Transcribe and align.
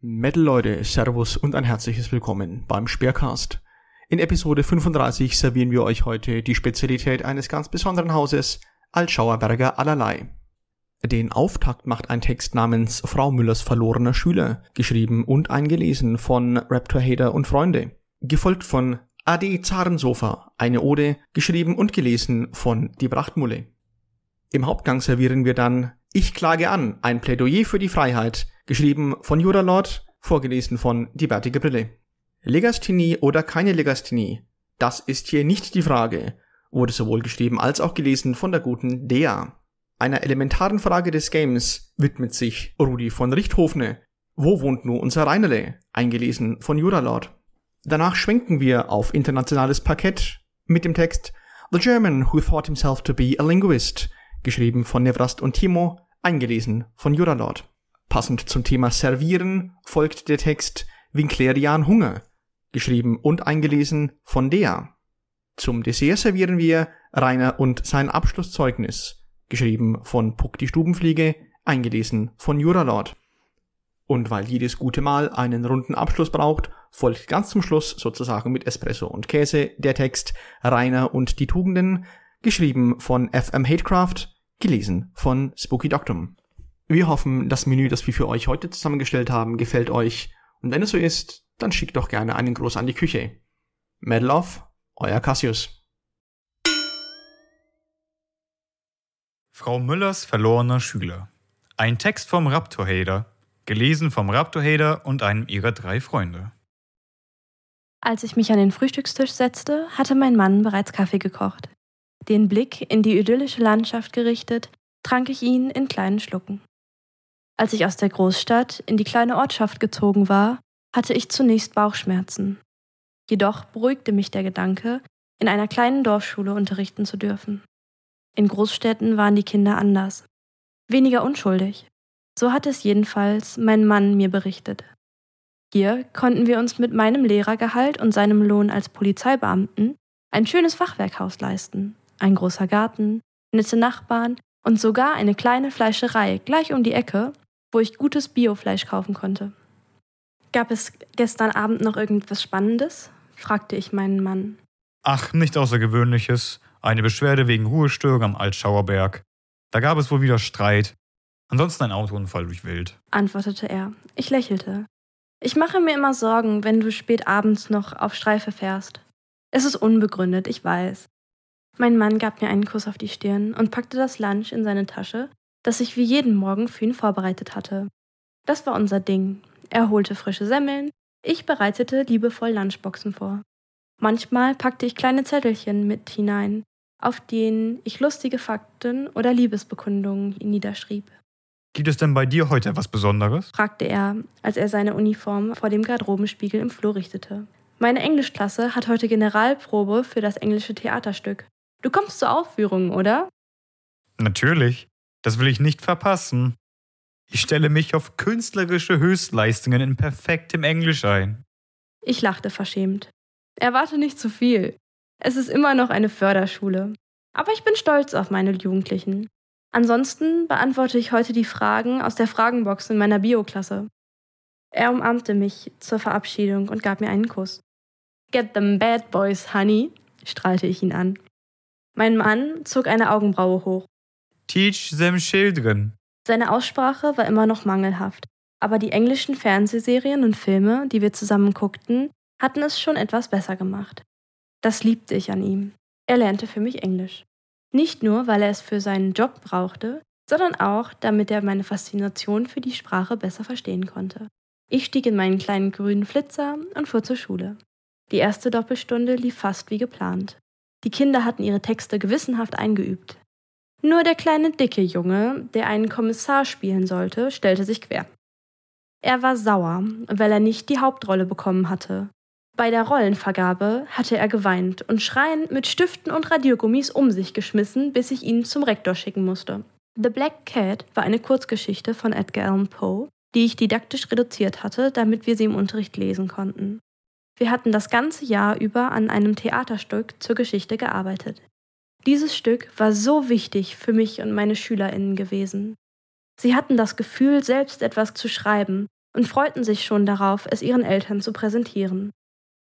Metal 0.00 0.42
Leute, 0.42 0.84
Servus 0.84 1.36
und 1.36 1.54
ein 1.54 1.64
herzliches 1.64 2.10
Willkommen 2.12 2.64
beim 2.66 2.86
Speercast. 2.86 3.60
In 4.08 4.18
Episode 4.18 4.62
35 4.62 5.38
servieren 5.38 5.70
wir 5.70 5.82
euch 5.82 6.04
heute 6.04 6.42
die 6.42 6.54
Spezialität 6.54 7.24
eines 7.24 7.48
ganz 7.48 7.68
besonderen 7.68 8.12
Hauses, 8.12 8.60
Altschauerberger 8.90 9.78
allerlei. 9.78 10.34
Den 11.04 11.32
Auftakt 11.32 11.86
macht 11.86 12.10
ein 12.10 12.20
Text 12.20 12.54
namens 12.54 13.02
Frau 13.04 13.32
Müllers 13.32 13.62
verlorener 13.62 14.14
Schüler, 14.14 14.62
geschrieben 14.74 15.24
und 15.24 15.50
eingelesen 15.50 16.18
von 16.18 16.56
Raptor 16.56 17.00
Hater 17.00 17.34
und 17.34 17.46
Freunde, 17.46 17.92
gefolgt 18.20 18.64
von 18.64 18.98
Ade 19.24 19.62
Zarensofa, 19.62 20.52
eine 20.58 20.80
Ode, 20.80 21.16
geschrieben 21.32 21.76
und 21.76 21.92
gelesen 21.92 22.48
von 22.52 22.92
Die 23.00 23.08
Prachtmulle. 23.08 23.66
Im 24.52 24.66
Hauptgang 24.66 25.00
servieren 25.00 25.44
wir 25.44 25.54
dann 25.54 25.92
Ich 26.12 26.34
klage 26.34 26.70
an, 26.70 26.98
ein 27.02 27.20
Plädoyer 27.20 27.64
für 27.64 27.78
die 27.78 27.88
Freiheit, 27.88 28.46
geschrieben 28.66 29.16
von 29.22 29.40
Juralord, 29.40 30.06
vorgelesen 30.20 30.78
von 30.78 31.08
Die 31.14 31.26
Bärtige 31.26 31.60
Brille. 31.60 31.90
Legasthenie 32.42 33.18
oder 33.18 33.42
keine 33.42 33.72
Legasthenie? 33.72 34.42
Das 34.78 35.00
ist 35.00 35.28
hier 35.28 35.44
nicht 35.44 35.74
die 35.74 35.82
Frage, 35.82 36.34
wurde 36.70 36.92
sowohl 36.92 37.22
geschrieben 37.22 37.60
als 37.60 37.80
auch 37.80 37.94
gelesen 37.94 38.34
von 38.34 38.50
der 38.50 38.60
guten 38.60 39.06
Dea. 39.06 39.56
Einer 39.98 40.24
elementaren 40.24 40.80
Frage 40.80 41.12
des 41.12 41.30
Games 41.30 41.94
widmet 41.96 42.34
sich 42.34 42.74
Rudi 42.80 43.10
von 43.10 43.32
Richthofne. 43.32 44.00
Wo 44.34 44.60
wohnt 44.60 44.84
nur 44.84 45.00
unser 45.00 45.24
Reinerle? 45.24 45.78
Eingelesen 45.92 46.60
von 46.60 46.78
Juralord. 46.78 47.32
Danach 47.84 48.16
schwenken 48.16 48.58
wir 48.60 48.90
auf 48.90 49.14
internationales 49.14 49.80
Parkett 49.80 50.40
mit 50.66 50.84
dem 50.84 50.94
Text 50.94 51.32
The 51.70 51.78
German 51.78 52.32
who 52.32 52.40
thought 52.40 52.66
himself 52.66 53.02
to 53.02 53.14
be 53.14 53.36
a 53.38 53.44
linguist, 53.44 54.10
geschrieben 54.42 54.84
von 54.84 55.02
Nevrast 55.02 55.40
und 55.40 55.54
Timo, 55.54 56.00
eingelesen 56.22 56.84
von 56.96 57.14
Juralord. 57.14 57.71
Passend 58.12 58.46
zum 58.46 58.62
Thema 58.62 58.90
Servieren 58.90 59.74
folgt 59.86 60.28
der 60.28 60.36
Text 60.36 60.86
Winklerian 61.14 61.86
Hunger, 61.86 62.20
geschrieben 62.70 63.18
und 63.18 63.46
eingelesen 63.46 64.12
von 64.22 64.50
Dea. 64.50 64.90
Zum 65.56 65.82
Dessert 65.82 66.18
servieren 66.18 66.58
wir 66.58 66.88
Rainer 67.14 67.58
und 67.58 67.86
sein 67.86 68.10
Abschlusszeugnis, 68.10 69.24
geschrieben 69.48 70.00
von 70.02 70.36
Puck 70.36 70.58
die 70.58 70.68
Stubenfliege, 70.68 71.36
eingelesen 71.64 72.32
von 72.36 72.60
Juralord. 72.60 73.16
Und 74.04 74.28
weil 74.28 74.44
jedes 74.44 74.76
gute 74.78 75.00
Mal 75.00 75.30
einen 75.30 75.64
runden 75.64 75.94
Abschluss 75.94 76.30
braucht, 76.30 76.68
folgt 76.90 77.28
ganz 77.28 77.48
zum 77.48 77.62
Schluss 77.62 77.96
sozusagen 77.96 78.52
mit 78.52 78.66
Espresso 78.66 79.06
und 79.06 79.26
Käse 79.26 79.70
der 79.78 79.94
Text 79.94 80.34
Rainer 80.62 81.14
und 81.14 81.38
die 81.38 81.46
Tugenden, 81.46 82.04
geschrieben 82.42 83.00
von 83.00 83.30
FM 83.32 83.64
Hatecraft, 83.64 84.28
gelesen 84.60 85.12
von 85.14 85.54
Spooky 85.56 85.88
Doctum. 85.88 86.36
Wir 86.92 87.08
hoffen, 87.08 87.48
das 87.48 87.64
Menü, 87.64 87.88
das 87.88 88.06
wir 88.06 88.12
für 88.12 88.28
euch 88.28 88.48
heute 88.48 88.68
zusammengestellt 88.68 89.30
haben, 89.30 89.56
gefällt 89.56 89.88
euch. 89.88 90.30
Und 90.60 90.72
wenn 90.72 90.82
es 90.82 90.90
so 90.90 90.98
ist, 90.98 91.42
dann 91.56 91.72
schickt 91.72 91.96
doch 91.96 92.10
gerne 92.10 92.36
einen 92.36 92.52
Gruß 92.52 92.76
an 92.76 92.86
die 92.86 92.92
Küche. 92.92 93.40
Medal 94.00 94.30
of, 94.30 94.62
euer 94.96 95.18
Cassius. 95.20 95.86
Frau 99.54 99.78
Müllers 99.78 100.26
verlorener 100.26 100.80
Schüler. 100.80 101.32
Ein 101.78 101.96
Text 101.96 102.28
vom 102.28 102.46
Raptorhader, 102.46 103.34
gelesen 103.64 104.10
vom 104.10 104.28
Raptorhader 104.28 105.06
und 105.06 105.22
einem 105.22 105.48
ihrer 105.48 105.72
drei 105.72 105.98
Freunde. 105.98 106.52
Als 108.02 108.22
ich 108.22 108.36
mich 108.36 108.52
an 108.52 108.58
den 108.58 108.70
Frühstückstisch 108.70 109.32
setzte, 109.32 109.88
hatte 109.96 110.14
mein 110.14 110.36
Mann 110.36 110.60
bereits 110.60 110.92
Kaffee 110.92 111.18
gekocht. 111.18 111.70
Den 112.28 112.48
Blick 112.48 112.92
in 112.92 113.02
die 113.02 113.18
idyllische 113.18 113.62
Landschaft 113.62 114.12
gerichtet, 114.12 114.70
trank 115.02 115.30
ich 115.30 115.40
ihn 115.40 115.70
in 115.70 115.88
kleinen 115.88 116.20
Schlucken. 116.20 116.60
Als 117.62 117.72
ich 117.72 117.86
aus 117.86 117.96
der 117.96 118.08
Großstadt 118.08 118.82
in 118.86 118.96
die 118.96 119.04
kleine 119.04 119.36
Ortschaft 119.36 119.78
gezogen 119.78 120.28
war, 120.28 120.58
hatte 120.92 121.14
ich 121.14 121.28
zunächst 121.28 121.76
Bauchschmerzen. 121.76 122.58
Jedoch 123.30 123.66
beruhigte 123.66 124.10
mich 124.10 124.32
der 124.32 124.42
Gedanke, 124.42 125.00
in 125.38 125.46
einer 125.46 125.68
kleinen 125.68 126.02
Dorfschule 126.02 126.54
unterrichten 126.54 127.06
zu 127.06 127.16
dürfen. 127.16 127.62
In 128.36 128.48
Großstädten 128.48 129.16
waren 129.16 129.36
die 129.36 129.44
Kinder 129.44 129.78
anders, 129.78 130.24
weniger 130.88 131.22
unschuldig. 131.22 131.86
So 132.36 132.50
hat 132.50 132.66
es 132.66 132.82
jedenfalls 132.82 133.58
mein 133.58 133.86
Mann 133.86 134.16
mir 134.16 134.28
berichtet. 134.28 134.82
Hier 135.72 136.02
konnten 136.12 136.48
wir 136.48 136.58
uns 136.58 136.80
mit 136.80 136.92
meinem 136.92 137.24
Lehrergehalt 137.24 138.02
und 138.02 138.10
seinem 138.10 138.42
Lohn 138.42 138.70
als 138.70 138.88
Polizeibeamten 138.88 139.94
ein 140.32 140.48
schönes 140.48 140.74
Fachwerkhaus 140.74 141.38
leisten, 141.38 141.94
ein 142.18 142.34
großer 142.34 142.66
Garten, 142.66 143.20
nette 143.54 143.76
Nachbarn 143.76 144.36
und 144.64 144.80
sogar 144.80 145.14
eine 145.14 145.36
kleine 145.36 145.70
Fleischerei 145.70 146.40
gleich 146.44 146.72
um 146.72 146.82
die 146.82 146.94
Ecke, 146.94 147.32
wo 147.72 147.80
ich 147.80 147.96
gutes 147.96 148.28
Biofleisch 148.28 148.86
kaufen 148.86 149.14
konnte. 149.14 149.52
Gab 150.52 150.70
es 150.70 150.92
gestern 151.16 151.50
Abend 151.50 151.80
noch 151.80 151.96
irgendwas 151.96 152.42
Spannendes? 152.42 153.10
fragte 153.34 153.74
ich 153.74 153.92
meinen 153.92 154.22
Mann. 154.22 154.58
Ach, 155.02 155.32
nicht 155.32 155.56
Außergewöhnliches. 155.56 156.60
Eine 156.80 157.02
Beschwerde 157.02 157.48
wegen 157.48 157.66
Ruhestörung 157.66 158.22
am 158.22 158.36
Altschauerberg. 158.36 159.22
Da 159.72 159.80
gab 159.80 159.98
es 159.98 160.10
wohl 160.10 160.20
wieder 160.20 160.38
Streit. 160.38 160.94
Ansonsten 161.48 161.84
ein 161.84 161.92
Autounfall 161.92 162.44
durch 162.46 162.64
Wild, 162.64 162.98
antwortete 163.10 163.68
er. 163.68 163.92
Ich 164.14 164.30
lächelte. 164.30 164.86
Ich 165.42 165.56
mache 165.56 165.80
mir 165.80 165.94
immer 165.94 166.14
Sorgen, 166.14 166.64
wenn 166.64 166.80
du 166.80 166.90
spät 166.92 167.26
abends 167.26 167.68
noch 167.68 167.92
auf 167.92 168.14
Streife 168.14 168.52
fährst. 168.52 169.00
Es 169.50 169.64
ist 169.64 169.76
unbegründet, 169.76 170.46
ich 170.46 170.64
weiß. 170.64 171.08
Mein 171.78 171.98
Mann 171.98 172.18
gab 172.18 172.40
mir 172.40 172.48
einen 172.48 172.64
Kuss 172.64 172.86
auf 172.86 172.96
die 172.96 173.08
Stirn 173.08 173.54
und 173.54 173.70
packte 173.70 173.96
das 173.96 174.18
Lunch 174.18 174.52
in 174.52 174.64
seine 174.64 174.86
Tasche, 174.86 175.30
das 175.62 175.80
ich 175.80 175.96
wie 175.96 176.02
jeden 176.02 176.34
Morgen 176.34 176.68
für 176.68 176.84
ihn 176.84 176.94
vorbereitet 176.94 177.54
hatte. 177.54 177.88
Das 178.46 178.66
war 178.66 178.74
unser 178.74 179.00
Ding. 179.00 179.40
Er 179.70 179.90
holte 179.90 180.14
frische 180.14 180.46
Semmeln, 180.46 180.90
ich 181.24 181.46
bereitete 181.46 182.02
liebevoll 182.02 182.50
Lunchboxen 182.50 183.14
vor. 183.14 183.42
Manchmal 184.00 184.54
packte 184.54 184.84
ich 184.86 184.96
kleine 184.96 185.22
Zettelchen 185.22 185.86
mit 185.86 186.10
hinein, 186.10 186.64
auf 187.00 187.20
denen 187.20 187.80
ich 187.84 188.00
lustige 188.00 188.38
Fakten 188.38 189.06
oder 189.08 189.32
Liebesbekundungen 189.32 190.36
niederschrieb. 190.40 191.04
Gibt 191.74 191.88
es 191.88 191.96
denn 191.96 192.12
bei 192.12 192.26
dir 192.26 192.50
heute 192.50 192.68
etwas 192.68 192.88
Besonderes? 192.88 193.50
fragte 193.54 193.86
er, 193.86 194.16
als 194.42 194.56
er 194.56 194.68
seine 194.68 194.94
Uniform 194.94 195.54
vor 195.54 195.70
dem 195.70 195.82
Garderobenspiegel 195.82 196.60
im 196.60 196.70
Flur 196.70 196.96
richtete. 196.96 197.46
Meine 197.78 198.00
Englischklasse 198.00 198.74
hat 198.74 198.88
heute 198.88 199.08
Generalprobe 199.08 200.04
für 200.04 200.20
das 200.20 200.36
englische 200.36 200.74
Theaterstück. 200.74 201.46
Du 201.80 201.90
kommst 201.90 202.18
zur 202.18 202.30
Aufführung, 202.30 202.90
oder? 202.90 203.28
Natürlich. 204.18 204.88
Das 205.22 205.38
will 205.38 205.46
ich 205.46 205.60
nicht 205.60 205.82
verpassen. 205.82 206.56
Ich 207.30 207.40
stelle 207.40 207.68
mich 207.68 207.94
auf 207.94 208.16
künstlerische 208.16 208.98
Höchstleistungen 208.98 209.80
in 209.80 209.96
perfektem 209.96 210.64
Englisch 210.64 211.04
ein. 211.04 211.44
Ich 212.02 212.20
lachte 212.20 212.50
verschämt. 212.50 213.10
Erwarte 213.58 213.96
nicht 213.96 214.18
zu 214.18 214.28
viel. 214.28 214.76
Es 215.18 215.36
ist 215.36 215.48
immer 215.48 215.74
noch 215.74 215.90
eine 215.90 216.08
Förderschule. 216.08 216.92
Aber 217.32 217.52
ich 217.52 217.62
bin 217.62 217.76
stolz 217.76 218.12
auf 218.14 218.30
meine 218.30 218.52
Jugendlichen. 218.52 219.28
Ansonsten 219.72 220.48
beantworte 220.48 220.98
ich 220.98 221.12
heute 221.12 221.32
die 221.32 221.46
Fragen 221.46 222.02
aus 222.02 222.14
der 222.14 222.26
Fragenbox 222.26 222.90
in 222.90 222.98
meiner 222.98 223.20
Bioklasse. 223.20 223.88
Er 224.70 224.90
umarmte 224.90 225.34
mich 225.34 225.72
zur 225.78 225.98
Verabschiedung 225.98 226.68
und 226.68 226.82
gab 226.82 227.00
mir 227.00 227.08
einen 227.08 227.28
Kuss. 227.28 227.60
Get 228.32 228.54
them 228.54 228.78
bad 228.78 229.10
boys, 229.10 229.54
honey, 229.54 229.92
strahlte 230.24 230.66
ich 230.66 230.82
ihn 230.82 230.92
an. 230.92 231.18
Mein 231.94 232.16
Mann 232.16 232.64
zog 232.64 232.86
eine 232.86 233.10
Augenbraue 233.10 233.64
hoch. 233.64 233.86
Teach 234.52 234.90
them 234.98 235.16
children. 235.16 235.94
Seine 236.28 236.52
Aussprache 236.52 237.16
war 237.16 237.24
immer 237.24 237.46
noch 237.46 237.64
mangelhaft, 237.64 238.26
aber 238.60 238.78
die 238.78 238.92
englischen 238.92 239.34
Fernsehserien 239.34 240.24
und 240.24 240.36
Filme, 240.36 240.86
die 240.88 241.00
wir 241.00 241.14
zusammen 241.14 241.54
guckten, 241.54 242.10
hatten 242.38 242.60
es 242.60 242.78
schon 242.78 242.96
etwas 242.96 243.28
besser 243.28 243.56
gemacht. 243.56 244.02
Das 244.62 244.84
liebte 244.84 245.14
ich 245.14 245.30
an 245.30 245.42
ihm. 245.42 245.72
Er 246.06 246.18
lernte 246.18 246.46
für 246.46 246.60
mich 246.60 246.82
Englisch. 246.82 247.24
Nicht 247.72 248.02
nur, 248.02 248.26
weil 248.26 248.42
er 248.42 248.50
es 248.50 248.60
für 248.60 248.82
seinen 248.82 249.14
Job 249.14 249.40
brauchte, 249.40 250.02
sondern 250.28 250.54
auch, 250.56 250.92
damit 250.92 251.30
er 251.30 251.42
meine 251.42 251.64
Faszination 251.64 252.44
für 252.44 252.60
die 252.60 252.74
Sprache 252.74 253.16
besser 253.16 253.44
verstehen 253.44 253.86
konnte. 253.86 254.28
Ich 254.68 254.84
stieg 254.84 255.06
in 255.06 255.16
meinen 255.16 255.38
kleinen 255.38 255.72
grünen 255.72 256.04
Flitzer 256.04 256.58
und 256.74 256.88
fuhr 256.88 257.02
zur 257.02 257.16
Schule. 257.16 257.56
Die 258.10 258.18
erste 258.18 258.50
Doppelstunde 258.50 259.14
lief 259.14 259.36
fast 259.36 259.70
wie 259.70 259.78
geplant. 259.78 260.36
Die 260.84 260.90
Kinder 260.90 261.24
hatten 261.24 261.42
ihre 261.42 261.60
Texte 261.62 261.98
gewissenhaft 261.98 262.58
eingeübt. 262.58 263.16
Nur 263.82 264.04
der 264.04 264.14
kleine 264.14 264.52
dicke 264.52 264.80
Junge, 264.80 265.48
der 265.54 265.66
einen 265.66 265.88
Kommissar 265.88 266.44
spielen 266.44 266.86
sollte, 266.86 267.32
stellte 267.32 267.64
sich 267.64 267.80
quer. 267.80 268.06
Er 269.04 269.22
war 269.22 269.36
sauer, 269.36 269.82
weil 270.06 270.30
er 270.30 270.40
nicht 270.40 270.68
die 270.68 270.78
Hauptrolle 270.78 271.26
bekommen 271.26 271.68
hatte. 271.68 272.08
Bei 272.56 272.70
der 272.70 272.84
Rollenvergabe 272.84 273.86
hatte 273.90 274.16
er 274.16 274.28
geweint 274.28 274.82
und 274.82 275.02
schreiend 275.02 275.50
mit 275.50 275.66
Stiften 275.66 276.12
und 276.12 276.30
Radiergummis 276.30 276.90
um 276.90 277.10
sich 277.10 277.34
geschmissen, 277.34 277.92
bis 277.92 278.10
ich 278.10 278.22
ihn 278.22 278.44
zum 278.44 278.62
Rektor 278.62 278.94
schicken 278.94 279.24
musste. 279.24 279.64
The 279.96 280.10
Black 280.10 280.46
Cat 280.46 280.84
war 280.94 281.02
eine 281.02 281.18
Kurzgeschichte 281.18 281.94
von 281.94 282.12
Edgar 282.12 282.46
Allan 282.46 282.68
Poe, 282.68 283.08
die 283.34 283.44
ich 283.44 283.56
didaktisch 283.56 284.10
reduziert 284.10 284.62
hatte, 284.62 284.90
damit 284.90 285.26
wir 285.26 285.36
sie 285.36 285.44
im 285.44 285.54
Unterricht 285.54 285.96
lesen 285.96 286.28
konnten. 286.28 286.78
Wir 287.38 287.50
hatten 287.50 287.72
das 287.72 287.90
ganze 287.90 288.24
Jahr 288.26 288.60
über 288.60 288.92
an 288.92 289.10
einem 289.10 289.34
Theaterstück 289.34 290.14
zur 290.22 290.36
Geschichte 290.36 290.76
gearbeitet. 290.76 291.42
Dieses 292.06 292.36
Stück 292.36 292.68
war 292.78 292.92
so 292.92 293.28
wichtig 293.28 293.76
für 293.76 293.92
mich 293.92 294.20
und 294.20 294.32
meine 294.32 294.56
Schülerinnen 294.56 295.14
gewesen. 295.14 295.76
Sie 296.40 296.54
hatten 296.54 296.76
das 296.76 296.96
Gefühl, 296.96 297.44
selbst 297.44 297.82
etwas 297.82 298.14
zu 298.14 298.28
schreiben 298.28 298.88
und 299.14 299.28
freuten 299.28 299.62
sich 299.62 299.84
schon 299.84 300.06
darauf, 300.06 300.46
es 300.50 300.62
ihren 300.62 300.82
Eltern 300.82 301.20
zu 301.20 301.32
präsentieren. 301.32 302.10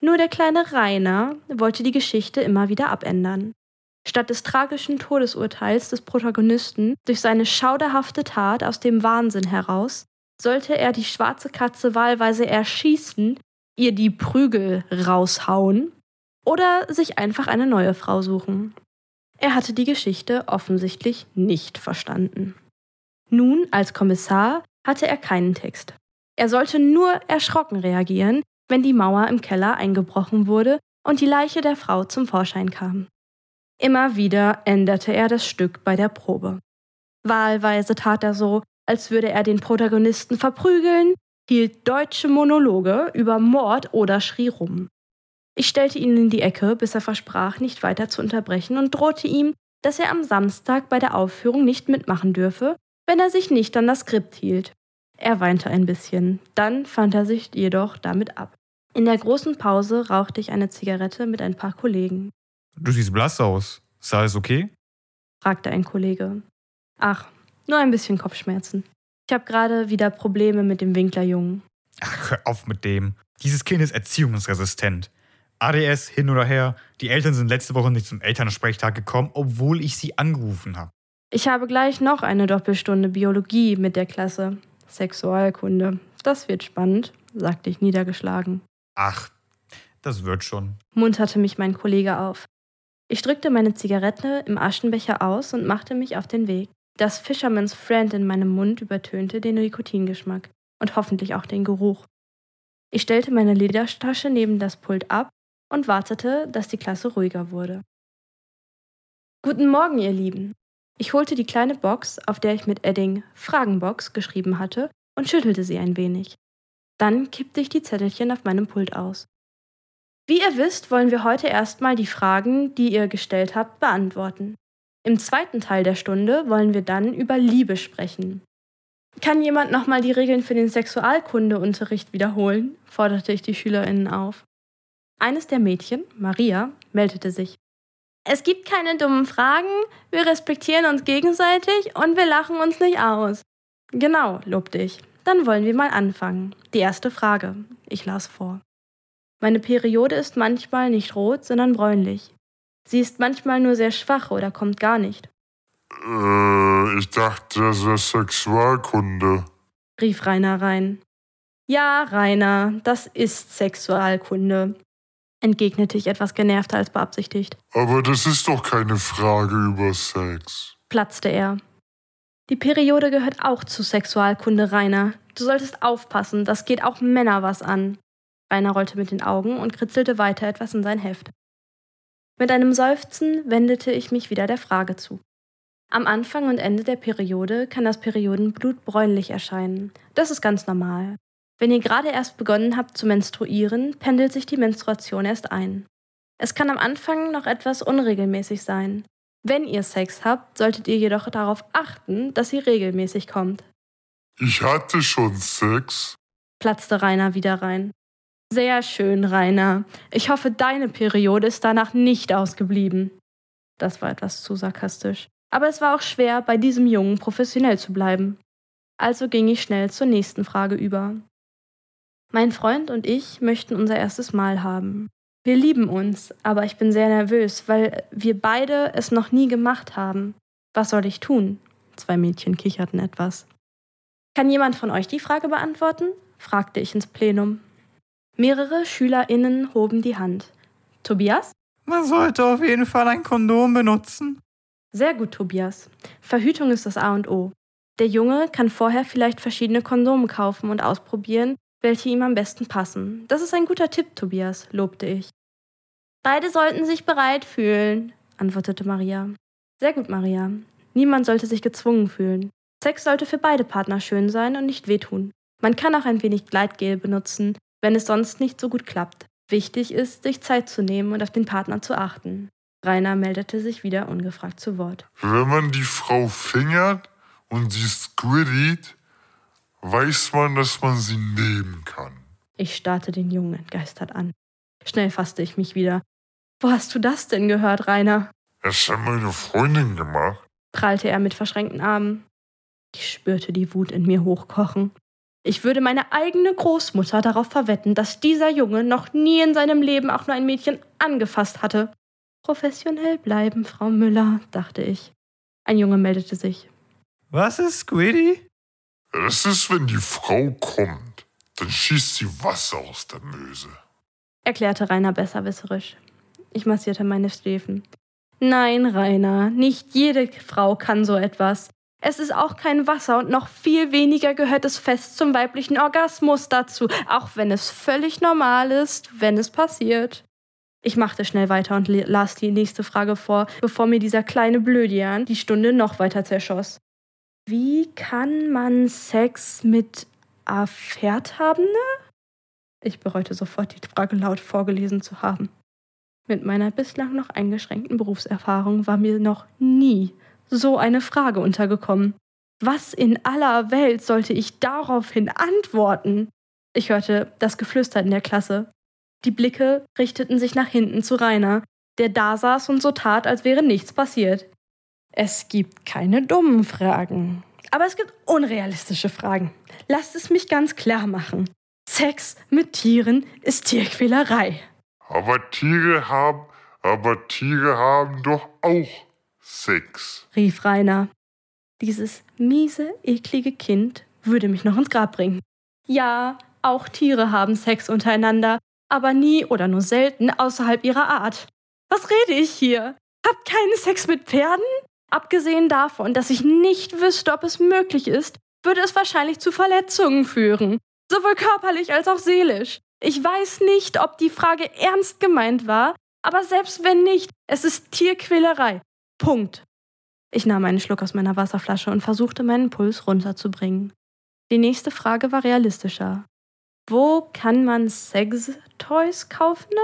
Nur 0.03 0.17
der 0.17 0.27
kleine 0.27 0.71
Rainer 0.71 1.35
wollte 1.47 1.83
die 1.83 1.91
Geschichte 1.91 2.41
immer 2.41 2.69
wieder 2.69 2.89
abändern. 2.89 3.53
Statt 4.07 4.29
des 4.29 4.43
tragischen 4.43 4.97
Todesurteils 4.97 5.89
des 5.89 6.01
Protagonisten 6.01 6.95
durch 7.05 7.21
seine 7.21 7.45
schauderhafte 7.45 8.23
Tat 8.23 8.63
aus 8.63 8.79
dem 8.79 9.03
Wahnsinn 9.03 9.47
heraus, 9.47 10.05
sollte 10.41 10.75
er 10.75 10.91
die 10.91 11.03
schwarze 11.03 11.49
Katze 11.49 11.93
wahlweise 11.93 12.47
erschießen, 12.47 13.39
ihr 13.77 13.91
die 13.91 14.09
Prügel 14.09 14.83
raushauen 14.91 15.91
oder 16.45 16.91
sich 16.91 17.19
einfach 17.19 17.47
eine 17.47 17.67
neue 17.67 17.93
Frau 17.93 18.23
suchen. 18.23 18.73
Er 19.41 19.55
hatte 19.55 19.73
die 19.73 19.85
Geschichte 19.85 20.43
offensichtlich 20.47 21.25
nicht 21.33 21.79
verstanden. 21.79 22.53
Nun, 23.31 23.67
als 23.71 23.93
Kommissar, 23.93 24.63
hatte 24.85 25.07
er 25.07 25.17
keinen 25.17 25.55
Text. 25.55 25.95
Er 26.37 26.47
sollte 26.47 26.77
nur 26.77 27.09
erschrocken 27.27 27.77
reagieren, 27.77 28.43
wenn 28.69 28.83
die 28.83 28.93
Mauer 28.93 29.27
im 29.27 29.41
Keller 29.41 29.77
eingebrochen 29.77 30.45
wurde 30.45 30.79
und 31.03 31.21
die 31.21 31.25
Leiche 31.25 31.61
der 31.61 31.75
Frau 31.75 32.03
zum 32.03 32.27
Vorschein 32.27 32.69
kam. 32.69 33.07
Immer 33.81 34.15
wieder 34.15 34.61
änderte 34.65 35.11
er 35.11 35.27
das 35.27 35.45
Stück 35.45 35.83
bei 35.83 35.95
der 35.95 36.09
Probe. 36.09 36.59
Wahlweise 37.23 37.95
tat 37.95 38.23
er 38.23 38.35
so, 38.35 38.61
als 38.87 39.09
würde 39.09 39.29
er 39.29 39.41
den 39.41 39.59
Protagonisten 39.59 40.37
verprügeln, 40.37 41.15
hielt 41.49 41.87
deutsche 41.87 42.27
Monologe 42.27 43.09
über 43.15 43.39
Mord 43.39 43.91
oder 43.93 44.21
schrie 44.21 44.49
rum. 44.49 44.87
Ich 45.61 45.67
stellte 45.67 45.99
ihn 45.99 46.17
in 46.17 46.31
die 46.31 46.41
Ecke, 46.41 46.75
bis 46.75 46.95
er 46.95 47.01
versprach, 47.01 47.59
nicht 47.59 47.83
weiter 47.83 48.09
zu 48.09 48.19
unterbrechen 48.19 48.79
und 48.79 48.89
drohte 48.89 49.27
ihm, 49.27 49.53
dass 49.83 49.99
er 49.99 50.09
am 50.09 50.23
Samstag 50.23 50.89
bei 50.89 50.97
der 50.97 51.13
Aufführung 51.13 51.65
nicht 51.65 51.87
mitmachen 51.87 52.33
dürfe, 52.33 52.77
wenn 53.05 53.19
er 53.19 53.29
sich 53.29 53.51
nicht 53.51 53.77
an 53.77 53.85
das 53.85 53.99
Skript 53.99 54.33
hielt. 54.33 54.73
Er 55.19 55.39
weinte 55.39 55.69
ein 55.69 55.85
bisschen, 55.85 56.39
dann 56.55 56.87
fand 56.87 57.13
er 57.13 57.27
sich 57.27 57.51
jedoch 57.53 57.97
damit 57.97 58.39
ab. 58.39 58.55
In 58.95 59.05
der 59.05 59.15
großen 59.19 59.55
Pause 59.59 60.09
rauchte 60.09 60.41
ich 60.41 60.51
eine 60.51 60.69
Zigarette 60.69 61.27
mit 61.27 61.43
ein 61.43 61.53
paar 61.53 61.73
Kollegen. 61.73 62.31
Du 62.79 62.91
siehst 62.91 63.13
blass 63.13 63.39
aus. 63.39 63.83
Ist 64.01 64.15
alles 64.15 64.35
okay? 64.35 64.67
fragte 65.43 65.69
ein 65.69 65.83
Kollege. 65.83 66.41
Ach, 66.99 67.27
nur 67.67 67.77
ein 67.77 67.91
bisschen 67.91 68.17
Kopfschmerzen. 68.17 68.83
Ich 69.29 69.33
habe 69.35 69.45
gerade 69.45 69.89
wieder 69.89 70.09
Probleme 70.09 70.63
mit 70.63 70.81
dem 70.81 70.95
Winklerjungen. 70.95 71.61
Ach, 71.99 72.31
hör 72.31 72.41
auf 72.45 72.65
mit 72.65 72.83
dem. 72.83 73.13
Dieses 73.43 73.63
Kind 73.63 73.83
ist 73.83 73.91
erziehungsresistent. 73.91 75.11
ADS 75.61 76.09
hin 76.09 76.29
oder 76.29 76.43
her. 76.43 76.75
Die 77.01 77.09
Eltern 77.09 77.33
sind 77.33 77.47
letzte 77.47 77.75
Woche 77.75 77.91
nicht 77.91 78.07
zum 78.07 78.21
Elternsprechtag 78.21 78.95
gekommen, 78.95 79.29
obwohl 79.33 79.81
ich 79.81 79.95
sie 79.95 80.17
angerufen 80.17 80.77
habe. 80.77 80.91
Ich 81.31 81.47
habe 81.47 81.67
gleich 81.67 82.01
noch 82.01 82.23
eine 82.23 82.47
Doppelstunde 82.47 83.09
Biologie 83.09 83.75
mit 83.75 83.95
der 83.95 84.05
Klasse. 84.05 84.57
Sexualkunde. 84.87 85.99
Das 86.23 86.49
wird 86.49 86.63
spannend, 86.63 87.13
sagte 87.33 87.69
ich 87.69 87.79
niedergeschlagen. 87.79 88.61
Ach, 88.95 89.29
das 90.01 90.25
wird 90.25 90.43
schon, 90.43 90.75
munterte 90.93 91.39
mich 91.39 91.57
mein 91.57 91.73
Kollege 91.73 92.17
auf. 92.17 92.45
Ich 93.07 93.21
drückte 93.21 93.49
meine 93.49 93.73
Zigarette 93.73 94.43
im 94.47 94.57
Aschenbecher 94.57 95.21
aus 95.21 95.53
und 95.53 95.65
machte 95.65 95.95
mich 95.95 96.17
auf 96.17 96.27
den 96.27 96.47
Weg. 96.47 96.69
Das 96.97 97.19
Fisherman's 97.19 97.73
Friend 97.73 98.13
in 98.13 98.27
meinem 98.27 98.49
Mund 98.49 98.81
übertönte 98.81 99.41
den 99.41 99.55
Nikotingeschmack 99.55 100.49
und 100.79 100.95
hoffentlich 100.95 101.35
auch 101.35 101.45
den 101.45 101.63
Geruch. 101.63 102.05
Ich 102.93 103.03
stellte 103.03 103.31
meine 103.31 103.53
Ledertasche 103.53 104.29
neben 104.29 104.59
das 104.59 104.75
Pult 104.75 105.09
ab 105.09 105.29
und 105.71 105.87
wartete, 105.87 106.47
dass 106.51 106.67
die 106.67 106.77
Klasse 106.77 107.07
ruhiger 107.13 107.51
wurde. 107.51 107.81
Guten 109.43 109.67
Morgen, 109.67 109.97
ihr 109.97 110.11
Lieben. 110.11 110.53
Ich 110.99 111.13
holte 111.13 111.33
die 111.33 111.45
kleine 111.45 111.75
Box, 111.75 112.19
auf 112.27 112.39
der 112.39 112.53
ich 112.53 112.67
mit 112.67 112.85
Edding 112.85 113.23
Fragenbox 113.33 114.13
geschrieben 114.13 114.59
hatte, 114.59 114.91
und 115.17 115.29
schüttelte 115.29 115.63
sie 115.63 115.79
ein 115.79 115.97
wenig. 115.97 116.35
Dann 116.99 117.31
kippte 117.31 117.61
ich 117.61 117.69
die 117.69 117.81
Zettelchen 117.81 118.31
auf 118.31 118.43
meinem 118.43 118.67
Pult 118.67 118.95
aus. 118.95 119.25
Wie 120.27 120.39
ihr 120.39 120.57
wisst, 120.57 120.91
wollen 120.91 121.09
wir 121.09 121.23
heute 121.23 121.47
erstmal 121.47 121.95
die 121.95 122.05
Fragen, 122.05 122.75
die 122.75 122.93
ihr 122.93 123.07
gestellt 123.07 123.55
habt, 123.55 123.79
beantworten. 123.79 124.55
Im 125.03 125.17
zweiten 125.17 125.61
Teil 125.61 125.83
der 125.83 125.95
Stunde 125.95 126.47
wollen 126.47 126.73
wir 126.73 126.83
dann 126.83 127.13
über 127.13 127.37
Liebe 127.37 127.75
sprechen. 127.75 128.43
Kann 129.19 129.43
jemand 129.43 129.71
nochmal 129.71 130.01
die 130.01 130.11
Regeln 130.11 130.43
für 130.43 130.53
den 130.53 130.69
Sexualkundeunterricht 130.69 132.13
wiederholen? 132.13 132.77
forderte 132.85 133.31
ich 133.31 133.41
die 133.41 133.55
SchülerInnen 133.55 134.07
auf. 134.07 134.45
Eines 135.21 135.45
der 135.45 135.59
Mädchen, 135.59 136.03
Maria, 136.17 136.71
meldete 136.93 137.29
sich. 137.29 137.59
Es 138.23 138.41
gibt 138.41 138.67
keine 138.67 138.97
dummen 138.97 139.27
Fragen, 139.27 139.67
wir 140.09 140.25
respektieren 140.25 140.87
uns 140.87 141.03
gegenseitig 141.03 141.95
und 141.95 142.17
wir 142.17 142.25
lachen 142.25 142.57
uns 142.57 142.79
nicht 142.79 142.97
aus. 142.97 143.43
Genau, 143.91 144.39
lobte 144.45 144.79
ich. 144.79 144.97
Dann 145.23 145.45
wollen 145.45 145.63
wir 145.63 145.75
mal 145.75 145.89
anfangen. 145.89 146.55
Die 146.73 146.79
erste 146.79 147.11
Frage. 147.11 147.53
Ich 147.87 148.03
las 148.05 148.25
vor. 148.25 148.61
Meine 149.39 149.59
Periode 149.59 150.15
ist 150.15 150.37
manchmal 150.37 150.89
nicht 150.89 151.15
rot, 151.15 151.45
sondern 151.45 151.73
bräunlich. 151.73 152.33
Sie 152.87 152.99
ist 152.99 153.19
manchmal 153.19 153.59
nur 153.59 153.75
sehr 153.75 153.91
schwach 153.91 154.31
oder 154.31 154.49
kommt 154.49 154.79
gar 154.79 154.97
nicht. 154.97 155.29
Äh, 156.03 156.97
ich 156.97 157.09
dachte, 157.11 157.59
das 157.59 157.85
wäre 157.85 157.99
Sexualkunde, 157.99 159.45
rief 160.01 160.25
Rainer 160.25 160.59
rein. 160.59 160.99
Ja, 161.67 162.05
Rainer, 162.05 162.73
das 162.83 163.05
ist 163.05 163.55
Sexualkunde 163.55 164.75
entgegnete 165.41 165.97
ich 165.97 166.07
etwas 166.07 166.33
genervter 166.33 166.77
als 166.77 166.89
beabsichtigt. 166.89 167.57
Aber 167.73 168.01
das 168.01 168.25
ist 168.25 168.47
doch 168.47 168.63
keine 168.63 168.97
Frage 168.97 169.55
über 169.55 169.93
Sex, 169.93 170.77
platzte 170.89 171.29
er. 171.29 171.57
Die 172.49 172.55
Periode 172.55 173.11
gehört 173.11 173.43
auch 173.43 173.63
zu 173.63 173.83
Sexualkunde, 173.83 174.71
Rainer. 174.71 175.13
Du 175.35 175.43
solltest 175.43 175.83
aufpassen, 175.83 176.45
das 176.45 176.65
geht 176.65 176.83
auch 176.83 177.01
Männer 177.01 177.43
was 177.43 177.61
an. 177.61 177.97
Rainer 178.51 178.71
rollte 178.71 178.97
mit 178.97 179.11
den 179.11 179.21
Augen 179.21 179.57
und 179.57 179.73
kritzelte 179.73 180.17
weiter 180.17 180.47
etwas 180.47 180.73
in 180.73 180.83
sein 180.83 180.99
Heft. 180.99 181.31
Mit 182.37 182.51
einem 182.51 182.73
Seufzen 182.73 183.49
wendete 183.49 183.91
ich 183.91 184.11
mich 184.11 184.29
wieder 184.29 184.47
der 184.47 184.57
Frage 184.57 184.95
zu. 184.95 185.19
Am 185.89 186.07
Anfang 186.07 186.47
und 186.47 186.57
Ende 186.57 186.83
der 186.83 186.95
Periode 186.95 187.67
kann 187.67 187.85
das 187.85 187.99
Periodenblut 187.99 188.83
bräunlich 188.85 189.29
erscheinen. 189.29 189.91
Das 190.15 190.31
ist 190.31 190.41
ganz 190.41 190.65
normal. 190.67 191.17
Wenn 191.61 191.69
ihr 191.69 191.79
gerade 191.79 192.09
erst 192.09 192.37
begonnen 192.37 192.75
habt 192.75 192.97
zu 192.97 193.05
menstruieren, 193.05 193.95
pendelt 193.99 194.33
sich 194.33 194.47
die 194.47 194.57
Menstruation 194.57 195.25
erst 195.25 195.51
ein. 195.51 195.85
Es 196.39 196.55
kann 196.55 196.71
am 196.71 196.79
Anfang 196.79 197.31
noch 197.31 197.45
etwas 197.45 197.83
unregelmäßig 197.83 198.63
sein. 198.63 199.05
Wenn 199.43 199.67
ihr 199.67 199.83
Sex 199.83 200.25
habt, 200.25 200.57
solltet 200.57 200.87
ihr 200.87 200.97
jedoch 200.97 201.29
darauf 201.29 201.63
achten, 201.71 202.33
dass 202.33 202.49
sie 202.49 202.57
regelmäßig 202.57 203.27
kommt. 203.27 203.63
Ich 204.39 204.63
hatte 204.63 205.03
schon 205.03 205.35
Sex, 205.35 206.15
platzte 206.59 207.03
Rainer 207.03 207.35
wieder 207.35 207.61
rein. 207.61 207.91
Sehr 208.51 208.81
schön, 208.81 209.23
Rainer. 209.23 209.83
Ich 210.11 210.31
hoffe, 210.31 210.49
deine 210.49 210.89
Periode 210.89 211.45
ist 211.45 211.63
danach 211.63 211.93
nicht 211.93 212.33
ausgeblieben. 212.33 213.11
Das 213.79 214.01
war 214.01 214.09
etwas 214.09 214.41
zu 214.41 214.55
sarkastisch. 214.55 215.27
Aber 215.53 215.69
es 215.69 215.79
war 215.79 215.95
auch 215.95 216.01
schwer, 216.01 216.41
bei 216.41 216.57
diesem 216.57 216.87
Jungen 216.87 217.19
professionell 217.19 217.77
zu 217.77 217.93
bleiben. 217.93 218.39
Also 218.99 219.29
ging 219.29 219.47
ich 219.47 219.61
schnell 219.61 219.91
zur 219.91 220.07
nächsten 220.07 220.43
Frage 220.43 220.73
über. 220.73 221.21
Mein 222.31 222.53
Freund 222.53 222.89
und 222.89 223.05
ich 223.05 223.41
möchten 223.41 223.75
unser 223.75 223.97
erstes 223.97 224.31
Mal 224.31 224.63
haben. 224.63 225.09
Wir 225.43 225.55
lieben 225.55 225.89
uns, 225.89 226.33
aber 226.43 226.63
ich 226.63 226.77
bin 226.77 226.91
sehr 226.91 227.09
nervös, 227.09 227.67
weil 227.67 228.03
wir 228.11 228.39
beide 228.39 228.93
es 228.93 229.11
noch 229.11 229.31
nie 229.31 229.47
gemacht 229.47 229.97
haben. 229.97 230.35
Was 230.73 230.91
soll 230.91 231.05
ich 231.05 231.19
tun? 231.19 231.59
Zwei 231.97 232.15
Mädchen 232.15 232.55
kicherten 232.55 232.99
etwas. 232.99 233.47
Kann 234.33 234.49
jemand 234.49 234.75
von 234.75 234.91
euch 234.91 235.07
die 235.07 235.19
Frage 235.19 235.49
beantworten? 235.49 236.05
fragte 236.37 236.79
ich 236.79 236.95
ins 236.95 237.07
Plenum. 237.07 237.59
Mehrere 238.37 238.85
SchülerInnen 238.85 239.73
hoben 239.73 240.01
die 240.01 240.17
Hand. 240.17 240.53
Tobias? 241.03 241.51
Man 241.85 242.05
sollte 242.05 242.45
auf 242.45 242.63
jeden 242.63 242.85
Fall 242.85 243.07
ein 243.07 243.23
Kondom 243.23 243.73
benutzen. 243.73 244.39
Sehr 244.93 245.13
gut, 245.13 245.31
Tobias. 245.31 245.89
Verhütung 246.21 246.71
ist 246.71 246.85
das 246.85 246.97
A 246.97 247.13
und 247.13 247.27
O. 247.27 247.51
Der 247.99 248.07
Junge 248.07 248.47
kann 248.51 248.69
vorher 248.69 249.03
vielleicht 249.03 249.41
verschiedene 249.41 249.81
Kondome 249.81 250.27
kaufen 250.27 250.69
und 250.69 250.81
ausprobieren, 250.81 251.55
welche 251.81 252.09
ihm 252.09 252.21
am 252.21 252.35
besten 252.35 252.67
passen. 252.67 253.25
Das 253.27 253.41
ist 253.41 253.53
ein 253.53 253.65
guter 253.65 253.89
Tipp, 253.89 254.15
Tobias, 254.15 254.67
lobte 254.71 255.05
ich. 255.05 255.29
Beide 256.23 256.49
sollten 256.49 256.85
sich 256.85 257.05
bereit 257.05 257.45
fühlen, 257.45 258.13
antwortete 258.37 258.87
Maria. 258.87 259.29
Sehr 259.79 259.93
gut, 259.93 260.09
Maria. 260.09 260.51
Niemand 260.93 261.25
sollte 261.25 261.47
sich 261.47 261.61
gezwungen 261.61 262.07
fühlen. 262.07 262.51
Sex 262.83 263.03
sollte 263.03 263.25
für 263.25 263.37
beide 263.37 263.63
Partner 263.63 263.99
schön 263.99 264.29
sein 264.29 264.55
und 264.55 264.65
nicht 264.65 264.87
wehtun. 264.87 265.31
Man 265.61 265.75
kann 265.75 265.95
auch 265.95 266.05
ein 266.05 266.21
wenig 266.23 266.45
Gleitgel 266.45 266.97
benutzen, 266.97 267.57
wenn 267.81 267.95
es 267.95 268.05
sonst 268.05 268.39
nicht 268.39 268.59
so 268.59 268.69
gut 268.69 268.85
klappt. 268.85 269.25
Wichtig 269.49 269.93
ist, 269.93 270.23
sich 270.23 270.41
Zeit 270.41 270.69
zu 270.69 270.81
nehmen 270.81 271.11
und 271.11 271.21
auf 271.21 271.29
den 271.29 271.45
Partner 271.45 271.81
zu 271.81 271.97
achten. 271.97 272.49
Rainer 272.85 273.15
meldete 273.15 273.59
sich 273.59 273.83
wieder 273.83 274.09
ungefragt 274.09 274.59
zu 274.59 274.77
Wort. 274.77 275.05
Wenn 275.21 275.47
man 275.47 275.71
die 275.71 275.83
Frau 275.83 276.27
fingert 276.27 277.09
und 277.49 277.71
sie 277.71 277.87
squirtet, 277.87 278.95
weiß 279.81 280.33
man, 280.33 280.55
dass 280.55 280.81
man 280.81 280.97
sie 280.97 281.17
nehmen 281.17 281.83
kann. 281.85 282.17
Ich 282.57 282.75
starrte 282.75 283.11
den 283.11 283.31
Jungen 283.31 283.55
entgeistert 283.55 284.15
an. 284.15 284.31
Schnell 284.85 285.09
fasste 285.09 285.41
ich 285.41 285.57
mich 285.57 285.75
wieder. 285.75 286.01
Wo 286.61 286.69
hast 286.69 286.93
du 286.93 286.99
das 286.99 287.27
denn 287.27 287.47
gehört, 287.47 287.87
Rainer? 287.87 288.31
Das 288.61 288.87
hat 288.89 288.99
meine 288.99 289.31
Freundin 289.31 289.95
gemacht, 289.95 290.45
prallte 290.71 291.09
er 291.09 291.19
mit 291.19 291.33
verschränkten 291.33 291.81
Armen. 291.81 292.25
Ich 292.93 293.11
spürte 293.11 293.51
die 293.51 293.73
Wut 293.73 293.91
in 293.91 294.05
mir 294.05 294.23
hochkochen. 294.23 294.91
Ich 295.43 295.63
würde 295.63 295.81
meine 295.81 296.11
eigene 296.11 296.53
Großmutter 296.53 297.21
darauf 297.21 297.47
verwetten, 297.47 297.95
dass 297.95 298.19
dieser 298.19 298.51
Junge 298.51 298.83
noch 298.83 299.13
nie 299.13 299.41
in 299.41 299.55
seinem 299.55 299.81
Leben 299.81 300.11
auch 300.11 300.27
nur 300.27 300.35
ein 300.35 300.45
Mädchen 300.45 300.77
angefasst 300.99 301.63
hatte. 301.63 301.91
Professionell 302.43 303.17
bleiben, 303.17 303.65
Frau 303.65 303.89
Müller, 303.89 304.39
dachte 304.51 304.83
ich. 304.83 305.13
Ein 305.63 305.79
Junge 305.79 305.97
meldete 305.97 306.35
sich. 306.35 306.69
Was 307.29 307.59
ist 307.59 307.79
Squiddy? 307.79 308.45
Es 309.13 309.45
ist, 309.45 309.69
wenn 309.69 309.87
die 309.87 309.97
Frau 309.97 310.51
kommt, 310.51 311.25
dann 311.57 311.69
schießt 311.69 312.15
sie 312.15 312.43
Wasser 312.43 312.77
aus 312.77 313.07
der 313.07 313.19
Möse. 313.19 313.67
erklärte 314.43 314.89
Rainer 314.89 315.11
besserwisserisch. 315.11 315.97
Ich 316.53 316.65
massierte 316.65 317.03
meine 317.03 317.29
Schläfen. 317.29 317.83
Nein, 318.39 318.85
Rainer, 318.85 319.49
nicht 319.49 319.93
jede 319.93 320.27
Frau 320.27 320.75
kann 320.75 321.05
so 321.05 321.15
etwas. 321.15 321.69
Es 322.01 322.19
ist 322.19 322.33
auch 322.33 322.55
kein 322.55 322.87
Wasser 322.87 323.19
und 323.19 323.29
noch 323.29 323.47
viel 323.47 323.91
weniger 323.91 324.33
gehört 324.33 324.65
es 324.65 324.77
fest 324.77 325.17
zum 325.17 325.33
weiblichen 325.33 325.77
Orgasmus 325.77 326.49
dazu, 326.49 326.87
auch 327.07 327.29
wenn 327.35 327.51
es 327.51 327.69
völlig 327.69 328.21
normal 328.21 328.71
ist, 328.71 329.09
wenn 329.19 329.37
es 329.37 329.51
passiert. 329.51 330.23
Ich 330.83 330.97
machte 330.97 331.25
schnell 331.25 331.49
weiter 331.49 331.75
und 331.75 331.87
las 331.87 332.33
die 332.33 332.49
nächste 332.49 332.83
Frage 332.83 333.15
vor, 333.15 333.45
bevor 333.59 333.85
mir 333.85 333.99
dieser 333.99 334.23
kleine 334.23 334.59
Blödian 334.59 335.25
die 335.25 335.35
Stunde 335.35 335.73
noch 335.73 335.99
weiter 335.99 336.25
zerschoss. 336.25 336.79
Wie 337.51 337.87
kann 337.95 338.49
man 338.49 338.87
Sex 338.87 339.65
mit 339.65 340.07
Affärt-Habende? 340.45 341.67
Ich 342.81 343.01
bereute 343.01 343.33
sofort, 343.33 343.75
die 343.75 343.85
Frage 343.89 344.15
laut 344.15 344.39
vorgelesen 344.39 345.01
zu 345.01 345.21
haben. 345.21 345.49
Mit 346.29 346.45
meiner 346.45 346.71
bislang 346.71 347.13
noch 347.13 347.29
eingeschränkten 347.29 347.97
Berufserfahrung 347.97 348.87
war 348.87 348.95
mir 348.95 349.19
noch 349.19 349.47
nie 349.59 350.13
so 350.49 350.77
eine 350.77 351.01
Frage 351.01 351.41
untergekommen. 351.41 352.13
Was 352.63 352.93
in 352.93 353.19
aller 353.25 353.69
Welt 353.69 354.01
sollte 354.01 354.31
ich 354.31 354.59
daraufhin 354.59 355.27
antworten? 355.27 356.29
Ich 356.73 356.89
hörte 356.89 357.33
das 357.39 357.57
Geflüster 357.57 357.99
in 357.99 358.11
der 358.11 358.21
Klasse. 358.21 358.71
Die 359.25 359.31
Blicke 359.31 359.83
richteten 359.99 360.39
sich 360.39 360.55
nach 360.55 360.67
hinten 360.67 361.03
zu 361.03 361.15
Rainer, 361.15 361.65
der 361.97 362.07
da 362.07 362.37
saß 362.37 362.69
und 362.69 362.81
so 362.81 362.93
tat, 362.93 363.27
als 363.27 363.43
wäre 363.43 363.61
nichts 363.61 363.91
passiert. 363.91 364.45
Es 365.11 365.47
gibt 365.47 365.85
keine 365.85 366.25
dummen 366.25 366.63
Fragen. 366.63 367.43
Aber 367.71 367.85
es 367.85 367.95
gibt 367.95 368.13
unrealistische 368.25 369.09
Fragen. 369.09 369.53
Lasst 369.87 370.15
es 370.15 370.29
mich 370.29 370.47
ganz 370.47 370.75
klar 370.75 371.07
machen. 371.07 371.49
Sex 371.89 372.35
mit 372.49 372.73
Tieren 372.73 373.25
ist 373.41 373.65
Tierquälerei. 373.65 374.61
Aber 375.07 375.49
Tiere 375.51 376.07
haben, 376.07 376.45
aber 376.81 377.27
Tiere 377.27 377.77
haben 377.77 378.23
doch 378.23 378.47
auch 378.61 378.87
Sex. 379.39 380.27
rief 380.35 380.63
Rainer. 380.63 381.09
Dieses 381.81 382.23
miese, 382.37 382.93
eklige 383.03 383.51
Kind 383.51 384.05
würde 384.23 384.47
mich 384.47 384.63
noch 384.63 384.77
ins 384.77 384.89
Grab 384.89 385.13
bringen. 385.13 385.41
Ja, 385.87 386.37
auch 386.61 386.87
Tiere 386.87 387.31
haben 387.31 387.55
Sex 387.55 387.89
untereinander, 387.89 388.59
aber 388.87 389.13
nie 389.13 389.45
oder 389.45 389.67
nur 389.67 389.81
selten 389.81 390.29
außerhalb 390.29 390.83
ihrer 390.83 391.09
Art. 391.09 391.47
Was 391.89 392.09
rede 392.09 392.39
ich 392.39 392.51
hier? 392.51 392.95
Habt 393.27 393.45
keinen 393.49 393.75
Sex 393.77 394.07
mit 394.07 394.23
Pferden? 394.25 394.63
Abgesehen 395.11 395.67
davon, 395.69 396.13
dass 396.13 396.29
ich 396.29 396.43
nicht 396.43 397.01
wüsste, 397.01 397.33
ob 397.33 397.43
es 397.43 397.59
möglich 397.59 398.07
ist, 398.07 398.39
würde 398.63 398.81
es 398.81 398.95
wahrscheinlich 398.95 399.39
zu 399.39 399.51
Verletzungen 399.51 400.25
führen, 400.25 400.79
sowohl 401.11 401.35
körperlich 401.35 401.93
als 401.93 402.07
auch 402.07 402.17
seelisch. 402.17 402.79
Ich 403.03 403.21
weiß 403.23 403.61
nicht, 403.61 403.99
ob 403.99 404.17
die 404.17 404.29
Frage 404.29 404.73
ernst 404.75 405.19
gemeint 405.19 405.67
war, 405.67 405.95
aber 406.23 406.43
selbst 406.43 406.83
wenn 406.83 407.03
nicht, 407.03 407.31
es 407.47 407.65
ist 407.65 407.91
Tierquälerei. 407.91 408.81
Punkt. 409.17 409.63
Ich 410.33 410.45
nahm 410.45 410.63
einen 410.63 410.79
Schluck 410.79 411.01
aus 411.01 411.13
meiner 411.13 411.35
Wasserflasche 411.35 411.91
und 411.91 412.01
versuchte 412.01 412.43
meinen 412.43 412.69
Puls 412.69 413.05
runterzubringen. 413.05 413.91
Die 414.51 414.57
nächste 414.57 414.91
Frage 414.91 415.31
war 415.31 415.43
realistischer. 415.43 416.25
Wo 416.89 417.29
kann 417.33 417.65
man 417.65 417.89
Sex-Toys 417.89 419.29
kaufen? 419.29 419.75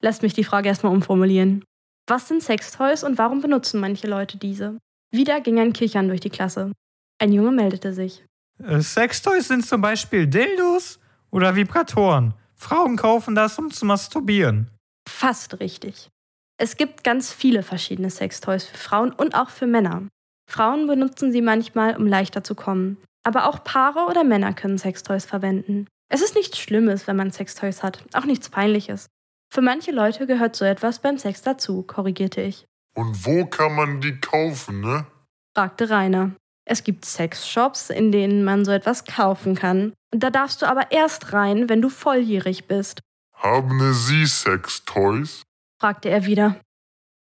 Lasst 0.00 0.22
mich 0.22 0.34
die 0.34 0.44
Frage 0.44 0.68
erstmal 0.68 0.92
umformulieren. 0.92 1.64
Was 2.12 2.28
sind 2.28 2.42
Sextoys 2.42 3.04
und 3.04 3.16
warum 3.16 3.40
benutzen 3.40 3.80
manche 3.80 4.06
Leute 4.06 4.36
diese? 4.36 4.76
Wieder 5.12 5.40
ging 5.40 5.58
ein 5.58 5.72
Kichern 5.72 6.08
durch 6.08 6.20
die 6.20 6.28
Klasse. 6.28 6.70
Ein 7.18 7.32
Junge 7.32 7.52
meldete 7.52 7.94
sich. 7.94 8.22
Äh, 8.62 8.82
Sextoys 8.82 9.48
sind 9.48 9.64
zum 9.64 9.80
Beispiel 9.80 10.26
Dildos 10.26 11.00
oder 11.30 11.56
Vibratoren. 11.56 12.34
Frauen 12.54 12.98
kaufen 12.98 13.34
das, 13.34 13.58
um 13.58 13.70
zu 13.70 13.86
masturbieren. 13.86 14.70
Fast 15.08 15.58
richtig. 15.58 16.10
Es 16.58 16.76
gibt 16.76 17.02
ganz 17.02 17.32
viele 17.32 17.62
verschiedene 17.62 18.10
Sextoys 18.10 18.66
für 18.66 18.76
Frauen 18.76 19.12
und 19.12 19.34
auch 19.34 19.48
für 19.48 19.66
Männer. 19.66 20.06
Frauen 20.50 20.86
benutzen 20.86 21.32
sie 21.32 21.40
manchmal, 21.40 21.96
um 21.96 22.06
leichter 22.06 22.44
zu 22.44 22.54
kommen. 22.54 22.98
Aber 23.24 23.48
auch 23.48 23.64
Paare 23.64 24.00
oder 24.10 24.22
Männer 24.22 24.52
können 24.52 24.76
Sextoys 24.76 25.24
verwenden. 25.24 25.86
Es 26.10 26.20
ist 26.20 26.34
nichts 26.34 26.58
Schlimmes, 26.58 27.06
wenn 27.06 27.16
man 27.16 27.30
Sextoys 27.30 27.82
hat, 27.82 28.04
auch 28.12 28.26
nichts 28.26 28.50
Peinliches. 28.50 29.06
Für 29.52 29.60
manche 29.60 29.90
Leute 29.90 30.26
gehört 30.26 30.56
so 30.56 30.64
etwas 30.64 31.00
beim 31.00 31.18
Sex 31.18 31.42
dazu, 31.42 31.82
korrigierte 31.82 32.40
ich. 32.40 32.64
Und 32.94 33.26
wo 33.26 33.44
kann 33.44 33.74
man 33.74 34.00
die 34.00 34.18
kaufen, 34.18 34.80
ne? 34.80 35.06
fragte 35.54 35.90
Rainer. 35.90 36.30
Es 36.64 36.84
gibt 36.84 37.04
Sexshops, 37.04 37.90
in 37.90 38.12
denen 38.12 38.44
man 38.44 38.64
so 38.64 38.72
etwas 38.72 39.04
kaufen 39.04 39.54
kann. 39.54 39.92
Da 40.10 40.30
darfst 40.30 40.62
du 40.62 40.66
aber 40.66 40.90
erst 40.90 41.34
rein, 41.34 41.68
wenn 41.68 41.82
du 41.82 41.90
volljährig 41.90 42.66
bist, 42.66 43.00
Haben 43.34 43.92
Sie 43.92 44.24
Sex-Toys? 44.24 45.42
fragte 45.78 46.08
er 46.08 46.24
wieder. 46.24 46.58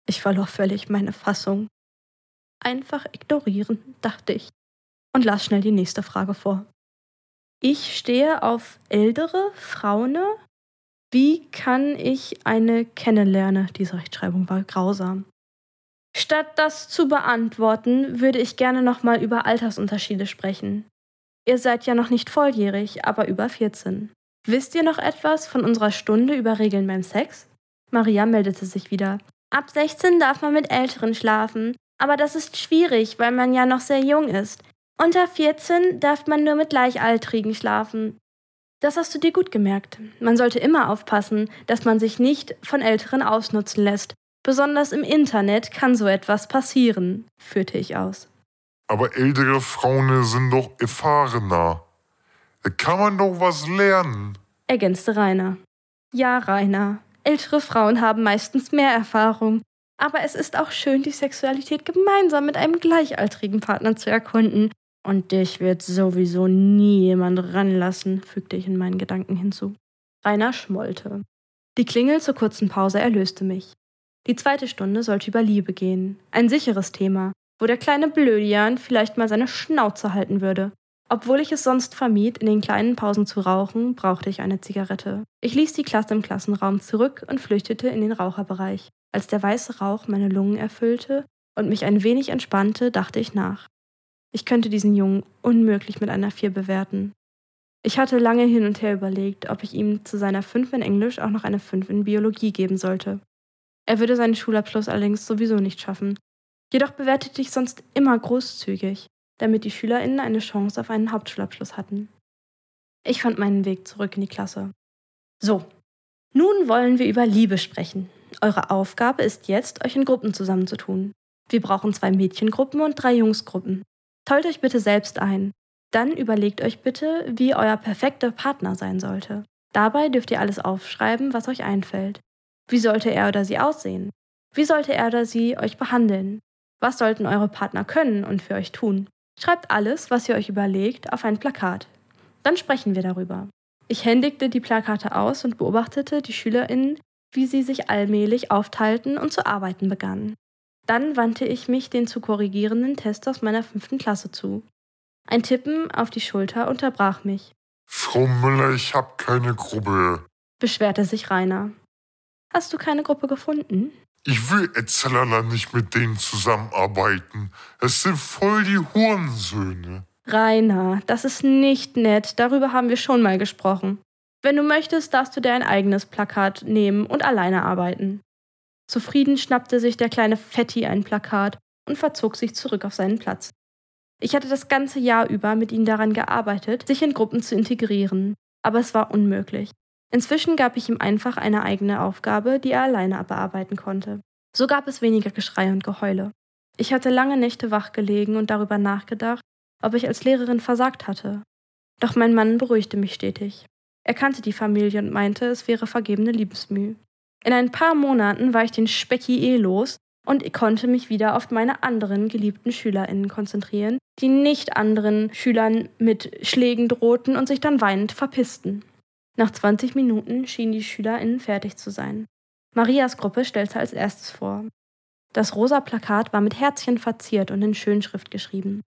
Ich 0.07 0.21
verlor 0.21 0.47
völlig 0.47 0.87
meine 0.87 1.11
Fassung. 1.11 1.67
Einfach 2.63 3.05
ignorieren, 3.11 3.95
dachte 3.99 4.31
ich, 4.31 4.47
und 5.13 5.25
las 5.25 5.43
schnell 5.43 5.61
die 5.61 5.71
nächste 5.71 6.01
Frage 6.01 6.33
vor. 6.33 6.65
Ich 7.61 7.97
stehe 7.97 8.41
auf 8.41 8.79
ältere 8.87 9.51
Frauen. 9.55 10.17
Wie 11.15 11.47
kann 11.51 11.95
ich 11.97 12.45
eine 12.45 12.83
kennenlernen? 12.83 13.69
Diese 13.77 13.95
Rechtschreibung 13.95 14.49
war 14.49 14.63
grausam. 14.63 15.23
Statt 16.13 16.47
das 16.57 16.89
zu 16.89 17.07
beantworten, 17.07 18.19
würde 18.19 18.39
ich 18.39 18.57
gerne 18.57 18.81
nochmal 18.81 19.23
über 19.23 19.45
Altersunterschiede 19.45 20.25
sprechen. 20.25 20.83
Ihr 21.47 21.57
seid 21.57 21.85
ja 21.85 21.95
noch 21.95 22.09
nicht 22.09 22.29
volljährig, 22.29 23.05
aber 23.05 23.29
über 23.29 23.47
14. 23.47 24.11
Wisst 24.45 24.75
ihr 24.75 24.83
noch 24.83 24.97
etwas 24.97 25.47
von 25.47 25.63
unserer 25.63 25.91
Stunde 25.91 26.35
über 26.35 26.59
Regeln 26.59 26.85
beim 26.85 27.01
Sex? 27.01 27.47
Maria 27.91 28.25
meldete 28.25 28.65
sich 28.65 28.91
wieder. 28.91 29.19
Ab 29.55 29.69
16 29.69 30.19
darf 30.19 30.41
man 30.41 30.51
mit 30.51 30.69
Älteren 30.69 31.15
schlafen, 31.15 31.77
aber 31.97 32.17
das 32.17 32.35
ist 32.35 32.57
schwierig, 32.57 33.19
weil 33.19 33.31
man 33.31 33.53
ja 33.53 33.65
noch 33.65 33.79
sehr 33.79 34.01
jung 34.01 34.27
ist. 34.27 34.61
Unter 35.01 35.29
14 35.29 36.01
darf 36.01 36.27
man 36.27 36.43
nur 36.43 36.55
mit 36.55 36.71
Gleichaltrigen 36.71 37.55
schlafen. 37.55 38.17
Das 38.85 38.97
hast 38.97 39.15
du 39.15 39.17
dir 39.17 39.31
gut 39.31 39.51
gemerkt. 39.51 39.97
Man 40.19 40.37
sollte 40.37 40.59
immer 40.59 40.91
aufpassen, 40.91 41.49
dass 41.65 41.85
man 41.85 41.99
sich 41.99 42.19
nicht 42.19 42.55
von 42.61 42.83
Älteren 42.83 43.23
ausnutzen 43.23 43.83
lässt. 43.83 44.13
Besonders 44.43 44.91
im 44.91 45.01
Internet 45.01 45.71
kann 45.71 45.95
so 45.95 46.05
etwas 46.05 46.47
passieren, 46.47 47.25
führte 47.41 47.79
ich 47.79 47.97
aus. 47.97 48.29
Aber 48.87 49.17
ältere 49.17 49.59
Frauen 49.59 50.23
sind 50.23 50.51
doch 50.51 50.69
erfahrener. 50.77 51.83
Da 52.61 52.69
kann 52.69 52.99
man 52.99 53.17
doch 53.17 53.39
was 53.39 53.67
lernen. 53.67 54.37
ergänzte 54.67 55.15
Rainer. 55.15 55.57
Ja, 56.13 56.37
Rainer. 56.37 56.99
Ältere 57.23 57.61
Frauen 57.61 58.01
haben 58.01 58.21
meistens 58.21 58.71
mehr 58.71 58.91
Erfahrung. 58.91 59.63
Aber 59.97 60.21
es 60.21 60.35
ist 60.35 60.59
auch 60.59 60.69
schön, 60.69 61.01
die 61.01 61.09
Sexualität 61.09 61.85
gemeinsam 61.85 62.45
mit 62.45 62.55
einem 62.55 62.79
gleichaltrigen 62.79 63.61
Partner 63.61 63.95
zu 63.95 64.11
erkunden. 64.11 64.69
Und 65.05 65.31
dich 65.31 65.59
wird 65.59 65.83
sowieso 65.83 66.47
nie 66.47 67.01
jemand 67.01 67.53
ranlassen, 67.53 68.21
fügte 68.21 68.55
ich 68.55 68.65
in 68.65 68.75
meinen 68.75 68.97
Gedanken 68.97 69.35
hinzu. 69.35 69.75
Rainer 70.25 70.51
schmollte. 70.51 71.21
Die 71.77 71.85
Klingel 71.85 72.21
zur 72.21 72.33
kurzen 72.33 72.69
Pause 72.69 72.99
erlöste 72.99 73.43
mich. 73.43 73.73
Die 74.25 74.35
zweite 74.35 74.67
Stunde 74.67 75.03
sollte 75.03 75.29
über 75.29 75.43
Liebe 75.43 75.73
gehen. 75.73 76.17
Ein 76.31 76.49
sicheres 76.49 76.91
Thema, 76.91 77.33
wo 77.59 77.67
der 77.67 77.77
kleine 77.77 78.07
Blödian 78.07 78.79
vielleicht 78.79 79.17
mal 79.17 79.29
seine 79.29 79.47
Schnauze 79.47 80.15
halten 80.15 80.41
würde. 80.41 80.71
Obwohl 81.07 81.39
ich 81.39 81.51
es 81.51 81.63
sonst 81.63 81.93
vermied, 81.93 82.39
in 82.39 82.47
den 82.47 82.61
kleinen 82.61 82.95
Pausen 82.95 83.27
zu 83.27 83.41
rauchen, 83.41 83.93
brauchte 83.93 84.31
ich 84.31 84.41
eine 84.41 84.59
Zigarette. 84.61 85.23
Ich 85.41 85.53
ließ 85.53 85.73
die 85.73 85.83
Klasse 85.83 86.15
im 86.15 86.23
Klassenraum 86.23 86.81
zurück 86.81 87.23
und 87.29 87.39
flüchtete 87.39 87.87
in 87.89 88.01
den 88.01 88.11
Raucherbereich. 88.11 88.89
Als 89.11 89.27
der 89.27 89.43
weiße 89.43 89.77
Rauch 89.77 90.07
meine 90.07 90.29
Lungen 90.29 90.57
erfüllte 90.57 91.25
und 91.55 91.69
mich 91.69 91.85
ein 91.85 92.01
wenig 92.01 92.29
entspannte, 92.29 92.89
dachte 92.89 93.19
ich 93.19 93.35
nach. 93.35 93.67
Ich 94.35 94.43
könnte 94.43 94.69
diesen 94.69 94.97
Jungen 94.97 95.23
unmöglich 95.41 96.01
mit 96.01 96.09
einer 96.09 96.29
Vier 96.29 96.49
bewerten. 96.49 97.13
Ich 97.85 97.97
hatte 97.97 98.17
lange 98.17 98.43
hin 98.43 98.65
und 98.65 98.81
her 98.81 98.93
überlegt, 98.93 99.49
ob 99.49 99.63
ich 99.63 99.73
ihm 99.73 100.03
zu 100.03 100.17
seiner 100.17 100.43
Fünf 100.43 100.73
in 100.73 100.81
Englisch 100.81 101.19
auch 101.19 101.29
noch 101.29 101.45
eine 101.45 101.57
Fünf 101.57 101.89
in 101.89 102.03
Biologie 102.03 102.51
geben 102.51 102.75
sollte. 102.75 103.21
Er 103.85 103.99
würde 103.99 104.17
seinen 104.17 104.35
Schulabschluss 104.35 104.89
allerdings 104.89 105.25
sowieso 105.25 105.55
nicht 105.55 105.79
schaffen. 105.79 106.19
Jedoch 106.73 106.91
bewertete 106.91 107.41
ich 107.41 107.49
sonst 107.49 107.81
immer 107.93 108.19
großzügig, 108.19 109.07
damit 109.37 109.63
die 109.63 109.71
SchülerInnen 109.71 110.19
eine 110.19 110.39
Chance 110.39 110.81
auf 110.81 110.89
einen 110.89 111.13
Hauptschulabschluss 111.13 111.77
hatten. 111.77 112.09
Ich 113.07 113.21
fand 113.21 113.39
meinen 113.39 113.63
Weg 113.63 113.87
zurück 113.87 114.17
in 114.17 114.21
die 114.21 114.27
Klasse. 114.27 114.71
So, 115.41 115.63
nun 116.33 116.67
wollen 116.67 116.99
wir 116.99 117.07
über 117.07 117.25
Liebe 117.25 117.57
sprechen. 117.57 118.09
Eure 118.41 118.69
Aufgabe 118.69 119.23
ist 119.23 119.47
jetzt, 119.47 119.85
euch 119.85 119.95
in 119.95 120.03
Gruppen 120.03 120.33
zusammenzutun. 120.33 121.13
Wir 121.47 121.61
brauchen 121.61 121.93
zwei 121.93 122.11
Mädchengruppen 122.11 122.81
und 122.81 122.95
drei 122.95 123.13
Jungsgruppen. 123.13 123.83
Tollt 124.25 124.45
euch 124.45 124.59
bitte 124.59 124.79
selbst 124.79 125.19
ein. 125.19 125.51
Dann 125.91 126.11
überlegt 126.11 126.61
euch 126.61 126.81
bitte, 126.81 127.25
wie 127.29 127.55
euer 127.55 127.77
perfekter 127.77 128.31
Partner 128.31 128.75
sein 128.75 128.99
sollte. 128.99 129.45
Dabei 129.71 130.09
dürft 130.09 130.31
ihr 130.31 130.39
alles 130.39 130.59
aufschreiben, 130.59 131.33
was 131.33 131.47
euch 131.47 131.63
einfällt. 131.63 132.19
Wie 132.67 132.79
sollte 132.79 133.11
er 133.11 133.27
oder 133.27 133.45
sie 133.45 133.59
aussehen? 133.59 134.09
Wie 134.53 134.65
sollte 134.65 134.93
er 134.93 135.07
oder 135.07 135.25
sie 135.25 135.57
euch 135.57 135.77
behandeln? 135.77 136.39
Was 136.81 136.97
sollten 136.97 137.25
eure 137.25 137.47
Partner 137.47 137.83
können 137.83 138.23
und 138.23 138.41
für 138.41 138.55
euch 138.55 138.71
tun? 138.71 139.09
Schreibt 139.39 139.69
alles, 139.69 140.11
was 140.11 140.27
ihr 140.27 140.35
euch 140.35 140.49
überlegt, 140.49 141.13
auf 141.13 141.25
ein 141.25 141.37
Plakat. 141.37 141.87
Dann 142.43 142.57
sprechen 142.57 142.95
wir 142.95 143.03
darüber. 143.03 143.49
Ich 143.87 144.05
händigte 144.05 144.49
die 144.49 144.61
Plakate 144.61 145.15
aus 145.15 145.45
und 145.45 145.57
beobachtete 145.57 146.21
die 146.21 146.33
SchülerInnen, 146.33 146.99
wie 147.33 147.45
sie 147.45 147.63
sich 147.63 147.89
allmählich 147.89 148.49
aufteilten 148.49 149.17
und 149.17 149.31
zu 149.33 149.45
arbeiten 149.45 149.89
begannen. 149.89 150.35
Dann 150.85 151.17
wandte 151.17 151.45
ich 151.45 151.67
mich 151.67 151.89
den 151.89 152.07
zu 152.07 152.21
korrigierenden 152.21 152.95
Test 152.95 153.27
aus 153.27 153.41
meiner 153.41 153.63
fünften 153.63 153.97
Klasse 153.97 154.31
zu. 154.31 154.63
Ein 155.27 155.43
Tippen 155.43 155.89
auf 155.91 156.09
die 156.09 156.21
Schulter 156.21 156.69
unterbrach 156.69 157.23
mich. 157.23 157.53
Frau 157.87 158.27
Müller, 158.27 158.73
ich 158.73 158.93
hab 158.93 159.17
keine 159.17 159.55
Gruppe. 159.55 160.25
Beschwerte 160.59 161.05
sich 161.05 161.31
Rainer. 161.31 161.71
Hast 162.53 162.71
du 162.73 162.77
keine 162.77 163.03
Gruppe 163.03 163.27
gefunden? 163.27 163.91
Ich 164.27 164.51
will 164.51 164.71
Etzalala 164.75 165.43
nicht 165.43 165.73
mit 165.73 165.93
denen 165.93 166.17
zusammenarbeiten. 166.17 167.51
Es 167.79 168.01
sind 168.03 168.17
voll 168.17 168.63
die 168.63 168.79
Hurensöhne. 168.79 170.03
Rainer, 170.25 171.01
das 171.05 171.25
ist 171.25 171.43
nicht 171.43 171.97
nett. 171.97 172.39
Darüber 172.39 172.71
haben 172.71 172.89
wir 172.89 172.97
schon 172.97 173.21
mal 173.21 173.37
gesprochen. 173.37 173.99
Wenn 174.41 174.55
du 174.55 174.63
möchtest, 174.63 175.13
darfst 175.13 175.35
du 175.35 175.41
dir 175.41 175.53
ein 175.53 175.63
eigenes 175.63 176.05
Plakat 176.05 176.63
nehmen 176.63 177.05
und 177.05 177.23
alleine 177.23 177.63
arbeiten. 177.63 178.21
Zufrieden 178.87 179.37
schnappte 179.37 179.79
sich 179.79 179.97
der 179.97 180.09
kleine 180.09 180.37
Fetti 180.37 180.85
ein 180.85 181.03
Plakat 181.03 181.57
und 181.87 181.97
verzog 181.97 182.35
sich 182.35 182.55
zurück 182.55 182.85
auf 182.85 182.93
seinen 182.93 183.19
Platz. 183.19 183.51
Ich 184.21 184.35
hatte 184.35 184.47
das 184.47 184.67
ganze 184.67 184.99
Jahr 184.99 185.29
über 185.29 185.55
mit 185.55 185.71
ihm 185.71 185.85
daran 185.85 186.13
gearbeitet, 186.13 186.87
sich 186.87 187.01
in 187.01 187.13
Gruppen 187.13 187.41
zu 187.41 187.55
integrieren, 187.55 188.35
aber 188.63 188.79
es 188.79 188.93
war 188.93 189.11
unmöglich. 189.11 189.71
Inzwischen 190.11 190.55
gab 190.55 190.77
ich 190.77 190.87
ihm 190.87 190.97
einfach 190.99 191.37
eine 191.37 191.63
eigene 191.63 192.01
Aufgabe, 192.01 192.59
die 192.59 192.71
er 192.71 192.83
alleine 192.83 193.21
bearbeiten 193.23 193.75
konnte. 193.75 194.21
So 194.55 194.67
gab 194.67 194.87
es 194.87 195.01
weniger 195.01 195.31
Geschrei 195.31 195.71
und 195.71 195.83
Geheule. 195.83 196.31
Ich 196.77 196.93
hatte 196.93 197.09
lange 197.09 197.37
Nächte 197.37 197.71
wach 197.71 197.91
gelegen 197.91 198.37
und 198.37 198.49
darüber 198.49 198.77
nachgedacht, 198.77 199.41
ob 199.81 199.93
ich 199.93 200.07
als 200.07 200.23
Lehrerin 200.23 200.59
versagt 200.59 201.07
hatte. 201.07 201.43
Doch 201.99 202.15
mein 202.15 202.33
Mann 202.33 202.57
beruhigte 202.57 202.97
mich 202.97 203.13
stetig. 203.13 203.65
Er 204.03 204.13
kannte 204.13 204.41
die 204.41 204.53
Familie 204.53 204.99
und 204.99 205.11
meinte, 205.11 205.45
es 205.47 205.67
wäre 205.67 205.87
vergebene 205.87 206.31
Liebesmüh. 206.31 206.95
In 207.45 207.53
ein 207.53 207.71
paar 207.71 207.93
Monaten 207.93 208.55
war 208.55 208.63
ich 208.63 208.71
den 208.71 208.87
Specki 208.87 209.39
eh 209.45 209.57
los 209.57 209.97
und 210.25 210.51
konnte 210.51 210.87
mich 210.87 211.09
wieder 211.09 211.35
auf 211.35 211.51
meine 211.51 211.83
anderen 211.83 212.27
geliebten 212.27 212.71
SchülerInnen 212.71 213.29
konzentrieren, 213.29 213.99
die 214.19 214.29
nicht 214.29 214.75
anderen 214.77 215.31
Schülern 215.31 215.89
mit 215.99 216.39
Schlägen 216.41 216.87
drohten 216.87 217.37
und 217.37 217.47
sich 217.47 217.59
dann 217.59 217.81
weinend 217.81 218.11
verpissten. 218.11 218.83
Nach 219.37 219.51
20 219.51 219.93
Minuten 219.93 220.47
schienen 220.47 220.71
die 220.71 220.83
SchülerInnen 220.83 221.39
fertig 221.39 221.77
zu 221.77 221.91
sein. 221.91 222.25
Marias 222.73 223.15
Gruppe 223.15 223.45
stellte 223.45 223.79
als 223.79 223.93
erstes 223.93 224.31
vor. 224.31 224.65
Das 225.33 225.55
rosa 225.55 225.81
Plakat 225.81 226.33
war 226.33 226.41
mit 226.41 226.59
Herzchen 226.59 226.97
verziert 226.97 227.51
und 227.51 227.61
in 227.61 227.75
Schönschrift 227.75 228.31
geschrieben. 228.31 228.81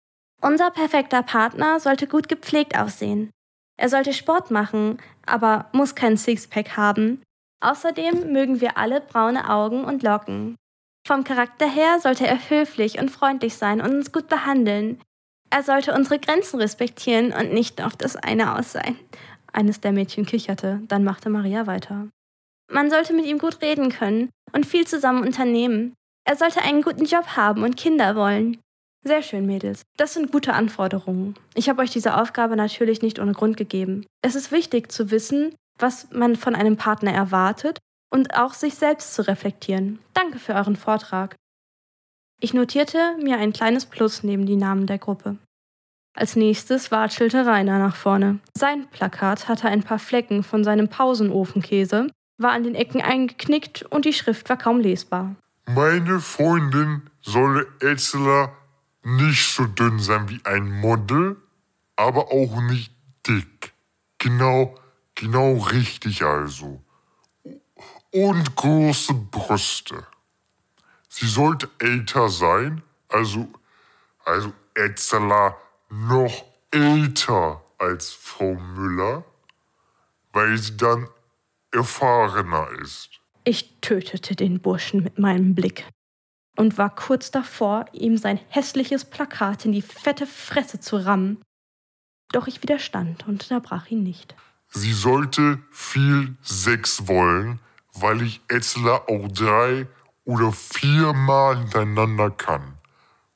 Unser 0.41 0.71
perfekter 0.71 1.23
Partner 1.23 1.81
sollte 1.81 2.07
gut 2.07 2.29
gepflegt 2.29 2.77
aussehen. 2.79 3.31
Er 3.77 3.89
sollte 3.89 4.13
Sport 4.13 4.49
machen, 4.49 4.99
aber 5.25 5.69
muss 5.73 5.95
kein 5.95 6.15
Sixpack 6.15 6.77
haben. 6.77 7.21
Außerdem 7.61 8.31
mögen 8.31 8.61
wir 8.61 8.77
alle 8.77 9.01
braune 9.01 9.49
Augen 9.49 9.83
und 9.83 10.03
Locken. 10.03 10.55
Vom 11.07 11.23
Charakter 11.23 11.69
her 11.69 11.99
sollte 11.99 12.25
er 12.25 12.49
höflich 12.49 12.99
und 12.99 13.11
freundlich 13.11 13.55
sein 13.55 13.81
und 13.81 13.93
uns 13.93 14.11
gut 14.11 14.27
behandeln. 14.27 14.99
Er 15.51 15.63
sollte 15.63 15.93
unsere 15.93 16.19
Grenzen 16.19 16.59
respektieren 16.59 17.31
und 17.31 17.53
nicht 17.53 17.81
auf 17.81 17.95
das 17.95 18.15
eine 18.15 18.57
aus 18.57 18.71
sein. 18.71 18.97
Eines 19.53 19.79
der 19.79 19.91
Mädchen 19.91 20.25
kicherte, 20.25 20.81
dann 20.87 21.03
machte 21.03 21.29
Maria 21.29 21.67
weiter. 21.67 22.07
Man 22.71 22.89
sollte 22.89 23.13
mit 23.13 23.25
ihm 23.25 23.37
gut 23.37 23.61
reden 23.61 23.89
können 23.89 24.29
und 24.51 24.65
viel 24.65 24.87
zusammen 24.87 25.23
unternehmen. 25.23 25.93
Er 26.27 26.35
sollte 26.35 26.61
einen 26.61 26.81
guten 26.81 27.05
Job 27.05 27.37
haben 27.37 27.63
und 27.63 27.77
Kinder 27.77 28.15
wollen. 28.15 28.57
Sehr 29.03 29.21
schön, 29.21 29.45
Mädels. 29.45 29.83
Das 29.97 30.15
sind 30.15 30.31
gute 30.31 30.53
Anforderungen. 30.53 31.35
Ich 31.53 31.69
habe 31.69 31.83
euch 31.83 31.91
diese 31.91 32.17
Aufgabe 32.19 32.55
natürlich 32.55 33.03
nicht 33.03 33.19
ohne 33.19 33.33
Grund 33.33 33.55
gegeben. 33.55 34.07
Es 34.23 34.33
ist 34.33 34.51
wichtig 34.51 34.91
zu 34.91 35.11
wissen, 35.11 35.53
was 35.77 36.09
man 36.11 36.35
von 36.35 36.55
einem 36.55 36.77
Partner 36.77 37.11
erwartet 37.11 37.79
und 38.09 38.35
auch 38.35 38.53
sich 38.53 38.75
selbst 38.75 39.13
zu 39.13 39.27
reflektieren. 39.27 39.99
Danke 40.13 40.39
für 40.39 40.53
euren 40.53 40.75
Vortrag. 40.75 41.35
Ich 42.39 42.53
notierte 42.53 43.17
mir 43.21 43.37
ein 43.37 43.53
kleines 43.53 43.85
Plus 43.85 44.23
neben 44.23 44.45
die 44.45 44.55
Namen 44.55 44.87
der 44.87 44.97
Gruppe. 44.97 45.37
Als 46.15 46.35
nächstes 46.35 46.91
watschelte 46.91 47.45
Rainer 47.45 47.77
nach 47.77 47.95
vorne. 47.95 48.39
Sein 48.57 48.87
Plakat 48.89 49.49
hatte 49.49 49.67
ein 49.67 49.83
paar 49.83 49.99
Flecken 49.99 50.43
von 50.43 50.63
seinem 50.63 50.87
Pausenofenkäse, 50.87 52.09
war 52.37 52.51
an 52.51 52.63
den 52.63 52.75
Ecken 52.75 53.01
eingeknickt 53.01 53.83
und 53.83 54.05
die 54.05 54.13
Schrift 54.13 54.47
war 54.49 54.57
kaum 54.57 54.79
lesbar. 54.79 55.35
Meine 55.67 56.19
Freundin 56.19 57.09
solle 57.21 57.67
Etzler 57.81 58.53
nicht 59.03 59.53
so 59.53 59.65
dünn 59.65 59.99
sein 59.99 60.29
wie 60.29 60.39
ein 60.45 60.69
Model, 60.79 61.37
aber 61.95 62.31
auch 62.31 62.61
nicht 62.61 62.93
dick. 63.27 63.73
Genau, 64.17 64.75
genau 65.15 65.53
richtig 65.57 66.23
also 66.23 66.81
und 68.11 68.55
große 68.55 69.13
Brüste. 69.13 70.05
Sie 71.09 71.27
sollte 71.27 71.69
älter 71.79 72.29
sein, 72.29 72.81
also, 73.09 73.47
also 74.23 74.53
Etzela 74.75 75.57
noch 75.89 76.45
älter 76.71 77.61
als 77.77 78.11
Frau 78.11 78.53
Müller, 78.53 79.25
weil 80.33 80.57
sie 80.57 80.77
dann 80.77 81.07
erfahrener 81.71 82.69
ist. 82.81 83.09
Ich 83.43 83.79
tötete 83.81 84.35
den 84.35 84.59
Burschen 84.59 85.03
mit 85.03 85.19
meinem 85.19 85.53
Blick 85.55 85.85
und 86.55 86.77
war 86.77 86.93
kurz 86.95 87.31
davor, 87.31 87.85
ihm 87.91 88.17
sein 88.17 88.39
hässliches 88.49 89.05
Plakat 89.05 89.65
in 89.65 89.71
die 89.71 89.81
fette 89.81 90.25
Fresse 90.25 90.79
zu 90.79 90.97
rammen. 90.97 91.41
Doch 92.31 92.47
ich 92.47 92.63
widerstand 92.63 93.27
und 93.27 93.43
unterbrach 93.43 93.87
ihn 93.87 94.03
nicht. 94.03 94.35
Sie 94.77 94.91
sollte 94.91 95.59
viel 95.71 96.35
Sex 96.41 97.07
wollen, 97.07 97.61
weil 97.93 98.21
ich 98.21 98.41
Etzler 98.49 99.07
auch 99.07 99.29
drei 99.29 99.87
oder 100.25 100.51
viermal 100.51 101.59
hintereinander 101.59 102.29
kann. 102.29 102.73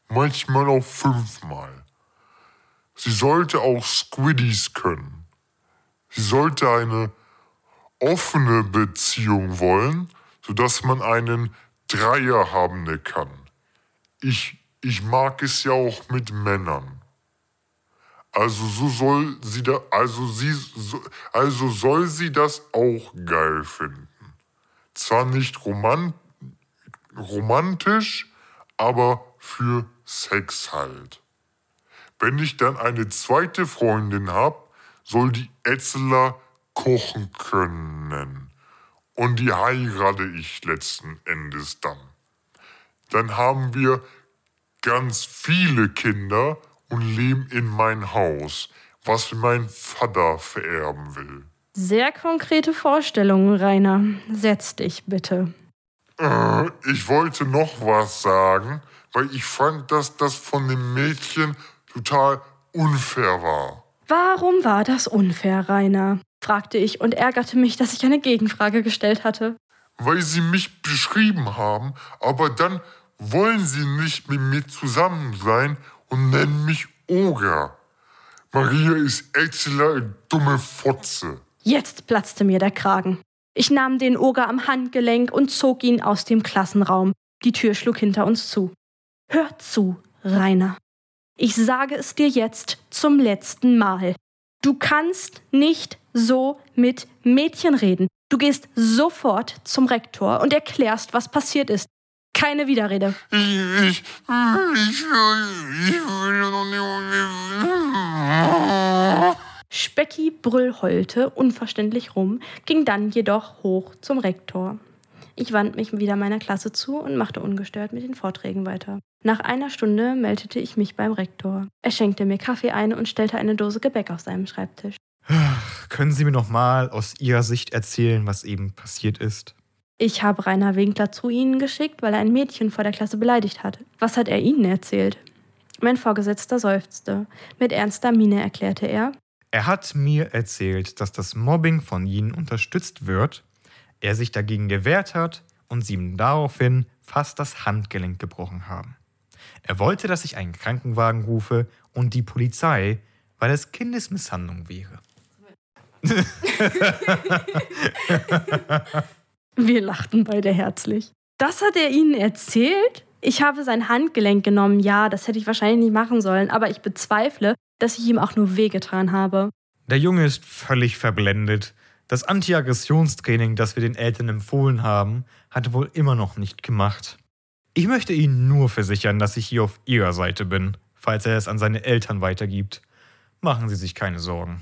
Manchmal 0.10 0.68
auch 0.68 0.84
fünfmal. 0.84 1.86
Sie 2.94 3.14
sollte 3.14 3.62
auch 3.62 3.86
Squiddies 3.86 4.74
können. 4.74 5.28
Sie 6.10 6.24
sollte 6.24 6.70
eine 6.70 7.10
offene 8.02 8.64
Beziehung 8.64 9.60
wollen, 9.60 10.10
sodass 10.46 10.84
man 10.84 11.02
einen 11.02 11.56
Dreier 11.88 12.52
haben 12.52 13.02
kann. 13.06 13.30
Ich, 14.20 14.58
ich 14.82 15.04
mag 15.04 15.42
es 15.42 15.64
ja 15.64 15.72
auch 15.72 16.10
mit 16.10 16.34
Männern. 16.34 16.99
Also 18.32 18.66
so 18.68 18.90
soll 18.90 19.38
sie 19.42 19.64
da, 19.64 19.82
also 19.92 20.28
sie, 20.28 20.56
also 21.34 21.70
soll 21.70 22.08
sie 22.08 22.32
das 22.32 22.62
auch 22.74 23.14
geil 23.26 23.64
finden 23.64 24.10
zwar 25.00 25.26
nicht 25.26 25.66
romant 25.66 26.14
romantisch, 27.18 28.32
aber 28.78 29.26
für 29.40 29.86
Sex 30.06 30.72
halt. 30.72 31.22
Wenn 32.20 32.38
ich 32.38 32.56
dann 32.56 32.78
eine 32.78 33.10
zweite 33.10 33.66
Freundin 33.66 34.32
hab, 34.32 34.72
soll 35.04 35.32
die 35.32 35.50
Etzeler 35.64 36.40
kochen 36.74 37.32
können. 37.38 38.52
Und 39.16 39.40
die 39.40 39.52
heirate 39.52 40.26
ich 40.28 40.64
letzten 40.64 41.20
Endes 41.26 41.82
dann. 41.82 41.98
Dann 43.10 43.36
haben 43.36 43.74
wir 43.74 44.02
ganz 44.82 45.26
viele 45.26 45.90
Kinder 45.90 46.58
und 46.90 47.02
leben 47.02 47.48
in 47.52 47.66
mein 47.66 48.14
Haus, 48.14 48.70
was 49.04 49.34
mein 49.34 49.70
Vater 49.70 50.38
vererben 50.40 51.16
will. 51.16 51.44
Sehr 51.74 52.12
konkrete 52.12 52.74
Vorstellungen, 52.74 53.56
Rainer. 53.56 54.02
Setz 54.32 54.76
dich 54.76 55.04
bitte. 55.06 55.54
Äh, 56.18 56.66
ich 56.92 57.08
wollte 57.08 57.46
noch 57.46 57.80
was 57.80 58.22
sagen, 58.22 58.82
weil 59.14 59.34
ich 59.34 59.46
fand, 59.46 59.92
dass 59.92 60.18
das 60.18 60.36
von 60.36 60.68
dem 60.68 60.94
Mädchen 60.94 61.56
total 61.92 62.42
unfair 62.74 63.42
war. 63.42 63.84
Warum 64.08 64.64
war 64.64 64.84
das 64.84 65.08
unfair, 65.08 65.70
Rainer? 65.70 66.20
fragte 66.42 66.78
ich 66.78 67.02
und 67.02 67.14
ärgerte 67.14 67.58
mich, 67.58 67.78
dass 67.78 67.94
ich 67.94 68.04
eine 68.06 68.20
Gegenfrage 68.20 68.82
gestellt 68.82 69.24
hatte. 69.24 69.56
Weil 69.98 70.22
sie 70.22 70.42
mich 70.42 70.82
beschrieben 70.82 71.58
haben, 71.58 71.94
aber 72.20 72.50
dann 72.50 72.80
wollen 73.18 73.66
sie 73.66 73.86
nicht 73.86 74.30
mit 74.30 74.40
mir 74.40 74.66
zusammen 74.68 75.34
sein 75.34 75.78
und 76.10 76.30
nennen 76.32 76.66
mich 76.66 76.88
Oger. 77.08 77.78
Maria 78.52 78.94
ist 78.94 79.36
Exzler 79.36 80.02
dumme 80.30 80.58
Fotze. 80.58 81.42
Jetzt 81.64 82.08
platzte 82.08 82.44
mir 82.44 82.60
der 82.60 82.72
Kragen. 82.72 83.20
Ich 83.54 83.70
nahm 83.70 84.00
den 84.00 84.18
Oger 84.18 84.48
am 84.48 84.68
Handgelenk 84.68 85.32
und 85.32 85.52
zog 85.52 85.84
ihn 85.84 86.02
aus 86.02 86.26
dem 86.26 86.44
Klassenraum. 86.44 87.14
Die 87.44 87.52
Tür 87.52 87.74
schlug 87.74 87.98
hinter 87.98 88.26
uns 88.26 88.50
zu. 88.50 88.74
Hör 89.30 89.58
zu, 89.60 89.98
Rainer. 90.24 90.78
Ich 91.38 91.56
sage 91.56 91.96
es 91.96 92.16
dir 92.16 92.28
jetzt 92.28 92.80
zum 92.90 93.20
letzten 93.20 93.78
Mal. 93.78 94.16
Du 94.62 94.74
kannst 94.74 95.42
nicht 95.52 95.98
so 96.14 96.60
mit 96.76 97.08
Mädchen 97.24 97.76
reden. 97.76 98.08
Du 98.30 98.38
gehst 98.38 98.68
sofort 98.76 99.56
zum 99.64 99.86
Rektor 99.86 100.42
und 100.42 100.54
erklärst, 100.54 101.14
was 101.14 101.30
passiert 101.30 101.70
ist. 101.70 101.88
Keine 102.40 102.68
Widerrede. 102.68 103.14
Specki 109.70 110.32
brüllheulte 110.32 111.30
unverständlich 111.32 112.16
rum, 112.16 112.40
ging 112.66 112.86
dann 112.86 113.10
jedoch 113.10 113.62
hoch 113.64 113.94
zum 114.00 114.20
Rektor. 114.20 114.80
Ich 115.36 115.52
wandte 115.52 115.78
mich 115.78 115.92
wieder 115.98 116.16
meiner 116.16 116.40
Klasse 116.40 116.72
zu 116.72 116.98
und 117.00 117.18
machte 117.18 117.42
ungestört 117.42 117.92
mit 117.92 118.04
den 118.04 118.16
Vorträgen 118.16 118.66
weiter. 118.66 119.00
Nach 119.22 119.42
einer 119.42 119.70
Stunde 119.70 120.16
meldete 120.16 120.60
ich 120.60 120.78
mich 120.78 120.96
beim 120.96 121.12
Rektor. 121.12 121.68
Er 121.82 121.92
schenkte 121.92 122.24
mir 122.24 122.38
Kaffee 122.38 122.72
ein 122.72 122.94
und 122.94 123.10
stellte 123.10 123.38
eine 123.38 123.56
Dose 123.56 123.82
Gebäck 123.82 124.12
auf 124.12 124.22
seinem 124.22 124.48
Schreibtisch. 124.48 124.96
Können 125.90 126.14
Sie 126.14 126.24
mir 126.24 126.32
noch 126.32 126.48
mal 126.48 126.90
aus 126.90 127.16
Ihrer 127.20 127.44
Sicht 127.44 127.74
erzählen, 127.74 128.26
was 128.26 128.46
eben 128.46 128.74
passiert 128.74 129.18
ist? 129.18 129.56
Ich 130.02 130.24
habe 130.24 130.46
Rainer 130.46 130.76
Winkler 130.76 131.12
zu 131.12 131.30
Ihnen 131.30 131.60
geschickt, 131.60 132.02
weil 132.02 132.14
er 132.14 132.22
ein 132.22 132.32
Mädchen 132.32 132.72
vor 132.72 132.86
der 132.86 132.94
Klasse 132.94 133.18
beleidigt 133.18 133.64
hat. 133.64 133.80
Was 134.00 134.16
hat 134.16 134.30
er 134.30 134.40
Ihnen 134.40 134.64
erzählt? 134.64 135.18
Mein 135.82 135.98
Vorgesetzter 135.98 136.58
seufzte. 136.58 137.26
Mit 137.60 137.74
ernster 137.74 138.14
Miene 138.14 138.42
erklärte 138.42 138.86
er, 138.86 139.12
Er 139.52 139.68
hat 139.68 139.96
mir 139.96 140.34
erzählt, 140.34 141.02
dass 141.02 141.12
das 141.12 141.36
Mobbing 141.36 141.82
von 141.82 142.08
Ihnen 142.08 142.34
unterstützt 142.34 143.08
wird, 143.08 143.44
er 144.00 144.16
sich 144.16 144.32
dagegen 144.32 144.70
gewehrt 144.70 145.16
hat 145.16 145.44
und 145.68 145.86
Sie 145.86 145.96
ihm 145.96 146.16
daraufhin 146.16 146.86
fast 147.02 147.38
das 147.38 147.66
Handgelenk 147.66 148.20
gebrochen 148.20 148.70
haben. 148.70 148.96
Er 149.64 149.80
wollte, 149.80 150.08
dass 150.08 150.24
ich 150.24 150.38
einen 150.38 150.54
Krankenwagen 150.54 151.26
rufe 151.26 151.68
und 151.94 152.14
die 152.14 152.22
Polizei, 152.22 153.00
weil 153.38 153.52
es 153.52 153.74
Kindesmisshandlung 153.74 154.70
wäre. 154.70 155.00
Wir 159.56 159.82
lachten 159.82 160.24
beide 160.24 160.52
herzlich. 160.52 161.12
Das 161.38 161.62
hat 161.62 161.76
er 161.76 161.90
Ihnen 161.90 162.14
erzählt? 162.14 163.06
Ich 163.22 163.42
habe 163.42 163.64
sein 163.64 163.90
Handgelenk 163.90 164.44
genommen. 164.44 164.80
Ja, 164.80 165.10
das 165.10 165.28
hätte 165.28 165.40
ich 165.40 165.48
wahrscheinlich 165.48 165.86
nicht 165.86 165.94
machen 165.94 166.22
sollen, 166.22 166.50
aber 166.50 166.70
ich 166.70 166.80
bezweifle, 166.82 167.56
dass 167.80 167.98
ich 167.98 168.08
ihm 168.08 168.18
auch 168.18 168.36
nur 168.36 168.56
wehgetan 168.56 169.12
habe. 169.12 169.50
Der 169.88 170.00
Junge 170.00 170.26
ist 170.26 170.46
völlig 170.46 170.98
verblendet. 170.98 171.74
Das 172.08 172.24
Anti-Aggressionstraining, 172.24 173.56
das 173.56 173.76
wir 173.76 173.82
den 173.82 173.96
Eltern 173.96 174.30
empfohlen 174.30 174.84
haben, 174.84 175.26
hat 175.52 175.68
er 175.68 175.74
wohl 175.74 175.90
immer 175.94 176.16
noch 176.16 176.38
nicht 176.38 176.64
gemacht. 176.64 177.18
Ich 177.74 177.88
möchte 177.88 178.14
Ihnen 178.14 178.48
nur 178.48 178.70
versichern, 178.70 179.20
dass 179.20 179.38
ich 179.38 179.48
hier 179.48 179.64
auf 179.64 179.80
Ihrer 179.86 180.14
Seite 180.14 180.46
bin, 180.46 180.78
falls 180.96 181.26
er 181.26 181.38
es 181.38 181.48
an 181.48 181.60
seine 181.60 181.84
Eltern 181.84 182.22
weitergibt. 182.22 182.82
Machen 183.42 183.70
Sie 183.70 183.76
sich 183.76 183.96
keine 183.96 184.20
Sorgen. 184.20 184.60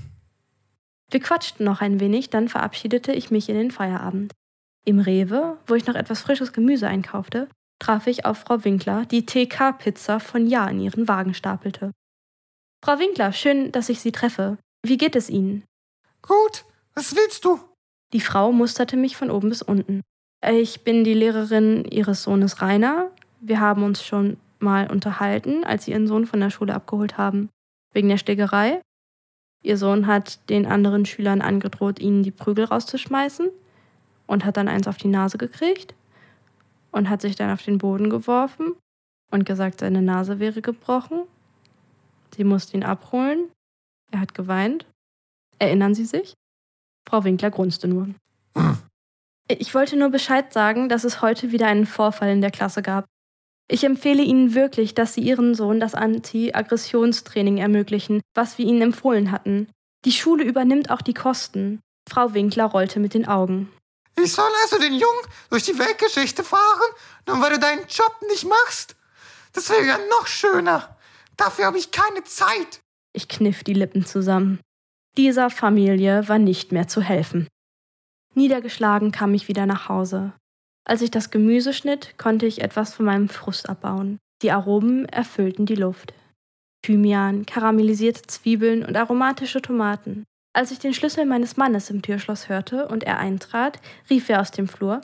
Wir 1.10 1.22
quatschten 1.22 1.66
noch 1.66 1.82
ein 1.82 2.00
wenig, 2.00 2.30
dann 2.30 2.50
verabschiedete 2.50 3.14
ich 3.14 3.32
mich 3.32 3.48
in 3.50 3.56
den 3.56 3.72
Feierabend. 3.72 4.34
Im 4.88 5.00
Rewe, 5.00 5.58
wo 5.68 5.76
ich 5.76 5.86
noch 5.86 5.96
etwas 5.96 6.22
frisches 6.22 6.54
Gemüse 6.54 6.88
einkaufte, 6.88 7.50
traf 7.78 8.08
ich 8.08 8.26
auf 8.26 8.38
Frau 8.38 8.64
Winkler, 8.64 9.04
die 9.06 9.26
TK-Pizza 9.26 10.22
von 10.22 10.48
Ja 10.48 10.66
in 10.70 10.80
ihren 10.80 11.10
Wagen 11.10 11.34
stapelte. 11.34 11.92
Frau 12.82 12.98
Winkler, 12.98 13.34
schön, 13.34 13.74
dass 13.74 13.90
ich 13.90 14.00
Sie 14.00 14.14
treffe. 14.14 14.58
Wie 14.84 14.96
geht 14.96 15.18
es 15.18 15.30
Ihnen? 15.30 15.66
Gut, 16.22 16.64
was 16.96 17.18
willst 17.18 17.44
du? 17.44 17.60
Die 18.14 18.22
Frau 18.22 18.54
musterte 18.54 18.96
mich 18.96 19.18
von 19.18 19.30
oben 19.30 19.50
bis 19.50 19.62
unten. 19.62 20.04
Ich 20.42 20.86
bin 20.86 21.04
die 21.04 21.16
Lehrerin 21.16 21.84
Ihres 21.84 22.24
Sohnes 22.24 22.62
Rainer. 22.62 23.12
Wir 23.42 23.60
haben 23.60 23.84
uns 23.84 24.06
schon 24.06 24.38
mal 24.60 24.90
unterhalten, 24.90 25.66
als 25.66 25.84
Sie 25.84 25.92
Ihren 25.92 26.08
Sohn 26.08 26.26
von 26.26 26.40
der 26.40 26.50
Schule 26.50 26.74
abgeholt 26.74 27.18
haben. 27.18 27.50
Wegen 27.94 28.08
der 28.08 28.18
Schlägerei. 28.18 28.80
Ihr 29.64 29.76
Sohn 29.76 30.08
hat 30.08 30.50
den 30.50 30.66
anderen 30.66 31.06
Schülern 31.06 31.42
angedroht, 31.42 32.00
ihnen 32.00 32.24
die 32.24 32.32
Prügel 32.32 32.64
rauszuschmeißen 32.64 33.50
und 34.28 34.46
hat 34.46 34.58
dann 34.58 34.68
eins 34.68 34.88
auf 34.88 34.98
die 34.98 35.08
Nase 35.08 35.38
gekriegt 35.38 35.96
und 36.92 37.10
hat 37.10 37.22
sich 37.22 37.36
dann 37.36 37.50
auf 37.50 37.64
den 37.64 37.80
Boden 37.80 38.10
geworfen 38.10 38.76
und 39.32 39.46
gesagt, 39.46 39.80
seine 39.80 40.02
Nase 40.02 40.40
wäre 40.40 40.62
gebrochen. 40.62 41.24
Sie 42.36 42.44
musste 42.44 42.78
ihn 42.78 42.84
abholen. 42.84 43.50
Er 44.12 44.22
hat 44.22 44.34
geweint. 44.34 44.86
Erinnern 45.60 45.96
Sie 45.96 46.06
sich? 46.06 46.34
Frau 47.08 47.24
Winkler 47.24 47.52
grunzte 47.52 47.88
nur. 47.88 48.10
Ich 49.48 49.74
wollte 49.74 49.98
nur 49.98 50.10
Bescheid 50.10 50.52
sagen, 50.52 50.90
dass 50.90 51.04
es 51.04 51.22
heute 51.22 51.52
wieder 51.52 51.68
einen 51.68 51.86
Vorfall 51.86 52.30
in 52.30 52.42
der 52.42 52.52
Klasse 52.52 52.82
gab. 52.82 53.06
Ich 53.70 53.84
empfehle 53.84 54.24
Ihnen 54.24 54.54
wirklich, 54.54 54.94
dass 54.94 55.14
Sie 55.14 55.22
Ihren 55.22 55.56
Sohn 55.56 55.80
das 55.80 55.96
Anti-Aggressionstraining 55.96 57.58
ermöglichen, 57.58 58.22
was 58.34 58.58
wir 58.58 58.66
Ihnen 58.66 58.82
empfohlen 58.82 59.32
hatten. 59.32 59.68
Die 60.06 60.12
Schule 60.12 60.44
übernimmt 60.44 60.90
auch 60.90 61.02
die 61.02 61.14
Kosten. 61.14 61.80
Frau 62.10 62.34
Winkler 62.34 62.66
rollte 62.66 63.00
mit 63.00 63.14
den 63.14 63.28
Augen. 63.28 63.70
Ich 64.22 64.34
soll 64.34 64.52
also 64.64 64.80
den 64.80 64.94
Jungen 64.94 65.22
durch 65.50 65.64
die 65.64 65.78
Weltgeschichte 65.78 66.44
fahren, 66.44 66.92
nur 67.28 67.40
weil 67.42 67.52
du 67.52 67.60
deinen 67.60 67.88
Job 67.88 68.16
nicht 68.30 68.46
machst? 68.46 68.96
Das 69.54 69.70
wäre 69.70 69.86
ja 69.86 69.98
noch 70.10 70.28
schöner. 70.28 70.98
Dafür 71.38 71.66
habe 71.66 71.78
ich 71.78 71.92
keine 71.92 72.24
Zeit. 72.24 72.82
Ich 73.14 73.28
kniff 73.28 73.64
die 73.64 73.74
Lippen 73.74 74.06
zusammen. 74.06 74.60
Dieser 75.18 75.50
Familie 75.50 76.28
war 76.28 76.40
nicht 76.40 76.72
mehr 76.72 76.88
zu 76.88 77.02
helfen. 77.02 77.48
Niedergeschlagen 78.34 79.12
kam 79.12 79.34
ich 79.34 79.48
wieder 79.48 79.66
nach 79.66 79.90
Hause. 79.90 80.34
Als 80.86 81.02
ich 81.02 81.12
das 81.12 81.32
Gemüse 81.32 81.74
schnitt, 81.74 82.18
konnte 82.18 82.46
ich 82.46 82.62
etwas 82.62 82.94
von 82.94 83.06
meinem 83.06 83.30
Frust 83.30 83.68
abbauen. 83.68 84.20
Die 84.42 84.52
Aromen 84.52 85.06
erfüllten 85.06 85.66
die 85.66 85.76
Luft. 85.76 86.14
Thymian, 86.84 87.46
karamellisierte 87.46 88.22
Zwiebeln 88.24 88.86
und 88.86 88.96
aromatische 88.96 89.62
Tomaten. 89.62 90.24
Als 90.58 90.72
ich 90.72 90.80
den 90.80 90.96
Schlüssel 90.96 91.28
meines 91.28 91.56
Mannes 91.56 91.92
im 91.92 92.02
Türschloss 92.02 92.50
hörte 92.50 92.88
und 92.88 93.04
er 93.04 93.20
eintrat, 93.20 93.80
rief 94.10 94.28
er 94.28 94.42
aus 94.42 94.50
dem 94.50 94.68
Flur. 94.68 95.02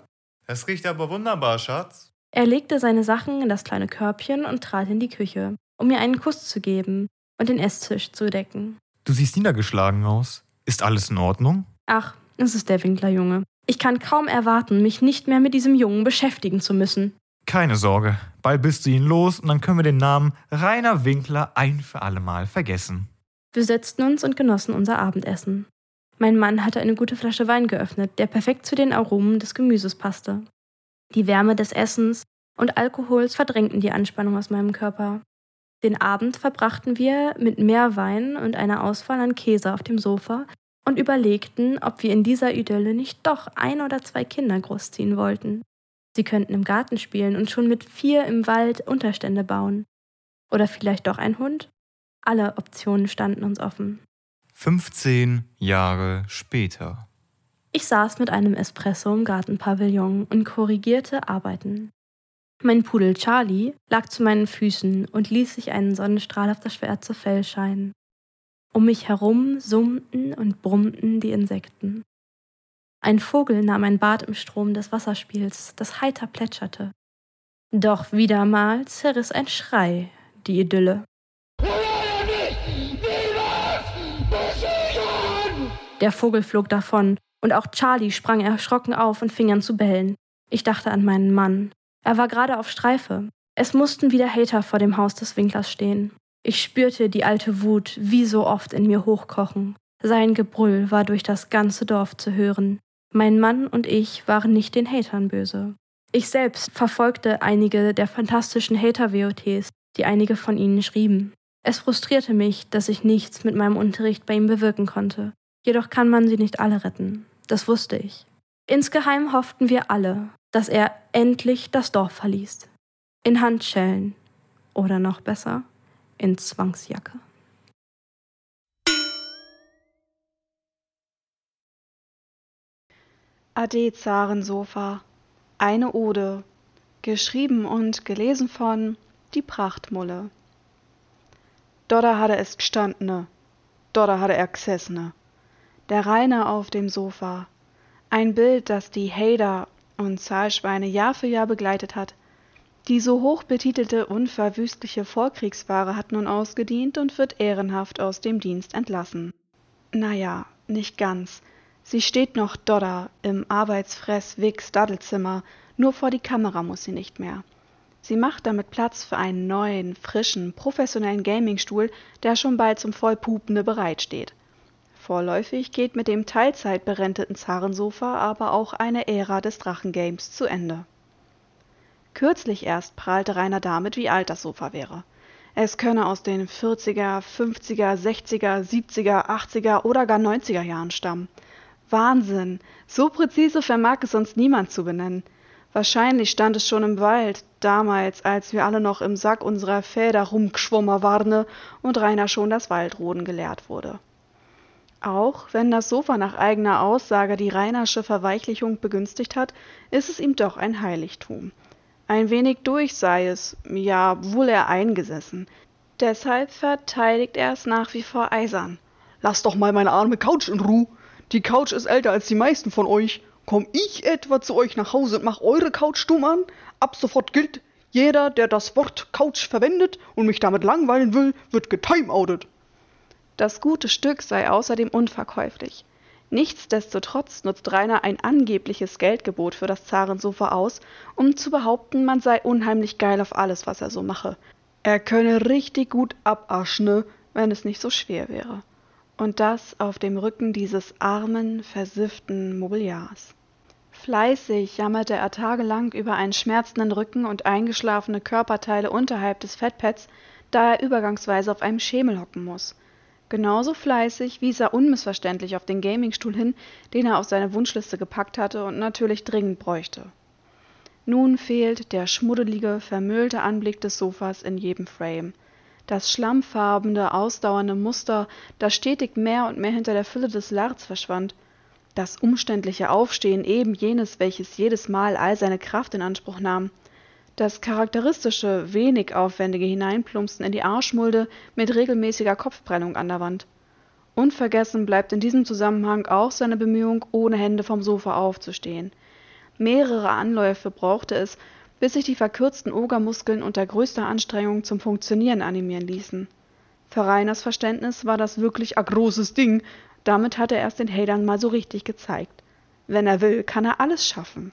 Es 0.48 0.68
riecht 0.68 0.88
aber 0.88 1.12
wunderbar, 1.12 1.60
Schatz. 1.60 2.12
Er 2.32 2.48
legte 2.48 2.80
seine 2.80 3.04
Sachen 3.04 3.40
in 3.40 3.50
das 3.50 3.64
kleine 3.64 3.88
Körbchen 3.88 4.46
und 4.46 4.64
trat 4.64 4.90
in 4.90 5.00
die 5.00 5.10
Küche, 5.10 5.56
um 5.78 5.90
mir 5.90 6.00
einen 6.00 6.20
Kuss 6.20 6.50
zu 6.50 6.60
geben 6.60 7.06
und 7.40 7.50
den 7.50 7.60
Esstisch 7.60 8.12
zu 8.14 8.32
decken. 8.32 8.80
Du 9.04 9.14
siehst 9.14 9.38
niedergeschlagen 9.38 10.04
aus. 10.06 10.44
Ist 10.66 10.82
alles 10.82 11.12
in 11.12 11.20
Ordnung? 11.20 11.68
Ach, 11.86 12.16
es 12.38 12.56
ist 12.56 12.70
der 12.70 12.82
Winklerjunge. 12.82 13.44
Ich 13.68 13.78
kann 13.78 14.00
kaum 14.00 14.28
erwarten, 14.28 14.82
mich 14.82 15.04
nicht 15.04 15.28
mehr 15.28 15.40
mit 15.40 15.54
diesem 15.54 15.76
Jungen 15.76 16.04
beschäftigen 16.04 16.62
zu 16.62 16.74
müssen. 16.74 17.14
Keine 17.46 17.76
Sorge. 17.76 18.18
Bald 18.42 18.64
bist 18.64 18.88
du 18.88 18.90
ihn 18.90 19.04
los 19.04 19.40
und 19.40 19.50
dann 19.50 19.62
können 19.62 19.78
wir 19.78 19.84
den 19.84 19.98
Namen 19.98 20.34
Rainer 20.50 21.06
Winkler 21.06 21.52
ein 21.54 21.82
für 21.82 22.02
allemal 22.02 22.48
vergessen. 22.48 23.08
Wir 23.54 23.64
setzten 23.64 24.04
uns 24.04 24.24
und 24.24 24.36
genossen 24.36 24.74
unser 24.74 24.98
Abendessen. 24.98 25.68
Mein 26.18 26.38
Mann 26.38 26.66
hatte 26.66 26.80
eine 26.80 26.96
gute 26.96 27.16
Flasche 27.16 27.48
Wein 27.48 27.68
geöffnet, 27.68 28.18
der 28.18 28.28
perfekt 28.28 28.66
zu 28.66 28.76
den 28.76 28.94
Aromen 28.94 29.40
des 29.40 29.54
Gemüses 29.54 29.96
passte. 29.96 30.44
Die 31.14 31.28
Wärme 31.28 31.56
des 31.56 31.72
Essens 31.72 32.24
und 32.58 32.78
Alkohols 32.78 33.36
verdrängten 33.36 33.80
die 33.80 33.92
Anspannung 33.92 34.38
aus 34.38 34.50
meinem 34.50 34.72
Körper. 34.72 35.22
Den 35.84 36.00
Abend 36.00 36.38
verbrachten 36.38 36.98
wir 36.98 37.36
mit 37.38 37.60
mehr 37.60 37.96
Wein 37.96 38.38
und 38.38 38.56
einer 38.56 38.84
Auswahl 38.84 39.20
an 39.20 39.36
Käse 39.36 39.74
auf 39.74 39.84
dem 39.84 40.00
Sofa 40.00 40.48
und 40.86 40.98
überlegten, 40.98 41.78
ob 41.80 42.04
wir 42.04 42.12
in 42.12 42.24
dieser 42.24 42.54
Idylle 42.54 42.94
nicht 42.94 43.20
doch 43.24 43.48
ein 43.56 43.82
oder 43.82 44.02
zwei 44.02 44.24
Kinder 44.24 44.60
großziehen 44.60 45.18
wollten. 45.18 45.62
Sie 46.16 46.24
könnten 46.24 46.54
im 46.54 46.64
Garten 46.64 46.98
spielen 46.98 47.36
und 47.36 47.50
schon 47.50 47.68
mit 47.68 47.84
vier 47.84 48.26
im 48.26 48.48
Wald 48.48 48.82
Unterstände 48.88 49.44
bauen. 49.44 49.86
Oder 50.52 50.68
vielleicht 50.68 51.08
doch 51.08 51.18
ein 51.18 51.40
Hund? 51.40 51.70
Alle 52.26 52.58
Optionen 52.58 53.08
standen 53.08 53.44
uns 53.44 53.60
offen. 53.60 54.00
15 54.54 55.44
Jahre 55.58 56.24
später. 56.28 57.08
Ich 57.72 57.86
saß 57.88 58.20
mit 58.20 58.30
einem 58.30 58.54
Espresso 58.54 59.14
im 59.14 59.26
Gartenpavillon 59.26 60.26
und 60.26 60.44
korrigierte 60.44 61.28
Arbeiten. 61.28 61.90
Mein 62.62 62.84
Pudel 62.84 63.14
Charlie 63.16 63.74
lag 63.90 64.08
zu 64.08 64.24
meinen 64.24 64.48
Füßen 64.48 65.06
und 65.10 65.30
ließ 65.30 65.56
sich 65.56 65.72
einen 65.72 65.96
Sonnenstrahl 65.96 66.50
auf 66.50 66.60
das 66.60 66.76
schwarze 66.76 67.14
Fell 67.14 67.44
scheinen. 67.44 67.92
Um 68.74 68.86
mich 68.86 69.10
herum 69.10 69.60
summten 69.60 70.34
und 70.34 70.62
brummten 70.62 71.20
die 71.20 71.32
Insekten. 71.32 72.04
Ein 73.02 73.20
Vogel 73.20 73.64
nahm 73.64 73.84
ein 73.84 74.00
Bad 74.00 74.24
im 74.24 74.34
Strom 74.34 74.74
des 74.74 74.94
Wasserspiels, 74.94 75.76
das 75.76 76.00
heiter 76.00 76.26
plätscherte. 76.26 76.92
Doch 77.72 78.14
wieder 78.14 78.46
mal 78.46 78.86
zerriss 78.86 79.32
ein 79.32 79.48
Schrei 79.48 80.10
die 80.48 80.62
Idylle. 80.62 81.04
Der 86.04 86.12
Vogel 86.12 86.44
flog 86.44 86.68
davon, 86.68 87.18
und 87.42 87.54
auch 87.54 87.66
Charlie 87.68 88.12
sprang 88.12 88.42
erschrocken 88.42 88.94
auf 88.94 89.22
und 89.22 89.32
fing 89.32 89.54
an 89.54 89.62
zu 89.62 89.78
bellen. 89.78 90.16
Ich 90.50 90.66
dachte 90.66 90.92
an 90.92 91.06
meinen 91.06 91.34
Mann. 91.34 91.72
Er 92.04 92.18
war 92.18 92.28
gerade 92.28 92.60
auf 92.60 92.70
Streife. 92.70 93.30
Es 93.56 93.74
mussten 93.74 94.12
wieder 94.12 94.28
Hater 94.28 94.64
vor 94.64 94.80
dem 94.80 94.98
Haus 94.98 95.16
des 95.16 95.38
Winklers 95.38 95.72
stehen. 95.72 96.12
Ich 96.46 96.62
spürte 96.62 97.10
die 97.10 97.24
alte 97.24 97.62
Wut 97.62 97.98
wie 98.02 98.26
so 98.26 98.46
oft 98.46 98.74
in 98.74 98.86
mir 98.86 99.06
hochkochen. 99.06 99.78
Sein 100.02 100.34
Gebrüll 100.34 100.92
war 100.92 101.06
durch 101.06 101.24
das 101.24 101.50
ganze 101.50 101.86
Dorf 101.86 102.18
zu 102.18 102.34
hören. 102.34 102.82
Mein 103.14 103.40
Mann 103.40 103.68
und 103.68 103.88
ich 103.88 104.28
waren 104.28 104.52
nicht 104.52 104.76
den 104.76 104.92
Hatern 104.92 105.30
böse. 105.30 105.76
Ich 106.12 106.28
selbst 106.28 106.70
verfolgte 106.72 107.42
einige 107.42 107.94
der 107.94 108.08
fantastischen 108.08 108.78
Hater-WOTs, 108.78 109.70
die 109.96 110.04
einige 110.04 110.36
von 110.36 110.58
ihnen 110.58 110.84
schrieben. 110.84 111.32
Es 111.66 111.80
frustrierte 111.80 112.34
mich, 112.34 112.70
dass 112.70 112.90
ich 112.90 113.06
nichts 113.06 113.46
mit 113.46 113.56
meinem 113.56 113.78
Unterricht 113.78 114.26
bei 114.26 114.34
ihm 114.34 114.48
bewirken 114.48 114.86
konnte. 114.86 115.32
Jedoch 115.66 115.90
kann 115.90 116.10
man 116.10 116.28
sie 116.28 116.38
nicht 116.38 116.60
alle 116.60 116.84
retten. 116.84 117.26
Das 117.48 117.68
wusste 117.68 117.98
ich. 117.98 118.26
Insgeheim 118.68 119.34
hofften 119.34 119.70
wir 119.70 119.90
alle, 119.92 120.30
dass 120.52 120.68
er 120.68 120.96
endlich 121.14 121.72
das 121.72 121.92
Dorf 121.92 122.12
verließ. 122.12 122.60
In 123.24 123.42
Handschellen. 123.42 124.16
Oder 124.74 125.00
noch 125.00 125.22
besser, 125.22 125.64
in 126.18 126.38
Zwangsjacke. 126.38 127.20
Ade 133.54 133.94
Zarensofa. 133.94 135.02
Eine 135.60 135.94
Ode. 135.94 136.44
Geschrieben 137.04 137.66
und 137.66 138.04
gelesen 138.04 138.50
von 138.50 138.98
Die 139.34 139.44
Prachtmulle. 139.44 140.32
Dodda 141.88 142.18
hatte 142.18 142.38
es 142.38 142.58
gestandene. 142.58 143.28
Dodda 143.94 144.20
hatte 144.20 144.34
er 144.34 144.48
gesessene. 144.48 145.14
Der 145.90 146.06
Rainer 146.06 146.50
auf 146.50 146.70
dem 146.70 146.88
Sofa. 146.88 147.48
Ein 148.10 148.36
Bild, 148.36 148.70
das 148.70 148.90
die 148.90 149.12
Hader 149.12 149.68
und 149.98 150.18
Zahlschweine 150.18 150.88
Jahr 150.88 151.14
für 151.14 151.28
Jahr 151.28 151.46
begleitet 151.46 151.98
hat. 151.98 152.16
Die 152.88 153.02
so 153.02 153.22
hoch 153.22 153.44
betitelte 153.44 154.06
unverwüstliche 154.06 155.04
Vorkriegsware 155.04 155.98
hat 155.98 156.14
nun 156.14 156.26
ausgedient 156.26 156.98
und 156.98 157.18
wird 157.18 157.42
ehrenhaft 157.42 158.00
aus 158.00 158.22
dem 158.22 158.40
Dienst 158.40 158.76
entlassen. 158.76 159.34
Naja, 159.92 160.46
nicht 160.68 160.98
ganz. 160.98 161.42
Sie 161.84 162.02
steht 162.02 162.38
noch 162.38 162.56
Dodda 162.56 163.10
im 163.22 163.46
Arbeitsfress-Wix-Daddelzimmer, 163.50 165.44
nur 165.76 165.92
vor 165.92 166.12
die 166.12 166.20
Kamera 166.20 166.64
muss 166.64 166.86
sie 166.86 166.94
nicht 166.94 167.20
mehr. 167.20 167.44
Sie 168.02 168.16
macht 168.16 168.46
damit 168.46 168.72
Platz 168.72 169.04
für 169.04 169.18
einen 169.18 169.48
neuen, 169.48 169.96
frischen, 169.96 170.54
professionellen 170.54 171.24
Gamingstuhl, 171.24 171.92
der 172.24 172.38
schon 172.38 172.56
bald 172.56 172.80
zum 172.80 172.94
Vollpupende 172.94 173.66
bereitsteht. 173.66 174.34
Vorläufig 175.06 175.74
geht 175.74 175.98
mit 175.98 176.08
dem 176.08 176.26
Teilzeit 176.26 176.86
berenteten 176.86 177.36
Zarensofa 177.36 178.16
aber 178.16 178.54
auch 178.54 178.72
eine 178.72 179.10
Ära 179.10 179.42
des 179.42 179.58
Drachengames 179.58 180.32
zu 180.32 180.46
Ende. 180.46 180.86
Kürzlich 182.14 182.66
erst 182.66 182.96
prahlte 182.96 183.36
Rainer 183.36 183.60
damit, 183.60 183.98
wie 183.98 184.10
alt 184.10 184.30
das 184.30 184.42
Sofa 184.42 184.72
wäre. 184.72 185.04
Es 185.56 185.78
könne 185.78 186.06
aus 186.06 186.24
den 186.24 186.48
40er, 186.48 187.22
50er, 187.22 187.98
60er, 187.98 188.62
70er, 188.64 189.26
80er 189.28 189.84
oder 189.84 190.06
gar 190.06 190.20
90er 190.20 190.62
Jahren 190.62 190.90
stammen. 190.90 191.28
Wahnsinn! 191.90 192.62
So 192.88 193.10
präzise 193.10 193.62
vermag 193.62 193.98
es 194.04 194.12
sonst 194.12 194.38
niemand 194.38 194.72
zu 194.72 194.86
benennen. 194.86 195.24
Wahrscheinlich 195.74 196.32
stand 196.32 196.56
es 196.56 196.66
schon 196.66 196.84
im 196.84 197.02
Wald, 197.02 197.44
damals, 197.60 198.24
als 198.24 198.54
wir 198.54 198.64
alle 198.64 198.80
noch 198.80 199.02
im 199.02 199.18
Sack 199.18 199.44
unserer 199.44 199.82
Väter 199.82 200.24
rumgeschwommen 200.24 201.04
waren 201.04 201.46
und 201.82 201.98
Rainer 201.98 202.30
schon 202.30 202.50
das 202.50 202.70
Waldroden 202.70 203.26
gelehrt 203.26 203.68
wurde. 203.68 204.00
Auch 205.04 205.48
wenn 205.52 205.70
das 205.70 205.90
Sofa 205.90 206.18
nach 206.18 206.36
eigener 206.36 206.82
Aussage 206.82 207.36
die 207.36 207.50
Rainersche 207.50 208.04
Verweichlichung 208.04 208.80
begünstigt 208.80 209.36
hat, 209.36 209.54
ist 209.92 210.08
es 210.08 210.22
ihm 210.22 210.38
doch 210.38 210.56
ein 210.56 210.82
Heiligtum. 210.82 211.52
Ein 212.08 212.30
wenig 212.30 212.60
durch 212.64 212.96
sei 212.96 213.28
es, 213.28 213.58
ja, 213.70 214.16
wohl 214.22 214.48
er 214.48 214.70
eingesessen. 214.70 215.48
Deshalb 216.00 216.52
verteidigt 216.52 217.36
er 217.36 217.52
es 217.52 217.66
nach 217.66 217.94
wie 217.94 218.02
vor 218.02 218.32
eisern. 218.32 218.80
Lass 219.22 219.44
doch 219.44 219.56
mal 219.56 219.74
meine 219.74 219.92
arme 219.92 220.16
Couch 220.16 220.48
in 220.48 220.62
Ruhe. 220.62 220.88
Die 221.34 221.42
Couch 221.42 221.74
ist 221.74 221.86
älter 221.86 222.12
als 222.12 222.28
die 222.28 222.36
meisten 222.36 222.72
von 222.72 222.86
euch. 222.86 223.22
Komm 223.46 223.68
ich 223.74 224.06
etwa 224.06 224.40
zu 224.40 224.56
euch 224.56 224.78
nach 224.78 224.94
Hause 224.94 225.18
und 225.18 225.26
mach 225.26 225.42
eure 225.42 225.72
Couch 225.72 225.98
stumm 225.98 226.24
an? 226.24 226.46
Ab 226.80 226.96
sofort 226.96 227.34
gilt, 227.34 227.60
jeder, 227.92 228.30
der 228.30 228.48
das 228.48 228.78
Wort 228.78 229.10
Couch 229.12 229.50
verwendet 229.50 230.00
und 230.16 230.28
mich 230.28 230.40
damit 230.40 230.64
langweilen 230.64 231.14
will, 231.14 231.34
wird 231.52 231.70
getimeoutet. 231.70 232.48
Das 233.38 233.62
gute 233.62 233.88
Stück 233.88 234.22
sei 234.22 234.50
außerdem 234.50 234.90
unverkäuflich. 234.90 235.86
Nichtsdestotrotz 236.30 237.44
nutzt 237.44 237.72
Rainer 237.72 238.04
ein 238.04 238.20
angebliches 238.20 238.98
Geldgebot 238.98 239.54
für 239.54 239.68
das 239.68 239.86
Zarensofa 239.86 240.50
aus, 240.50 240.82
um 241.16 241.36
zu 241.36 241.52
behaupten, 241.52 242.06
man 242.06 242.22
sei 242.22 242.42
unheimlich 242.42 242.98
geil 242.98 243.22
auf 243.22 243.36
alles, 243.36 243.68
was 243.68 243.82
er 243.82 243.92
so 243.92 244.02
mache. 244.02 244.38
Er 244.82 245.00
könne 245.00 245.46
richtig 245.46 245.92
gut 245.92 246.16
abaschen, 246.24 247.04
wenn 247.34 247.52
es 247.52 247.66
nicht 247.66 247.80
so 247.80 247.90
schwer 247.90 248.30
wäre. 248.30 248.64
Und 249.16 249.40
das 249.40 249.80
auf 249.80 250.00
dem 250.00 250.18
Rücken 250.18 250.54
dieses 250.54 250.96
armen, 251.00 251.64
versifften 251.64 252.58
Mobiliars. 252.58 253.36
Fleißig 253.92 254.78
jammerte 254.78 255.14
er 255.14 255.30
tagelang 255.30 255.94
über 255.94 256.16
einen 256.16 256.34
schmerzenden 256.34 256.92
Rücken 256.92 257.26
und 257.26 257.46
eingeschlafene 257.46 258.20
Körperteile 258.20 258.90
unterhalb 258.90 259.40
des 259.40 259.56
Fettpads, 259.56 260.08
da 260.52 260.74
er 260.74 260.82
übergangsweise 260.82 261.52
auf 261.52 261.62
einem 261.62 261.80
Schemel 261.80 262.20
hocken 262.20 262.44
muss. 262.44 262.76
Genauso 263.34 263.74
fleißig 263.74 264.42
wies 264.42 264.60
er 264.60 264.76
unmissverständlich 264.76 265.56
auf 265.56 265.66
den 265.66 265.82
Gamingstuhl 265.82 266.36
hin, 266.36 266.54
den 266.94 267.08
er 267.08 267.18
auf 267.18 267.26
seine 267.26 267.56
Wunschliste 267.56 267.98
gepackt 267.98 268.38
hatte 268.38 268.64
und 268.64 268.78
natürlich 268.78 269.24
dringend 269.24 269.58
bräuchte. 269.58 270.06
Nun 271.08 271.40
fehlt 271.40 271.94
der 271.94 272.06
schmuddelige, 272.06 272.80
vermüllte 272.80 273.42
Anblick 273.42 273.82
des 273.82 273.98
Sofas 273.98 274.44
in 274.44 274.60
jedem 274.60 274.86
Frame 274.86 275.34
das 275.88 276.12
schlammfarbene, 276.12 277.12
ausdauernde 277.12 277.74
Muster, 277.74 278.28
das 278.60 278.76
stetig 278.76 279.18
mehr 279.18 279.48
und 279.48 279.58
mehr 279.58 279.72
hinter 279.72 279.94
der 279.94 280.06
Fülle 280.06 280.28
des 280.28 280.52
Lards 280.52 280.86
verschwand, 280.86 281.34
das 281.96 282.18
umständliche 282.18 282.92
Aufstehen 282.92 283.44
eben 283.46 283.74
jenes, 283.74 284.20
welches 284.20 284.58
jedes 284.58 284.90
Mal 284.90 285.18
all 285.18 285.36
seine 285.38 285.58
Kraft 285.58 285.96
in 285.96 286.04
Anspruch 286.04 286.40
nahm, 286.40 286.70
das 287.36 287.62
charakteristische, 287.62 288.74
wenig 288.74 289.16
aufwendige 289.16 289.66
Hineinplumpsen 289.66 290.46
in 290.46 290.52
die 290.52 290.64
Arschmulde 290.64 291.28
mit 291.56 291.74
regelmäßiger 291.74 292.36
Kopfprellung 292.36 292.96
an 292.96 293.08
der 293.08 293.20
Wand. 293.20 293.48
Unvergessen 294.16 294.86
bleibt 294.86 295.12
in 295.12 295.20
diesem 295.20 295.44
Zusammenhang 295.44 296.06
auch 296.06 296.30
seine 296.30 296.58
Bemühung, 296.58 297.04
ohne 297.12 297.38
Hände 297.38 297.64
vom 297.64 297.82
Sofa 297.82 298.16
aufzustehen. 298.16 298.92
Mehrere 299.58 300.10
Anläufe 300.10 300.70
brauchte 300.70 301.16
es, 301.16 301.38
bis 301.80 301.94
sich 301.94 302.06
die 302.06 302.16
verkürzten 302.16 302.72
Ogermuskeln 302.72 303.42
unter 303.42 303.66
größter 303.66 304.06
Anstrengung 304.06 304.64
zum 304.64 304.80
Funktionieren 304.80 305.42
animieren 305.42 305.88
ließen. 305.88 306.28
Für 306.90 307.02
Reiners 307.02 307.42
Verständnis 307.42 308.06
war 308.06 308.18
das 308.18 308.40
wirklich 308.40 308.78
a 308.78 308.84
großes 308.84 309.34
Ding, 309.34 309.64
damit 310.04 310.38
hat 310.38 310.52
er 310.52 310.60
erst 310.60 310.80
den 310.80 310.94
Hatern 310.94 311.26
mal 311.26 311.40
so 311.40 311.48
richtig 311.48 311.84
gezeigt. 311.84 312.44
Wenn 312.86 313.08
er 313.08 313.22
will, 313.22 313.44
kann 313.44 313.66
er 313.66 313.80
alles 313.80 314.08
schaffen. 314.08 314.52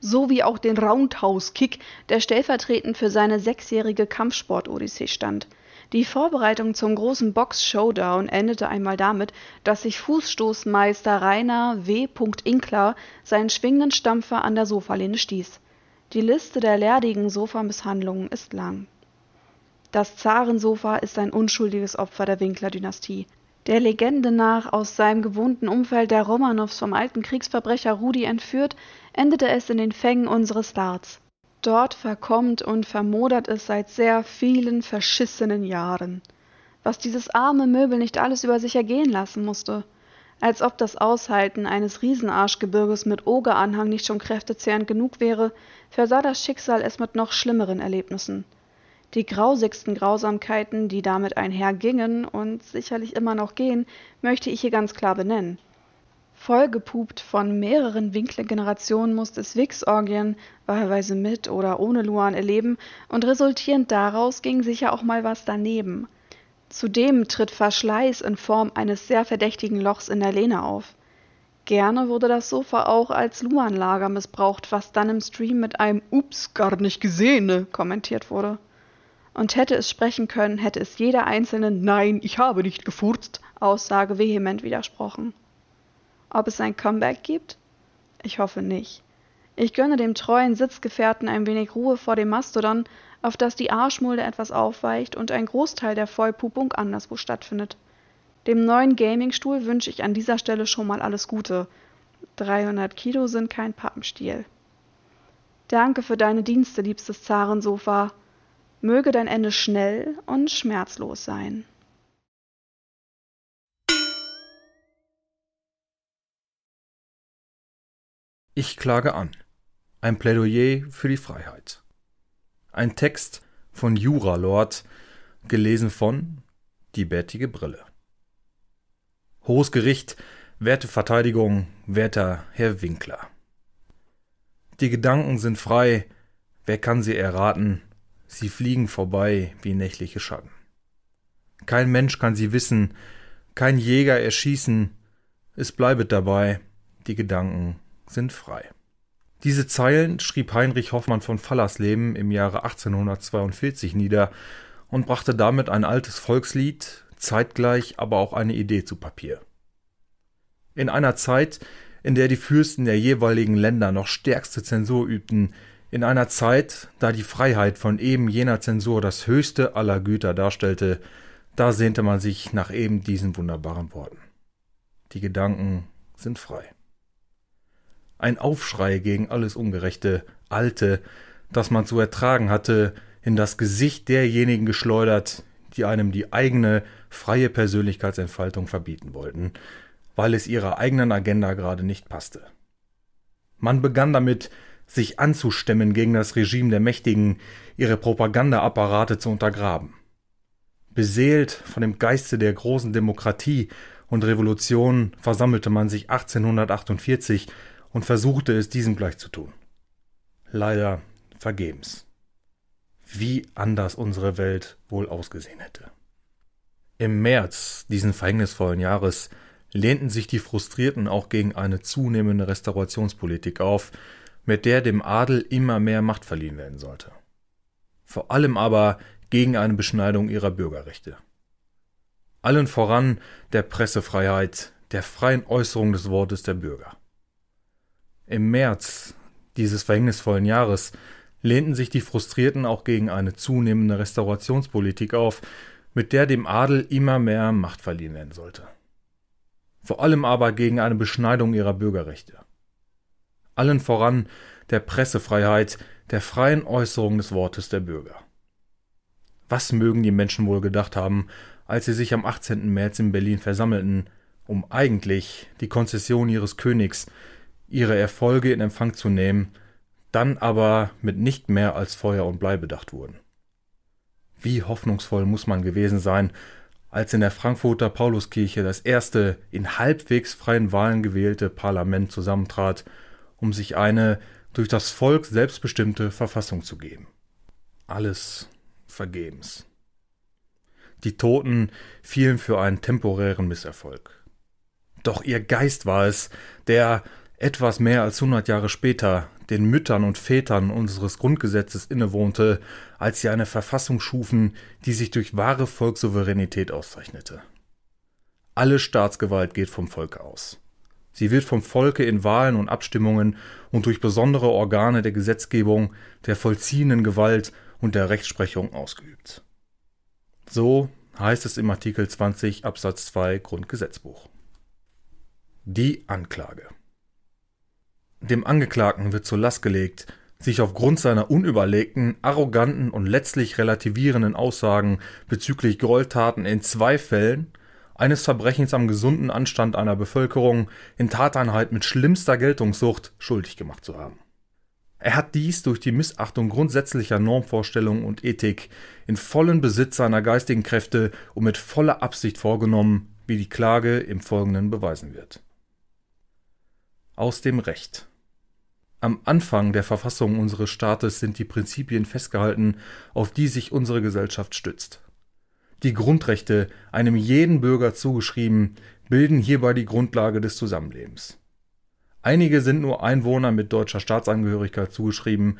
So 0.00 0.30
wie 0.30 0.42
auch 0.42 0.58
den 0.58 0.78
Roundhouse-Kick, 0.78 1.78
der 2.08 2.20
stellvertretend 2.20 2.96
für 2.96 3.10
seine 3.10 3.38
sechsjährige 3.38 4.06
Kampfsport-Odyssee 4.06 5.06
stand. 5.06 5.46
Die 5.92 6.04
Vorbereitung 6.04 6.74
zum 6.74 6.94
großen 6.94 7.32
Box-Showdown 7.32 8.28
endete 8.28 8.68
einmal 8.68 8.96
damit, 8.96 9.32
dass 9.62 9.82
sich 9.82 9.98
Fußstoßmeister 9.98 11.20
Rainer 11.20 11.78
W. 11.86 12.08
Inkler 12.44 12.96
seinen 13.24 13.50
schwingenden 13.50 13.90
Stampfer 13.90 14.44
an 14.44 14.54
der 14.54 14.66
Sofalehne 14.66 15.18
stieß. 15.18 15.60
Die 16.12 16.20
Liste 16.20 16.60
der 16.60 16.78
lerdigen 16.78 17.28
Sofamisshandlungen 17.28 18.28
ist 18.28 18.52
lang. 18.52 18.86
Das 19.92 20.16
Zarensofa 20.16 20.96
ist 20.96 21.18
ein 21.18 21.32
unschuldiges 21.32 21.98
Opfer 21.98 22.24
der 22.24 22.40
Winkler-Dynastie. 22.40 23.26
Der 23.66 23.80
Legende 23.80 24.30
nach 24.30 24.72
aus 24.72 24.96
seinem 24.96 25.22
gewohnten 25.22 25.68
Umfeld 25.68 26.10
der 26.12 26.22
Romanows 26.22 26.78
vom 26.78 26.94
alten 26.94 27.22
Kriegsverbrecher 27.22 27.92
Rudi 27.92 28.24
entführt, 28.24 28.74
endete 29.12 29.48
es 29.48 29.70
in 29.70 29.78
den 29.78 29.92
Fängen 29.92 30.28
unseres 30.28 30.72
Darts. 30.72 31.20
Dort 31.62 31.94
verkommt 31.94 32.62
und 32.62 32.86
vermodert 32.86 33.48
es 33.48 33.66
seit 33.66 33.90
sehr 33.90 34.24
vielen 34.24 34.82
verschissenen 34.82 35.64
Jahren. 35.64 36.22
Was 36.82 36.98
dieses 36.98 37.28
arme 37.30 37.66
Möbel 37.66 37.98
nicht 37.98 38.18
alles 38.18 38.44
über 38.44 38.58
sich 38.58 38.76
ergehen 38.76 39.10
lassen 39.10 39.44
musste 39.44 39.84
als 40.40 40.62
ob 40.62 40.78
das 40.78 40.96
Aushalten 40.96 41.66
eines 41.66 42.00
Riesenarschgebirges 42.00 43.04
mit 43.04 43.26
Ogeranhang 43.26 43.88
nicht 43.90 44.06
schon 44.06 44.18
kräftezehrend 44.18 44.86
genug 44.86 45.20
wäre, 45.20 45.52
versah 45.90 46.22
das 46.22 46.42
Schicksal 46.42 46.80
es 46.80 46.98
mit 46.98 47.14
noch 47.14 47.32
schlimmeren 47.32 47.78
Erlebnissen. 47.78 48.44
Die 49.12 49.26
grausigsten 49.26 49.94
Grausamkeiten, 49.94 50.88
die 50.88 51.02
damit 51.02 51.36
einhergingen 51.36 52.24
und 52.24 52.62
sicherlich 52.62 53.16
immer 53.16 53.34
noch 53.34 53.54
gehen, 53.54 53.86
möchte 54.22 54.48
ich 54.50 54.60
hier 54.60 54.70
ganz 54.70 54.94
klar 54.94 55.14
benennen. 55.14 55.58
Vollgepupt 56.40 57.20
von 57.20 57.60
mehreren 57.60 58.14
Winkler-Generationen 58.14 59.14
musste 59.14 59.40
es 59.40 59.56
Wix-Orgien, 59.56 60.36
wahlweise 60.66 61.14
mit 61.14 61.50
oder 61.50 61.80
ohne 61.80 62.02
Luan, 62.02 62.34
erleben 62.34 62.78
und 63.08 63.24
resultierend 63.24 63.90
daraus 63.90 64.42
ging 64.42 64.62
sicher 64.62 64.92
auch 64.92 65.02
mal 65.02 65.24
was 65.24 65.44
daneben– 65.44 66.08
Zudem 66.70 67.26
tritt 67.26 67.50
Verschleiß 67.50 68.20
in 68.20 68.36
Form 68.36 68.70
eines 68.76 69.08
sehr 69.08 69.24
verdächtigen 69.24 69.80
Lochs 69.80 70.08
in 70.08 70.20
der 70.20 70.30
Lehne 70.30 70.62
auf. 70.62 70.94
Gerne 71.64 72.08
wurde 72.08 72.28
das 72.28 72.48
Sofa 72.48 72.84
auch 72.84 73.10
als 73.10 73.42
Luan-Lager 73.42 74.08
missbraucht, 74.08 74.70
was 74.70 74.92
dann 74.92 75.10
im 75.10 75.20
Stream 75.20 75.58
mit 75.58 75.80
einem 75.80 76.00
Ups, 76.10 76.54
gar 76.54 76.76
nicht 76.80 77.00
gesehene 77.00 77.66
kommentiert 77.72 78.30
wurde. 78.30 78.58
Und 79.34 79.56
hätte 79.56 79.74
es 79.74 79.90
sprechen 79.90 80.28
können, 80.28 80.58
hätte 80.58 80.78
es 80.78 80.96
jeder 80.98 81.26
einzelne 81.26 81.72
Nein, 81.72 82.20
ich 82.22 82.38
habe 82.38 82.62
nicht 82.62 82.84
gefurzt 82.84 83.40
Aussage 83.58 84.18
vehement 84.18 84.62
widersprochen. 84.62 85.34
Ob 86.30 86.46
es 86.46 86.60
ein 86.60 86.76
Comeback 86.76 87.22
gibt? 87.22 87.58
Ich 88.22 88.38
hoffe 88.38 88.62
nicht. 88.62 89.02
Ich 89.56 89.74
gönne 89.74 89.96
dem 89.96 90.14
treuen 90.14 90.54
Sitzgefährten 90.54 91.28
ein 91.28 91.46
wenig 91.46 91.74
Ruhe 91.74 91.96
vor 91.96 92.16
dem 92.16 92.28
Mastodon, 92.28 92.84
auf 93.20 93.36
das 93.36 93.56
die 93.56 93.70
Arschmulde 93.70 94.22
etwas 94.22 94.52
aufweicht 94.52 95.16
und 95.16 95.30
ein 95.32 95.46
Großteil 95.46 95.94
der 95.94 96.06
Vollpupung 96.06 96.72
anderswo 96.72 97.16
stattfindet. 97.16 97.76
Dem 98.46 98.64
neuen 98.64 98.96
Gamingstuhl 98.96 99.66
wünsche 99.66 99.90
ich 99.90 100.02
an 100.02 100.14
dieser 100.14 100.38
Stelle 100.38 100.66
schon 100.66 100.86
mal 100.86 101.02
alles 101.02 101.28
Gute. 101.28 101.66
300 102.36 102.96
Kilo 102.96 103.26
sind 103.26 103.50
kein 103.50 103.74
Pappenstiel. 103.74 104.46
Danke 105.68 106.02
für 106.02 106.16
deine 106.16 106.42
Dienste, 106.42 106.80
liebstes 106.80 107.22
Zarensofa. 107.24 108.12
Möge 108.80 109.10
dein 109.10 109.26
Ende 109.26 109.52
schnell 109.52 110.16
und 110.24 110.50
schmerzlos 110.50 111.24
sein. 111.24 111.64
Ich 118.54 118.76
klage 118.76 119.14
an. 119.14 119.30
Ein 120.00 120.18
Plädoyer 120.18 120.90
für 120.90 121.08
die 121.08 121.16
Freiheit. 121.16 121.84
Ein 122.72 122.96
Text 122.96 123.42
von 123.72 123.94
Juralord, 123.94 124.84
gelesen 125.46 125.88
von 125.88 126.42
Die 126.96 127.04
bärtige 127.04 127.46
Brille. 127.46 127.84
Hohes 129.46 129.70
Gericht, 129.70 130.16
werte 130.58 130.88
Verteidigung, 130.88 131.68
werter 131.86 132.44
Herr 132.52 132.82
Winkler. 132.82 133.28
Die 134.80 134.90
Gedanken 134.90 135.38
sind 135.38 135.56
frei, 135.56 136.06
wer 136.66 136.78
kann 136.78 137.04
sie 137.04 137.16
erraten? 137.16 137.82
Sie 138.26 138.48
fliegen 138.48 138.88
vorbei 138.88 139.54
wie 139.62 139.74
nächtliche 139.74 140.18
Schatten. 140.18 140.50
Kein 141.66 141.88
Mensch 141.92 142.18
kann 142.18 142.34
sie 142.34 142.50
wissen, 142.50 142.94
kein 143.54 143.78
Jäger 143.78 144.18
erschießen, 144.18 144.90
es 145.54 145.70
bleibet 145.70 146.10
dabei, 146.10 146.58
die 147.06 147.14
Gedanken 147.14 147.78
sind 148.10 148.32
frei. 148.32 148.68
Diese 149.44 149.66
Zeilen 149.66 150.20
schrieb 150.20 150.52
Heinrich 150.52 150.92
Hoffmann 150.92 151.22
von 151.22 151.38
Fallersleben 151.38 152.14
im 152.14 152.30
Jahre 152.30 152.64
1842 152.64 153.94
nieder 153.94 154.30
und 154.88 155.06
brachte 155.06 155.34
damit 155.34 155.70
ein 155.70 155.84
altes 155.84 156.18
Volkslied, 156.18 157.04
zeitgleich 157.16 157.98
aber 157.98 158.18
auch 158.18 158.32
eine 158.32 158.54
Idee 158.54 158.84
zu 158.84 158.96
Papier. 158.96 159.40
In 160.74 160.88
einer 160.88 161.16
Zeit, 161.16 161.60
in 162.02 162.14
der 162.14 162.28
die 162.28 162.36
Fürsten 162.36 162.84
der 162.84 162.98
jeweiligen 162.98 163.56
Länder 163.56 163.92
noch 163.92 164.06
stärkste 164.06 164.62
Zensur 164.62 165.06
übten, 165.06 165.54
in 165.90 166.04
einer 166.04 166.28
Zeit, 166.28 166.88
da 166.98 167.10
die 167.12 167.22
Freiheit 167.22 167.78
von 167.78 167.98
eben 167.98 168.28
jener 168.28 168.60
Zensur 168.60 169.00
das 169.00 169.26
höchste 169.26 169.74
aller 169.74 170.00
Güter 170.00 170.34
darstellte, 170.34 171.00
da 171.56 171.72
sehnte 171.72 172.02
man 172.02 172.20
sich 172.20 172.52
nach 172.52 172.70
eben 172.70 173.02
diesen 173.02 173.36
wunderbaren 173.36 173.92
Worten. 173.92 174.18
Die 175.12 175.20
Gedanken 175.20 175.88
sind 176.16 176.38
frei 176.38 176.70
ein 178.20 178.38
Aufschrei 178.38 178.98
gegen 178.98 179.30
alles 179.30 179.56
Ungerechte, 179.56 180.24
Alte, 180.48 181.00
das 181.52 181.70
man 181.70 181.86
zu 181.86 181.98
ertragen 181.98 182.50
hatte, 182.50 182.94
in 183.22 183.36
das 183.36 183.58
Gesicht 183.58 184.08
derjenigen 184.08 184.66
geschleudert, 184.66 185.44
die 185.74 185.84
einem 185.84 186.12
die 186.12 186.32
eigene 186.32 186.82
freie 187.08 187.48
Persönlichkeitsentfaltung 187.48 188.66
verbieten 188.66 189.14
wollten, 189.14 189.52
weil 190.16 190.34
es 190.34 190.46
ihrer 190.46 190.78
eigenen 190.78 191.12
Agenda 191.12 191.54
gerade 191.54 191.82
nicht 191.82 192.08
passte. 192.08 192.42
Man 193.58 193.82
begann 193.82 194.12
damit, 194.12 194.50
sich 194.86 195.20
anzustemmen 195.20 195.92
gegen 195.92 196.14
das 196.14 196.34
Regime 196.34 196.70
der 196.70 196.80
Mächtigen, 196.80 197.38
ihre 197.76 197.96
Propagandaapparate 197.96 199.18
zu 199.18 199.30
untergraben. 199.30 199.94
Beseelt 200.90 201.52
von 201.52 201.82
dem 201.82 202.00
Geiste 202.00 202.38
der 202.38 202.52
großen 202.52 202.92
Demokratie 202.92 203.68
und 204.08 204.24
Revolution 204.24 205.12
versammelte 205.20 205.70
man 205.70 205.88
sich 205.88 206.10
1848 206.10 207.46
und 207.92 208.04
versuchte 208.04 208.56
es 208.56 208.68
diesem 208.68 208.96
gleich 208.96 209.18
zu 209.18 209.28
tun. 209.28 209.52
Leider 210.50 211.02
vergebens. 211.38 212.06
Wie 213.04 213.46
anders 213.54 213.94
unsere 213.94 214.38
Welt 214.38 214.76
wohl 214.88 215.08
ausgesehen 215.08 215.60
hätte. 215.60 215.90
Im 216.98 217.22
März 217.22 217.86
diesen 217.88 218.12
verhängnisvollen 218.12 218.78
Jahres 218.78 219.30
lehnten 219.72 220.10
sich 220.10 220.26
die 220.26 220.38
Frustrierten 220.38 221.08
auch 221.08 221.28
gegen 221.28 221.54
eine 221.54 221.80
zunehmende 221.80 222.46
Restaurationspolitik 222.46 223.60
auf, 223.60 223.92
mit 224.44 224.64
der 224.64 224.80
dem 224.80 225.02
Adel 225.02 225.40
immer 225.40 225.80
mehr 225.80 226.02
Macht 226.02 226.24
verliehen 226.24 226.56
werden 226.56 226.78
sollte. 226.78 227.12
Vor 228.04 228.30
allem 228.30 228.56
aber 228.56 228.98
gegen 229.30 229.56
eine 229.56 229.74
Beschneidung 229.74 230.28
ihrer 230.28 230.50
Bürgerrechte. 230.50 231.16
Allen 232.42 232.66
voran 232.66 233.20
der 233.52 233.62
Pressefreiheit, 233.62 234.72
der 234.90 235.02
freien 235.02 235.46
Äußerung 235.46 235.92
des 235.92 236.10
Wortes 236.10 236.42
der 236.42 236.54
Bürger. 236.54 236.96
Im 238.30 238.52
März 238.52 239.14
dieses 239.56 239.82
verhängnisvollen 239.82 240.44
Jahres 240.44 240.92
lehnten 241.42 241.74
sich 241.74 241.90
die 241.90 242.00
Frustrierten 242.00 242.64
auch 242.64 242.84
gegen 242.84 243.10
eine 243.10 243.32
zunehmende 243.32 243.98
Restaurationspolitik 243.98 245.14
auf, 245.14 245.42
mit 245.94 246.12
der 246.12 246.26
dem 246.26 246.46
Adel 246.46 246.86
immer 246.90 247.18
mehr 247.18 247.50
Macht 247.50 247.80
verliehen 247.80 248.14
werden 248.14 248.30
sollte. 248.30 248.68
Vor 249.82 250.00
allem 250.00 250.24
aber 250.24 250.52
gegen 250.52 250.78
eine 250.78 250.94
Beschneidung 250.94 251.54
ihrer 251.54 251.74
Bürgerrechte. 251.74 252.38
Allen 253.56 253.80
voran 253.80 254.28
der 254.70 254.78
Pressefreiheit, 254.78 255.78
der 256.10 256.20
freien 256.20 256.64
Äußerung 256.64 257.16
des 257.16 257.32
Wortes 257.32 257.68
der 257.68 257.80
Bürger. 257.80 258.14
Was 259.48 259.72
mögen 259.72 260.04
die 260.04 260.12
Menschen 260.12 260.46
wohl 260.46 260.60
gedacht 260.60 260.94
haben, 260.94 261.26
als 261.66 261.86
sie 261.86 261.94
sich 261.94 262.14
am 262.14 262.24
18. 262.24 262.72
März 262.72 263.00
in 263.00 263.10
Berlin 263.10 263.40
versammelten, 263.40 264.06
um 264.46 264.70
eigentlich 264.70 265.48
die 265.60 265.68
Konzession 265.68 266.28
ihres 266.28 266.56
Königs, 266.56 267.08
ihre 267.70 267.96
Erfolge 267.96 268.52
in 268.52 268.60
Empfang 268.60 268.94
zu 268.94 269.08
nehmen, 269.08 269.52
dann 270.12 270.38
aber 270.38 270.90
mit 271.00 271.16
nicht 271.16 271.48
mehr 271.48 271.76
als 271.76 271.94
Feuer 271.94 272.26
und 272.26 272.38
Blei 272.38 272.56
bedacht 272.56 272.92
wurden. 272.92 273.16
Wie 274.38 274.62
hoffnungsvoll 274.62 275.24
muss 275.24 275.46
man 275.46 275.62
gewesen 275.62 276.00
sein, 276.00 276.32
als 276.90 277.14
in 277.14 277.20
der 277.20 277.30
Frankfurter 277.30 277.88
Pauluskirche 277.88 278.62
das 278.62 278.80
erste 278.80 279.38
in 279.50 279.78
halbwegs 279.78 280.34
freien 280.34 280.72
Wahlen 280.72 281.02
gewählte 281.02 281.48
Parlament 281.48 282.10
zusammentrat, 282.10 282.84
um 283.36 283.52
sich 283.52 283.76
eine 283.76 284.18
durch 284.52 284.68
das 284.68 284.90
Volk 284.90 285.26
selbstbestimmte 285.26 286.10
Verfassung 286.10 286.64
zu 286.64 286.76
geben. 286.76 287.06
Alles 287.86 288.48
vergebens. 288.88 289.66
Die 291.04 291.16
Toten 291.16 291.70
fielen 292.02 292.38
für 292.38 292.60
einen 292.60 292.80
temporären 292.80 293.46
Misserfolg. 293.46 294.24
Doch 295.02 295.22
ihr 295.22 295.40
Geist 295.40 295.86
war 295.86 296.06
es, 296.06 296.28
der, 296.66 297.02
etwas 297.40 297.80
mehr 297.80 298.02
als 298.02 298.22
100 298.22 298.46
Jahre 298.48 298.68
später 298.68 299.28
den 299.48 299.64
Müttern 299.64 300.04
und 300.04 300.18
Vätern 300.18 300.70
unseres 300.70 301.18
Grundgesetzes 301.18 301.86
innewohnte, 301.86 302.60
als 302.98 303.22
sie 303.22 303.30
eine 303.30 303.46
Verfassung 303.46 303.98
schufen, 303.98 304.54
die 304.84 304.92
sich 304.92 305.10
durch 305.10 305.36
wahre 305.36 305.66
Volkssouveränität 305.66 306.70
auszeichnete. 306.70 307.42
Alle 308.54 308.78
Staatsgewalt 308.78 309.54
geht 309.54 309.70
vom 309.70 309.88
Volke 309.88 310.20
aus. 310.20 310.60
Sie 311.12 311.30
wird 311.30 311.42
vom 311.42 311.62
Volke 311.62 312.04
in 312.04 312.22
Wahlen 312.24 312.56
und 312.56 312.68
Abstimmungen 312.68 313.36
und 313.72 313.86
durch 313.86 314.00
besondere 314.00 314.48
Organe 314.48 315.02
der 315.02 315.12
Gesetzgebung, 315.12 315.94
der 316.26 316.36
vollziehenden 316.36 317.02
Gewalt 317.02 317.52
und 317.80 317.94
der 317.94 318.10
Rechtsprechung 318.10 318.74
ausgeübt. 318.74 319.42
So 320.48 320.90
heißt 321.18 321.46
es 321.46 321.56
im 321.56 321.70
Artikel 321.70 322.06
20 322.06 322.66
Absatz 322.66 323.06
2 323.06 323.38
Grundgesetzbuch. 323.38 324.28
Die 325.64 326.04
Anklage. 326.06 326.68
Dem 328.20 328.46
Angeklagten 328.46 329.12
wird 329.12 329.24
zur 329.24 329.38
Last 329.38 329.62
gelegt, 329.62 330.06
sich 330.38 330.60
aufgrund 330.60 331.00
seiner 331.00 331.30
unüberlegten, 331.30 332.16
arroganten 332.22 332.90
und 332.90 333.06
letztlich 333.06 333.58
relativierenden 333.58 334.36
Aussagen 334.36 334.98
bezüglich 335.28 335.78
Gräueltaten 335.78 336.46
in 336.46 336.62
zwei 336.62 336.98
Fällen 336.98 337.48
eines 337.94 338.24
Verbrechens 338.24 338.72
am 338.72 338.88
gesunden 338.88 339.30
Anstand 339.30 339.76
einer 339.76 339.96
Bevölkerung 339.96 340.70
in 340.96 341.10
Tateinheit 341.10 341.72
mit 341.72 341.84
schlimmster 341.84 342.38
Geltungssucht 342.38 343.12
schuldig 343.18 343.56
gemacht 343.56 343.84
zu 343.84 343.98
haben. 343.98 344.18
Er 344.98 345.16
hat 345.16 345.34
dies 345.34 345.62
durch 345.62 345.80
die 345.80 345.92
Missachtung 345.92 346.50
grundsätzlicher 346.50 347.18
Normvorstellungen 347.18 348.04
und 348.04 348.22
Ethik 348.22 348.68
in 349.06 349.16
vollen 349.16 349.62
Besitz 349.62 349.96
seiner 349.96 350.20
geistigen 350.20 350.62
Kräfte 350.62 351.10
und 351.34 351.44
mit 351.44 351.56
voller 351.56 352.02
Absicht 352.02 352.36
vorgenommen, 352.36 353.14
wie 353.26 353.38
die 353.38 353.48
Klage 353.48 353.98
im 353.98 354.20
Folgenden 354.20 354.70
beweisen 354.70 355.14
wird. 355.14 355.40
Aus 357.16 357.40
dem 357.40 357.60
Recht 357.60 358.09
am 359.00 359.20
Anfang 359.24 359.72
der 359.72 359.82
Verfassung 359.82 360.38
unseres 360.38 360.70
Staates 360.70 361.20
sind 361.20 361.38
die 361.38 361.44
Prinzipien 361.44 362.04
festgehalten, 362.04 362.76
auf 363.14 363.32
die 363.32 363.48
sich 363.48 363.72
unsere 363.72 364.02
Gesellschaft 364.02 364.54
stützt. 364.54 365.00
Die 365.82 365.94
Grundrechte, 365.94 366.66
einem 366.92 367.16
jeden 367.16 367.62
Bürger 367.62 367.94
zugeschrieben, 367.94 368.74
bilden 369.08 369.38
hierbei 369.38 369.72
die 369.72 369.86
Grundlage 369.86 370.42
des 370.42 370.56
Zusammenlebens. 370.56 371.38
Einige 372.22 372.60
sind 372.60 372.82
nur 372.82 373.02
Einwohner 373.02 373.50
mit 373.50 373.72
deutscher 373.72 374.00
Staatsangehörigkeit 374.00 374.92
zugeschrieben, 374.92 375.58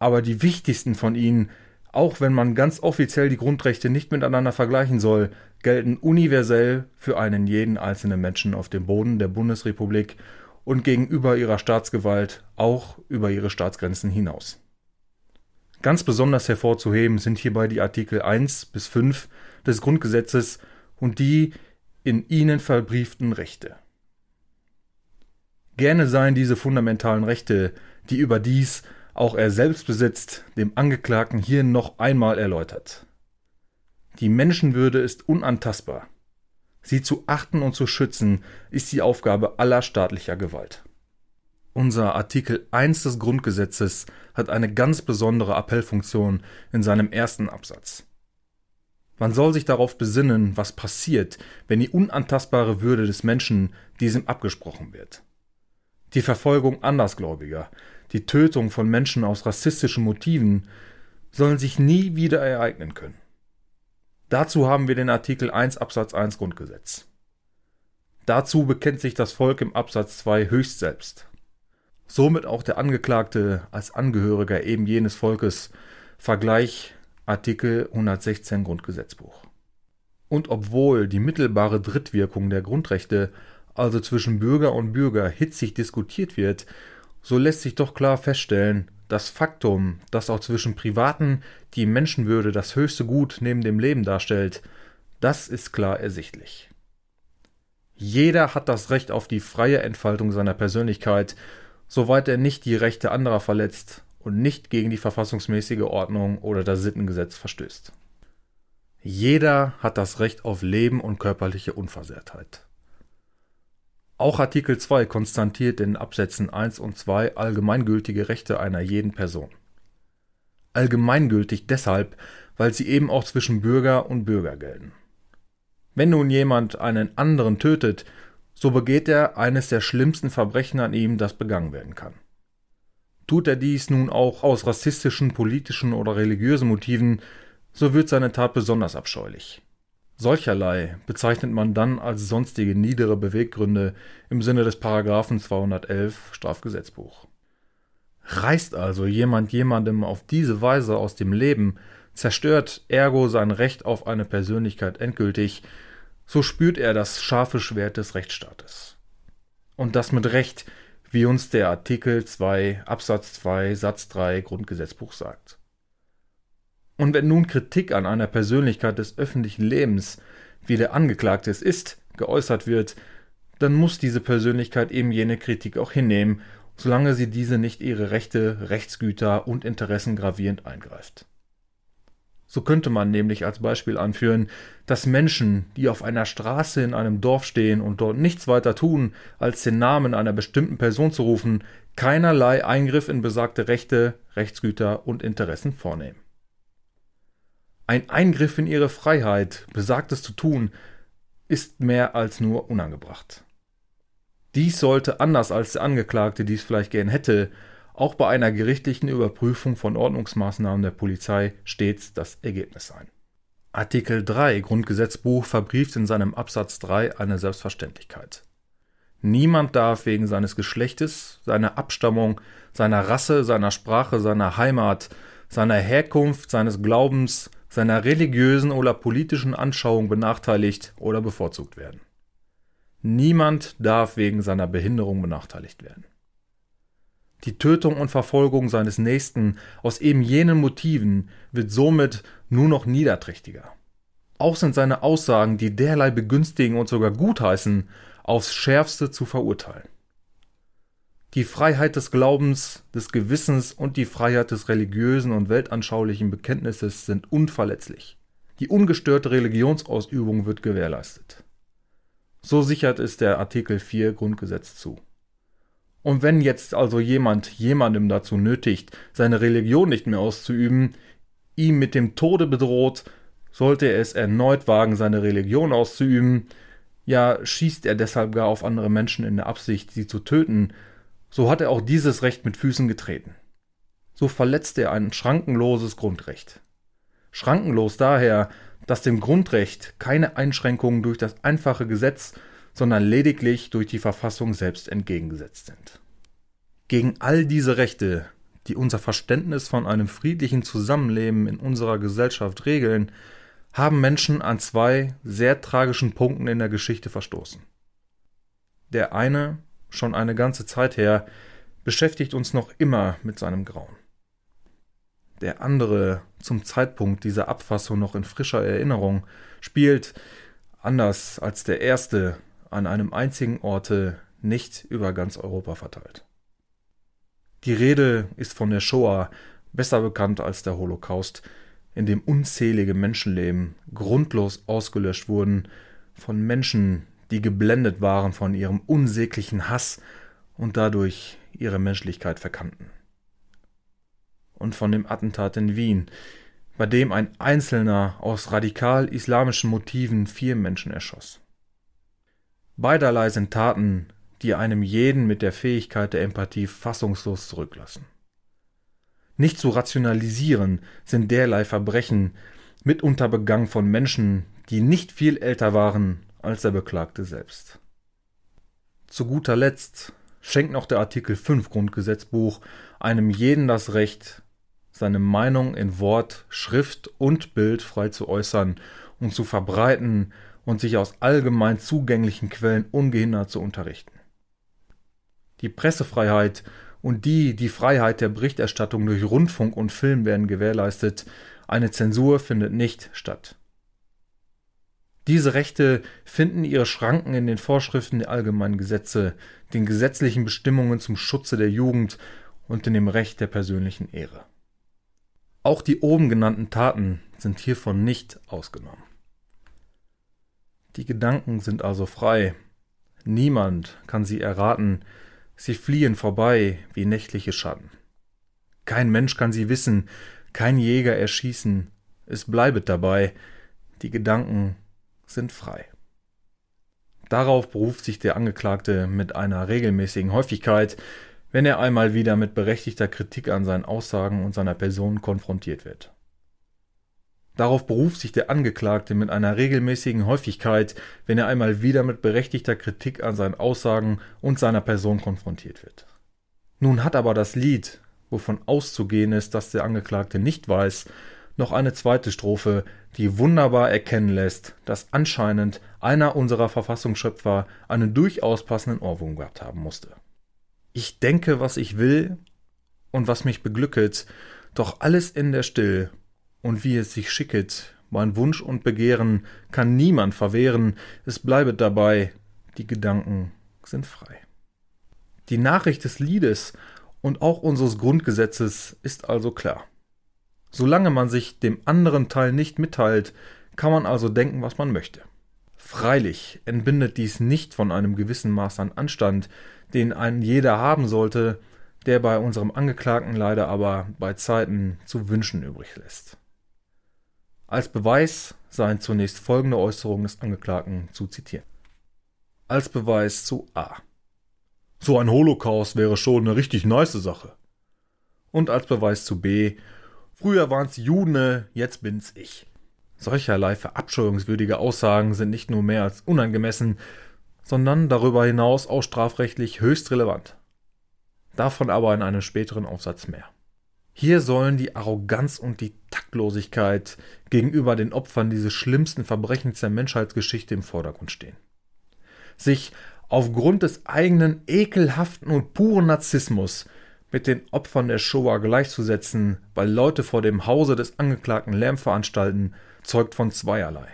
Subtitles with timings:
[0.00, 1.50] aber die wichtigsten von ihnen,
[1.92, 5.30] auch wenn man ganz offiziell die Grundrechte nicht miteinander vergleichen soll,
[5.62, 10.16] gelten universell für einen jeden einzelnen Menschen auf dem Boden der Bundesrepublik
[10.64, 14.60] und gegenüber ihrer Staatsgewalt auch über ihre Staatsgrenzen hinaus.
[15.82, 19.28] Ganz besonders hervorzuheben sind hierbei die Artikel 1 bis 5
[19.66, 20.58] des Grundgesetzes
[20.96, 21.54] und die
[22.04, 23.76] in ihnen verbrieften Rechte.
[25.76, 27.72] Gerne seien diese fundamentalen Rechte,
[28.10, 28.82] die überdies
[29.14, 33.06] auch er selbst besitzt, dem Angeklagten hier noch einmal erläutert.
[34.18, 36.08] Die Menschenwürde ist unantastbar.
[36.82, 40.82] Sie zu achten und zu schützen ist die Aufgabe aller staatlicher Gewalt.
[41.72, 48.04] Unser Artikel 1 des Grundgesetzes hat eine ganz besondere Appellfunktion in seinem ersten Absatz.
[49.18, 54.92] Man soll sich darauf besinnen, was passiert, wenn die unantastbare Würde des Menschen diesem abgesprochen
[54.94, 55.22] wird.
[56.14, 57.70] Die Verfolgung Andersgläubiger,
[58.12, 60.66] die Tötung von Menschen aus rassistischen Motiven
[61.30, 63.14] sollen sich nie wieder ereignen können.
[64.30, 67.06] Dazu haben wir den Artikel 1 Absatz 1 Grundgesetz.
[68.26, 71.26] Dazu bekennt sich das Volk im Absatz 2 höchst selbst.
[72.06, 75.70] Somit auch der Angeklagte als Angehöriger eben jenes Volkes,
[76.16, 76.94] Vergleich
[77.26, 79.42] Artikel 116 Grundgesetzbuch.
[80.28, 83.32] Und obwohl die mittelbare Drittwirkung der Grundrechte,
[83.74, 86.66] also zwischen Bürger und Bürger, hitzig diskutiert wird,
[87.20, 91.42] so lässt sich doch klar feststellen, das Faktum, dass auch zwischen Privaten
[91.74, 94.62] die Menschenwürde das höchste Gut neben dem Leben darstellt,
[95.20, 96.70] das ist klar ersichtlich.
[97.94, 101.36] Jeder hat das Recht auf die freie Entfaltung seiner Persönlichkeit,
[101.86, 106.80] soweit er nicht die Rechte anderer verletzt und nicht gegen die verfassungsmäßige Ordnung oder das
[106.80, 107.92] Sittengesetz verstößt.
[109.02, 112.66] Jeder hat das Recht auf Leben und körperliche Unversehrtheit.
[114.20, 119.48] Auch Artikel 2 konstatiert in Absätzen 1 und 2 allgemeingültige Rechte einer jeden Person.
[120.74, 122.18] Allgemeingültig deshalb,
[122.58, 124.92] weil sie eben auch zwischen Bürger und Bürger gelten.
[125.94, 128.04] Wenn nun jemand einen anderen tötet,
[128.52, 132.12] so begeht er eines der schlimmsten Verbrechen an ihm, das begangen werden kann.
[133.26, 137.22] Tut er dies nun auch aus rassistischen, politischen oder religiösen Motiven,
[137.72, 139.62] so wird seine Tat besonders abscheulich.
[140.20, 143.94] Solcherlei bezeichnet man dann als sonstige niedere Beweggründe
[144.28, 147.26] im Sinne des Paragraphen 211 Strafgesetzbuch.
[148.24, 151.76] Reißt also jemand jemandem auf diese Weise aus dem Leben,
[152.12, 155.62] zerstört ergo sein Recht auf eine Persönlichkeit endgültig,
[156.26, 158.98] so spürt er das scharfe Schwert des Rechtsstaates.
[159.74, 160.66] Und das mit Recht,
[161.10, 165.59] wie uns der Artikel 2 Absatz 2 Satz 3 Grundgesetzbuch sagt.
[167.00, 170.18] Und wenn nun Kritik an einer Persönlichkeit des öffentlichen Lebens,
[170.66, 172.94] wie der Angeklagte es ist, geäußert wird,
[173.58, 176.42] dann muss diese Persönlichkeit eben jene Kritik auch hinnehmen,
[176.76, 181.24] solange sie diese nicht ihre Rechte, Rechtsgüter und Interessen gravierend eingreift.
[182.46, 184.50] So könnte man nämlich als Beispiel anführen,
[184.84, 189.14] dass Menschen, die auf einer Straße in einem Dorf stehen und dort nichts weiter tun,
[189.38, 191.64] als den Namen einer bestimmten Person zu rufen,
[191.96, 196.16] keinerlei Eingriff in besagte Rechte, Rechtsgüter und Interessen vornehmen.
[197.90, 200.70] Ein Eingriff in ihre Freiheit, Besagtes zu tun,
[201.48, 203.42] ist mehr als nur unangebracht.
[204.54, 207.50] Dies sollte, anders als der Angeklagte dies vielleicht gern hätte,
[207.92, 213.08] auch bei einer gerichtlichen Überprüfung von Ordnungsmaßnahmen der Polizei stets das Ergebnis sein.
[213.72, 218.44] Artikel 3 Grundgesetzbuch verbrieft in seinem Absatz 3 eine Selbstverständlichkeit.
[219.20, 222.40] Niemand darf wegen seines Geschlechtes, seiner Abstammung,
[222.72, 225.08] seiner Rasse, seiner Sprache, seiner Heimat,
[225.48, 232.00] seiner Herkunft, seines Glaubens, seiner religiösen oder politischen Anschauung benachteiligt oder bevorzugt werden.
[233.00, 236.04] Niemand darf wegen seiner Behinderung benachteiligt werden.
[237.44, 243.72] Die Tötung und Verfolgung seines Nächsten aus eben jenen Motiven wird somit nur noch niederträchtiger.
[244.36, 247.88] Auch sind seine Aussagen, die derlei begünstigen und sogar gutheißen,
[248.24, 249.88] aufs schärfste zu verurteilen.
[251.34, 257.30] Die Freiheit des Glaubens, des Gewissens und die Freiheit des religiösen und weltanschaulichen Bekenntnisses sind
[257.30, 258.18] unverletzlich.
[258.58, 261.44] Die ungestörte Religionsausübung wird gewährleistet.
[262.42, 264.98] So sichert es der Artikel 4 Grundgesetz zu.
[266.02, 270.94] Und wenn jetzt also jemand jemandem dazu nötigt, seine Religion nicht mehr auszuüben,
[271.54, 273.04] ihm mit dem Tode bedroht,
[273.52, 276.48] sollte er es erneut wagen, seine Religion auszuüben,
[277.04, 280.72] ja schießt er deshalb gar auf andere Menschen in der Absicht, sie zu töten,
[281.30, 283.34] so hat er auch dieses Recht mit Füßen getreten.
[284.14, 286.60] So verletzt er ein schrankenloses Grundrecht.
[287.30, 288.50] Schrankenlos daher,
[288.86, 292.34] dass dem Grundrecht keine Einschränkungen durch das einfache Gesetz,
[292.74, 296.00] sondern lediglich durch die Verfassung selbst entgegengesetzt sind.
[296.88, 298.26] Gegen all diese Rechte,
[298.66, 303.12] die unser Verständnis von einem friedlichen Zusammenleben in unserer Gesellschaft regeln,
[303.72, 307.62] haben Menschen an zwei sehr tragischen Punkten in der Geschichte verstoßen.
[308.88, 309.58] Der eine
[309.90, 311.26] schon eine ganze Zeit her,
[311.84, 313.96] beschäftigt uns noch immer mit seinem Grauen.
[315.40, 319.26] Der andere, zum Zeitpunkt dieser Abfassung noch in frischer Erinnerung,
[319.60, 320.14] spielt,
[320.80, 322.36] anders als der erste,
[322.70, 326.24] an einem einzigen Orte nicht über ganz Europa verteilt.
[327.64, 329.30] Die Rede ist von der Shoah,
[329.72, 331.42] besser bekannt als der Holocaust,
[331.94, 335.68] in dem unzählige Menschenleben grundlos ausgelöscht wurden
[336.14, 340.00] von Menschen, die geblendet waren von ihrem unsäglichen Hass
[340.56, 342.86] und dadurch ihre Menschlichkeit verkannten.
[344.54, 346.06] Und von dem Attentat in Wien,
[346.76, 351.40] bei dem ein Einzelner aus radikal islamischen Motiven vier Menschen erschoss.
[352.76, 354.06] Beiderlei sind Taten,
[354.42, 358.06] die einem jeden mit der Fähigkeit der Empathie fassungslos zurücklassen.
[359.36, 362.32] Nicht zu rationalisieren sind derlei Verbrechen
[362.84, 367.78] mitunter begangen von Menschen, die nicht viel älter waren als der Beklagte selbst.
[369.06, 372.60] Zu guter Letzt schenkt noch der Artikel 5 Grundgesetzbuch
[372.98, 374.42] einem jeden das Recht,
[374.92, 378.76] seine Meinung in Wort, Schrift und Bild frei zu äußern
[379.18, 380.32] und zu verbreiten
[380.64, 384.12] und sich aus allgemein zugänglichen Quellen ungehindert zu unterrichten.
[385.60, 386.64] Die Pressefreiheit
[387.02, 391.26] und die, die Freiheit der Berichterstattung durch Rundfunk und Film werden gewährleistet,
[391.66, 393.56] eine Zensur findet nicht statt.
[395.26, 399.34] Diese Rechte finden ihre Schranken in den Vorschriften der allgemeinen Gesetze,
[399.74, 402.18] den gesetzlichen Bestimmungen zum Schutze der Jugend
[402.68, 404.46] und in dem Recht der persönlichen Ehre.
[405.62, 409.02] Auch die oben genannten Taten sind hiervon nicht ausgenommen.
[410.96, 412.54] Die Gedanken sind also frei.
[413.24, 415.04] Niemand kann sie erraten.
[415.56, 417.90] Sie fliehen vorbei wie nächtliche Schatten.
[418.86, 420.08] Kein Mensch kann sie wissen,
[420.52, 421.88] kein Jäger erschießen.
[422.26, 423.34] Es bleibet dabei.
[424.02, 424.76] Die Gedanken
[425.30, 425.86] sind frei.
[427.28, 430.96] Darauf beruft sich der Angeklagte mit einer regelmäßigen Häufigkeit,
[431.52, 436.12] wenn er einmal wieder mit berechtigter Kritik an seinen Aussagen und seiner Person konfrontiert wird.
[437.56, 440.94] Darauf beruft sich der Angeklagte mit einer regelmäßigen Häufigkeit,
[441.26, 446.06] wenn er einmal wieder mit berechtigter Kritik an seinen Aussagen und seiner Person konfrontiert wird.
[446.78, 448.00] Nun hat aber das Lied,
[448.30, 451.06] wovon auszugehen ist, dass der Angeklagte nicht weiß,
[451.60, 452.84] noch eine zweite Strophe,
[453.16, 459.80] die wunderbar erkennen lässt, dass anscheinend einer unserer Verfassungsschöpfer einen durchaus passenden Ohrwurm gehabt haben
[459.80, 460.16] musste.
[460.92, 462.38] Ich denke, was ich will
[463.12, 464.26] und was mich beglücket,
[464.74, 466.10] doch alles in der Still
[466.62, 472.32] und wie es sich schicket, mein Wunsch und Begehren kann niemand verwehren, es bleibet dabei,
[472.76, 473.52] die Gedanken
[473.84, 474.36] sind frei.
[475.48, 476.72] Die Nachricht des Liedes
[477.20, 479.84] und auch unseres Grundgesetzes ist also klar.
[480.70, 483.34] Solange man sich dem anderen Teil nicht mitteilt,
[483.76, 485.22] kann man also denken, was man möchte.
[485.76, 489.48] Freilich entbindet dies nicht von einem gewissen Maß an Anstand,
[489.94, 491.58] den ein jeder haben sollte,
[492.06, 496.36] der bei unserem Angeklagten leider aber bei Zeiten zu wünschen übrig lässt.
[497.66, 501.66] Als Beweis seien zunächst folgende Äußerungen des Angeklagten zu zitieren.
[502.68, 503.96] Als Beweis zu A.
[505.00, 507.52] So ein Holocaust wäre schon eine richtig nice Sache.
[508.52, 509.76] Und als Beweis zu B.
[510.40, 512.66] Früher waren's Juden, jetzt bin's ich.
[513.18, 516.98] Solcherlei verabscheuungswürdige Aussagen sind nicht nur mehr als unangemessen,
[517.62, 520.56] sondern darüber hinaus auch strafrechtlich höchst relevant.
[521.56, 523.44] Davon aber in einem späteren Aufsatz mehr.
[524.14, 527.18] Hier sollen die Arroganz und die Taktlosigkeit
[527.50, 531.56] gegenüber den Opfern dieses schlimmsten Verbrechens der Menschheitsgeschichte im Vordergrund stehen.
[532.56, 532.92] Sich
[533.28, 536.86] aufgrund des eigenen ekelhaften und puren Narzissmus
[537.30, 542.74] mit den Opfern der Shoah gleichzusetzen, weil Leute vor dem Hause des Angeklagten Lärm veranstalten,
[543.02, 544.08] zeugt von zweierlei.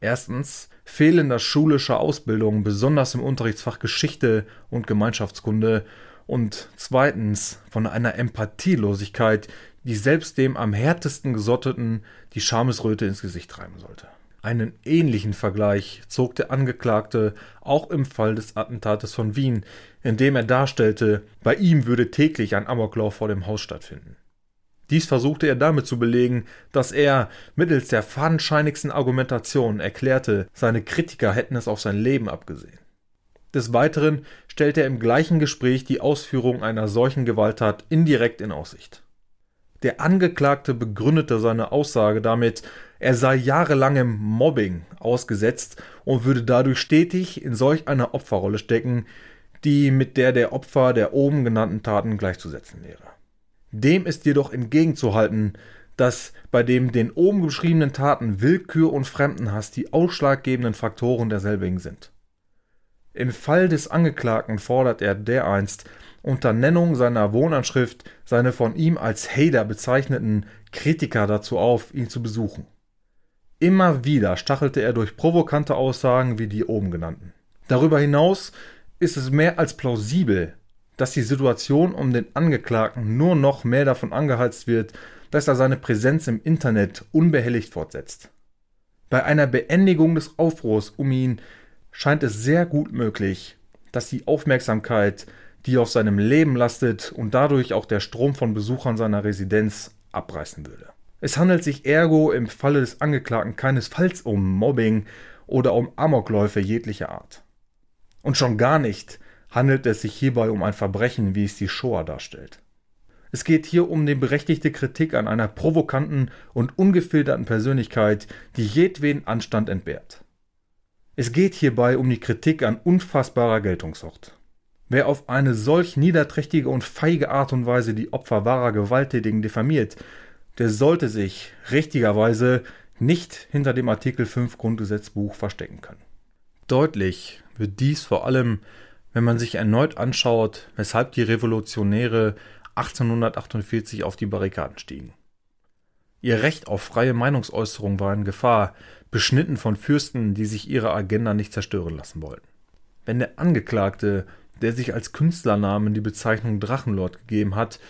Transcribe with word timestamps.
Erstens 0.00 0.68
fehlender 0.84 1.38
schulischer 1.38 2.00
Ausbildung, 2.00 2.62
besonders 2.62 3.14
im 3.14 3.22
Unterrichtsfach 3.22 3.78
Geschichte 3.78 4.46
und 4.70 4.86
Gemeinschaftskunde, 4.86 5.84
und 6.26 6.68
zweitens 6.76 7.60
von 7.70 7.86
einer 7.86 8.16
Empathielosigkeit, 8.16 9.48
die 9.84 9.94
selbst 9.94 10.36
dem 10.38 10.56
am 10.56 10.72
härtesten 10.72 11.32
gesotteten 11.32 12.04
die 12.34 12.40
Schamesröte 12.40 13.06
ins 13.06 13.22
Gesicht 13.22 13.50
treiben 13.50 13.78
sollte. 13.78 14.08
Einen 14.46 14.74
ähnlichen 14.84 15.32
Vergleich 15.32 16.02
zog 16.06 16.36
der 16.36 16.52
Angeklagte 16.52 17.34
auch 17.60 17.90
im 17.90 18.04
Fall 18.04 18.36
des 18.36 18.56
Attentates 18.56 19.12
von 19.12 19.34
Wien, 19.34 19.64
indem 20.04 20.36
er 20.36 20.44
darstellte, 20.44 21.22
bei 21.42 21.56
ihm 21.56 21.86
würde 21.86 22.12
täglich 22.12 22.54
ein 22.54 22.68
Amoklauf 22.68 23.16
vor 23.16 23.26
dem 23.26 23.48
Haus 23.48 23.60
stattfinden. 23.60 24.14
Dies 24.88 25.04
versuchte 25.04 25.48
er 25.48 25.56
damit 25.56 25.88
zu 25.88 25.98
belegen, 25.98 26.44
dass 26.70 26.92
er 26.92 27.28
mittels 27.56 27.88
der 27.88 28.04
fadenscheinigsten 28.04 28.92
Argumentation 28.92 29.80
erklärte, 29.80 30.46
seine 30.52 30.80
Kritiker 30.80 31.32
hätten 31.32 31.56
es 31.56 31.66
auf 31.66 31.80
sein 31.80 31.96
Leben 31.96 32.28
abgesehen. 32.28 32.78
Des 33.52 33.72
Weiteren 33.72 34.26
stellt 34.46 34.78
er 34.78 34.86
im 34.86 35.00
gleichen 35.00 35.40
Gespräch 35.40 35.84
die 35.84 36.00
Ausführung 36.00 36.62
einer 36.62 36.86
solchen 36.86 37.24
Gewalttat 37.24 37.84
indirekt 37.88 38.40
in 38.40 38.52
Aussicht. 38.52 39.02
Der 39.86 40.00
Angeklagte 40.00 40.74
begründete 40.74 41.38
seine 41.38 41.70
Aussage 41.70 42.20
damit, 42.20 42.64
er 42.98 43.14
sei 43.14 43.36
jahrelangem 43.36 44.18
Mobbing 44.18 44.84
ausgesetzt 44.98 45.80
und 46.04 46.24
würde 46.24 46.42
dadurch 46.42 46.80
stetig 46.80 47.44
in 47.44 47.54
solch 47.54 47.86
einer 47.86 48.12
Opferrolle 48.12 48.58
stecken, 48.58 49.06
die 49.62 49.92
mit 49.92 50.16
der 50.16 50.32
der 50.32 50.52
Opfer 50.52 50.92
der 50.92 51.14
oben 51.14 51.44
genannten 51.44 51.84
Taten 51.84 52.18
gleichzusetzen 52.18 52.82
wäre. 52.82 53.04
Dem 53.70 54.06
ist 54.06 54.26
jedoch 54.26 54.52
entgegenzuhalten, 54.52 55.52
dass 55.96 56.32
bei 56.50 56.64
dem 56.64 56.90
den 56.90 57.12
oben 57.12 57.42
beschriebenen 57.42 57.92
Taten 57.92 58.42
Willkür 58.42 58.92
und 58.92 59.06
Fremdenhass 59.06 59.70
die 59.70 59.92
ausschlaggebenden 59.92 60.74
Faktoren 60.74 61.28
derselbigen 61.28 61.78
sind. 61.78 62.10
Im 63.14 63.30
Fall 63.30 63.68
des 63.68 63.86
Angeklagten 63.86 64.58
fordert 64.58 65.00
er 65.00 65.14
dereinst 65.14 65.88
unter 66.26 66.52
Nennung 66.52 66.96
seiner 66.96 67.32
Wohnanschrift 67.32 68.04
seine 68.24 68.52
von 68.52 68.74
ihm 68.74 68.98
als 68.98 69.36
Hater 69.36 69.64
bezeichneten 69.64 70.46
Kritiker 70.72 71.26
dazu 71.26 71.56
auf, 71.56 71.94
ihn 71.94 72.08
zu 72.08 72.20
besuchen. 72.20 72.66
Immer 73.60 74.04
wieder 74.04 74.36
stachelte 74.36 74.82
er 74.82 74.92
durch 74.92 75.16
provokante 75.16 75.76
Aussagen 75.76 76.38
wie 76.38 76.48
die 76.48 76.64
oben 76.64 76.90
genannten. 76.90 77.32
Darüber 77.68 78.00
hinaus 78.00 78.52
ist 78.98 79.16
es 79.16 79.30
mehr 79.30 79.58
als 79.58 79.74
plausibel, 79.74 80.54
dass 80.96 81.12
die 81.12 81.22
Situation 81.22 81.94
um 81.94 82.12
den 82.12 82.26
Angeklagten 82.34 83.16
nur 83.16 83.36
noch 83.36 83.62
mehr 83.62 83.84
davon 83.84 84.12
angeheizt 84.12 84.66
wird, 84.66 84.92
dass 85.30 85.46
er 85.46 85.54
seine 85.54 85.76
Präsenz 85.76 86.26
im 86.26 86.40
Internet 86.42 87.04
unbehelligt 87.12 87.72
fortsetzt. 87.72 88.30
Bei 89.10 89.22
einer 89.24 89.46
Beendigung 89.46 90.16
des 90.16 90.38
Aufruhrs 90.38 90.90
um 90.90 91.12
ihn 91.12 91.40
scheint 91.92 92.24
es 92.24 92.42
sehr 92.42 92.66
gut 92.66 92.92
möglich, 92.92 93.56
dass 93.92 94.10
die 94.10 94.26
Aufmerksamkeit 94.26 95.26
die 95.66 95.78
auf 95.78 95.90
seinem 95.90 96.18
Leben 96.18 96.56
lastet 96.56 97.12
und 97.12 97.34
dadurch 97.34 97.72
auch 97.72 97.84
der 97.84 98.00
Strom 98.00 98.34
von 98.34 98.54
Besuchern 98.54 98.96
seiner 98.96 99.24
Residenz 99.24 99.94
abreißen 100.12 100.66
würde. 100.66 100.90
Es 101.20 101.36
handelt 101.38 101.64
sich 101.64 101.86
ergo 101.86 102.30
im 102.30 102.46
Falle 102.46 102.80
des 102.80 103.00
Angeklagten 103.00 103.56
keinesfalls 103.56 104.22
um 104.22 104.48
Mobbing 104.58 105.06
oder 105.46 105.74
um 105.74 105.90
Amokläufe 105.96 106.60
jeglicher 106.60 107.10
Art. 107.10 107.42
Und 108.22 108.36
schon 108.36 108.58
gar 108.58 108.78
nicht 108.78 109.18
handelt 109.50 109.86
es 109.86 110.02
sich 110.02 110.14
hierbei 110.14 110.50
um 110.50 110.62
ein 110.62 110.72
Verbrechen, 110.72 111.34
wie 111.34 111.44
es 111.44 111.56
die 111.56 111.68
Shoah 111.68 112.04
darstellt. 112.04 112.60
Es 113.32 113.44
geht 113.44 113.66
hier 113.66 113.90
um 113.90 114.06
die 114.06 114.14
berechtigte 114.14 114.70
Kritik 114.70 115.14
an 115.14 115.28
einer 115.28 115.48
provokanten 115.48 116.30
und 116.52 116.78
ungefilterten 116.78 117.44
Persönlichkeit, 117.44 118.26
die 118.56 118.64
jedweden 118.64 119.26
Anstand 119.26 119.68
entbehrt. 119.68 120.22
Es 121.16 121.32
geht 121.32 121.54
hierbei 121.54 121.98
um 121.98 122.08
die 122.08 122.20
Kritik 122.20 122.62
an 122.62 122.76
unfassbarer 122.82 123.60
Geltungssucht. 123.60 124.35
Wer 124.88 125.08
auf 125.08 125.28
eine 125.28 125.54
solch 125.54 125.96
niederträchtige 125.96 126.68
und 126.68 126.84
feige 126.84 127.30
Art 127.30 127.52
und 127.52 127.66
Weise 127.66 127.94
die 127.94 128.12
Opfer 128.12 128.44
wahrer 128.44 128.72
Gewalttätigen 128.72 129.42
diffamiert, 129.42 129.96
der 130.58 130.68
sollte 130.68 131.08
sich 131.08 131.52
richtigerweise 131.70 132.62
nicht 132.98 133.48
hinter 133.50 133.74
dem 133.74 133.88
Artikel 133.88 134.26
5 134.26 134.56
Grundgesetzbuch 134.58 135.34
verstecken 135.34 135.80
können. 135.80 136.00
Deutlich 136.66 137.42
wird 137.56 137.80
dies 137.80 138.04
vor 138.04 138.26
allem, 138.26 138.60
wenn 139.12 139.24
man 139.24 139.38
sich 139.38 139.56
erneut 139.56 139.98
anschaut, 139.98 140.68
weshalb 140.76 141.12
die 141.12 141.22
Revolutionäre 141.22 142.36
1848 142.74 144.04
auf 144.04 144.16
die 144.16 144.26
Barrikaden 144.26 144.78
stiegen. 144.78 145.14
Ihr 146.20 146.42
Recht 146.42 146.68
auf 146.68 146.82
freie 146.82 147.12
Meinungsäußerung 147.12 148.00
war 148.00 148.12
in 148.12 148.24
Gefahr, 148.24 148.74
beschnitten 149.10 149.56
von 149.56 149.76
Fürsten, 149.76 150.34
die 150.34 150.44
sich 150.44 150.68
ihre 150.68 150.92
Agenda 150.92 151.34
nicht 151.34 151.52
zerstören 151.52 151.96
lassen 151.96 152.22
wollten. 152.22 152.46
Wenn 153.04 153.18
der 153.18 153.38
Angeklagte 153.38 154.26
der 154.62 154.72
sich 154.72 154.94
als 154.94 155.12
Künstlernamen 155.12 155.94
die 155.94 156.00
Bezeichnung 156.00 156.60
Drachenlord 156.60 157.18
gegeben 157.18 157.54
hat, 157.54 157.80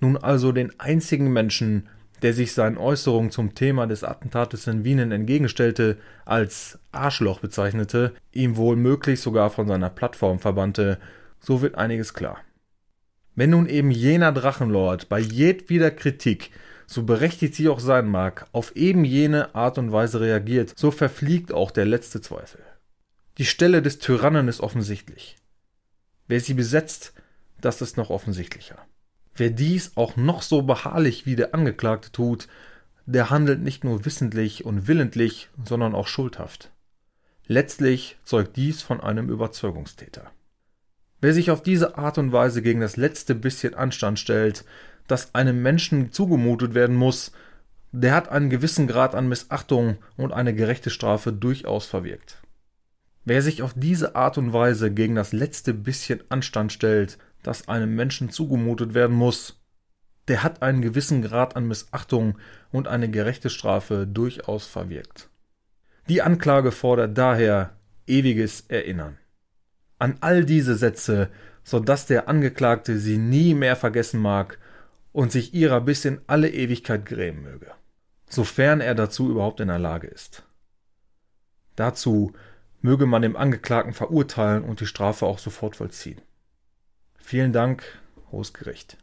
nun 0.00 0.16
also 0.16 0.52
den 0.52 0.78
einzigen 0.78 1.32
Menschen, 1.32 1.88
der 2.22 2.32
sich 2.32 2.52
seinen 2.52 2.78
Äußerungen 2.78 3.30
zum 3.30 3.54
Thema 3.54 3.86
des 3.86 4.04
Attentates 4.04 4.66
in 4.66 4.84
Wien 4.84 4.98
entgegenstellte, 5.10 5.98
als 6.24 6.78
Arschloch 6.92 7.40
bezeichnete, 7.40 8.12
ihm 8.32 8.56
wohl 8.56 8.76
möglich 8.76 9.20
sogar 9.20 9.50
von 9.50 9.66
seiner 9.66 9.90
Plattform 9.90 10.38
verbannte, 10.38 10.98
so 11.40 11.62
wird 11.62 11.74
einiges 11.74 12.14
klar. 12.14 12.38
Wenn 13.34 13.50
nun 13.50 13.66
eben 13.66 13.90
jener 13.90 14.30
Drachenlord 14.32 15.08
bei 15.08 15.18
jedweder 15.18 15.90
Kritik, 15.90 16.50
so 16.86 17.04
berechtigt 17.04 17.54
sie 17.54 17.68
auch 17.68 17.80
sein 17.80 18.06
mag, 18.06 18.46
auf 18.52 18.76
eben 18.76 19.04
jene 19.04 19.54
Art 19.54 19.78
und 19.78 19.92
Weise 19.92 20.20
reagiert, 20.20 20.74
so 20.76 20.90
verfliegt 20.90 21.52
auch 21.52 21.70
der 21.70 21.86
letzte 21.86 22.20
Zweifel. 22.20 22.60
Die 23.38 23.46
Stelle 23.46 23.80
des 23.80 23.98
Tyrannen 23.98 24.46
ist 24.46 24.60
offensichtlich. 24.60 25.36
Wer 26.32 26.40
sie 26.40 26.54
besetzt, 26.54 27.12
das 27.60 27.82
ist 27.82 27.98
noch 27.98 28.08
offensichtlicher. 28.08 28.78
Wer 29.34 29.50
dies 29.50 29.98
auch 29.98 30.16
noch 30.16 30.40
so 30.40 30.62
beharrlich 30.62 31.26
wie 31.26 31.36
der 31.36 31.54
Angeklagte 31.54 32.10
tut, 32.10 32.48
der 33.04 33.28
handelt 33.28 33.60
nicht 33.60 33.84
nur 33.84 34.06
wissentlich 34.06 34.64
und 34.64 34.88
willentlich, 34.88 35.50
sondern 35.62 35.94
auch 35.94 36.06
schuldhaft. 36.06 36.70
Letztlich 37.46 38.16
zeugt 38.24 38.56
dies 38.56 38.80
von 38.80 39.02
einem 39.02 39.28
Überzeugungstäter. 39.28 40.30
Wer 41.20 41.34
sich 41.34 41.50
auf 41.50 41.62
diese 41.62 41.98
Art 41.98 42.16
und 42.16 42.32
Weise 42.32 42.62
gegen 42.62 42.80
das 42.80 42.96
letzte 42.96 43.34
bisschen 43.34 43.74
Anstand 43.74 44.18
stellt, 44.18 44.64
das 45.06 45.34
einem 45.34 45.60
Menschen 45.60 46.12
zugemutet 46.12 46.72
werden 46.72 46.96
muss, 46.96 47.32
der 47.90 48.14
hat 48.14 48.30
einen 48.30 48.48
gewissen 48.48 48.86
Grad 48.86 49.14
an 49.14 49.28
Missachtung 49.28 49.98
und 50.16 50.32
eine 50.32 50.54
gerechte 50.54 50.88
Strafe 50.88 51.30
durchaus 51.30 51.84
verwirkt. 51.84 52.41
Wer 53.24 53.42
sich 53.42 53.62
auf 53.62 53.72
diese 53.76 54.16
Art 54.16 54.36
und 54.38 54.52
Weise 54.52 54.90
gegen 54.92 55.14
das 55.14 55.32
letzte 55.32 55.74
bisschen 55.74 56.22
Anstand 56.28 56.72
stellt, 56.72 57.18
das 57.42 57.68
einem 57.68 57.94
Menschen 57.94 58.30
zugemutet 58.30 58.94
werden 58.94 59.16
muss, 59.16 59.60
der 60.28 60.42
hat 60.42 60.62
einen 60.62 60.82
gewissen 60.82 61.22
Grad 61.22 61.56
an 61.56 61.66
Missachtung 61.66 62.38
und 62.70 62.88
eine 62.88 63.10
gerechte 63.10 63.50
Strafe 63.50 64.06
durchaus 64.06 64.66
verwirkt. 64.66 65.28
Die 66.08 66.22
Anklage 66.22 66.72
fordert 66.72 67.16
daher 67.16 67.76
ewiges 68.06 68.62
Erinnern. 68.68 69.18
An 69.98 70.16
all 70.20 70.44
diese 70.44 70.74
Sätze, 70.74 71.28
so 71.62 71.78
dass 71.78 72.06
der 72.06 72.28
Angeklagte 72.28 72.98
sie 72.98 73.18
nie 73.18 73.54
mehr 73.54 73.76
vergessen 73.76 74.20
mag 74.20 74.58
und 75.12 75.30
sich 75.30 75.54
ihrer 75.54 75.80
bis 75.80 76.04
in 76.04 76.20
alle 76.26 76.50
Ewigkeit 76.50 77.06
grämen 77.06 77.42
möge, 77.42 77.70
sofern 78.28 78.80
er 78.80 78.96
dazu 78.96 79.30
überhaupt 79.30 79.60
in 79.60 79.68
der 79.68 79.78
Lage 79.78 80.08
ist. 80.08 80.44
Dazu 81.76 82.32
möge 82.82 83.06
man 83.06 83.22
den 83.22 83.36
Angeklagten 83.36 83.94
verurteilen 83.94 84.64
und 84.64 84.80
die 84.80 84.86
Strafe 84.86 85.26
auch 85.26 85.38
sofort 85.38 85.76
vollziehen. 85.76 86.20
Vielen 87.16 87.52
Dank, 87.52 88.00
Hohes 88.30 88.52
Gericht. 88.52 88.98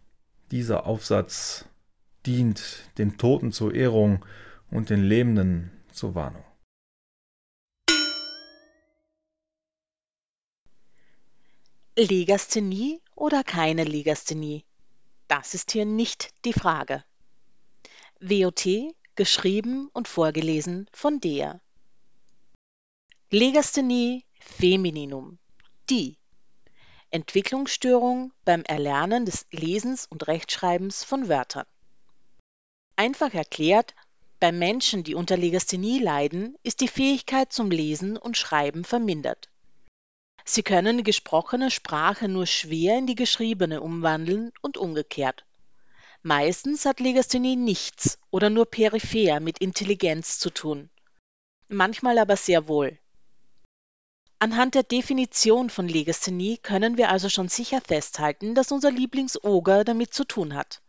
Dieser 0.52 0.86
Aufsatz 0.86 1.66
dient 2.26 2.84
den 2.98 3.18
Toten 3.18 3.52
zur 3.52 3.74
Ehrung 3.74 4.26
und 4.70 4.90
den 4.90 5.04
Lebenden 5.04 5.72
zur 5.92 6.16
Warnung. 6.16 6.44
Legasthenie 11.98 13.02
oder 13.16 13.44
keine 13.44 13.84
Legasthenie? 13.84 14.64
Das 15.28 15.54
ist 15.54 15.72
hier 15.72 15.86
nicht 15.86 16.30
die 16.46 16.54
Frage. 16.54 17.04
WOT, 18.22 18.68
geschrieben 19.16 19.90
und 19.94 20.08
vorgelesen 20.08 20.90
von 20.92 21.20
der. 21.20 21.62
Legasthenie 23.32 24.26
femininum 24.40 25.38
die 25.88 26.18
Entwicklungsstörung 27.12 28.34
beim 28.44 28.64
Erlernen 28.64 29.26
des 29.26 29.46
Lesens 29.52 30.08
und 30.10 30.28
Rechtschreibens 30.28 31.04
von 31.04 31.30
Wörtern. 31.30 31.68
Einfach 32.96 33.32
erklärt, 33.36 33.94
bei 34.40 34.52
Menschen, 34.52 35.04
die 35.04 35.14
unter 35.14 35.38
Legasthenie 35.38 36.00
leiden, 36.00 36.58
ist 36.64 36.82
die 36.82 36.88
Fähigkeit 36.88 37.54
zum 37.54 37.70
Lesen 37.70 38.18
und 38.18 38.36
Schreiben 38.36 38.84
vermindert. 38.84 39.48
Sie 40.44 40.64
können 40.64 40.98
die 40.98 41.04
gesprochene 41.04 41.70
Sprache 41.70 42.30
nur 42.30 42.48
schwer 42.48 42.98
in 42.98 43.06
die 43.06 43.14
geschriebene 43.14 43.82
umwandeln 43.82 44.52
und 44.64 44.76
umgekehrt. 44.76 45.46
Meistens 46.24 46.84
hat 46.84 47.00
Legasthenie 47.00 47.58
nichts 47.58 48.18
oder 48.32 48.50
nur 48.50 48.66
peripher 48.66 49.40
mit 49.40 49.60
Intelligenz 49.60 50.40
zu 50.40 50.50
tun, 50.50 50.90
manchmal 51.68 52.18
aber 52.18 52.36
sehr 52.36 52.68
wohl. 52.68 52.98
Anhand 54.42 54.74
der 54.74 54.84
Definition 54.84 55.70
von 55.70 55.90
Legasthenie 55.90 56.60
können 56.60 56.96
wir 56.96 57.10
also 57.10 57.28
schon 57.28 57.50
sicher 57.50 57.82
festhalten, 57.86 58.56
dass 58.56 58.72
unser 58.72 58.90
Lieblingsoger 58.90 59.84
damit 59.84 60.14
zu 60.14 60.24
tun 60.24 60.56
hat. 60.56 60.82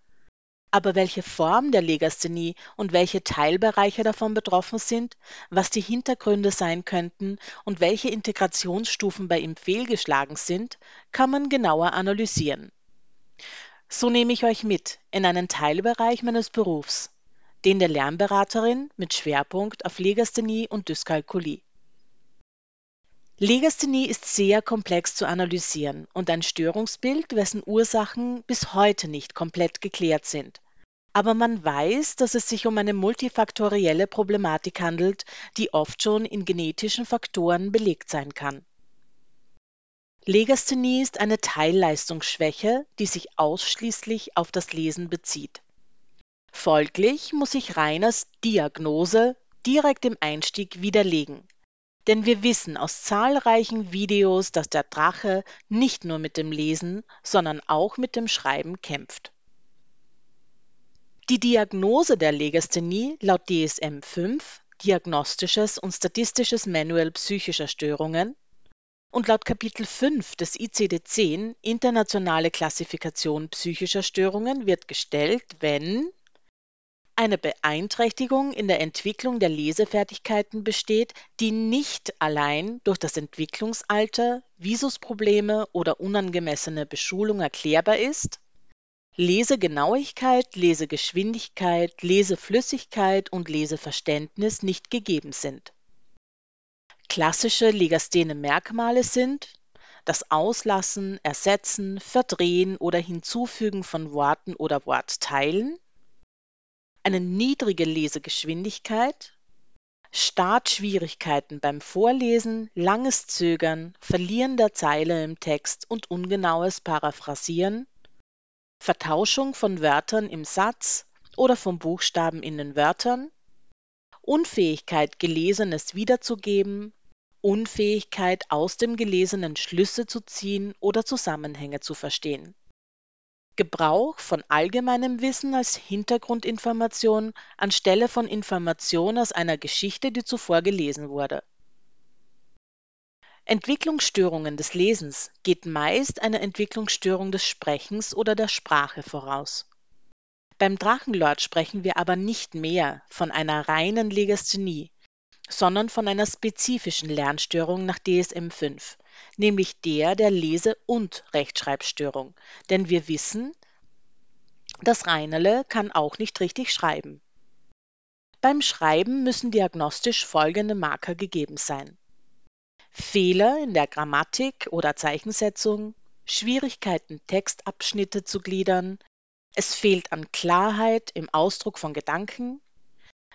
Aber 0.70 0.94
welche 0.94 1.24
Form 1.24 1.72
der 1.72 1.82
Legasthenie 1.82 2.54
und 2.76 2.92
welche 2.92 3.24
Teilbereiche 3.24 4.04
davon 4.04 4.34
betroffen 4.34 4.78
sind, 4.78 5.16
was 5.50 5.68
die 5.68 5.80
Hintergründe 5.80 6.52
sein 6.52 6.84
könnten 6.84 7.38
und 7.64 7.80
welche 7.80 8.08
Integrationsstufen 8.08 9.26
bei 9.26 9.40
ihm 9.40 9.56
fehlgeschlagen 9.56 10.36
sind, 10.36 10.78
kann 11.10 11.30
man 11.30 11.48
genauer 11.48 11.92
analysieren. 11.92 12.70
So 13.88 14.10
nehme 14.10 14.32
ich 14.32 14.44
euch 14.44 14.62
mit 14.62 15.00
in 15.10 15.26
einen 15.26 15.48
Teilbereich 15.48 16.22
meines 16.22 16.50
Berufs, 16.50 17.10
den 17.64 17.80
der 17.80 17.88
Lernberaterin 17.88 18.90
mit 18.96 19.12
Schwerpunkt 19.12 19.86
auf 19.86 19.98
Legasthenie 19.98 20.68
und 20.68 20.88
Dyskalkulie. 20.88 21.62
Legasthenie 23.42 24.06
ist 24.06 24.26
sehr 24.26 24.60
komplex 24.60 25.14
zu 25.14 25.26
analysieren 25.26 26.06
und 26.12 26.28
ein 26.28 26.42
Störungsbild, 26.42 27.34
wessen 27.34 27.62
Ursachen 27.64 28.42
bis 28.42 28.74
heute 28.74 29.08
nicht 29.08 29.34
komplett 29.34 29.80
geklärt 29.80 30.26
sind. 30.26 30.60
Aber 31.14 31.32
man 31.32 31.64
weiß, 31.64 32.16
dass 32.16 32.34
es 32.34 32.50
sich 32.50 32.66
um 32.66 32.76
eine 32.76 32.92
multifaktorielle 32.92 34.06
Problematik 34.06 34.82
handelt, 34.82 35.24
die 35.56 35.72
oft 35.72 36.02
schon 36.02 36.26
in 36.26 36.44
genetischen 36.44 37.06
Faktoren 37.06 37.72
belegt 37.72 38.10
sein 38.10 38.34
kann. 38.34 38.62
Legasthenie 40.26 41.00
ist 41.00 41.18
eine 41.18 41.38
Teilleistungsschwäche, 41.38 42.84
die 42.98 43.06
sich 43.06 43.38
ausschließlich 43.38 44.36
auf 44.36 44.52
das 44.52 44.74
Lesen 44.74 45.08
bezieht. 45.08 45.62
Folglich 46.52 47.32
muss 47.32 47.52
sich 47.52 47.78
Reiners 47.78 48.26
Diagnose 48.44 49.34
direkt 49.64 50.04
im 50.04 50.18
Einstieg 50.20 50.82
widerlegen 50.82 51.42
Denn 52.06 52.24
wir 52.24 52.42
wissen 52.42 52.76
aus 52.76 53.02
zahlreichen 53.02 53.92
Videos, 53.92 54.52
dass 54.52 54.68
der 54.68 54.84
Drache 54.84 55.44
nicht 55.68 56.04
nur 56.04 56.18
mit 56.18 56.36
dem 56.36 56.50
Lesen, 56.50 57.04
sondern 57.22 57.60
auch 57.66 57.98
mit 57.98 58.16
dem 58.16 58.26
Schreiben 58.26 58.80
kämpft. 58.80 59.32
Die 61.28 61.38
Diagnose 61.38 62.16
der 62.16 62.32
Legasthenie 62.32 63.16
laut 63.20 63.48
DSM-5 63.48 64.42
Diagnostisches 64.82 65.78
und 65.78 65.92
Statistisches 65.92 66.66
Manual 66.66 67.10
psychischer 67.10 67.68
Störungen 67.68 68.34
und 69.10 69.28
laut 69.28 69.44
Kapitel 69.44 69.84
5 69.84 70.36
des 70.36 70.58
ICD-10 70.58 71.54
Internationale 71.60 72.50
Klassifikation 72.50 73.48
psychischer 73.50 74.02
Störungen 74.02 74.66
wird 74.66 74.88
gestellt, 74.88 75.44
wenn 75.60 76.10
eine 77.20 77.36
Beeinträchtigung 77.36 78.54
in 78.54 78.66
der 78.66 78.80
Entwicklung 78.80 79.40
der 79.40 79.50
Lesefertigkeiten 79.50 80.64
besteht, 80.64 81.12
die 81.38 81.50
nicht 81.50 82.14
allein 82.18 82.80
durch 82.82 82.96
das 82.96 83.18
Entwicklungsalter, 83.18 84.42
Visusprobleme 84.56 85.66
oder 85.72 86.00
unangemessene 86.00 86.86
Beschulung 86.86 87.40
erklärbar 87.42 87.98
ist, 87.98 88.40
Lesegenauigkeit, 89.16 90.56
Lesegeschwindigkeit, 90.56 92.00
Leseflüssigkeit 92.00 93.30
und 93.30 93.50
Leseverständnis 93.50 94.62
nicht 94.62 94.90
gegeben 94.90 95.32
sind. 95.32 95.74
Klassische 97.10 97.68
legasthene 97.68 98.34
Merkmale 98.34 99.04
sind 99.04 99.52
das 100.06 100.30
Auslassen, 100.30 101.20
Ersetzen, 101.22 102.00
Verdrehen 102.00 102.78
oder 102.78 102.98
Hinzufügen 102.98 103.84
von 103.84 104.10
Worten 104.12 104.54
oder 104.54 104.86
Wortteilen, 104.86 105.78
eine 107.02 107.20
niedrige 107.20 107.84
Lesegeschwindigkeit, 107.84 109.34
Startschwierigkeiten 110.12 111.60
beim 111.60 111.80
Vorlesen, 111.80 112.70
langes 112.74 113.26
Zögern, 113.26 113.94
Verlieren 114.00 114.56
der 114.56 114.72
Zeile 114.72 115.22
im 115.24 115.38
Text 115.38 115.88
und 115.88 116.10
ungenaues 116.10 116.80
Paraphrasieren 116.80 117.86
Vertauschung 118.82 119.52
von 119.52 119.82
Wörtern 119.82 120.28
im 120.30 120.44
Satz 120.44 121.06
oder 121.36 121.54
von 121.54 121.78
Buchstaben 121.78 122.42
in 122.42 122.56
den 122.56 122.76
Wörtern, 122.76 123.30
Unfähigkeit, 124.22 125.18
Gelesenes 125.18 125.94
wiederzugeben, 125.94 126.94
Unfähigkeit, 127.42 128.44
aus 128.48 128.78
dem 128.78 128.96
Gelesenen 128.96 129.56
Schlüsse 129.56 130.06
zu 130.06 130.20
ziehen 130.20 130.74
oder 130.80 131.04
Zusammenhänge 131.04 131.80
zu 131.80 131.94
verstehen. 131.94 132.54
Gebrauch 133.56 134.18
von 134.18 134.42
allgemeinem 134.48 135.20
Wissen 135.20 135.54
als 135.54 135.76
Hintergrundinformation 135.76 137.32
anstelle 137.56 138.08
von 138.08 138.26
Information 138.26 139.18
aus 139.18 139.32
einer 139.32 139.58
Geschichte, 139.58 140.12
die 140.12 140.24
zuvor 140.24 140.62
gelesen 140.62 141.08
wurde 141.08 141.42
Entwicklungsstörungen 143.50 144.56
des 144.56 144.74
Lesens 144.74 145.32
geht 145.42 145.66
meist 145.66 146.22
eine 146.22 146.40
Entwicklungsstörung 146.40 147.32
des 147.32 147.44
Sprechens 147.44 148.14
oder 148.14 148.36
der 148.36 148.46
Sprache 148.46 149.02
voraus. 149.02 149.68
Beim 150.58 150.78
Drachenlord 150.78 151.40
sprechen 151.40 151.82
wir 151.82 151.96
aber 151.96 152.14
nicht 152.14 152.54
mehr 152.54 153.02
von 153.08 153.32
einer 153.32 153.68
reinen 153.68 154.10
Legasthenie, 154.10 154.92
sondern 155.48 155.88
von 155.88 156.06
einer 156.06 156.26
spezifischen 156.26 157.10
Lernstörung 157.10 157.86
nach 157.86 157.98
DSM-5, 157.98 158.96
nämlich 159.36 159.80
der 159.80 160.16
der 160.16 160.30
Lese- 160.30 160.76
und 160.86 161.24
Rechtschreibstörung, 161.32 162.34
denn 162.68 162.88
wir 162.88 163.08
wissen, 163.08 163.52
das 164.82 165.06
Reinerle 165.06 165.64
kann 165.68 165.92
auch 165.92 166.18
nicht 166.18 166.40
richtig 166.40 166.72
schreiben. 166.72 167.20
Beim 168.40 168.62
Schreiben 168.62 169.22
müssen 169.22 169.50
diagnostisch 169.50 170.24
folgende 170.24 170.74
Marker 170.74 171.14
gegeben 171.14 171.56
sein 171.56 171.98
Fehler 172.90 173.62
in 173.62 173.72
der 173.72 173.86
Grammatik 173.86 174.68
oder 174.70 174.96
Zeichensetzung, 174.96 175.94
Schwierigkeiten, 176.24 177.20
Textabschnitte 177.26 178.24
zu 178.24 178.40
gliedern, 178.40 178.98
es 179.54 179.74
fehlt 179.74 180.12
an 180.12 180.30
Klarheit 180.32 181.10
im 181.14 181.28
Ausdruck 181.30 181.78
von 181.78 181.92
Gedanken, 181.92 182.60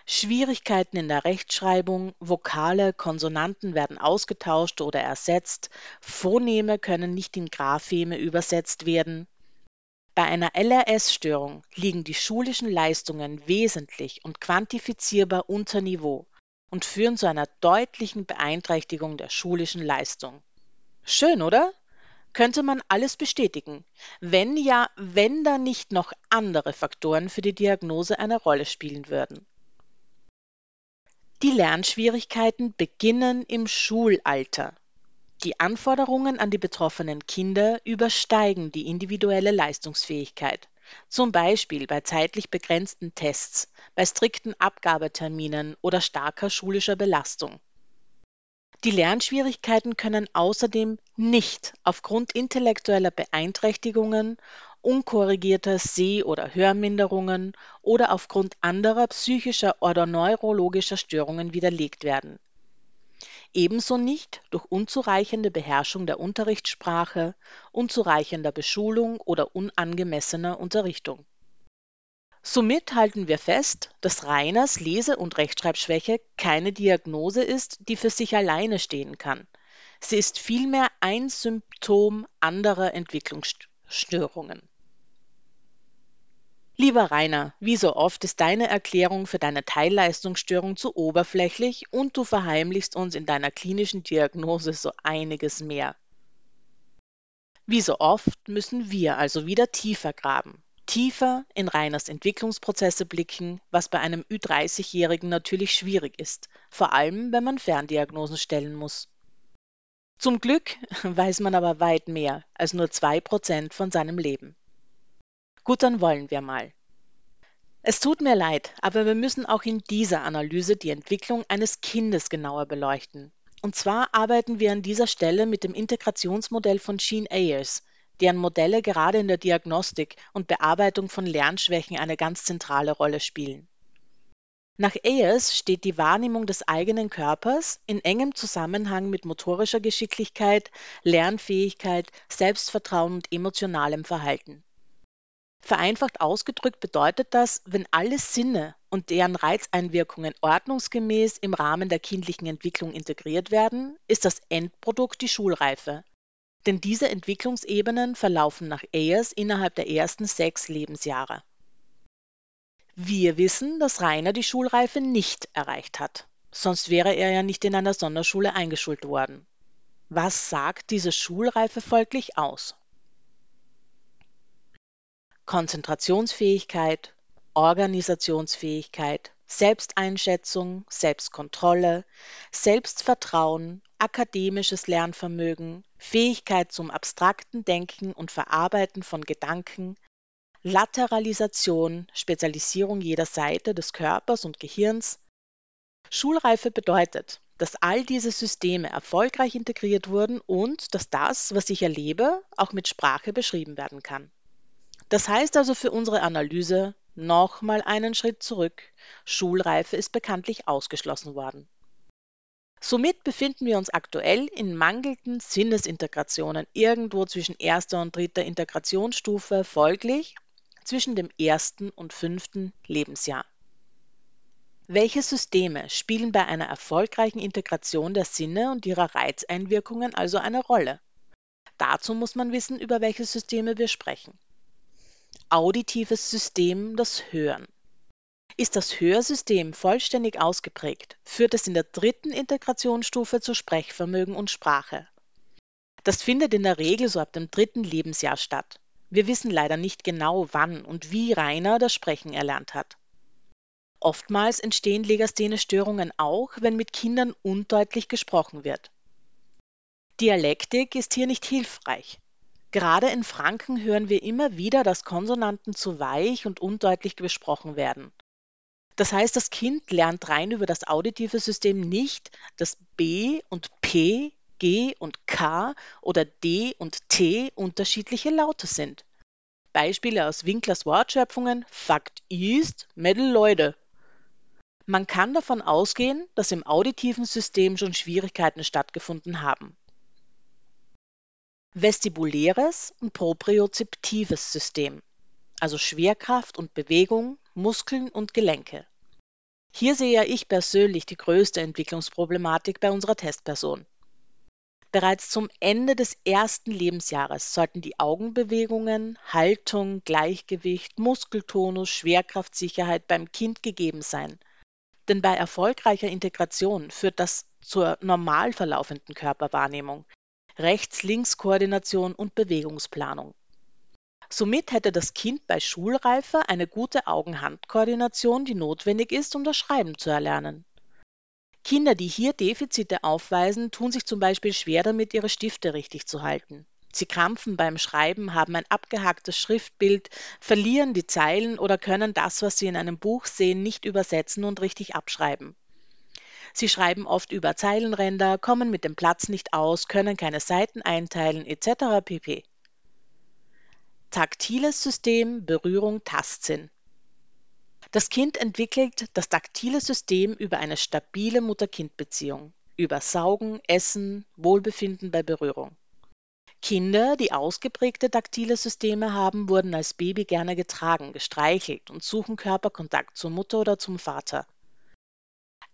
Schwierigkeiten 0.08 0.96
in 0.98 1.08
der 1.08 1.24
Rechtschreibung, 1.24 2.14
Vokale, 2.20 2.92
Konsonanten 2.92 3.74
werden 3.74 3.98
ausgetauscht 3.98 4.80
oder 4.80 5.00
ersetzt, 5.00 5.68
Phoneme 6.00 6.78
können 6.78 7.12
nicht 7.12 7.36
in 7.36 7.46
Grapheme 7.46 8.16
übersetzt 8.16 8.86
werden. 8.86 9.26
Bei 10.14 10.22
einer 10.22 10.52
LRS-Störung 10.54 11.64
liegen 11.74 12.04
die 12.04 12.14
schulischen 12.14 12.70
Leistungen 12.70 13.46
wesentlich 13.48 14.24
und 14.24 14.40
quantifizierbar 14.40 15.50
unter 15.50 15.80
Niveau 15.80 16.24
und 16.70 16.84
führen 16.84 17.16
zu 17.16 17.28
einer 17.28 17.48
deutlichen 17.60 18.26
Beeinträchtigung 18.26 19.16
der 19.16 19.28
schulischen 19.28 19.82
Leistung. 19.82 20.40
Schön, 21.02 21.42
oder? 21.42 21.72
Könnte 22.32 22.62
man 22.62 22.80
alles 22.86 23.16
bestätigen, 23.16 23.84
wenn 24.20 24.56
ja, 24.56 24.88
wenn 24.96 25.42
da 25.42 25.58
nicht 25.58 25.90
noch 25.90 26.12
andere 26.30 26.72
Faktoren 26.72 27.28
für 27.28 27.42
die 27.42 27.54
Diagnose 27.54 28.20
eine 28.20 28.40
Rolle 28.40 28.66
spielen 28.66 29.08
würden. 29.08 29.44
Die 31.46 31.52
Lernschwierigkeiten 31.52 32.74
beginnen 32.76 33.44
im 33.44 33.68
Schulalter. 33.68 34.74
Die 35.44 35.60
Anforderungen 35.60 36.40
an 36.40 36.50
die 36.50 36.58
betroffenen 36.58 37.24
Kinder 37.24 37.80
übersteigen 37.84 38.72
die 38.72 38.88
individuelle 38.88 39.52
Leistungsfähigkeit 39.52 40.68
zum 41.08 41.30
Beispiel 41.30 41.86
bei 41.86 42.00
zeitlich 42.00 42.50
begrenzten 42.50 43.14
Tests, 43.14 43.68
bei 43.94 44.04
strikten 44.04 44.54
Abgabeterminen 44.58 45.76
oder 45.82 46.00
starker 46.00 46.50
schulischer 46.50 46.96
Belastung. 46.96 47.60
Die 48.82 48.90
Lernschwierigkeiten 48.90 49.96
können 49.96 50.28
außerdem 50.32 50.98
nicht 51.14 51.74
aufgrund 51.84 52.32
intellektueller 52.32 53.12
Beeinträchtigungen, 53.12 54.36
unkorrigierter 54.82 55.78
Seh- 55.78 56.22
oder 56.22 56.54
Hörminderungen 56.54 57.52
oder 57.82 58.12
aufgrund 58.12 58.56
anderer 58.60 59.06
psychischer 59.08 59.76
oder 59.80 60.06
neurologischer 60.06 60.96
Störungen 60.96 61.54
widerlegt 61.54 62.04
werden 62.04 62.38
ebenso 63.56 63.96
nicht 63.96 64.42
durch 64.50 64.64
unzureichende 64.66 65.50
Beherrschung 65.50 66.06
der 66.06 66.20
Unterrichtssprache, 66.20 67.34
unzureichender 67.72 68.52
Beschulung 68.52 69.18
oder 69.20 69.56
unangemessener 69.56 70.60
Unterrichtung. 70.60 71.24
Somit 72.42 72.94
halten 72.94 73.26
wir 73.26 73.38
fest, 73.38 73.90
dass 74.02 74.24
Reiners 74.24 74.78
Lese- 74.78 75.16
und 75.16 75.36
Rechtschreibschwäche 75.38 76.20
keine 76.36 76.72
Diagnose 76.72 77.42
ist, 77.42 77.78
die 77.88 77.96
für 77.96 78.10
sich 78.10 78.36
alleine 78.36 78.78
stehen 78.78 79.18
kann. 79.18 79.48
Sie 80.00 80.16
ist 80.16 80.38
vielmehr 80.38 80.88
ein 81.00 81.28
Symptom 81.28 82.26
anderer 82.38 82.94
Entwicklungsstörungen. 82.94 83.75
Lieber 86.78 87.10
Rainer, 87.10 87.54
wie 87.58 87.76
so 87.76 87.96
oft 87.96 88.22
ist 88.24 88.40
deine 88.40 88.68
Erklärung 88.68 89.26
für 89.26 89.38
deine 89.38 89.64
Teilleistungsstörung 89.64 90.76
zu 90.76 90.94
oberflächlich 90.94 91.84
und 91.90 92.16
du 92.16 92.24
verheimlichst 92.24 92.96
uns 92.96 93.14
in 93.14 93.24
deiner 93.24 93.50
klinischen 93.50 94.02
Diagnose 94.02 94.74
so 94.74 94.92
einiges 95.02 95.60
mehr. 95.60 95.96
Wie 97.64 97.80
so 97.80 97.98
oft 97.98 98.46
müssen 98.46 98.90
wir 98.90 99.16
also 99.16 99.46
wieder 99.46 99.72
tiefer 99.72 100.12
graben, 100.12 100.62
tiefer 100.84 101.46
in 101.54 101.68
Rainers 101.68 102.10
Entwicklungsprozesse 102.10 103.06
blicken, 103.06 103.60
was 103.70 103.88
bei 103.88 103.98
einem 103.98 104.20
Ü30-Jährigen 104.30 105.30
natürlich 105.30 105.74
schwierig 105.74 106.20
ist, 106.20 106.48
vor 106.68 106.92
allem 106.92 107.32
wenn 107.32 107.42
man 107.42 107.58
Ferndiagnosen 107.58 108.36
stellen 108.36 108.74
muss. 108.74 109.08
Zum 110.18 110.40
Glück 110.40 110.76
weiß 111.02 111.40
man 111.40 111.54
aber 111.54 111.80
weit 111.80 112.08
mehr 112.08 112.44
als 112.54 112.72
nur 112.72 112.90
zwei 112.90 113.20
Prozent 113.20 113.74
von 113.74 113.90
seinem 113.90 114.18
Leben. 114.18 114.56
Gut, 115.64 115.82
dann 115.82 116.00
wollen 116.00 116.30
wir 116.30 116.40
mal. 116.40 116.72
Es 117.82 118.00
tut 118.00 118.20
mir 118.20 118.34
leid, 118.34 118.72
aber 118.82 119.06
wir 119.06 119.14
müssen 119.14 119.46
auch 119.46 119.62
in 119.62 119.78
dieser 119.78 120.22
Analyse 120.22 120.76
die 120.76 120.90
Entwicklung 120.90 121.44
eines 121.48 121.80
Kindes 121.80 122.30
genauer 122.30 122.66
beleuchten. 122.66 123.30
Und 123.62 123.76
zwar 123.76 124.08
arbeiten 124.12 124.58
wir 124.58 124.72
an 124.72 124.82
dieser 124.82 125.06
Stelle 125.06 125.46
mit 125.46 125.64
dem 125.64 125.74
Integrationsmodell 125.74 126.78
von 126.78 126.96
Gene 126.96 127.30
Ayers, 127.30 127.82
deren 128.20 128.36
Modelle 128.36 128.82
gerade 128.82 129.18
in 129.18 129.28
der 129.28 129.38
Diagnostik 129.38 130.16
und 130.32 130.46
Bearbeitung 130.46 131.08
von 131.08 131.26
Lernschwächen 131.26 131.98
eine 131.98 132.16
ganz 132.16 132.44
zentrale 132.44 132.92
Rolle 132.92 133.20
spielen. 133.20 133.68
Nach 134.78 134.94
Ayers 135.04 135.56
steht 135.56 135.84
die 135.84 135.96
Wahrnehmung 135.96 136.44
des 136.44 136.68
eigenen 136.68 137.08
Körpers 137.08 137.80
in 137.86 138.04
engem 138.04 138.34
Zusammenhang 138.34 139.08
mit 139.08 139.24
motorischer 139.24 139.80
Geschicklichkeit, 139.80 140.70
Lernfähigkeit, 141.02 142.10
Selbstvertrauen 142.28 143.14
und 143.14 143.32
emotionalem 143.32 144.04
Verhalten. 144.04 144.62
Vereinfacht 145.62 146.20
ausgedrückt 146.20 146.78
bedeutet 146.78 147.28
das, 147.30 147.62
wenn 147.64 147.88
alle 147.90 148.18
Sinne 148.18 148.74
und 148.90 149.08
deren 149.08 149.34
Reizeinwirkungen 149.34 150.34
ordnungsgemäß 150.42 151.38
im 151.38 151.54
Rahmen 151.54 151.88
der 151.88 151.98
kindlichen 151.98 152.46
Entwicklung 152.46 152.92
integriert 152.92 153.50
werden, 153.50 153.98
ist 154.08 154.26
das 154.26 154.42
Endprodukt 154.50 155.22
die 155.22 155.28
Schulreife. 155.28 156.04
Denn 156.66 156.82
diese 156.82 157.08
Entwicklungsebenen 157.08 158.14
verlaufen 158.14 158.68
nach 158.68 158.84
Ayers 158.92 159.32
innerhalb 159.32 159.74
der 159.74 159.88
ersten 159.88 160.26
sechs 160.26 160.68
Lebensjahre. 160.68 161.42
Wir 162.98 163.36
wissen, 163.36 163.78
dass 163.78 164.00
Rainer 164.00 164.32
die 164.32 164.42
Schulreife 164.42 165.02
nicht 165.02 165.50
erreicht 165.52 166.00
hat. 166.00 166.26
sonst 166.50 166.88
wäre 166.88 167.12
er 167.12 167.30
ja 167.30 167.42
nicht 167.42 167.62
in 167.66 167.74
einer 167.74 167.92
Sonderschule 167.92 168.54
eingeschult 168.54 169.04
worden. 169.04 169.46
Was 170.08 170.48
sagt 170.48 170.88
diese 170.88 171.12
Schulreife 171.12 171.82
folglich 171.82 172.38
aus? 172.38 172.74
Konzentrationsfähigkeit, 175.44 177.12
Organisationsfähigkeit, 177.52 179.30
Selbsteinschätzung, 179.46 180.86
Selbstkontrolle, 180.88 182.06
Selbstvertrauen, 182.50 183.82
akademisches 183.98 184.86
Lernvermögen, 184.86 185.84
Fähigkeit 185.98 186.72
zum 186.72 186.90
abstrakten 186.90 187.62
Denken 187.62 188.14
und 188.14 188.30
Verarbeiten 188.30 189.02
von 189.02 189.20
Gedanken, 189.20 189.98
Lateralisation, 190.68 192.08
Spezialisierung 192.12 193.00
jeder 193.00 193.24
Seite 193.24 193.72
des 193.72 193.92
Körpers 193.92 194.44
und 194.44 194.58
Gehirns. 194.58 195.20
Schulreife 196.10 196.72
bedeutet, 196.72 197.40
dass 197.56 197.76
all 197.76 198.02
diese 198.02 198.32
Systeme 198.32 198.90
erfolgreich 198.90 199.54
integriert 199.54 200.08
wurden 200.08 200.40
und 200.40 200.92
dass 200.92 201.08
das, 201.08 201.54
was 201.54 201.70
ich 201.70 201.82
erlebe, 201.82 202.42
auch 202.56 202.72
mit 202.72 202.88
Sprache 202.88 203.32
beschrieben 203.32 203.76
werden 203.76 204.02
kann. 204.02 204.28
Das 205.08 205.28
heißt 205.28 205.56
also 205.56 205.72
für 205.72 205.92
unsere 205.92 206.22
Analyse 206.22 206.96
nochmal 207.14 207.80
einen 207.82 208.14
Schritt 208.14 208.42
zurück. 208.42 208.82
Schulreife 209.24 209.96
ist 209.96 210.10
bekanntlich 210.10 210.66
ausgeschlossen 210.66 211.36
worden. 211.36 211.68
Somit 212.80 213.22
befinden 213.22 213.66
wir 213.66 213.78
uns 213.78 213.90
aktuell 213.90 214.46
in 214.46 214.74
mangelnden 214.74 215.38
Sinnesintegrationen 215.38 216.66
irgendwo 216.72 217.24
zwischen 217.24 217.54
erster 217.56 218.02
und 218.02 218.16
dritter 218.16 218.44
Integrationsstufe, 218.44 219.62
folglich 219.62 220.34
zwischen 220.86 221.16
dem 221.16 221.28
ersten 221.38 221.90
und 221.90 222.12
fünften 222.12 222.72
Lebensjahr. 222.86 223.44
Welche 224.88 225.20
Systeme 225.20 225.90
spielen 225.90 226.30
bei 226.30 226.46
einer 226.46 226.66
erfolgreichen 226.66 227.40
Integration 227.40 228.14
der 228.14 228.24
Sinne 228.24 228.70
und 228.70 228.86
ihrer 228.86 229.14
Reizeinwirkungen 229.14 230.14
also 230.14 230.38
eine 230.38 230.64
Rolle? 230.64 231.00
Dazu 231.76 232.14
muss 232.14 232.36
man 232.36 232.52
wissen, 232.52 232.78
über 232.78 233.00
welche 233.00 233.24
Systeme 233.24 233.76
wir 233.78 233.88
sprechen. 233.88 234.38
Auditives 235.48 236.30
System, 236.30 236.96
das 236.96 237.32
Hören. 237.32 237.66
Ist 238.56 238.76
das 238.76 239.00
Hörsystem 239.00 239.74
vollständig 239.74 240.40
ausgeprägt, 240.40 241.18
führt 241.24 241.52
es 241.52 241.66
in 241.66 241.74
der 241.74 241.84
dritten 241.84 242.30
Integrationsstufe 242.30 243.40
zu 243.40 243.54
Sprechvermögen 243.54 244.34
und 244.34 244.50
Sprache. 244.50 245.06
Das 246.04 246.22
findet 246.22 246.54
in 246.54 246.62
der 246.62 246.78
Regel 246.78 247.08
so 247.08 247.18
ab 247.18 247.32
dem 247.32 247.50
dritten 247.50 247.82
Lebensjahr 247.82 248.36
statt. 248.36 248.78
Wir 249.16 249.26
wissen 249.26 249.50
leider 249.50 249.78
nicht 249.78 250.04
genau, 250.04 250.46
wann 250.52 250.84
und 250.84 251.10
wie 251.10 251.32
Rainer 251.32 251.78
das 251.78 251.94
Sprechen 251.94 252.34
erlernt 252.34 252.74
hat. 252.74 252.98
Oftmals 253.98 254.60
entstehen 254.60 255.04
Legasthene-Störungen 255.04 256.12
auch, 256.18 256.50
wenn 256.60 256.76
mit 256.76 256.92
Kindern 256.92 257.34
undeutlich 257.40 258.08
gesprochen 258.08 258.62
wird. 258.62 258.90
Dialektik 260.20 260.94
ist 260.94 261.14
hier 261.14 261.26
nicht 261.26 261.46
hilfreich. 261.46 262.18
Gerade 262.72 263.08
in 263.08 263.24
Franken 263.24 263.82
hören 263.82 264.10
wir 264.10 264.22
immer 264.22 264.58
wieder, 264.58 264.82
dass 264.82 265.04
Konsonanten 265.04 265.74
zu 265.74 265.98
weich 265.98 266.44
und 266.44 266.60
undeutlich 266.60 267.16
gesprochen 267.16 267.74
werden. 267.74 268.12
Das 268.96 269.14
heißt, 269.14 269.34
das 269.34 269.48
Kind 269.48 269.90
lernt 269.90 270.28
rein 270.28 270.50
über 270.50 270.66
das 270.66 270.86
auditive 270.86 271.40
System 271.40 271.80
nicht, 271.80 272.36
dass 272.58 272.76
B 272.98 273.40
und 273.48 273.70
P, 273.80 274.34
G 274.58 274.94
und 274.98 275.26
K 275.26 275.74
oder 276.00 276.24
D 276.24 276.74
und 276.78 277.08
T 277.08 277.52
unterschiedliche 277.54 278.30
Laute 278.30 278.66
sind. 278.66 279.04
Beispiele 279.72 280.26
aus 280.26 280.44
Winklers 280.44 280.86
Wortschöpfungen: 280.86 281.64
Fakt 281.68 282.22
ist, 282.28 282.88
Mädel 282.94 283.30
Leute 283.30 283.76
man 284.88 285.08
kann 285.08 285.34
davon 285.34 285.62
ausgehen, 285.62 286.28
dass 286.36 286.52
im 286.52 286.64
auditiven 286.64 287.24
System 287.24 287.76
schon 287.76 287.92
Schwierigkeiten 287.92 288.62
stattgefunden 288.62 289.42
haben. 289.42 289.76
Vestibuläres 291.74 292.94
und 293.00 293.12
propriozeptives 293.12 294.52
System, 294.52 295.02
also 295.58 295.76
Schwerkraft 295.76 296.56
und 296.56 296.72
Bewegung, 296.72 297.36
Muskeln 297.54 298.08
und 298.08 298.32
Gelenke. 298.32 298.86
Hier 299.72 299.96
sehe 299.96 300.24
ich 300.24 300.48
persönlich 300.48 301.04
die 301.04 301.16
größte 301.16 301.60
Entwicklungsproblematik 301.60 302.78
bei 302.78 302.92
unserer 302.92 303.16
Testperson. 303.16 303.84
Bereits 304.96 305.28
zum 305.28 305.50
Ende 305.60 305.94
des 305.94 306.16
ersten 306.24 306.70
Lebensjahres 306.70 307.52
sollten 307.52 307.82
die 307.82 307.98
Augenbewegungen, 308.00 309.18
Haltung, 309.26 310.02
Gleichgewicht, 310.04 310.98
Muskeltonus, 310.98 311.90
Schwerkraftsicherheit 311.90 313.06
beim 313.06 313.30
Kind 313.30 313.62
gegeben 313.62 314.00
sein 314.02 314.38
denn 315.08 315.22
bei 315.22 315.34
erfolgreicher 315.34 316.08
Integration 316.08 316.90
führt 316.90 317.20
das 317.20 317.46
zur 317.60 317.96
normal 318.00 318.52
verlaufenden 318.52 319.14
Körperwahrnehmung, 319.14 320.04
Rechts-Links-Koordination 320.58 322.14
und 322.14 322.34
Bewegungsplanung. 322.34 323.34
Somit 324.28 324.72
hätte 324.72 324.90
das 324.90 325.14
Kind 325.14 325.46
bei 325.46 325.60
Schulreife 325.60 326.48
eine 326.48 326.66
gute 326.66 327.06
Augen-Hand-Koordination, 327.06 328.44
die 328.44 328.56
notwendig 328.56 329.12
ist, 329.12 329.36
um 329.36 329.44
das 329.44 329.56
Schreiben 329.56 329.96
zu 329.96 330.10
erlernen. 330.10 330.64
Kinder, 331.66 331.96
die 331.96 332.06
hier 332.06 332.32
Defizite 332.32 333.02
aufweisen, 333.02 333.72
tun 333.72 333.90
sich 333.90 334.06
zum 334.06 334.20
Beispiel 334.20 334.52
schwer 334.52 334.84
damit, 334.84 335.12
ihre 335.14 335.28
Stifte 335.28 335.74
richtig 335.74 336.06
zu 336.06 336.22
halten. 336.22 336.64
Sie 336.92 337.06
krampfen 337.06 337.56
beim 337.56 337.76
Schreiben, 337.76 338.34
haben 338.34 338.54
ein 338.54 338.66
abgehacktes 338.68 339.36
Schriftbild, 339.36 340.08
verlieren 340.38 340.94
die 340.94 341.08
Zeilen 341.08 341.58
oder 341.58 341.76
können 341.76 342.14
das, 342.14 342.40
was 342.40 342.56
sie 342.56 342.68
in 342.68 342.76
einem 342.76 342.98
Buch 342.98 343.26
sehen, 343.26 343.64
nicht 343.64 343.84
übersetzen 343.84 344.44
und 344.44 344.60
richtig 344.60 344.94
abschreiben. 344.94 345.56
Sie 346.52 346.68
schreiben 346.68 347.04
oft 347.04 347.32
über 347.32 347.56
Zeilenränder, 347.56 348.38
kommen 348.38 348.70
mit 348.70 348.84
dem 348.84 348.94
Platz 348.94 349.28
nicht 349.28 349.52
aus, 349.52 349.88
können 349.88 350.16
keine 350.16 350.38
Seiten 350.38 350.82
einteilen 350.82 351.44
etc. 351.46 352.00
pp. 352.04 352.44
Taktiles 354.12 354.84
System, 354.84 355.44
Berührung, 355.44 356.04
Tastsinn. 356.04 356.70
Das 357.92 358.08
Kind 358.08 358.36
entwickelt 358.36 359.06
das 359.14 359.28
taktile 359.28 359.80
System 359.80 360.32
über 360.32 360.58
eine 360.58 360.76
stabile 360.76 361.40
Mutter-Kind-Beziehung, 361.40 362.52
über 362.76 363.00
Saugen, 363.00 363.60
Essen, 363.66 364.24
Wohlbefinden 364.36 365.10
bei 365.10 365.22
Berührung. 365.22 365.76
Kinder, 366.62 367.16
die 367.16 367.32
ausgeprägte 367.32 368.10
taktile 368.10 368.56
Systeme 368.56 369.12
haben, 369.12 369.48
wurden 369.48 369.74
als 369.74 369.94
Baby 369.94 370.24
gerne 370.24 370.56
getragen, 370.56 371.12
gestreichelt 371.12 371.90
und 371.90 372.02
suchen 372.02 372.36
Körperkontakt 372.36 373.16
zur 373.16 373.30
Mutter 373.30 373.60
oder 373.60 373.78
zum 373.78 373.98
Vater. 373.98 374.46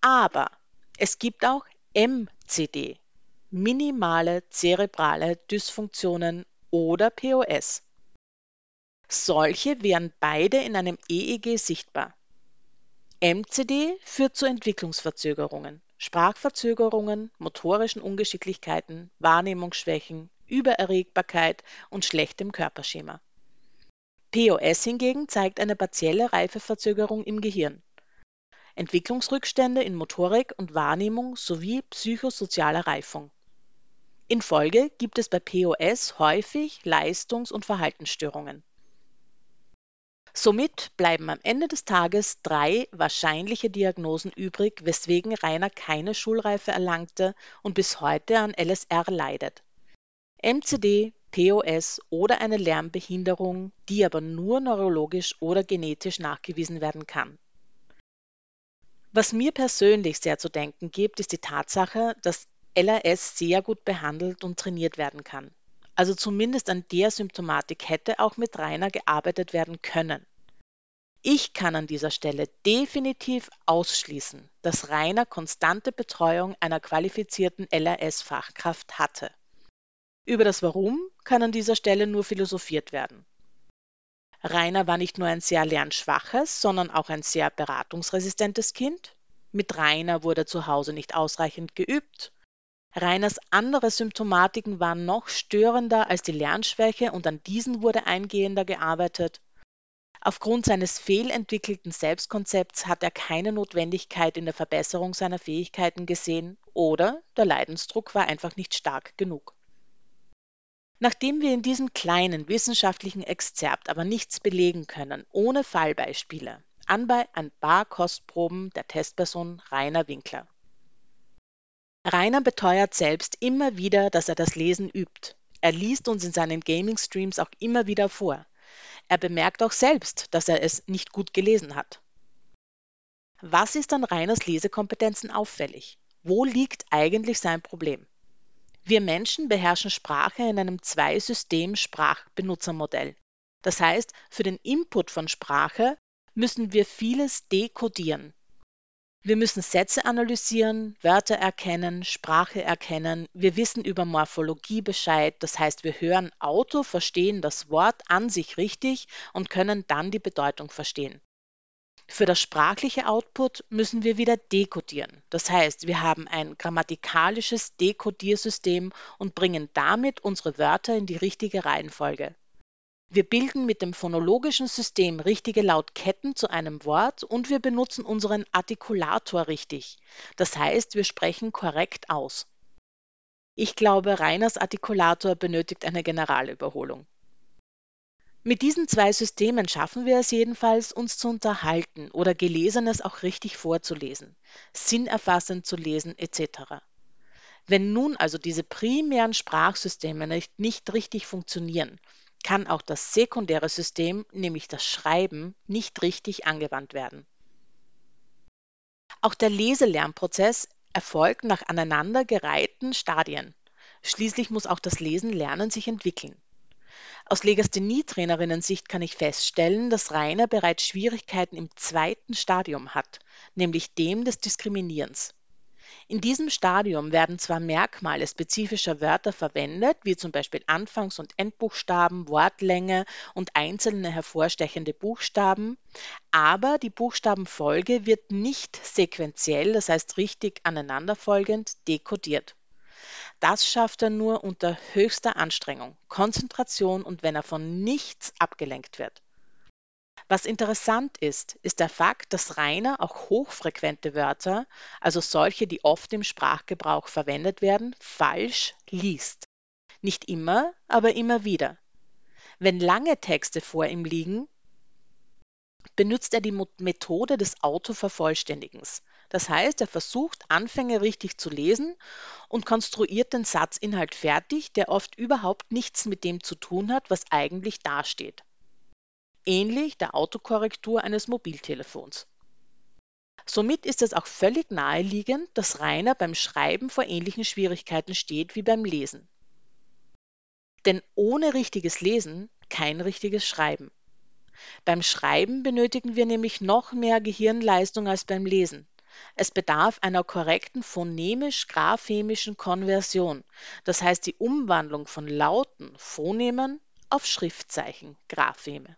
aber 0.00 0.50
es 0.98 1.18
gibt 1.18 1.44
auch 1.46 1.64
MCD, 1.92 3.00
minimale 3.50 4.48
zerebrale 4.48 5.38
Dysfunktionen 5.50 6.46
oder 6.70 7.10
POS. 7.10 7.82
Solche 9.08 9.82
wären 9.82 10.12
beide 10.20 10.58
in 10.58 10.76
einem 10.76 10.98
EEG 11.08 11.58
sichtbar. 11.58 12.14
MCD 13.18 13.98
führt 14.04 14.36
zu 14.36 14.46
Entwicklungsverzögerungen, 14.46 15.82
Sprachverzögerungen, 15.98 17.32
motorischen 17.38 18.02
Ungeschicklichkeiten, 18.02 19.10
Wahrnehmungsschwächen, 19.18 20.30
Übererregbarkeit 20.46 21.64
und 21.88 22.04
schlechtem 22.04 22.52
Körperschema. 22.52 23.20
POS 24.30 24.84
hingegen 24.84 25.26
zeigt 25.26 25.58
eine 25.58 25.74
partielle 25.74 26.32
Reifeverzögerung 26.32 27.24
im 27.24 27.40
Gehirn, 27.40 27.82
Entwicklungsrückstände 28.74 29.82
in 29.82 29.94
Motorik 29.94 30.52
und 30.56 30.74
Wahrnehmung 30.74 31.36
sowie 31.36 31.82
psychosozialer 31.90 32.86
Reifung. 32.86 33.30
In 34.28 34.42
Folge 34.42 34.90
gibt 34.98 35.18
es 35.18 35.28
bei 35.28 35.40
POS 35.40 36.18
häufig 36.18 36.84
Leistungs- 36.84 37.50
und 37.50 37.64
Verhaltensstörungen. 37.64 38.62
Somit 40.32 40.92
bleiben 40.96 41.28
am 41.28 41.40
Ende 41.42 41.66
des 41.66 41.84
Tages 41.84 42.40
drei 42.42 42.86
wahrscheinliche 42.92 43.68
Diagnosen 43.68 44.30
übrig, 44.30 44.84
weswegen 44.84 45.34
Rainer 45.34 45.70
keine 45.70 46.14
Schulreife 46.14 46.70
erlangte 46.70 47.34
und 47.62 47.74
bis 47.74 48.00
heute 48.00 48.38
an 48.38 48.54
LSR 48.54 49.04
leidet. 49.08 49.64
MCD, 50.42 51.12
POS 51.32 52.00
oder 52.10 52.40
eine 52.40 52.56
Lernbehinderung, 52.56 53.72
die 53.88 54.04
aber 54.04 54.20
nur 54.20 54.60
neurologisch 54.60 55.34
oder 55.40 55.64
genetisch 55.64 56.20
nachgewiesen 56.20 56.80
werden 56.80 57.06
kann. 57.06 57.38
Was 59.12 59.32
mir 59.32 59.50
persönlich 59.50 60.18
sehr 60.18 60.38
zu 60.38 60.48
denken 60.48 60.92
gibt, 60.92 61.18
ist 61.18 61.32
die 61.32 61.38
Tatsache, 61.38 62.16
dass 62.22 62.46
LRS 62.76 63.36
sehr 63.36 63.60
gut 63.60 63.84
behandelt 63.84 64.44
und 64.44 64.58
trainiert 64.58 64.98
werden 64.98 65.24
kann. 65.24 65.50
Also 65.96 66.14
zumindest 66.14 66.70
an 66.70 66.84
der 66.92 67.10
Symptomatik 67.10 67.88
hätte 67.88 68.20
auch 68.20 68.36
mit 68.36 68.56
Rainer 68.56 68.88
gearbeitet 68.88 69.52
werden 69.52 69.82
können. 69.82 70.24
Ich 71.22 71.52
kann 71.52 71.74
an 71.76 71.86
dieser 71.86 72.10
Stelle 72.10 72.48
definitiv 72.64 73.50
ausschließen, 73.66 74.48
dass 74.62 74.88
Rainer 74.88 75.26
konstante 75.26 75.92
Betreuung 75.92 76.54
einer 76.60 76.80
qualifizierten 76.80 77.66
LRS-Fachkraft 77.70 78.98
hatte. 78.98 79.30
Über 80.24 80.44
das 80.44 80.62
Warum 80.62 80.98
kann 81.24 81.42
an 81.42 81.52
dieser 81.52 81.76
Stelle 81.76 82.06
nur 82.06 82.24
philosophiert 82.24 82.92
werden. 82.92 83.26
Rainer 84.42 84.86
war 84.86 84.96
nicht 84.96 85.18
nur 85.18 85.28
ein 85.28 85.40
sehr 85.40 85.66
lernschwaches, 85.66 86.60
sondern 86.60 86.90
auch 86.90 87.10
ein 87.10 87.22
sehr 87.22 87.50
beratungsresistentes 87.50 88.72
Kind. 88.72 89.14
Mit 89.52 89.76
Rainer 89.76 90.22
wurde 90.22 90.46
zu 90.46 90.66
Hause 90.66 90.92
nicht 90.92 91.14
ausreichend 91.14 91.74
geübt. 91.74 92.32
Rainers 92.94 93.38
andere 93.50 93.90
Symptomatiken 93.90 94.80
waren 94.80 95.04
noch 95.04 95.28
störender 95.28 96.08
als 96.08 96.22
die 96.22 96.32
Lernschwäche 96.32 97.12
und 97.12 97.26
an 97.26 97.42
diesen 97.44 97.82
wurde 97.82 98.06
eingehender 98.06 98.64
gearbeitet. 98.64 99.40
Aufgrund 100.22 100.66
seines 100.66 100.98
fehlentwickelten 100.98 101.92
Selbstkonzepts 101.92 102.86
hat 102.86 103.02
er 103.02 103.10
keine 103.10 103.52
Notwendigkeit 103.52 104.36
in 104.36 104.44
der 104.44 104.54
Verbesserung 104.54 105.14
seiner 105.14 105.38
Fähigkeiten 105.38 106.04
gesehen 106.04 106.58
oder 106.74 107.22
der 107.36 107.46
Leidensdruck 107.46 108.14
war 108.14 108.26
einfach 108.26 108.56
nicht 108.56 108.74
stark 108.74 109.16
genug. 109.16 109.54
Nachdem 111.02 111.40
wir 111.40 111.54
in 111.54 111.62
diesem 111.62 111.94
kleinen 111.94 112.46
wissenschaftlichen 112.48 113.22
Exzerpt 113.22 113.88
aber 113.88 114.04
nichts 114.04 114.38
belegen 114.38 114.86
können, 114.86 115.24
ohne 115.32 115.64
Fallbeispiele, 115.64 116.62
anbei 116.86 117.26
ein 117.32 117.50
paar 117.52 117.86
Kostproben 117.86 118.68
der 118.74 118.86
Testperson 118.86 119.62
Rainer 119.70 120.06
Winkler. 120.08 120.46
Rainer 122.06 122.42
beteuert 122.42 122.92
selbst 122.92 123.38
immer 123.40 123.78
wieder, 123.78 124.10
dass 124.10 124.28
er 124.28 124.34
das 124.34 124.56
Lesen 124.56 124.90
übt. 124.90 125.36
Er 125.62 125.72
liest 125.72 126.06
uns 126.06 126.22
in 126.22 126.32
seinen 126.32 126.60
Gaming-Streams 126.60 127.38
auch 127.38 127.50
immer 127.58 127.86
wieder 127.86 128.10
vor. 128.10 128.44
Er 129.08 129.16
bemerkt 129.16 129.62
auch 129.62 129.72
selbst, 129.72 130.34
dass 130.34 130.48
er 130.48 130.62
es 130.62 130.86
nicht 130.86 131.12
gut 131.12 131.32
gelesen 131.32 131.76
hat. 131.76 132.02
Was 133.40 133.74
ist 133.74 133.94
an 133.94 134.04
Rainers 134.04 134.46
Lesekompetenzen 134.46 135.30
auffällig? 135.30 135.98
Wo 136.22 136.44
liegt 136.44 136.84
eigentlich 136.90 137.40
sein 137.40 137.62
Problem? 137.62 138.06
Wir 138.84 139.00
Menschen 139.00 139.48
beherrschen 139.48 139.90
Sprache 139.90 140.42
in 140.42 140.58
einem 140.58 140.82
Zwei-System-Sprachbenutzermodell. 140.82 143.16
Das 143.62 143.80
heißt, 143.80 144.12
für 144.30 144.42
den 144.42 144.56
Input 144.62 145.10
von 145.10 145.28
Sprache 145.28 145.96
müssen 146.34 146.72
wir 146.72 146.86
vieles 146.86 147.46
dekodieren. 147.48 148.32
Wir 149.22 149.36
müssen 149.36 149.60
Sätze 149.60 150.06
analysieren, 150.06 150.96
Wörter 151.02 151.34
erkennen, 151.34 152.04
Sprache 152.04 152.62
erkennen. 152.62 153.26
Wir 153.34 153.54
wissen 153.56 153.84
über 153.84 154.06
Morphologie 154.06 154.80
Bescheid. 154.80 155.36
Das 155.40 155.58
heißt, 155.58 155.84
wir 155.84 156.00
hören 156.00 156.30
Auto, 156.38 156.82
verstehen 156.82 157.42
das 157.42 157.68
Wort 157.68 158.00
an 158.08 158.30
sich 158.30 158.56
richtig 158.56 159.08
und 159.34 159.50
können 159.50 159.84
dann 159.88 160.10
die 160.10 160.20
Bedeutung 160.20 160.70
verstehen. 160.70 161.20
Für 162.12 162.26
das 162.26 162.40
sprachliche 162.40 163.06
Output 163.06 163.64
müssen 163.68 164.02
wir 164.02 164.18
wieder 164.18 164.36
dekodieren. 164.36 165.22
Das 165.30 165.48
heißt, 165.48 165.86
wir 165.86 166.02
haben 166.02 166.26
ein 166.26 166.58
grammatikalisches 166.58 167.76
Dekodiersystem 167.76 168.92
und 169.18 169.36
bringen 169.36 169.68
damit 169.74 170.18
unsere 170.20 170.58
Wörter 170.58 170.96
in 170.96 171.06
die 171.06 171.16
richtige 171.16 171.64
Reihenfolge. 171.64 172.34
Wir 173.10 173.22
bilden 173.22 173.64
mit 173.64 173.80
dem 173.80 173.94
phonologischen 173.94 174.66
System 174.66 175.20
richtige 175.20 175.62
Lautketten 175.62 176.34
zu 176.34 176.50
einem 176.50 176.84
Wort 176.84 177.22
und 177.22 177.48
wir 177.48 177.60
benutzen 177.60 178.04
unseren 178.04 178.44
Artikulator 178.50 179.46
richtig. 179.46 179.96
Das 180.34 180.56
heißt, 180.56 180.96
wir 180.96 181.04
sprechen 181.04 181.52
korrekt 181.52 182.10
aus. 182.10 182.48
Ich 183.54 183.76
glaube, 183.76 184.18
Reiners 184.18 184.56
Artikulator 184.56 185.36
benötigt 185.36 185.84
eine 185.84 186.02
Generalüberholung. 186.02 187.06
Mit 188.42 188.62
diesen 188.62 188.88
zwei 188.88 189.12
Systemen 189.12 189.68
schaffen 189.68 190.06
wir 190.06 190.18
es 190.18 190.30
jedenfalls, 190.30 190.92
uns 190.92 191.18
zu 191.18 191.28
unterhalten 191.28 192.10
oder 192.10 192.34
Gelesenes 192.34 193.02
auch 193.02 193.22
richtig 193.22 193.58
vorzulesen, 193.58 194.34
sinnerfassend 194.72 195.66
zu 195.66 195.76
lesen 195.76 196.16
etc. 196.16 196.80
Wenn 197.66 197.92
nun 197.92 198.16
also 198.16 198.38
diese 198.38 198.62
primären 198.62 199.34
Sprachsysteme 199.34 200.26
nicht, 200.26 200.58
nicht 200.58 200.90
richtig 200.94 201.26
funktionieren, 201.26 202.00
kann 202.42 202.66
auch 202.66 202.80
das 202.80 203.12
sekundäre 203.12 203.68
System, 203.68 204.24
nämlich 204.32 204.68
das 204.68 204.86
Schreiben, 204.86 205.54
nicht 205.66 206.00
richtig 206.00 206.46
angewandt 206.46 206.94
werden. 206.94 207.26
Auch 209.20 209.34
der 209.34 209.50
Leselernprozess 209.50 210.66
erfolgt 210.94 211.44
nach 211.44 211.68
aneinandergereihten 211.68 212.94
Stadien. 212.94 213.54
Schließlich 214.02 214.48
muss 214.48 214.66
auch 214.66 214.78
das 214.78 214.98
Lesen 214.98 215.30
lernen 215.30 215.70
sich 215.70 215.88
entwickeln. 215.88 216.40
Aus 217.26 217.44
Legasthenie-Trainerinnen-Sicht 217.44 218.88
kann 218.88 219.02
ich 219.02 219.16
feststellen, 219.16 219.90
dass 219.90 220.12
Rainer 220.12 220.46
bereits 220.46 220.86
Schwierigkeiten 220.86 221.56
im 221.56 221.68
zweiten 221.76 222.34
Stadium 222.34 222.94
hat, 222.94 223.20
nämlich 223.54 223.94
dem 223.94 224.24
des 224.24 224.38
Diskriminierens. 224.38 225.34
In 226.06 226.20
diesem 226.20 226.50
Stadium 226.50 227.12
werden 227.12 227.38
zwar 227.38 227.60
Merkmale 227.60 228.26
spezifischer 228.26 229.00
Wörter 229.00 229.32
verwendet, 229.32 229.96
wie 230.02 230.16
zum 230.16 230.32
Beispiel 230.32 230.62
Anfangs- 230.66 231.18
und 231.18 231.32
Endbuchstaben, 231.36 232.28
Wortlänge 232.28 233.04
und 233.34 233.54
einzelne 233.54 234.10
hervorstechende 234.10 234.94
Buchstaben, 234.94 235.78
aber 236.30 236.78
die 236.78 236.90
Buchstabenfolge 236.90 238.06
wird 238.06 238.30
nicht 238.30 238.76
sequenziell, 238.84 239.72
das 239.72 239.88
heißt 239.88 240.16
richtig 240.16 240.60
aneinanderfolgend, 240.64 241.76
dekodiert. 241.88 242.56
Das 243.40 243.66
schafft 243.66 244.02
er 244.02 244.10
nur 244.10 244.44
unter 244.44 244.76
höchster 244.92 245.36
Anstrengung, 245.36 245.96
Konzentration 246.08 247.02
und 247.02 247.22
wenn 247.22 247.34
er 247.34 247.42
von 247.42 247.82
nichts 247.82 248.34
abgelenkt 248.38 248.98
wird. 248.98 249.22
Was 250.28 250.44
interessant 250.44 251.18
ist, 251.18 251.58
ist 251.62 251.80
der 251.80 251.88
Fakt, 251.88 252.32
dass 252.32 252.56
Rainer 252.56 253.00
auch 253.00 253.30
hochfrequente 253.30 254.14
Wörter, 254.14 254.66
also 255.00 255.20
solche, 255.20 255.66
die 255.66 255.82
oft 255.82 256.12
im 256.12 256.22
Sprachgebrauch 256.22 257.08
verwendet 257.08 257.62
werden, 257.62 257.96
falsch 257.98 258.74
liest. 258.90 259.48
Nicht 260.02 260.26
immer, 260.26 260.72
aber 260.86 261.16
immer 261.16 261.44
wieder. 261.44 261.78
Wenn 262.58 262.78
lange 262.78 263.20
Texte 263.20 263.60
vor 263.60 263.86
ihm 263.86 264.04
liegen, 264.04 264.48
benutzt 265.96 266.34
er 266.34 266.40
die 266.40 266.56
Methode 266.78 267.36
des 267.38 267.62
Autovervollständigens. 267.62 269.02
Das 269.30 269.48
heißt, 269.48 269.80
er 269.80 269.86
versucht, 269.86 270.44
Anfänge 270.48 271.00
richtig 271.00 271.38
zu 271.38 271.50
lesen 271.50 271.96
und 272.48 272.66
konstruiert 272.66 273.32
den 273.32 273.44
Satzinhalt 273.44 274.14
fertig, 274.14 274.72
der 274.72 274.88
oft 274.88 275.14
überhaupt 275.14 275.72
nichts 275.72 276.04
mit 276.04 276.24
dem 276.24 276.42
zu 276.42 276.56
tun 276.56 276.92
hat, 276.92 277.10
was 277.10 277.24
eigentlich 277.30 277.78
dasteht. 277.78 278.42
Ähnlich 279.46 279.96
der 279.96 280.14
Autokorrektur 280.16 281.02
eines 281.04 281.28
Mobiltelefons. 281.28 282.26
Somit 283.46 283.86
ist 283.86 284.02
es 284.02 284.12
auch 284.12 284.26
völlig 284.26 284.70
naheliegend, 284.70 285.48
dass 285.54 285.80
Rainer 285.80 286.14
beim 286.16 286.34
Schreiben 286.34 286.90
vor 286.90 287.04
ähnlichen 287.04 287.44
Schwierigkeiten 287.44 288.14
steht 288.14 288.56
wie 288.56 288.62
beim 288.62 288.84
Lesen. 288.84 289.28
Denn 290.86 291.02
ohne 291.14 291.54
richtiges 291.54 292.00
Lesen 292.00 292.50
kein 292.68 293.00
richtiges 293.00 293.46
Schreiben. 293.46 293.92
Beim 294.84 295.02
Schreiben 295.02 295.62
benötigen 295.62 296.16
wir 296.16 296.26
nämlich 296.26 296.60
noch 296.60 296.92
mehr 296.92 297.20
Gehirnleistung 297.20 298.08
als 298.08 298.24
beim 298.24 298.44
Lesen. 298.44 298.86
Es 299.34 299.50
bedarf 299.50 299.98
einer 300.02 300.24
korrekten 300.24 300.82
phonemisch-graphemischen 300.82 302.56
Konversion, 302.56 303.44
das 303.84 304.02
heißt 304.02 304.26
die 304.26 304.34
Umwandlung 304.36 305.06
von 305.06 305.26
Lauten 305.26 305.92
Phonemen 305.96 306.80
auf 307.08 307.26
Schriftzeichen 307.26 308.16
Grapheme. 308.28 308.96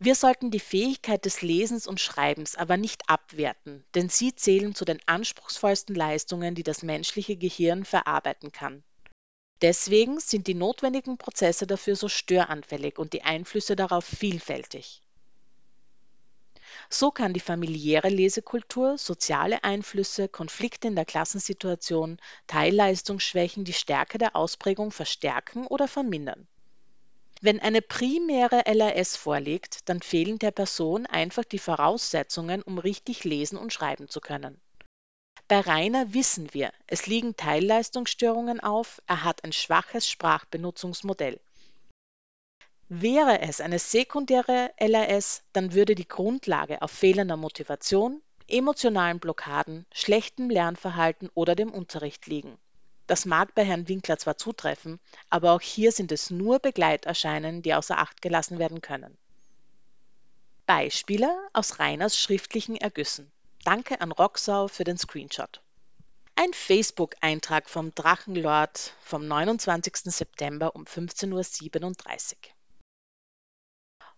Wir 0.00 0.14
sollten 0.14 0.52
die 0.52 0.60
Fähigkeit 0.60 1.24
des 1.24 1.42
Lesens 1.42 1.88
und 1.88 2.00
Schreibens 2.00 2.54
aber 2.54 2.76
nicht 2.76 3.08
abwerten, 3.08 3.84
denn 3.96 4.08
sie 4.08 4.32
zählen 4.32 4.72
zu 4.72 4.84
den 4.84 5.00
anspruchsvollsten 5.06 5.96
Leistungen, 5.96 6.54
die 6.54 6.62
das 6.62 6.84
menschliche 6.84 7.36
Gehirn 7.36 7.84
verarbeiten 7.84 8.52
kann. 8.52 8.84
Deswegen 9.60 10.20
sind 10.20 10.46
die 10.46 10.54
notwendigen 10.54 11.18
Prozesse 11.18 11.66
dafür 11.66 11.96
so 11.96 12.08
störanfällig 12.08 12.96
und 12.96 13.12
die 13.12 13.22
Einflüsse 13.22 13.74
darauf 13.74 14.04
vielfältig. 14.04 15.02
So 16.90 17.10
kann 17.10 17.34
die 17.34 17.40
familiäre 17.40 18.08
Lesekultur, 18.08 18.96
soziale 18.96 19.62
Einflüsse, 19.62 20.26
Konflikte 20.28 20.88
in 20.88 20.96
der 20.96 21.04
Klassensituation, 21.04 22.18
Teilleistungsschwächen 22.46 23.64
die 23.64 23.74
Stärke 23.74 24.16
der 24.16 24.34
Ausprägung 24.34 24.90
verstärken 24.90 25.66
oder 25.66 25.86
vermindern. 25.86 26.48
Wenn 27.40 27.60
eine 27.60 27.82
primäre 27.82 28.64
LRS 28.66 29.16
vorliegt, 29.16 29.88
dann 29.88 30.00
fehlen 30.00 30.38
der 30.38 30.50
Person 30.50 31.06
einfach 31.06 31.44
die 31.44 31.58
Voraussetzungen, 31.58 32.62
um 32.62 32.78
richtig 32.78 33.22
lesen 33.22 33.58
und 33.58 33.72
schreiben 33.72 34.08
zu 34.08 34.20
können. 34.20 34.60
Bei 35.46 35.60
Rainer 35.60 36.12
wissen 36.14 36.52
wir, 36.52 36.72
es 36.86 37.06
liegen 37.06 37.36
Teilleistungsstörungen 37.36 38.60
auf, 38.60 39.00
er 39.06 39.24
hat 39.24 39.44
ein 39.44 39.52
schwaches 39.52 40.08
Sprachbenutzungsmodell. 40.08 41.40
Wäre 42.90 43.42
es 43.42 43.60
eine 43.60 43.78
sekundäre 43.78 44.72
LRS, 44.78 45.42
dann 45.52 45.74
würde 45.74 45.94
die 45.94 46.08
Grundlage 46.08 46.80
auf 46.80 46.90
fehlender 46.90 47.36
Motivation, 47.36 48.22
emotionalen 48.46 49.20
Blockaden, 49.20 49.84
schlechtem 49.92 50.48
Lernverhalten 50.48 51.28
oder 51.34 51.54
dem 51.54 51.70
Unterricht 51.70 52.26
liegen. 52.26 52.56
Das 53.06 53.26
mag 53.26 53.54
bei 53.54 53.62
Herrn 53.62 53.88
Winkler 53.88 54.18
zwar 54.18 54.38
zutreffen, 54.38 55.00
aber 55.28 55.52
auch 55.52 55.60
hier 55.60 55.92
sind 55.92 56.12
es 56.12 56.30
nur 56.30 56.60
Begleiterscheinungen, 56.60 57.60
die 57.60 57.74
außer 57.74 57.98
Acht 57.98 58.22
gelassen 58.22 58.58
werden 58.58 58.80
können. 58.80 59.18
Beispiele 60.64 61.34
aus 61.52 61.78
Rainers 61.78 62.18
schriftlichen 62.18 62.76
Ergüssen. 62.76 63.30
Danke 63.64 64.00
an 64.00 64.12
Roxau 64.12 64.66
für 64.66 64.84
den 64.84 64.96
Screenshot. 64.96 65.60
Ein 66.36 66.54
Facebook-Eintrag 66.54 67.68
vom 67.68 67.94
Drachenlord 67.94 68.94
vom 69.00 69.28
29. 69.28 70.04
September 70.04 70.74
um 70.74 70.84
15.37 70.84 71.32
Uhr. 71.34 72.57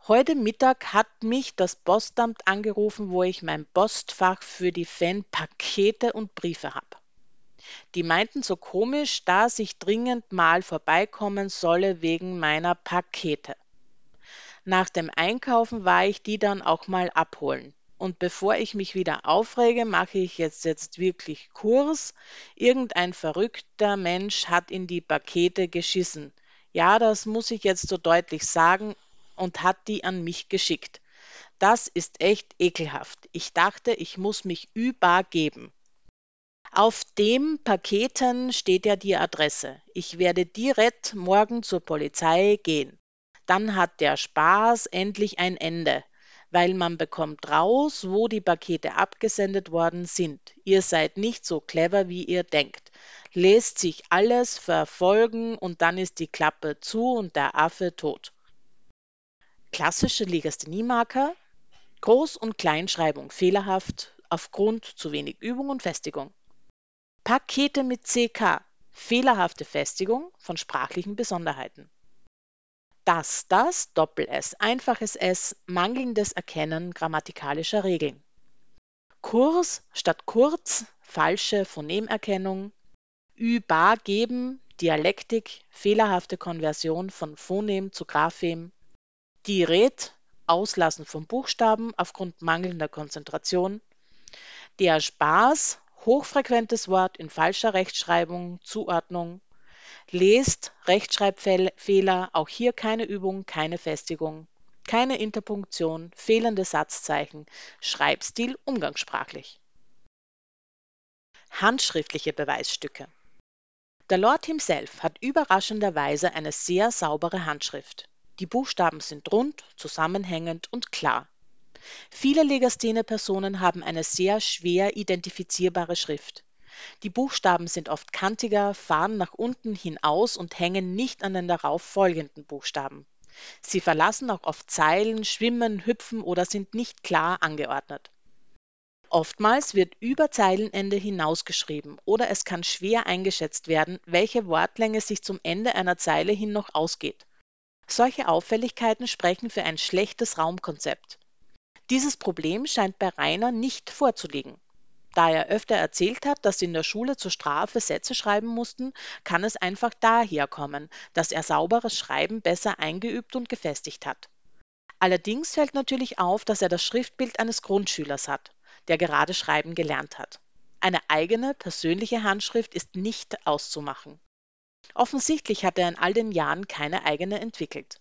Heute 0.08 0.34
Mittag 0.34 0.94
hat 0.94 1.22
mich 1.22 1.54
das 1.56 1.76
Postamt 1.76 2.48
angerufen, 2.48 3.10
wo 3.10 3.22
ich 3.22 3.42
mein 3.42 3.66
Postfach 3.66 4.42
für 4.42 4.72
die 4.72 4.86
Fan-Pakete 4.86 6.14
und 6.14 6.34
Briefe 6.34 6.74
habe. 6.74 6.96
Die 7.94 8.02
meinten 8.02 8.42
so 8.42 8.56
komisch, 8.56 9.26
dass 9.26 9.58
ich 9.58 9.78
dringend 9.78 10.32
mal 10.32 10.62
vorbeikommen 10.62 11.50
solle 11.50 12.00
wegen 12.00 12.38
meiner 12.38 12.74
Pakete. 12.74 13.54
Nach 14.64 14.88
dem 14.88 15.10
Einkaufen 15.14 15.84
war 15.84 16.06
ich 16.06 16.22
die 16.22 16.38
dann 16.38 16.62
auch 16.62 16.88
mal 16.88 17.10
abholen. 17.10 17.74
Und 17.98 18.18
bevor 18.18 18.56
ich 18.56 18.74
mich 18.74 18.94
wieder 18.94 19.26
aufrege, 19.26 19.84
mache 19.84 20.16
ich 20.16 20.38
jetzt, 20.38 20.64
jetzt 20.64 20.98
wirklich 20.98 21.50
Kurs. 21.52 22.14
Irgendein 22.54 23.12
verrückter 23.12 23.98
Mensch 23.98 24.46
hat 24.46 24.70
in 24.70 24.86
die 24.86 25.02
Pakete 25.02 25.68
geschissen. 25.68 26.32
Ja, 26.72 26.98
das 26.98 27.26
muss 27.26 27.50
ich 27.50 27.64
jetzt 27.64 27.86
so 27.86 27.98
deutlich 27.98 28.46
sagen, 28.46 28.96
und 29.40 29.62
hat 29.62 29.88
die 29.88 30.04
an 30.04 30.22
mich 30.22 30.48
geschickt. 30.48 31.00
Das 31.58 31.88
ist 31.88 32.20
echt 32.20 32.54
ekelhaft. 32.58 33.28
Ich 33.32 33.52
dachte, 33.52 33.92
ich 33.92 34.18
muss 34.18 34.44
mich 34.44 34.68
übergeben. 34.74 35.72
Auf 36.72 37.04
dem 37.18 37.58
Paketen 37.64 38.52
steht 38.52 38.86
ja 38.86 38.96
die 38.96 39.16
Adresse. 39.16 39.80
Ich 39.94 40.18
werde 40.18 40.46
direkt 40.46 41.14
morgen 41.14 41.62
zur 41.62 41.80
Polizei 41.80 42.58
gehen. 42.62 42.98
Dann 43.46 43.74
hat 43.74 44.00
der 44.00 44.16
Spaß 44.16 44.86
endlich 44.86 45.38
ein 45.38 45.56
Ende, 45.56 46.04
weil 46.50 46.74
man 46.74 46.96
bekommt 46.96 47.50
raus, 47.50 48.06
wo 48.08 48.28
die 48.28 48.40
Pakete 48.40 48.94
abgesendet 48.94 49.72
worden 49.72 50.04
sind. 50.04 50.40
Ihr 50.64 50.82
seid 50.82 51.16
nicht 51.16 51.44
so 51.44 51.60
clever, 51.60 52.08
wie 52.08 52.24
ihr 52.24 52.44
denkt. 52.44 52.92
Lest 53.32 53.78
sich 53.78 54.02
alles 54.10 54.58
verfolgen 54.58 55.56
und 55.56 55.82
dann 55.82 55.98
ist 55.98 56.20
die 56.20 56.28
Klappe 56.28 56.78
zu 56.80 57.12
und 57.12 57.36
der 57.36 57.56
Affe 57.56 57.96
tot 57.96 58.32
klassische 59.72 60.24
Legasthenie-Marker, 60.24 61.34
Groß- 62.02 62.38
und 62.38 62.58
Kleinschreibung 62.58 63.30
fehlerhaft 63.30 64.14
aufgrund 64.28 64.84
zu 64.84 65.12
wenig 65.12 65.36
Übung 65.40 65.68
und 65.68 65.82
Festigung. 65.82 66.32
Pakete 67.24 67.84
mit 67.84 68.04
CK, 68.04 68.62
fehlerhafte 68.90 69.64
Festigung 69.64 70.32
von 70.38 70.56
sprachlichen 70.56 71.16
Besonderheiten. 71.16 71.90
Das, 73.04 73.46
das, 73.48 73.92
Doppel-S, 73.92 74.54
einfaches 74.60 75.16
S, 75.16 75.56
mangelndes 75.66 76.32
Erkennen 76.32 76.92
grammatikalischer 76.92 77.84
Regeln. 77.84 78.22
Kurs 79.20 79.82
statt 79.92 80.26
kurz, 80.26 80.84
falsche 81.00 81.64
Phonemerkennung. 81.64 82.72
Ü-Bar 83.36 83.96
geben, 83.98 84.62
Dialektik, 84.80 85.62
fehlerhafte 85.68 86.36
Konversion 86.38 87.10
von 87.10 87.36
Phonem 87.36 87.92
zu 87.92 88.04
Graphem. 88.04 88.72
Diret 89.46 90.12
(Auslassen 90.46 91.06
von 91.06 91.26
Buchstaben 91.26 91.94
aufgrund 91.96 92.42
mangelnder 92.42 92.88
Konzentration). 92.88 93.80
Der 94.78 95.00
Spaß 95.00 95.78
(hochfrequentes 96.04 96.88
Wort 96.88 97.16
in 97.16 97.30
falscher 97.30 97.72
Rechtschreibung, 97.72 98.60
Zuordnung). 98.62 99.40
Lest 100.10 100.72
(Rechtschreibfehler, 100.84 102.28
auch 102.34 102.50
hier 102.50 102.74
keine 102.74 103.04
Übung, 103.04 103.46
keine 103.46 103.78
Festigung. 103.78 104.46
Keine 104.86 105.16
Interpunktion, 105.18 106.10
fehlende 106.14 106.66
Satzzeichen, 106.66 107.46
Schreibstil 107.80 108.58
umgangssprachlich. 108.66 109.58
Handschriftliche 111.50 112.34
Beweisstücke 112.34 113.08
Der 114.10 114.18
Lord 114.18 114.44
himself 114.44 115.02
hat 115.02 115.16
überraschenderweise 115.22 116.34
eine 116.34 116.52
sehr 116.52 116.90
saubere 116.90 117.46
Handschrift 117.46 118.06
die 118.40 118.46
Buchstaben 118.46 119.00
sind 119.00 119.30
rund, 119.30 119.64
zusammenhängend 119.76 120.72
und 120.72 120.92
klar. 120.92 121.28
Viele 122.10 122.42
Legasthene-Personen 122.42 123.60
haben 123.60 123.82
eine 123.82 124.02
sehr 124.02 124.40
schwer 124.40 124.96
identifizierbare 124.96 125.94
Schrift. 125.94 126.42
Die 127.02 127.10
Buchstaben 127.10 127.66
sind 127.66 127.90
oft 127.90 128.14
kantiger, 128.14 128.72
fahren 128.72 129.18
nach 129.18 129.34
unten 129.34 129.74
hinaus 129.74 130.38
und 130.38 130.58
hängen 130.58 130.94
nicht 130.94 131.22
an 131.22 131.34
den 131.34 131.48
darauf 131.48 131.82
folgenden 131.82 132.44
Buchstaben. 132.46 133.04
Sie 133.60 133.80
verlassen 133.80 134.30
auch 134.30 134.44
oft 134.44 134.70
Zeilen, 134.70 135.24
schwimmen, 135.24 135.84
hüpfen 135.84 136.22
oder 136.22 136.46
sind 136.46 136.74
nicht 136.74 137.02
klar 137.02 137.42
angeordnet. 137.42 138.10
Oftmals 139.10 139.74
wird 139.74 139.94
über 140.00 140.30
Zeilenende 140.30 140.96
hinausgeschrieben 140.96 141.98
oder 142.04 142.30
es 142.30 142.44
kann 142.44 142.64
schwer 142.64 143.06
eingeschätzt 143.06 143.68
werden, 143.68 143.98
welche 144.06 144.46
Wortlänge 144.46 145.00
sich 145.00 145.22
zum 145.22 145.40
Ende 145.42 145.74
einer 145.74 145.98
Zeile 145.98 146.32
hin 146.32 146.52
noch 146.52 146.74
ausgeht. 146.74 147.26
Solche 147.92 148.28
Auffälligkeiten 148.28 149.08
sprechen 149.08 149.50
für 149.50 149.64
ein 149.64 149.76
schlechtes 149.76 150.38
Raumkonzept. 150.38 151.18
Dieses 151.90 152.16
Problem 152.16 152.66
scheint 152.66 152.98
bei 153.00 153.08
Rainer 153.08 153.50
nicht 153.50 153.90
vorzuliegen. 153.90 154.56
Da 155.14 155.28
er 155.28 155.48
öfter 155.48 155.74
erzählt 155.74 156.24
hat, 156.24 156.44
dass 156.44 156.60
sie 156.60 156.66
in 156.66 156.72
der 156.72 156.84
Schule 156.84 157.16
zur 157.16 157.32
Strafe 157.32 157.80
Sätze 157.80 158.14
schreiben 158.14 158.46
mussten, 158.46 158.92
kann 159.24 159.42
es 159.42 159.56
einfach 159.56 159.92
daher 159.98 160.46
kommen, 160.46 160.88
dass 161.14 161.32
er 161.32 161.42
sauberes 161.42 161.98
Schreiben 161.98 162.42
besser 162.42 162.78
eingeübt 162.78 163.34
und 163.34 163.48
gefestigt 163.48 164.06
hat. 164.06 164.28
Allerdings 165.00 165.54
fällt 165.54 165.74
natürlich 165.74 166.20
auf, 166.20 166.44
dass 166.44 166.62
er 166.62 166.68
das 166.68 166.84
Schriftbild 166.84 167.40
eines 167.40 167.62
Grundschülers 167.62 168.28
hat, 168.28 168.52
der 168.86 168.98
gerade 168.98 169.34
schreiben 169.34 169.74
gelernt 169.74 170.18
hat. 170.18 170.38
Eine 170.78 171.00
eigene 171.08 171.54
persönliche 171.54 172.22
Handschrift 172.22 172.72
ist 172.74 172.94
nicht 172.94 173.46
auszumachen. 173.46 174.20
Offensichtlich 174.94 175.64
hat 175.64 175.78
er 175.78 175.88
in 175.88 175.98
all 175.98 176.12
den 176.12 176.32
Jahren 176.32 176.68
keine 176.68 177.04
eigene 177.04 177.40
entwickelt. 177.40 178.00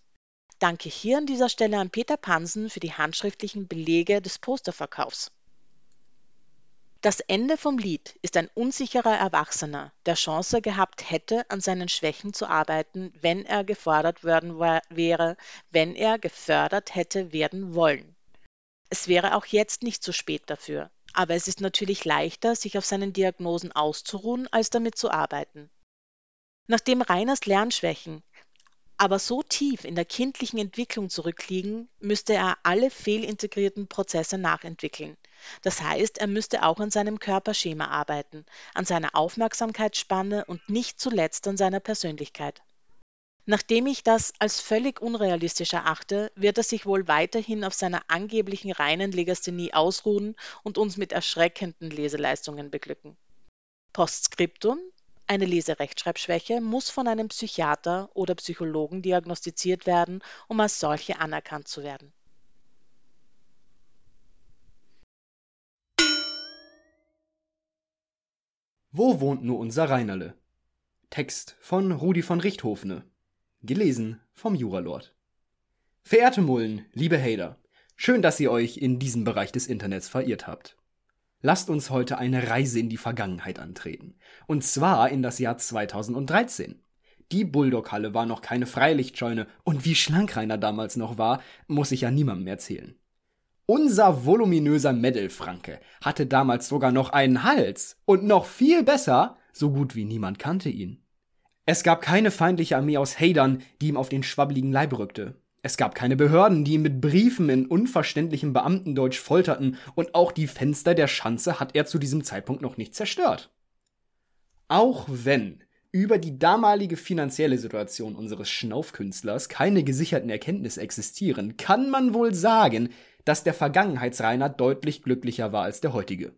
Danke 0.58 0.88
hier 0.88 1.18
an 1.18 1.26
dieser 1.26 1.48
Stelle 1.48 1.78
an 1.78 1.90
Peter 1.90 2.16
Pansen 2.16 2.68
für 2.68 2.80
die 2.80 2.92
handschriftlichen 2.92 3.66
Belege 3.66 4.20
des 4.20 4.38
Posterverkaufs. 4.38 5.30
Das 7.00 7.20
Ende 7.20 7.56
vom 7.56 7.78
Lied 7.78 8.18
ist 8.20 8.36
ein 8.36 8.50
unsicherer 8.52 9.16
Erwachsener, 9.16 9.90
der 10.04 10.16
Chance 10.16 10.60
gehabt 10.60 11.10
hätte, 11.10 11.50
an 11.50 11.62
seinen 11.62 11.88
Schwächen 11.88 12.34
zu 12.34 12.46
arbeiten, 12.46 13.10
wenn 13.18 13.46
er 13.46 13.64
gefordert 13.64 14.22
worden 14.22 14.58
wäre, 14.90 15.38
wenn 15.70 15.94
er 15.94 16.18
gefördert 16.18 16.94
hätte 16.94 17.32
werden 17.32 17.74
wollen. 17.74 18.14
Es 18.90 19.08
wäre 19.08 19.34
auch 19.34 19.46
jetzt 19.46 19.82
nicht 19.82 20.02
zu 20.02 20.12
spät 20.12 20.42
dafür, 20.48 20.90
aber 21.14 21.34
es 21.34 21.48
ist 21.48 21.62
natürlich 21.62 22.04
leichter, 22.04 22.54
sich 22.54 22.76
auf 22.76 22.84
seinen 22.84 23.14
Diagnosen 23.14 23.72
auszuruhen, 23.72 24.46
als 24.52 24.68
damit 24.68 24.98
zu 24.98 25.10
arbeiten. 25.10 25.70
Nachdem 26.70 27.02
Reiners 27.02 27.46
Lernschwächen 27.46 28.22
aber 28.96 29.18
so 29.18 29.42
tief 29.42 29.84
in 29.84 29.96
der 29.96 30.04
kindlichen 30.04 30.60
Entwicklung 30.60 31.10
zurückliegen, 31.10 31.88
müsste 31.98 32.34
er 32.34 32.58
alle 32.62 32.90
fehlintegrierten 32.90 33.88
Prozesse 33.88 34.38
nachentwickeln. 34.38 35.16
Das 35.62 35.82
heißt, 35.82 36.18
er 36.18 36.28
müsste 36.28 36.62
auch 36.62 36.78
an 36.78 36.92
seinem 36.92 37.18
Körperschema 37.18 37.88
arbeiten, 37.88 38.46
an 38.72 38.84
seiner 38.84 39.16
Aufmerksamkeitsspanne 39.16 40.44
und 40.44 40.68
nicht 40.68 41.00
zuletzt 41.00 41.48
an 41.48 41.56
seiner 41.56 41.80
Persönlichkeit. 41.80 42.62
Nachdem 43.46 43.88
ich 43.88 44.04
das 44.04 44.32
als 44.38 44.60
völlig 44.60 45.02
unrealistisch 45.02 45.72
erachte, 45.72 46.30
wird 46.36 46.56
er 46.58 46.62
sich 46.64 46.86
wohl 46.86 47.08
weiterhin 47.08 47.64
auf 47.64 47.74
seiner 47.74 48.02
angeblichen 48.06 48.70
reinen 48.70 49.10
Legasthenie 49.10 49.74
ausruhen 49.74 50.36
und 50.62 50.78
uns 50.78 50.96
mit 50.96 51.10
erschreckenden 51.10 51.90
Leseleistungen 51.90 52.70
beglücken. 52.70 53.16
Postskriptum 53.92 54.78
eine 55.30 55.44
Leserechtschreibschwäche 55.44 56.60
muss 56.60 56.90
von 56.90 57.06
einem 57.06 57.28
Psychiater 57.28 58.10
oder 58.14 58.34
Psychologen 58.34 59.00
diagnostiziert 59.00 59.86
werden, 59.86 60.24
um 60.48 60.58
als 60.58 60.80
solche 60.80 61.20
anerkannt 61.20 61.68
zu 61.68 61.84
werden. 61.84 62.12
Wo 68.90 69.20
wohnt 69.20 69.44
nur 69.44 69.60
unser 69.60 69.88
Reinerle? 69.88 70.34
Text 71.10 71.56
von 71.60 71.92
Rudi 71.92 72.22
von 72.22 72.40
Richthofene. 72.40 73.04
Gelesen 73.62 74.20
vom 74.32 74.56
Juralord. 74.56 75.14
Verehrte 76.02 76.40
Mullen, 76.40 76.86
liebe 76.92 77.22
Hater, 77.22 77.56
schön, 77.94 78.20
dass 78.20 78.40
ihr 78.40 78.50
euch 78.50 78.78
in 78.78 78.98
diesem 78.98 79.22
Bereich 79.22 79.52
des 79.52 79.68
Internets 79.68 80.08
verirrt 80.08 80.48
habt. 80.48 80.76
Lasst 81.42 81.70
uns 81.70 81.90
heute 81.90 82.18
eine 82.18 82.50
Reise 82.50 82.78
in 82.78 82.90
die 82.90 82.98
Vergangenheit 82.98 83.58
antreten. 83.58 84.14
Und 84.46 84.62
zwar 84.62 85.08
in 85.08 85.22
das 85.22 85.38
Jahr 85.38 85.56
2013. 85.56 86.82
Die 87.32 87.44
Bulldog-Halle 87.44 88.12
war 88.12 88.26
noch 88.26 88.42
keine 88.42 88.66
Freilichtscheune 88.66 89.46
und 89.64 89.84
wie 89.84 89.94
schlank 89.94 90.36
Rainer 90.36 90.58
damals 90.58 90.96
noch 90.96 91.16
war, 91.16 91.42
muss 91.66 91.92
ich 91.92 92.02
ja 92.02 92.10
niemandem 92.10 92.48
erzählen. 92.48 92.96
Unser 93.66 94.26
voluminöser 94.26 94.92
Medal-Franke 94.92 95.80
hatte 96.02 96.26
damals 96.26 96.68
sogar 96.68 96.90
noch 96.90 97.10
einen 97.10 97.44
Hals 97.44 97.96
und 98.04 98.24
noch 98.24 98.46
viel 98.46 98.82
besser, 98.82 99.36
so 99.52 99.70
gut 99.70 99.94
wie 99.94 100.04
niemand 100.04 100.40
kannte 100.40 100.68
ihn. 100.68 101.04
Es 101.66 101.84
gab 101.84 102.02
keine 102.02 102.32
feindliche 102.32 102.76
Armee 102.76 102.96
aus 102.96 103.20
Hadern, 103.20 103.62
die 103.80 103.88
ihm 103.88 103.96
auf 103.96 104.08
den 104.08 104.24
schwabbeligen 104.24 104.72
Leib 104.72 104.98
rückte. 104.98 105.40
Es 105.62 105.76
gab 105.76 105.94
keine 105.94 106.16
Behörden, 106.16 106.64
die 106.64 106.74
ihn 106.74 106.82
mit 106.82 107.00
Briefen 107.00 107.50
in 107.50 107.66
unverständlichem 107.66 108.52
Beamtendeutsch 108.52 109.18
folterten, 109.18 109.76
und 109.94 110.14
auch 110.14 110.32
die 110.32 110.46
Fenster 110.46 110.94
der 110.94 111.06
Schanze 111.06 111.60
hat 111.60 111.74
er 111.74 111.84
zu 111.84 111.98
diesem 111.98 112.24
Zeitpunkt 112.24 112.62
noch 112.62 112.76
nicht 112.76 112.94
zerstört. 112.94 113.50
Auch 114.68 115.06
wenn 115.08 115.62
über 115.92 116.18
die 116.18 116.38
damalige 116.38 116.96
finanzielle 116.96 117.58
Situation 117.58 118.14
unseres 118.14 118.48
Schnaufkünstlers 118.48 119.48
keine 119.48 119.82
gesicherten 119.82 120.30
Erkenntnisse 120.30 120.80
existieren, 120.80 121.56
kann 121.56 121.90
man 121.90 122.14
wohl 122.14 122.32
sagen, 122.32 122.90
dass 123.24 123.44
der 123.44 123.54
Vergangenheitsreiner 123.54 124.48
deutlich 124.48 125.02
glücklicher 125.02 125.52
war 125.52 125.64
als 125.64 125.80
der 125.80 125.92
heutige. 125.92 126.32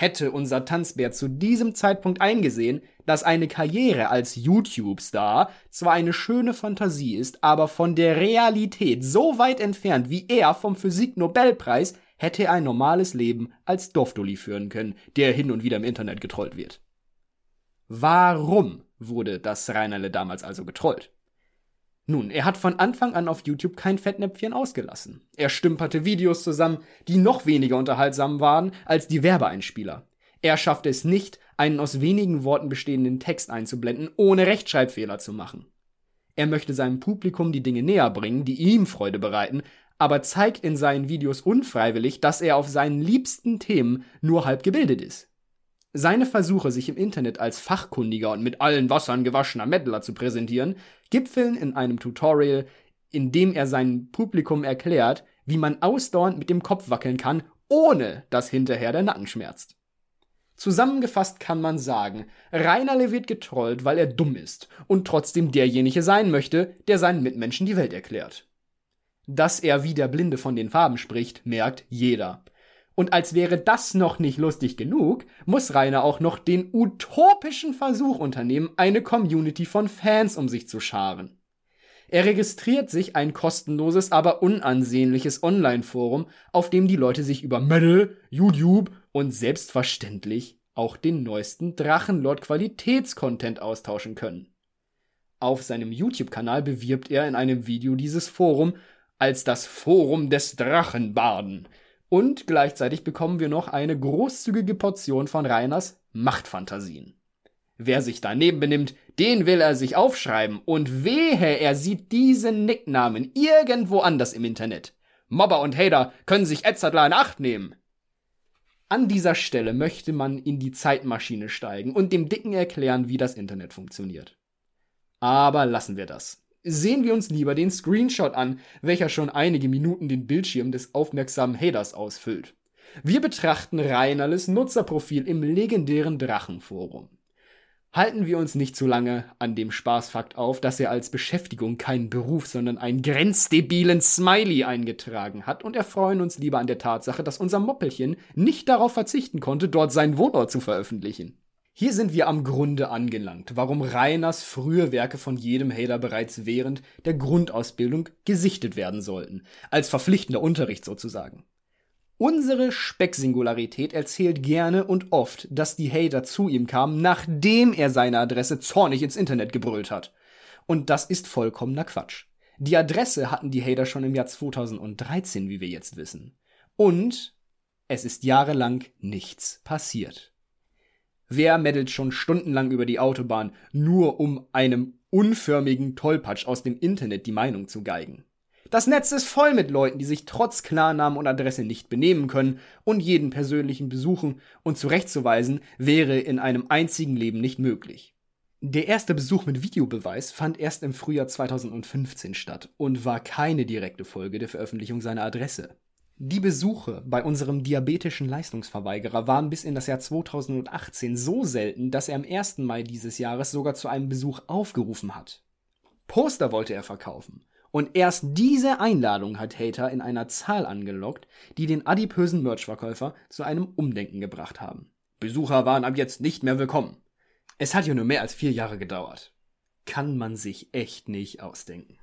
Hätte 0.00 0.30
unser 0.30 0.64
Tanzbär 0.64 1.12
zu 1.12 1.28
diesem 1.28 1.74
Zeitpunkt 1.74 2.22
eingesehen, 2.22 2.80
dass 3.04 3.22
eine 3.22 3.48
Karriere 3.48 4.08
als 4.08 4.34
YouTube-Star 4.34 5.50
zwar 5.68 5.92
eine 5.92 6.14
schöne 6.14 6.54
Fantasie 6.54 7.16
ist, 7.16 7.44
aber 7.44 7.68
von 7.68 7.94
der 7.94 8.16
Realität 8.16 9.04
so 9.04 9.36
weit 9.36 9.60
entfernt 9.60 10.08
wie 10.08 10.24
er 10.26 10.54
vom 10.54 10.74
Physik-Nobelpreis, 10.74 11.98
hätte 12.16 12.44
er 12.44 12.52
ein 12.52 12.64
normales 12.64 13.12
Leben 13.12 13.52
als 13.66 13.92
Doftoli 13.92 14.36
führen 14.36 14.70
können, 14.70 14.94
der 15.16 15.34
hin 15.34 15.50
und 15.50 15.64
wieder 15.64 15.76
im 15.76 15.84
Internet 15.84 16.22
getrollt 16.22 16.56
wird. 16.56 16.80
Warum 17.88 18.84
wurde 18.98 19.38
das 19.38 19.68
Reinerle 19.68 20.10
damals 20.10 20.44
also 20.44 20.64
getrollt? 20.64 21.12
Nun, 22.06 22.30
er 22.30 22.44
hat 22.44 22.56
von 22.56 22.78
Anfang 22.78 23.14
an 23.14 23.28
auf 23.28 23.42
YouTube 23.46 23.76
kein 23.76 23.98
Fettnäpfchen 23.98 24.52
ausgelassen. 24.52 25.20
Er 25.36 25.48
stümperte 25.48 26.04
Videos 26.04 26.42
zusammen, 26.42 26.78
die 27.06 27.18
noch 27.18 27.46
weniger 27.46 27.76
unterhaltsam 27.76 28.40
waren 28.40 28.72
als 28.84 29.06
die 29.06 29.22
Werbeeinspieler. 29.22 30.06
Er 30.42 30.56
schaffte 30.56 30.88
es 30.88 31.04
nicht, 31.04 31.38
einen 31.56 31.78
aus 31.78 32.00
wenigen 32.00 32.42
Worten 32.42 32.68
bestehenden 32.68 33.20
Text 33.20 33.50
einzublenden, 33.50 34.10
ohne 34.16 34.46
Rechtschreibfehler 34.46 35.18
zu 35.18 35.32
machen. 35.32 35.66
Er 36.34 36.46
möchte 36.46 36.72
seinem 36.74 37.00
Publikum 37.00 37.52
die 37.52 37.62
Dinge 37.62 37.82
näher 37.82 38.08
bringen, 38.10 38.44
die 38.44 38.54
ihm 38.54 38.86
Freude 38.86 39.18
bereiten, 39.18 39.62
aber 39.98 40.22
zeigt 40.22 40.64
in 40.64 40.76
seinen 40.76 41.10
Videos 41.10 41.42
unfreiwillig, 41.42 42.22
dass 42.22 42.40
er 42.40 42.56
auf 42.56 42.68
seinen 42.68 43.02
liebsten 43.02 43.58
Themen 43.58 44.04
nur 44.22 44.46
halb 44.46 44.62
gebildet 44.62 45.02
ist. 45.02 45.29
Seine 45.92 46.24
Versuche, 46.24 46.70
sich 46.70 46.88
im 46.88 46.96
Internet 46.96 47.40
als 47.40 47.58
fachkundiger 47.58 48.30
und 48.30 48.42
mit 48.42 48.60
allen 48.60 48.90
Wassern 48.90 49.24
gewaschener 49.24 49.66
Meddler 49.66 50.02
zu 50.02 50.14
präsentieren, 50.14 50.76
gipfeln 51.10 51.56
in 51.56 51.74
einem 51.74 51.98
Tutorial, 51.98 52.66
in 53.10 53.32
dem 53.32 53.54
er 53.54 53.66
seinem 53.66 54.10
Publikum 54.12 54.62
erklärt, 54.62 55.24
wie 55.46 55.58
man 55.58 55.82
ausdauernd 55.82 56.38
mit 56.38 56.48
dem 56.48 56.62
Kopf 56.62 56.90
wackeln 56.90 57.16
kann, 57.16 57.42
ohne 57.68 58.24
dass 58.30 58.48
hinterher 58.48 58.92
der 58.92 59.02
Nacken 59.02 59.26
schmerzt. 59.26 59.76
Zusammengefasst 60.54 61.40
kann 61.40 61.60
man 61.60 61.78
sagen, 61.78 62.26
Reinerle 62.52 63.10
wird 63.10 63.26
getrollt, 63.26 63.84
weil 63.84 63.98
er 63.98 64.06
dumm 64.06 64.36
ist 64.36 64.68
und 64.86 65.06
trotzdem 65.06 65.50
derjenige 65.50 66.02
sein 66.02 66.30
möchte, 66.30 66.76
der 66.86 66.98
seinen 66.98 67.22
Mitmenschen 67.22 67.66
die 67.66 67.76
Welt 67.76 67.92
erklärt. 67.92 68.46
Dass 69.26 69.58
er 69.60 69.82
wie 69.82 69.94
der 69.94 70.08
Blinde 70.08 70.38
von 70.38 70.56
den 70.56 70.68
Farben 70.68 70.98
spricht, 70.98 71.46
merkt 71.46 71.84
jeder. 71.88 72.44
Und 73.00 73.14
als 73.14 73.32
wäre 73.32 73.56
das 73.56 73.94
noch 73.94 74.18
nicht 74.18 74.36
lustig 74.36 74.76
genug, 74.76 75.24
muss 75.46 75.74
Rainer 75.74 76.04
auch 76.04 76.20
noch 76.20 76.38
den 76.38 76.68
utopischen 76.70 77.72
Versuch 77.72 78.18
unternehmen, 78.18 78.72
eine 78.76 79.00
Community 79.00 79.64
von 79.64 79.88
Fans 79.88 80.36
um 80.36 80.50
sich 80.50 80.68
zu 80.68 80.80
scharen. 80.80 81.40
Er 82.08 82.26
registriert 82.26 82.90
sich 82.90 83.16
ein 83.16 83.32
kostenloses, 83.32 84.12
aber 84.12 84.42
unansehnliches 84.42 85.42
Online-Forum, 85.42 86.26
auf 86.52 86.68
dem 86.68 86.88
die 86.88 86.96
Leute 86.96 87.22
sich 87.22 87.42
über 87.42 87.58
Metal, 87.58 88.18
YouTube 88.28 88.90
und 89.12 89.30
selbstverständlich 89.30 90.60
auch 90.74 90.98
den 90.98 91.22
neuesten 91.22 91.76
Drachenlord-Qualitätscontent 91.76 93.62
austauschen 93.62 94.14
können. 94.14 94.52
Auf 95.38 95.62
seinem 95.62 95.90
YouTube-Kanal 95.90 96.62
bewirbt 96.62 97.10
er 97.10 97.26
in 97.26 97.34
einem 97.34 97.66
Video 97.66 97.94
dieses 97.94 98.28
Forum 98.28 98.74
als 99.18 99.42
das 99.44 99.64
Forum 99.64 100.28
des 100.28 100.54
Drachenbarden, 100.56 101.66
und 102.10 102.46
gleichzeitig 102.46 103.04
bekommen 103.04 103.40
wir 103.40 103.48
noch 103.48 103.68
eine 103.68 103.98
großzügige 103.98 104.74
Portion 104.74 105.28
von 105.28 105.46
Reiners 105.46 105.98
Machtfantasien. 106.12 107.14
Wer 107.78 108.02
sich 108.02 108.20
daneben 108.20 108.60
benimmt, 108.60 108.94
den 109.18 109.46
will 109.46 109.62
er 109.62 109.74
sich 109.74 109.96
aufschreiben 109.96 110.60
und 110.66 111.04
wehe, 111.04 111.58
er 111.58 111.74
sieht 111.74 112.12
diesen 112.12 112.66
Nicknamen 112.66 113.30
irgendwo 113.34 114.00
anders 114.00 114.34
im 114.34 114.44
Internet. 114.44 114.92
Mobber 115.28 115.62
und 115.62 115.78
Hater 115.78 116.12
können 116.26 116.44
sich 116.44 116.66
Edzardler 116.66 117.06
in 117.06 117.12
Acht 117.14 117.40
nehmen. 117.40 117.76
An 118.88 119.06
dieser 119.06 119.36
Stelle 119.36 119.72
möchte 119.72 120.12
man 120.12 120.36
in 120.36 120.58
die 120.58 120.72
Zeitmaschine 120.72 121.48
steigen 121.48 121.94
und 121.94 122.12
dem 122.12 122.28
Dicken 122.28 122.52
erklären, 122.52 123.08
wie 123.08 123.16
das 123.16 123.34
Internet 123.34 123.72
funktioniert. 123.72 124.36
Aber 125.20 125.64
lassen 125.64 125.96
wir 125.96 126.06
das 126.06 126.42
sehen 126.62 127.04
wir 127.04 127.14
uns 127.14 127.30
lieber 127.30 127.54
den 127.54 127.70
Screenshot 127.70 128.34
an, 128.34 128.60
welcher 128.82 129.08
schon 129.08 129.30
einige 129.30 129.68
Minuten 129.68 130.08
den 130.08 130.26
Bildschirm 130.26 130.72
des 130.72 130.94
aufmerksamen 130.94 131.58
Haters 131.58 131.94
ausfüllt. 131.94 132.54
Wir 133.02 133.20
betrachten 133.20 133.78
Reinerles 133.78 134.48
Nutzerprofil 134.48 135.28
im 135.28 135.42
legendären 135.42 136.18
Drachenforum. 136.18 137.08
Halten 137.92 138.24
wir 138.24 138.38
uns 138.38 138.54
nicht 138.54 138.76
zu 138.76 138.86
lange 138.86 139.24
an 139.40 139.56
dem 139.56 139.72
Spaßfakt 139.72 140.38
auf, 140.38 140.60
dass 140.60 140.78
er 140.78 140.90
als 140.90 141.10
Beschäftigung 141.10 141.76
keinen 141.76 142.08
Beruf, 142.08 142.46
sondern 142.46 142.78
einen 142.78 143.02
grenzdebilen 143.02 144.00
Smiley 144.00 144.62
eingetragen 144.62 145.44
hat 145.44 145.64
und 145.64 145.74
erfreuen 145.74 146.20
uns 146.20 146.38
lieber 146.38 146.60
an 146.60 146.68
der 146.68 146.78
Tatsache, 146.78 147.24
dass 147.24 147.38
unser 147.38 147.58
Moppelchen 147.58 148.16
nicht 148.34 148.68
darauf 148.68 148.92
verzichten 148.92 149.40
konnte, 149.40 149.68
dort 149.68 149.90
seinen 149.90 150.18
Wohnort 150.18 150.52
zu 150.52 150.60
veröffentlichen. 150.60 151.36
Hier 151.72 151.92
sind 151.92 152.12
wir 152.12 152.28
am 152.28 152.44
Grunde 152.44 152.90
angelangt, 152.90 153.52
warum 153.54 153.80
Reiners 153.80 154.42
frühe 154.42 154.92
Werke 154.92 155.18
von 155.18 155.36
jedem 155.36 155.72
Hater 155.72 155.98
bereits 155.98 156.44
während 156.44 156.82
der 157.04 157.14
Grundausbildung 157.14 158.08
gesichtet 158.24 158.76
werden 158.76 159.00
sollten, 159.00 159.44
als 159.70 159.88
verpflichtender 159.88 160.42
Unterricht 160.42 160.84
sozusagen. 160.84 161.44
Unsere 162.18 162.70
Specksingularität 162.70 163.94
erzählt 163.94 164.42
gerne 164.42 164.84
und 164.84 165.06
oft, 165.10 165.48
dass 165.50 165.76
die 165.76 165.90
Hater 165.90 166.22
zu 166.22 166.50
ihm 166.50 166.66
kamen, 166.66 167.00
nachdem 167.00 167.72
er 167.72 167.88
seine 167.88 168.18
Adresse 168.18 168.60
zornig 168.60 169.02
ins 169.02 169.16
Internet 169.16 169.54
gebrüllt 169.54 169.90
hat. 169.90 170.12
Und 170.66 170.90
das 170.90 171.06
ist 171.06 171.26
vollkommener 171.26 171.84
Quatsch. 171.84 172.26
Die 172.58 172.76
Adresse 172.76 173.30
hatten 173.30 173.50
die 173.50 173.64
Hater 173.64 173.86
schon 173.86 174.04
im 174.04 174.14
Jahr 174.14 174.26
2013, 174.26 175.48
wie 175.48 175.62
wir 175.62 175.68
jetzt 175.68 175.96
wissen. 175.96 176.36
Und 176.76 177.34
es 177.88 178.04
ist 178.04 178.22
jahrelang 178.22 178.84
nichts 178.98 179.62
passiert. 179.64 180.34
Wer 181.32 181.58
meddelt 181.58 181.90
schon 181.90 182.10
stundenlang 182.10 182.72
über 182.72 182.84
die 182.84 182.98
Autobahn, 182.98 183.52
nur 183.72 184.18
um 184.18 184.46
einem 184.50 184.94
unförmigen 185.10 185.94
Tollpatsch 185.94 186.44
aus 186.44 186.64
dem 186.64 186.76
Internet 186.76 187.24
die 187.26 187.32
Meinung 187.32 187.68
zu 187.68 187.84
geigen? 187.84 188.24
Das 188.68 188.88
Netz 188.88 189.12
ist 189.12 189.26
voll 189.26 189.54
mit 189.54 189.70
Leuten, 189.70 189.98
die 189.98 190.04
sich 190.04 190.24
trotz 190.24 190.64
Klarnamen 190.64 191.16
und 191.16 191.28
Adresse 191.28 191.62
nicht 191.62 191.88
benehmen 191.88 192.26
können 192.26 192.58
und 192.82 192.98
jeden 192.98 193.30
persönlichen 193.30 193.88
besuchen 193.88 194.40
und 194.64 194.76
zurechtzuweisen 194.76 195.60
wäre 195.78 196.18
in 196.18 196.40
einem 196.40 196.66
einzigen 196.68 197.16
Leben 197.16 197.40
nicht 197.40 197.60
möglich. 197.60 198.14
Der 198.60 198.88
erste 198.88 199.14
Besuch 199.14 199.46
mit 199.46 199.62
Videobeweis 199.62 200.32
fand 200.32 200.58
erst 200.58 200.82
im 200.82 200.92
Frühjahr 200.92 201.28
2015 201.28 202.34
statt 202.34 202.70
und 202.76 203.04
war 203.04 203.20
keine 203.20 203.66
direkte 203.66 204.04
Folge 204.04 204.40
der 204.40 204.48
Veröffentlichung 204.48 205.00
seiner 205.00 205.22
Adresse. 205.22 205.76
Die 206.22 206.38
Besuche 206.38 207.02
bei 207.06 207.24
unserem 207.24 207.62
diabetischen 207.62 208.28
Leistungsverweigerer 208.28 209.26
waren 209.26 209.48
bis 209.48 209.64
in 209.64 209.74
das 209.74 209.86
Jahr 209.86 210.00
2018 210.00 211.16
so 211.16 211.44
selten, 211.44 211.90
dass 211.90 212.10
er 212.10 212.16
am 212.16 212.26
1. 212.28 212.58
Mai 212.58 212.82
dieses 212.82 213.16
Jahres 213.16 213.50
sogar 213.50 213.72
zu 213.72 213.88
einem 213.88 214.10
Besuch 214.10 214.40
aufgerufen 214.46 215.14
hat. 215.14 215.42
Poster 216.08 216.52
wollte 216.52 216.74
er 216.74 216.82
verkaufen. 216.82 217.46
Und 217.70 217.96
erst 217.96 218.22
diese 218.32 218.80
Einladung 218.80 219.40
hat 219.40 219.58
Hater 219.58 219.90
in 219.90 220.02
einer 220.02 220.28
Zahl 220.28 220.66
angelockt, 220.66 221.26
die 221.56 221.64
den 221.64 221.86
adipösen 221.86 222.42
Merchverkäufer 222.42 223.14
zu 223.30 223.42
einem 223.42 223.68
Umdenken 223.76 224.20
gebracht 224.20 224.60
haben. 224.60 224.90
Besucher 225.20 225.64
waren 225.64 225.86
ab 225.86 225.96
jetzt 225.96 226.20
nicht 226.20 226.42
mehr 226.42 226.58
willkommen. 226.58 226.98
Es 227.56 227.74
hat 227.74 227.86
ja 227.86 227.94
nur 227.94 228.04
mehr 228.04 228.20
als 228.20 228.34
vier 228.34 228.52
Jahre 228.52 228.76
gedauert. 228.76 229.32
Kann 229.86 230.18
man 230.18 230.36
sich 230.36 230.68
echt 230.74 231.08
nicht 231.08 231.42
ausdenken. 231.42 231.96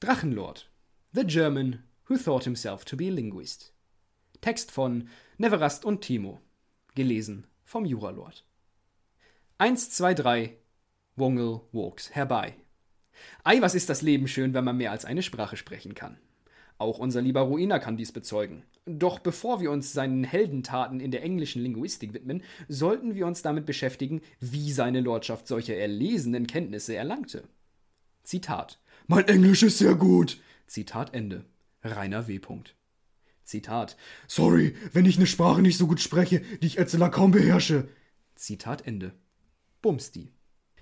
Drachenlord. 0.00 0.66
The 1.12 1.26
German 1.26 1.82
who 2.04 2.16
thought 2.16 2.44
himself 2.44 2.86
to 2.86 2.96
be 2.96 3.08
a 3.08 3.10
linguist. 3.10 3.74
Text 4.40 4.70
von 4.70 5.10
Neverast 5.36 5.84
und 5.84 6.00
Timo. 6.00 6.40
Gelesen 6.94 7.46
vom 7.64 7.84
Juralord. 7.84 8.46
1, 9.58 9.90
2, 9.90 10.14
3. 10.14 10.56
Wongel 11.16 11.60
walks 11.72 12.12
herbei. 12.12 12.54
Ei, 13.44 13.60
was 13.60 13.74
ist 13.74 13.90
das 13.90 14.00
Leben 14.00 14.26
schön, 14.26 14.54
wenn 14.54 14.64
man 14.64 14.78
mehr 14.78 14.90
als 14.90 15.04
eine 15.04 15.22
Sprache 15.22 15.58
sprechen 15.58 15.94
kann. 15.94 16.16
Auch 16.78 16.98
unser 16.98 17.20
lieber 17.20 17.42
Ruiner 17.42 17.78
kann 17.78 17.98
dies 17.98 18.10
bezeugen. 18.10 18.62
Doch 18.86 19.18
bevor 19.18 19.60
wir 19.60 19.70
uns 19.70 19.92
seinen 19.92 20.24
Heldentaten 20.24 21.00
in 21.00 21.10
der 21.10 21.22
englischen 21.22 21.60
Linguistik 21.60 22.14
widmen, 22.14 22.42
sollten 22.68 23.14
wir 23.14 23.26
uns 23.26 23.42
damit 23.42 23.66
beschäftigen, 23.66 24.22
wie 24.38 24.72
seine 24.72 25.02
Lordschaft 25.02 25.46
solche 25.46 25.76
erlesenen 25.76 26.46
Kenntnisse 26.46 26.96
erlangte. 26.96 27.44
Zitat 28.22 28.79
mein 29.10 29.26
Englisch 29.26 29.64
ist 29.64 29.78
sehr 29.78 29.96
gut. 29.96 30.38
Zitat 30.68 31.14
Ende. 31.14 31.44
Rainer 31.82 32.28
W. 32.28 32.38
Zitat. 33.42 33.96
Sorry, 34.28 34.76
wenn 34.92 35.04
ich 35.04 35.16
eine 35.16 35.26
Sprache 35.26 35.62
nicht 35.62 35.78
so 35.78 35.88
gut 35.88 36.00
spreche, 36.00 36.42
die 36.62 36.68
ich 36.68 36.78
Etzler 36.78 37.08
kaum 37.10 37.32
beherrsche. 37.32 37.88
Zitat 38.36 38.86
Ende. 38.86 39.10
Bumsti. 39.82 40.30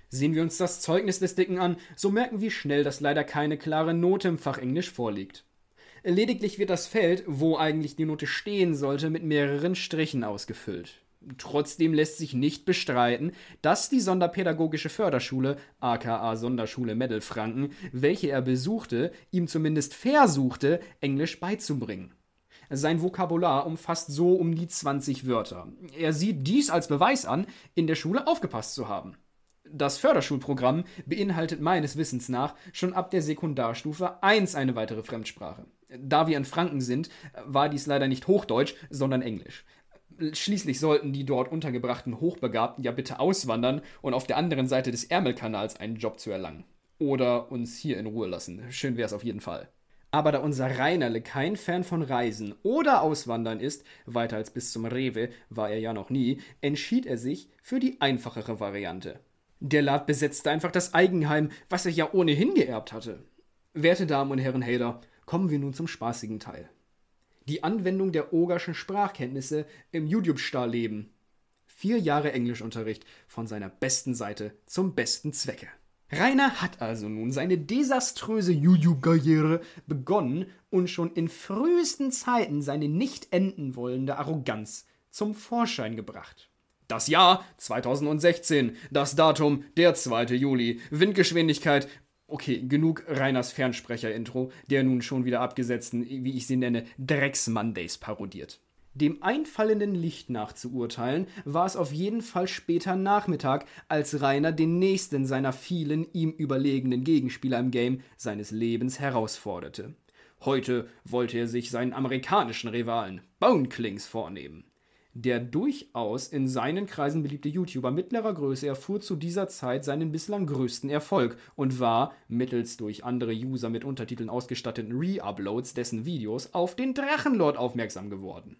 Sehen 0.09 0.35
wir 0.35 0.43
uns 0.43 0.57
das 0.57 0.79
Zeugnis 0.79 1.17
des 1.17 1.33
Dicken 1.33 1.57
an, 1.57 1.77
so 1.95 2.11
merken 2.11 2.39
wir 2.39 2.51
schnell, 2.51 2.83
dass 2.83 2.99
leider 2.99 3.23
keine 3.23 3.57
klare 3.57 3.95
Note 3.95 4.27
im 4.27 4.37
Fach 4.37 4.59
Englisch 4.59 4.91
vorliegt. 4.91 5.43
Lediglich 6.03 6.59
wird 6.59 6.69
das 6.69 6.85
Feld, 6.85 7.23
wo 7.25 7.57
eigentlich 7.57 7.95
die 7.95 8.05
Note 8.05 8.27
stehen 8.27 8.75
sollte, 8.75 9.09
mit 9.09 9.23
mehreren 9.23 9.73
Strichen 9.73 10.23
ausgefüllt. 10.23 11.01
Trotzdem 11.37 11.93
lässt 11.93 12.17
sich 12.17 12.33
nicht 12.33 12.65
bestreiten, 12.65 13.33
dass 13.61 13.89
die 13.89 13.99
Sonderpädagogische 13.99 14.89
Förderschule, 14.89 15.57
aka 15.79 16.35
Sonderschule 16.37 16.95
Meddelfranken, 16.95 17.73
welche 17.91 18.29
er 18.29 18.41
besuchte, 18.41 19.11
ihm 19.31 19.47
zumindest 19.47 19.93
versuchte, 19.93 20.79
Englisch 21.01 21.39
beizubringen. 21.39 22.13
Sein 22.69 23.01
Vokabular 23.01 23.65
umfasst 23.65 24.11
so 24.11 24.33
um 24.35 24.55
die 24.55 24.67
20 24.67 25.27
Wörter. 25.27 25.67
Er 25.97 26.13
sieht 26.13 26.47
dies 26.47 26.69
als 26.69 26.87
Beweis 26.87 27.25
an, 27.25 27.47
in 27.75 27.87
der 27.87 27.95
Schule 27.95 28.27
aufgepasst 28.27 28.75
zu 28.75 28.87
haben. 28.87 29.15
Das 29.71 29.97
Förderschulprogramm 29.97 30.83
beinhaltet 31.05 31.61
meines 31.61 31.97
Wissens 31.97 32.29
nach 32.29 32.55
schon 32.73 32.93
ab 32.93 33.11
der 33.11 33.21
Sekundarstufe 33.21 34.23
1 34.23 34.55
eine 34.55 34.75
weitere 34.75 35.03
Fremdsprache. 35.03 35.65
Da 35.97 36.27
wir 36.27 36.37
in 36.37 36.45
Franken 36.45 36.81
sind, 36.81 37.09
war 37.45 37.69
dies 37.69 37.85
leider 37.85 38.07
nicht 38.07 38.27
Hochdeutsch, 38.27 38.75
sondern 38.89 39.21
Englisch. 39.21 39.65
Schließlich 40.33 40.79
sollten 40.79 41.13
die 41.13 41.25
dort 41.25 41.51
untergebrachten 41.51 42.19
Hochbegabten 42.19 42.83
ja 42.83 42.91
bitte 42.91 43.19
auswandern 43.19 43.81
und 44.01 44.13
auf 44.13 44.27
der 44.27 44.37
anderen 44.37 44.67
Seite 44.67 44.91
des 44.91 45.05
Ärmelkanals 45.05 45.77
einen 45.77 45.95
Job 45.95 46.19
zu 46.19 46.31
erlangen. 46.31 46.65
Oder 46.97 47.51
uns 47.51 47.77
hier 47.77 47.97
in 47.97 48.05
Ruhe 48.05 48.27
lassen. 48.27 48.63
Schön 48.69 48.97
wär's 48.97 49.13
auf 49.13 49.23
jeden 49.23 49.39
Fall. 49.39 49.69
Aber 50.11 50.31
da 50.31 50.39
unser 50.39 50.77
Reinerle 50.77 51.21
kein 51.21 51.55
Fan 51.55 51.83
von 51.83 52.01
Reisen 52.01 52.55
oder 52.63 53.01
Auswandern 53.01 53.59
ist, 53.59 53.85
weiter 54.05 54.37
als 54.37 54.51
bis 54.51 54.71
zum 54.71 54.85
Rewe 54.85 55.29
war 55.49 55.69
er 55.69 55.79
ja 55.79 55.93
noch 55.93 56.09
nie, 56.09 56.41
entschied 56.61 57.05
er 57.05 57.17
sich 57.17 57.47
für 57.61 57.79
die 57.79 58.01
einfachere 58.01 58.59
Variante. 58.59 59.19
Der 59.59 59.83
Lad 59.83 60.07
besetzte 60.07 60.49
einfach 60.49 60.71
das 60.71 60.93
Eigenheim, 60.93 61.49
was 61.69 61.85
er 61.85 61.91
ja 61.91 62.11
ohnehin 62.11 62.55
geerbt 62.55 62.91
hatte. 62.91 63.23
Werte 63.73 64.07
Damen 64.07 64.31
und 64.31 64.39
Herren 64.39 64.65
Hader, 64.65 64.99
kommen 65.25 65.51
wir 65.51 65.59
nun 65.59 65.73
zum 65.73 65.87
spaßigen 65.87 66.39
Teil 66.39 66.69
die 67.49 67.63
Anwendung 67.63 68.11
der 68.11 68.31
Ogerschen 68.31 68.73
Sprachkenntnisse 68.73 69.65
im 69.91 70.07
YouTube-Star-Leben. 70.07 71.09
Vier 71.65 71.97
Jahre 71.97 72.31
Englischunterricht 72.31 73.05
von 73.27 73.47
seiner 73.47 73.69
besten 73.69 74.13
Seite 74.13 74.53
zum 74.65 74.95
besten 74.95 75.33
Zwecke. 75.33 75.67
Rainer 76.11 76.61
hat 76.61 76.81
also 76.81 77.07
nun 77.07 77.31
seine 77.31 77.57
desaströse 77.57 78.51
YouTube-Karriere 78.51 79.61
begonnen 79.87 80.47
und 80.69 80.89
schon 80.89 81.13
in 81.13 81.27
frühesten 81.27 82.11
Zeiten 82.11 82.61
seine 82.61 82.87
nicht 82.87 83.31
enden 83.31 83.75
wollende 83.75 84.17
Arroganz 84.17 84.85
zum 85.09 85.35
Vorschein 85.35 85.95
gebracht. 85.95 86.49
Das 86.87 87.07
Jahr 87.07 87.45
2016, 87.57 88.75
das 88.89 89.15
Datum 89.15 89.63
der 89.77 89.93
2. 89.93 90.25
Juli, 90.35 90.81
Windgeschwindigkeit 90.89 91.87
Okay, 92.31 92.61
genug 92.67 93.03
Reiners 93.07 93.51
Fernsprecher-Intro, 93.51 94.51
der 94.69 94.83
nun 94.83 95.01
schon 95.01 95.25
wieder 95.25 95.41
abgesetzten, 95.41 96.07
wie 96.07 96.37
ich 96.37 96.45
sie 96.45 96.57
nenne, 96.57 96.85
Drecks-Mondays 96.99 97.97
parodiert. 97.97 98.59
Dem 98.93 99.23
einfallenden 99.23 99.95
Licht 99.95 100.29
nach 100.29 100.53
zu 100.53 100.71
urteilen, 100.73 101.27
war 101.45 101.65
es 101.65 101.75
auf 101.75 101.91
jeden 101.91 102.21
Fall 102.21 102.47
später 102.47 102.95
Nachmittag, 102.95 103.65
als 103.87 104.21
Rainer 104.21 104.51
den 104.51 104.77
nächsten 104.77 105.25
seiner 105.25 105.53
vielen 105.53 106.11
ihm 106.13 106.29
überlegenen 106.31 107.03
Gegenspieler 107.03 107.59
im 107.59 107.71
Game 107.71 108.01
seines 108.15 108.51
Lebens 108.51 108.99
herausforderte. 108.99 109.95
Heute 110.41 110.87
wollte 111.05 111.37
er 111.39 111.47
sich 111.47 111.71
seinen 111.71 111.93
amerikanischen 111.93 112.69
Rivalen 112.69 113.21
Boneclings 113.39 114.05
vornehmen. 114.05 114.68
Der 115.21 115.41
durchaus 115.41 116.29
in 116.29 116.47
seinen 116.47 116.85
Kreisen 116.85 117.23
beliebte 117.23 117.49
YouTuber 117.49 117.91
mittlerer 117.91 118.33
Größe 118.33 118.67
erfuhr 118.67 119.01
zu 119.01 119.17
dieser 119.17 119.49
Zeit 119.49 119.83
seinen 119.83 120.13
bislang 120.13 120.45
größten 120.45 120.89
Erfolg 120.89 121.35
und 121.57 121.77
war, 121.81 122.13
mittels 122.29 122.77
durch 122.77 123.03
andere 123.03 123.33
User 123.33 123.69
mit 123.69 123.83
Untertiteln 123.83 124.29
ausgestatteten 124.29 124.97
Re-Uploads 124.97 125.73
dessen 125.73 126.05
Videos, 126.05 126.53
auf 126.53 126.73
den 126.73 126.93
Drachenlord 126.93 127.57
aufmerksam 127.57 128.09
geworden. 128.09 128.55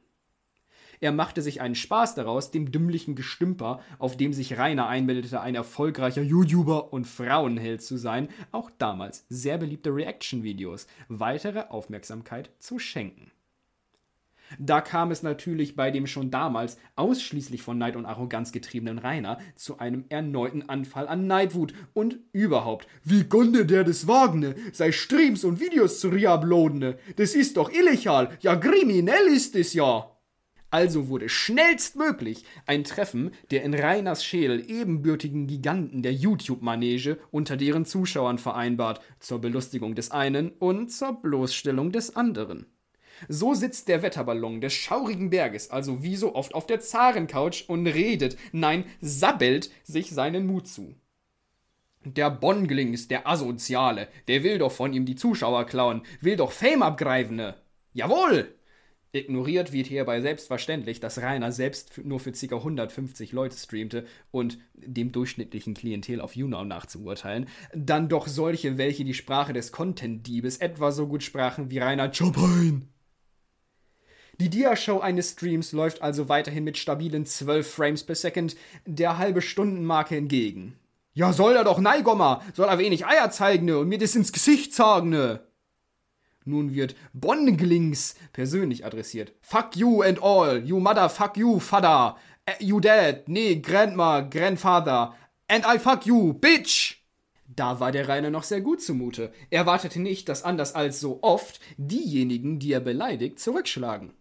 Er 1.00 1.14
machte 1.14 1.42
sich 1.42 1.62
einen 1.62 1.76
Spaß 1.76 2.16
daraus, 2.16 2.52
dem 2.52 2.74
dümmlichen 2.74 3.16
Gestümper, 3.16 3.80
auf 3.98 4.18
dem 4.18 4.34
sich 4.34 4.58
Rainer 4.58 4.88
einbildete, 4.88 5.40
ein 5.40 5.56
erfolgreicher 5.56 6.24
YouTuber 6.24 6.92
und 6.92 7.08
Frauenheld 7.08 7.82
zu 7.82 7.96
sein, 7.96 8.28
auch 8.52 8.70
damals 8.70 9.26
sehr 9.30 9.58
beliebte 9.58 9.96
Reaction-Videos 9.96 10.88
weitere 11.08 11.70
Aufmerksamkeit 11.70 12.50
zu 12.60 12.80
schenken. 12.80 13.32
Da 14.58 14.82
kam 14.82 15.12
es 15.12 15.22
natürlich 15.22 15.76
bei 15.76 15.92
dem 15.92 16.08
schon 16.08 16.32
damals 16.32 16.78
ausschließlich 16.96 17.62
von 17.62 17.78
Neid 17.78 17.96
und 17.96 18.06
Arroganz 18.06 18.52
getriebenen 18.52 18.98
Rainer 18.98 19.40
zu 19.56 19.80
einem 19.80 20.06
erneuten 20.10 20.68
Anfall 20.68 21.08
an 21.08 21.28
Neidwut 21.28 21.74
und 21.94 22.20
überhaupt, 22.32 22.88
wie 23.04 23.26
konnte 23.26 23.66
der 23.66 23.84
das 23.84 24.08
wagen, 24.08 24.56
sei 24.72 24.92
Streams 24.92 25.44
und 25.44 25.60
Videos 25.60 26.00
zu 26.00 26.10
reuploaden? 26.10 26.96
Das 27.16 27.36
ist 27.36 27.58
doch 27.58 27.72
illegal, 27.72 28.38
ja 28.42 28.56
kriminell 28.56 29.28
ist 29.28 29.56
es 29.56 29.74
ja. 29.74 30.10
Also 30.72 31.08
wurde 31.08 31.30
schnellstmöglich 31.30 32.46
ein 32.68 32.84
Treffen 32.84 33.32
der 33.50 33.64
in 33.64 33.74
Rainers 33.74 34.24
Schädel 34.24 34.70
ebenbürtigen 34.70 35.48
Giganten 35.48 36.04
der 36.04 36.14
YouTube-Manege 36.14 37.18
unter 37.32 37.58
deren 37.58 37.86
Zuschauern 37.86 38.38
vereinbart, 38.38 39.02
zur 39.20 39.42
Belustigung 39.42 39.96
des 39.96 40.12
einen 40.12 40.52
und 40.52 40.92
zur 40.92 41.14
Bloßstellung 41.22 41.92
des 41.92 42.16
anderen. 42.16 42.68
So 43.28 43.54
sitzt 43.54 43.88
der 43.88 44.02
Wetterballon 44.02 44.62
des 44.62 44.74
schaurigen 44.74 45.30
Berges 45.30 45.70
also 45.70 46.04
wie 46.04 46.16
so 46.16 46.36
oft 46.36 46.56
auf 46.56 46.66
der 46.66 46.80
Zarencouch 46.80 47.66
und 47.68 47.88
redet, 47.88 48.38
nein, 48.52 48.86
sabbelt 49.02 49.72
sich 49.84 50.12
seinen 50.12 50.48
Mut 50.48 50.68
zu. 50.68 50.96
Der 52.06 52.30
Bonglings, 52.30 53.08
der 53.10 53.28
Asoziale, 53.28 54.08
der 54.28 54.44
will 54.44 54.58
doch 54.58 54.72
von 54.72 54.94
ihm 54.94 55.06
die 55.06 55.16
Zuschauer 55.16 55.66
klauen, 55.66 56.04
will 56.22 56.38
doch 56.38 56.52
Fame 56.52 56.84
abgreifen, 56.84 57.36
ne? 57.36 57.56
Jawohl! 57.94 58.56
Ignoriert 59.12 59.74
wird 59.74 59.88
hierbei 59.88 60.22
selbstverständlich, 60.22 61.00
dass 61.00 61.20
Rainer 61.20 61.52
selbst 61.52 62.00
nur 62.04 62.20
für 62.20 62.32
ca. 62.32 62.56
150 62.56 63.32
Leute 63.32 63.58
streamte 63.58 64.06
und 64.30 64.60
dem 64.76 65.12
durchschnittlichen 65.12 65.74
Klientel 65.74 66.22
auf 66.22 66.36
YouNow 66.36 66.64
nachzuurteilen, 66.64 67.48
dann 67.74 68.08
doch 68.08 68.28
solche, 68.28 68.78
welche 68.78 69.04
die 69.04 69.16
Sprache 69.16 69.52
des 69.52 69.72
Content-Diebes 69.72 70.58
etwa 70.58 70.92
so 70.92 71.08
gut 71.08 71.24
sprachen 71.24 71.72
wie 71.72 71.80
Rainer 71.80 72.12
Chopin. 72.12 72.88
Die 74.40 74.50
Dia-Show 74.50 75.02
eines 75.02 75.32
Streams 75.32 75.74
läuft 75.74 76.02
also 76.02 76.30
weiterhin 76.30 76.64
mit 76.64 76.78
stabilen 76.78 77.26
12 77.26 77.70
Frames 77.70 78.04
per 78.06 78.16
Second 78.16 78.56
der 78.86 79.18
halbe 79.18 79.42
Stundenmarke 79.42 80.16
entgegen. 80.16 80.80
Ja, 81.14 81.34
soll 81.34 81.58
er 81.58 81.66
doch, 81.66 81.80
Neigommer, 81.80 82.42
soll 82.54 82.70
er 82.70 82.78
wenig 82.78 83.06
Eier 83.06 83.32
zeigen 83.32 83.66
ne, 83.66 83.78
und 83.78 83.90
mir 83.90 83.98
das 83.98 84.16
ins 84.16 84.32
Gesicht 84.32 84.74
sagen 84.74 85.10
ne. 85.10 85.42
Nun 86.46 86.74
wird 86.74 86.96
Bonglings 87.12 88.16
persönlich 88.32 88.86
adressiert. 88.86 89.34
Fuck 89.42 89.76
you 89.76 90.02
and 90.04 90.24
all, 90.24 90.64
you 90.64 90.80
mother 90.80 91.10
fuck 91.10 91.36
you, 91.36 91.60
father, 91.60 92.16
uh, 92.50 92.64
you 92.64 92.80
dad, 92.80 93.28
nee, 93.28 93.56
grandma, 93.56 94.22
grandfather, 94.22 95.16
and 95.50 95.66
I 95.66 95.78
fuck 95.78 96.06
you, 96.06 96.32
bitch! 96.32 97.04
Da 97.46 97.82
war 97.82 97.92
der 97.92 98.08
Rainer 98.08 98.30
noch 98.30 98.44
sehr 98.44 98.62
gut 98.62 98.82
zumute. 98.82 99.34
Er 99.50 99.66
wartete 99.66 100.00
nicht, 100.00 100.30
dass 100.30 100.44
anders 100.44 100.76
als 100.76 101.02
so 101.02 101.20
oft 101.24 101.60
diejenigen, 101.76 102.60
die 102.60 102.72
er 102.72 102.80
beleidigt, 102.80 103.40
zurückschlagen. 103.40 104.14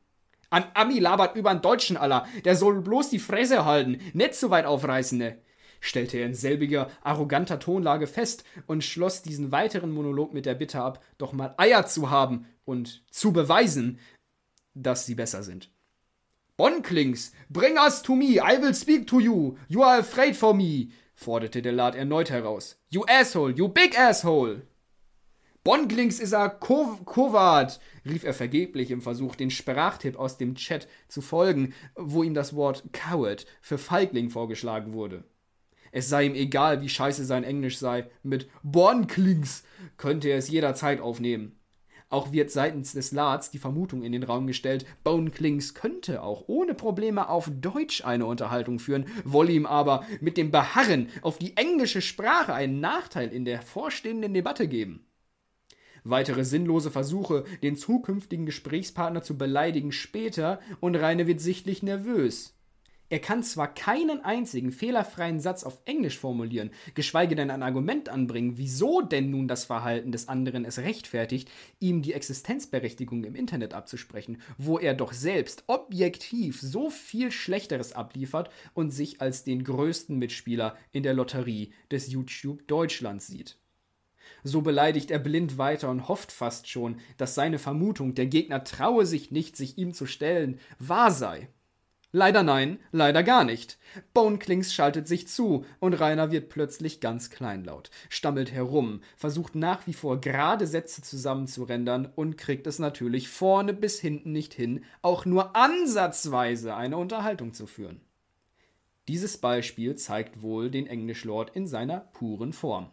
An 0.50 0.64
Ami 0.74 0.98
labert 0.98 1.36
übern 1.36 1.60
Deutschen 1.60 1.96
aller, 1.96 2.26
der 2.44 2.56
soll 2.56 2.80
bloß 2.80 3.10
die 3.10 3.18
Fresse 3.18 3.64
halten, 3.64 4.00
nicht 4.14 4.34
so 4.34 4.50
weit 4.50 4.64
aufreißen, 4.64 5.18
ne? 5.18 5.38
stellte 5.80 6.18
er 6.18 6.26
in 6.26 6.34
selbiger 6.34 6.90
arroganter 7.02 7.58
Tonlage 7.58 8.06
fest 8.06 8.44
und 8.66 8.82
schloss 8.82 9.22
diesen 9.22 9.52
weiteren 9.52 9.92
Monolog 9.92 10.32
mit 10.32 10.46
der 10.46 10.54
Bitte 10.54 10.80
ab, 10.80 11.02
doch 11.18 11.32
mal 11.32 11.54
Eier 11.56 11.86
zu 11.86 12.10
haben 12.10 12.46
und 12.64 13.04
zu 13.10 13.32
beweisen, 13.32 13.98
dass 14.74 15.06
sie 15.06 15.14
besser 15.14 15.42
sind. 15.42 15.70
Bonklings, 16.56 17.32
bring 17.48 17.76
us 17.76 18.02
to 18.02 18.16
me, 18.16 18.38
I 18.38 18.60
will 18.60 18.74
speak 18.74 19.06
to 19.08 19.20
you, 19.20 19.56
you 19.68 19.82
are 19.82 20.00
afraid 20.00 20.36
for 20.36 20.54
me, 20.54 20.88
forderte 21.14 21.62
der 21.62 21.72
Lad 21.72 21.94
erneut 21.94 22.30
heraus. 22.30 22.76
You 22.90 23.04
asshole, 23.06 23.52
you 23.52 23.68
big 23.68 23.96
asshole! 23.96 24.62
Bonklings 25.64 26.18
ist 26.18 26.34
a 26.34 26.48
Koward, 26.48 27.80
rief 28.06 28.24
er 28.24 28.32
vergeblich 28.32 28.90
im 28.90 29.02
Versuch, 29.02 29.34
den 29.34 29.50
Sprachtipp 29.50 30.16
aus 30.16 30.38
dem 30.38 30.54
Chat 30.54 30.88
zu 31.08 31.20
folgen, 31.20 31.74
wo 31.94 32.22
ihm 32.22 32.32
das 32.32 32.54
Wort 32.54 32.84
Coward 32.92 33.44
für 33.60 33.76
Feigling 33.76 34.30
vorgeschlagen 34.30 34.92
wurde. 34.92 35.24
Es 35.90 36.08
sei 36.08 36.24
ihm 36.24 36.34
egal, 36.34 36.80
wie 36.80 36.88
scheiße 36.88 37.24
sein 37.24 37.44
Englisch 37.44 37.78
sei, 37.78 38.08
mit 38.22 38.48
Bonklings 38.62 39.64
könnte 39.96 40.28
er 40.28 40.38
es 40.38 40.48
jederzeit 40.48 41.00
aufnehmen. 41.00 41.58
Auch 42.10 42.32
wird 42.32 42.50
seitens 42.50 42.92
des 42.92 43.12
Lads 43.12 43.50
die 43.50 43.58
Vermutung 43.58 44.02
in 44.02 44.12
den 44.12 44.22
Raum 44.22 44.46
gestellt, 44.46 44.86
Bonklings 45.04 45.74
könnte 45.74 46.22
auch 46.22 46.44
ohne 46.46 46.72
Probleme 46.72 47.28
auf 47.28 47.50
Deutsch 47.60 48.02
eine 48.02 48.24
Unterhaltung 48.24 48.78
führen, 48.78 49.06
wolle 49.24 49.52
ihm 49.52 49.66
aber 49.66 50.06
mit 50.20 50.38
dem 50.38 50.50
Beharren 50.50 51.08
auf 51.20 51.38
die 51.38 51.56
englische 51.58 52.00
Sprache 52.00 52.54
einen 52.54 52.80
Nachteil 52.80 53.30
in 53.30 53.44
der 53.44 53.60
vorstehenden 53.60 54.32
Debatte 54.32 54.68
geben. 54.68 55.07
Weitere 56.04 56.44
sinnlose 56.44 56.90
Versuche, 56.90 57.44
den 57.62 57.76
zukünftigen 57.76 58.46
Gesprächspartner 58.46 59.22
zu 59.22 59.36
beleidigen, 59.38 59.92
später 59.92 60.60
und 60.80 60.96
Raine 60.96 61.26
wird 61.26 61.40
sichtlich 61.40 61.82
nervös. 61.82 62.54
Er 63.10 63.20
kann 63.20 63.42
zwar 63.42 63.72
keinen 63.72 64.22
einzigen 64.22 64.70
fehlerfreien 64.70 65.40
Satz 65.40 65.64
auf 65.64 65.78
Englisch 65.86 66.18
formulieren, 66.18 66.70
geschweige 66.94 67.36
denn 67.36 67.50
ein 67.50 67.62
Argument 67.62 68.10
anbringen, 68.10 68.58
wieso 68.58 69.00
denn 69.00 69.30
nun 69.30 69.48
das 69.48 69.64
Verhalten 69.64 70.12
des 70.12 70.28
anderen 70.28 70.66
es 70.66 70.78
rechtfertigt, 70.78 71.50
ihm 71.80 72.02
die 72.02 72.12
Existenzberechtigung 72.12 73.24
im 73.24 73.34
Internet 73.34 73.72
abzusprechen, 73.72 74.42
wo 74.58 74.78
er 74.78 74.92
doch 74.92 75.14
selbst 75.14 75.64
objektiv 75.68 76.60
so 76.60 76.90
viel 76.90 77.30
Schlechteres 77.32 77.94
abliefert 77.94 78.50
und 78.74 78.90
sich 78.90 79.22
als 79.22 79.42
den 79.42 79.64
größten 79.64 80.18
Mitspieler 80.18 80.76
in 80.92 81.02
der 81.02 81.14
Lotterie 81.14 81.72
des 81.90 82.08
YouTube 82.08 82.68
Deutschlands 82.68 83.26
sieht. 83.26 83.56
So 84.44 84.62
beleidigt 84.62 85.10
er 85.10 85.18
blind 85.18 85.58
weiter 85.58 85.90
und 85.90 86.08
hofft 86.08 86.32
fast 86.32 86.68
schon, 86.68 87.00
dass 87.16 87.34
seine 87.34 87.58
Vermutung, 87.58 88.14
der 88.14 88.26
Gegner 88.26 88.64
traue 88.64 89.06
sich 89.06 89.30
nicht, 89.30 89.56
sich 89.56 89.78
ihm 89.78 89.92
zu 89.94 90.06
stellen, 90.06 90.60
wahr 90.78 91.10
sei. 91.10 91.48
Leider 92.10 92.42
nein, 92.42 92.78
leider 92.90 93.22
gar 93.22 93.44
nicht. 93.44 93.76
Boneklings 94.14 94.72
schaltet 94.72 95.06
sich 95.06 95.28
zu 95.28 95.66
und 95.78 95.92
Rainer 95.92 96.30
wird 96.30 96.48
plötzlich 96.48 97.00
ganz 97.00 97.28
kleinlaut, 97.28 97.90
stammelt 98.08 98.50
herum, 98.50 99.02
versucht 99.14 99.54
nach 99.54 99.86
wie 99.86 99.92
vor 99.92 100.18
gerade 100.18 100.66
Sätze 100.66 101.02
zusammenzurendern 101.02 102.06
und 102.06 102.38
kriegt 102.38 102.66
es 102.66 102.78
natürlich 102.78 103.28
vorne 103.28 103.74
bis 103.74 104.00
hinten 104.00 104.32
nicht 104.32 104.54
hin, 104.54 104.84
auch 105.02 105.26
nur 105.26 105.54
ansatzweise 105.54 106.74
eine 106.74 106.96
Unterhaltung 106.96 107.52
zu 107.52 107.66
führen. 107.66 108.00
Dieses 109.06 109.36
Beispiel 109.36 109.94
zeigt 109.96 110.40
wohl 110.40 110.70
den 110.70 110.86
Englischlord 110.86 111.54
in 111.54 111.66
seiner 111.66 112.00
puren 112.00 112.54
Form. 112.54 112.90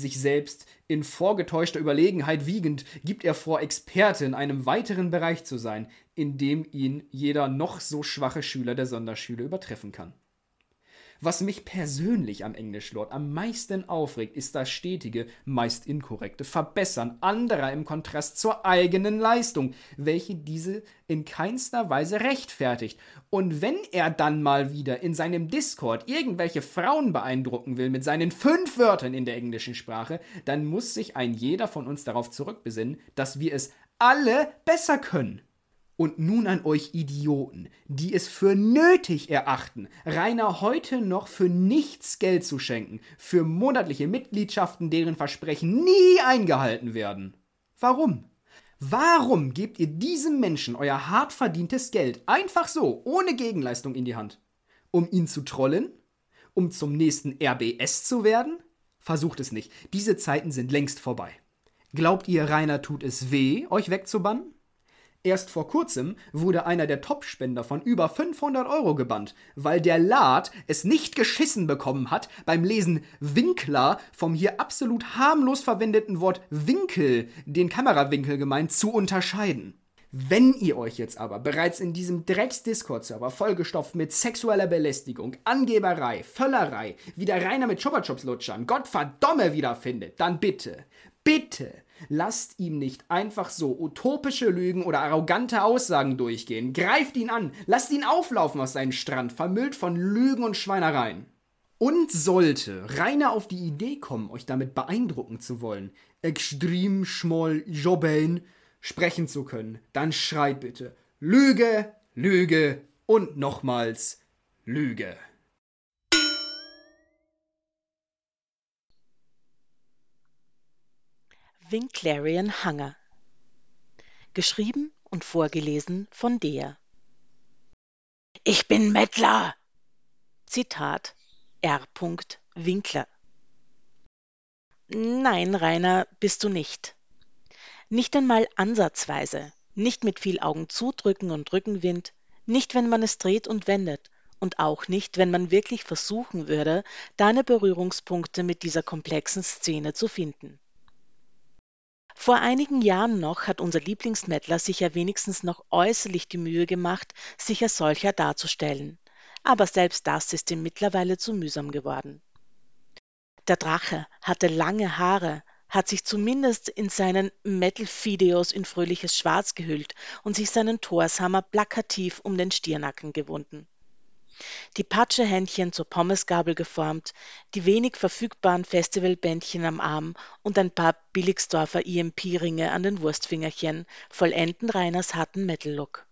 Sich 0.00 0.18
selbst 0.18 0.64
in 0.88 1.04
vorgetäuschter 1.04 1.78
Überlegenheit 1.78 2.46
wiegend, 2.46 2.86
gibt 3.04 3.22
er 3.22 3.34
vor, 3.34 3.60
Experte 3.60 4.24
in 4.24 4.32
einem 4.32 4.64
weiteren 4.64 5.10
Bereich 5.10 5.44
zu 5.44 5.58
sein, 5.58 5.90
in 6.14 6.38
dem 6.38 6.66
ihn 6.72 7.02
jeder 7.10 7.48
noch 7.48 7.80
so 7.80 8.02
schwache 8.02 8.42
Schüler 8.42 8.74
der 8.74 8.86
Sonderschule 8.86 9.44
übertreffen 9.44 9.92
kann. 9.92 10.14
Was 11.22 11.42
mich 11.42 11.66
persönlich 11.66 12.46
am 12.46 12.54
Englischlord 12.54 13.12
am 13.12 13.34
meisten 13.34 13.86
aufregt, 13.90 14.38
ist 14.38 14.54
das 14.54 14.70
stetige, 14.70 15.26
meist 15.44 15.86
inkorrekte 15.86 16.44
Verbessern 16.44 17.18
anderer 17.20 17.72
im 17.72 17.84
Kontrast 17.84 18.38
zur 18.38 18.64
eigenen 18.64 19.18
Leistung, 19.18 19.74
welche 19.98 20.34
diese 20.34 20.82
in 21.08 21.26
keinster 21.26 21.90
Weise 21.90 22.20
rechtfertigt. 22.20 22.98
Und 23.28 23.60
wenn 23.60 23.76
er 23.92 24.08
dann 24.08 24.42
mal 24.42 24.72
wieder 24.72 25.02
in 25.02 25.12
seinem 25.12 25.48
Discord 25.48 26.08
irgendwelche 26.08 26.62
Frauen 26.62 27.12
beeindrucken 27.12 27.76
will 27.76 27.90
mit 27.90 28.02
seinen 28.02 28.30
fünf 28.30 28.78
Wörtern 28.78 29.12
in 29.12 29.26
der 29.26 29.36
englischen 29.36 29.74
Sprache, 29.74 30.20
dann 30.46 30.64
muss 30.64 30.94
sich 30.94 31.16
ein 31.16 31.34
jeder 31.34 31.68
von 31.68 31.86
uns 31.86 32.02
darauf 32.04 32.30
zurückbesinnen, 32.30 32.98
dass 33.14 33.38
wir 33.38 33.52
es 33.52 33.74
alle 33.98 34.54
besser 34.64 34.96
können. 34.96 35.42
Und 36.00 36.18
nun 36.18 36.46
an 36.46 36.64
euch 36.64 36.94
Idioten, 36.94 37.68
die 37.86 38.14
es 38.14 38.26
für 38.26 38.54
nötig 38.54 39.28
erachten, 39.28 39.86
Rainer 40.06 40.62
heute 40.62 41.02
noch 41.02 41.28
für 41.28 41.50
nichts 41.50 42.18
Geld 42.18 42.42
zu 42.42 42.58
schenken, 42.58 43.00
für 43.18 43.44
monatliche 43.44 44.08
Mitgliedschaften, 44.08 44.88
deren 44.88 45.14
Versprechen 45.14 45.84
nie 45.84 46.18
eingehalten 46.24 46.94
werden. 46.94 47.36
Warum? 47.78 48.24
Warum 48.78 49.52
gebt 49.52 49.78
ihr 49.78 49.88
diesem 49.88 50.40
Menschen 50.40 50.74
euer 50.74 51.10
hart 51.10 51.34
verdientes 51.34 51.90
Geld 51.90 52.22
einfach 52.24 52.66
so, 52.66 53.02
ohne 53.04 53.36
Gegenleistung 53.36 53.94
in 53.94 54.06
die 54.06 54.16
Hand? 54.16 54.40
Um 54.90 55.06
ihn 55.10 55.26
zu 55.26 55.42
trollen? 55.42 55.92
Um 56.54 56.70
zum 56.70 56.94
nächsten 56.94 57.36
RBS 57.42 58.04
zu 58.04 58.24
werden? 58.24 58.62
Versucht 59.00 59.38
es 59.38 59.52
nicht. 59.52 59.70
Diese 59.92 60.16
Zeiten 60.16 60.50
sind 60.50 60.72
längst 60.72 60.98
vorbei. 60.98 61.30
Glaubt 61.92 62.26
ihr, 62.26 62.48
Rainer 62.48 62.80
tut 62.80 63.02
es 63.02 63.30
weh, 63.30 63.66
euch 63.68 63.90
wegzubannen? 63.90 64.54
Erst 65.22 65.50
vor 65.50 65.68
kurzem 65.68 66.16
wurde 66.32 66.64
einer 66.64 66.86
der 66.86 67.02
Topspender 67.02 67.62
von 67.62 67.82
über 67.82 68.08
500 68.08 68.66
Euro 68.66 68.94
gebannt, 68.94 69.34
weil 69.54 69.82
der 69.82 69.98
Lad 69.98 70.50
es 70.66 70.84
nicht 70.84 71.14
geschissen 71.14 71.66
bekommen 71.66 72.10
hat, 72.10 72.30
beim 72.46 72.64
Lesen 72.64 73.04
Winkler 73.20 74.00
vom 74.16 74.32
hier 74.32 74.58
absolut 74.60 75.18
harmlos 75.18 75.60
verwendeten 75.60 76.20
Wort 76.20 76.40
Winkel, 76.48 77.28
den 77.44 77.68
Kamerawinkel 77.68 78.38
gemeint, 78.38 78.72
zu 78.72 78.90
unterscheiden. 78.90 79.78
Wenn 80.10 80.54
ihr 80.54 80.78
euch 80.78 80.96
jetzt 80.96 81.18
aber 81.18 81.38
bereits 81.38 81.80
in 81.80 81.92
diesem 81.92 82.24
Drecks-Discord-Server 82.24 83.30
vollgestopft 83.30 83.94
mit 83.94 84.12
sexueller 84.12 84.66
Belästigung, 84.66 85.36
Angeberei, 85.44 86.24
Völlerei, 86.24 86.96
wieder 87.14 87.44
reiner 87.44 87.66
mit 87.66 87.80
Chupperchops-Lutschern, 87.80 88.66
Gottverdomme 88.66 89.52
wiederfindet, 89.52 90.18
dann 90.18 90.40
bitte, 90.40 90.86
bitte 91.22 91.70
Lasst 92.08 92.58
ihm 92.58 92.78
nicht 92.78 93.04
einfach 93.08 93.50
so 93.50 93.78
utopische 93.78 94.48
Lügen 94.48 94.84
oder 94.84 95.00
arrogante 95.00 95.62
Aussagen 95.62 96.16
durchgehen. 96.16 96.72
Greift 96.72 97.16
ihn 97.16 97.30
an, 97.30 97.52
lasst 97.66 97.90
ihn 97.92 98.04
auflaufen 98.04 98.60
aus 98.60 98.72
seinem 98.72 98.92
Strand, 98.92 99.32
vermüllt 99.32 99.74
von 99.74 99.96
Lügen 99.96 100.42
und 100.42 100.56
Schweinereien. 100.56 101.26
Und 101.78 102.12
sollte 102.12 102.98
Rainer 102.98 103.32
auf 103.32 103.48
die 103.48 103.66
Idee 103.66 103.96
kommen, 103.96 104.30
euch 104.30 104.44
damit 104.44 104.74
beeindrucken 104.74 105.40
zu 105.40 105.60
wollen, 105.60 105.92
extrem 106.20 107.04
schmoll 107.04 107.64
Jobain 107.66 108.42
sprechen 108.80 109.28
zu 109.28 109.44
können, 109.44 109.78
dann 109.92 110.12
schreit 110.12 110.60
bitte 110.60 110.94
Lüge, 111.20 111.92
Lüge 112.14 112.82
und 113.06 113.36
nochmals 113.36 114.20
Lüge. 114.64 115.16
Winklerian 121.72 122.64
Hanger. 122.64 122.96
Geschrieben 124.34 124.92
und 125.04 125.24
vorgelesen 125.24 126.08
von 126.10 126.40
der. 126.40 126.76
Ich 128.42 128.66
bin 128.66 128.90
Mettler! 128.90 129.54
Zitat 130.46 131.14
R. 131.60 131.86
Winkler 132.56 133.06
Nein, 134.88 135.54
Rainer, 135.54 136.08
bist 136.18 136.42
du 136.42 136.48
nicht. 136.48 136.96
Nicht 137.88 138.16
einmal 138.16 138.48
ansatzweise, 138.56 139.52
nicht 139.76 140.02
mit 140.02 140.18
viel 140.18 140.40
Augen 140.40 140.68
zudrücken 140.68 141.30
und 141.30 141.52
Rückenwind, 141.52 142.12
nicht 142.46 142.74
wenn 142.74 142.88
man 142.88 143.04
es 143.04 143.18
dreht 143.18 143.46
und 143.46 143.68
wendet 143.68 144.10
und 144.40 144.58
auch 144.58 144.88
nicht, 144.88 145.18
wenn 145.18 145.30
man 145.30 145.52
wirklich 145.52 145.84
versuchen 145.84 146.48
würde, 146.48 146.82
deine 147.16 147.44
Berührungspunkte 147.44 148.42
mit 148.42 148.64
dieser 148.64 148.82
komplexen 148.82 149.44
Szene 149.44 149.92
zu 149.92 150.08
finden. 150.08 150.58
Vor 152.14 152.36
einigen 152.36 152.82
Jahren 152.82 153.20
noch 153.20 153.46
hat 153.46 153.60
unser 153.60 153.80
Lieblingsmettler 153.80 154.58
sich 154.58 154.80
ja 154.80 154.94
wenigstens 154.94 155.42
noch 155.42 155.64
äußerlich 155.70 156.28
die 156.28 156.38
Mühe 156.38 156.66
gemacht, 156.66 157.12
sich 157.38 157.62
als 157.62 157.76
solcher 157.76 158.12
darzustellen. 158.12 158.98
Aber 159.42 159.66
selbst 159.66 160.06
das 160.06 160.32
ist 160.32 160.50
ihm 160.50 160.62
mittlerweile 160.62 161.16
zu 161.16 161.32
mühsam 161.32 161.70
geworden. 161.70 162.20
Der 163.48 163.56
Drache 163.56 164.06
hatte 164.22 164.48
lange 164.48 164.98
Haare, 164.98 165.42
hat 165.68 165.88
sich 165.88 166.04
zumindest 166.04 166.68
in 166.68 166.88
seinen 166.88 167.30
Metal-Videos 167.44 168.52
in 168.52 168.64
fröhliches 168.64 169.16
Schwarz 169.16 169.54
gehüllt 169.54 169.94
und 170.22 170.36
sich 170.36 170.50
seinen 170.50 170.80
Torshammer 170.80 171.42
plakativ 171.42 172.20
um 172.24 172.36
den 172.36 172.50
Stirnacken 172.50 173.12
gewunden. 173.12 173.66
Die 174.76 174.84
Patschehändchen 174.84 175.72
zur 175.72 175.84
Pommesgabel 175.84 176.54
geformt, 176.54 177.12
die 177.54 177.64
wenig 177.64 177.96
verfügbaren 177.96 178.64
Festivalbändchen 178.64 179.64
am 179.64 179.80
Arm 179.80 180.14
und 180.42 180.58
ein 180.58 180.70
paar 180.70 180.96
Billigsdorfer 181.12 181.86
EMP-Ringe 181.86 182.72
an 182.72 182.82
den 182.82 183.00
Wurstfingerchen 183.00 183.86
vollenden 184.08 184.70
Reiners 184.70 185.14
harten 185.14 185.46
Metal-Look. 185.46 186.06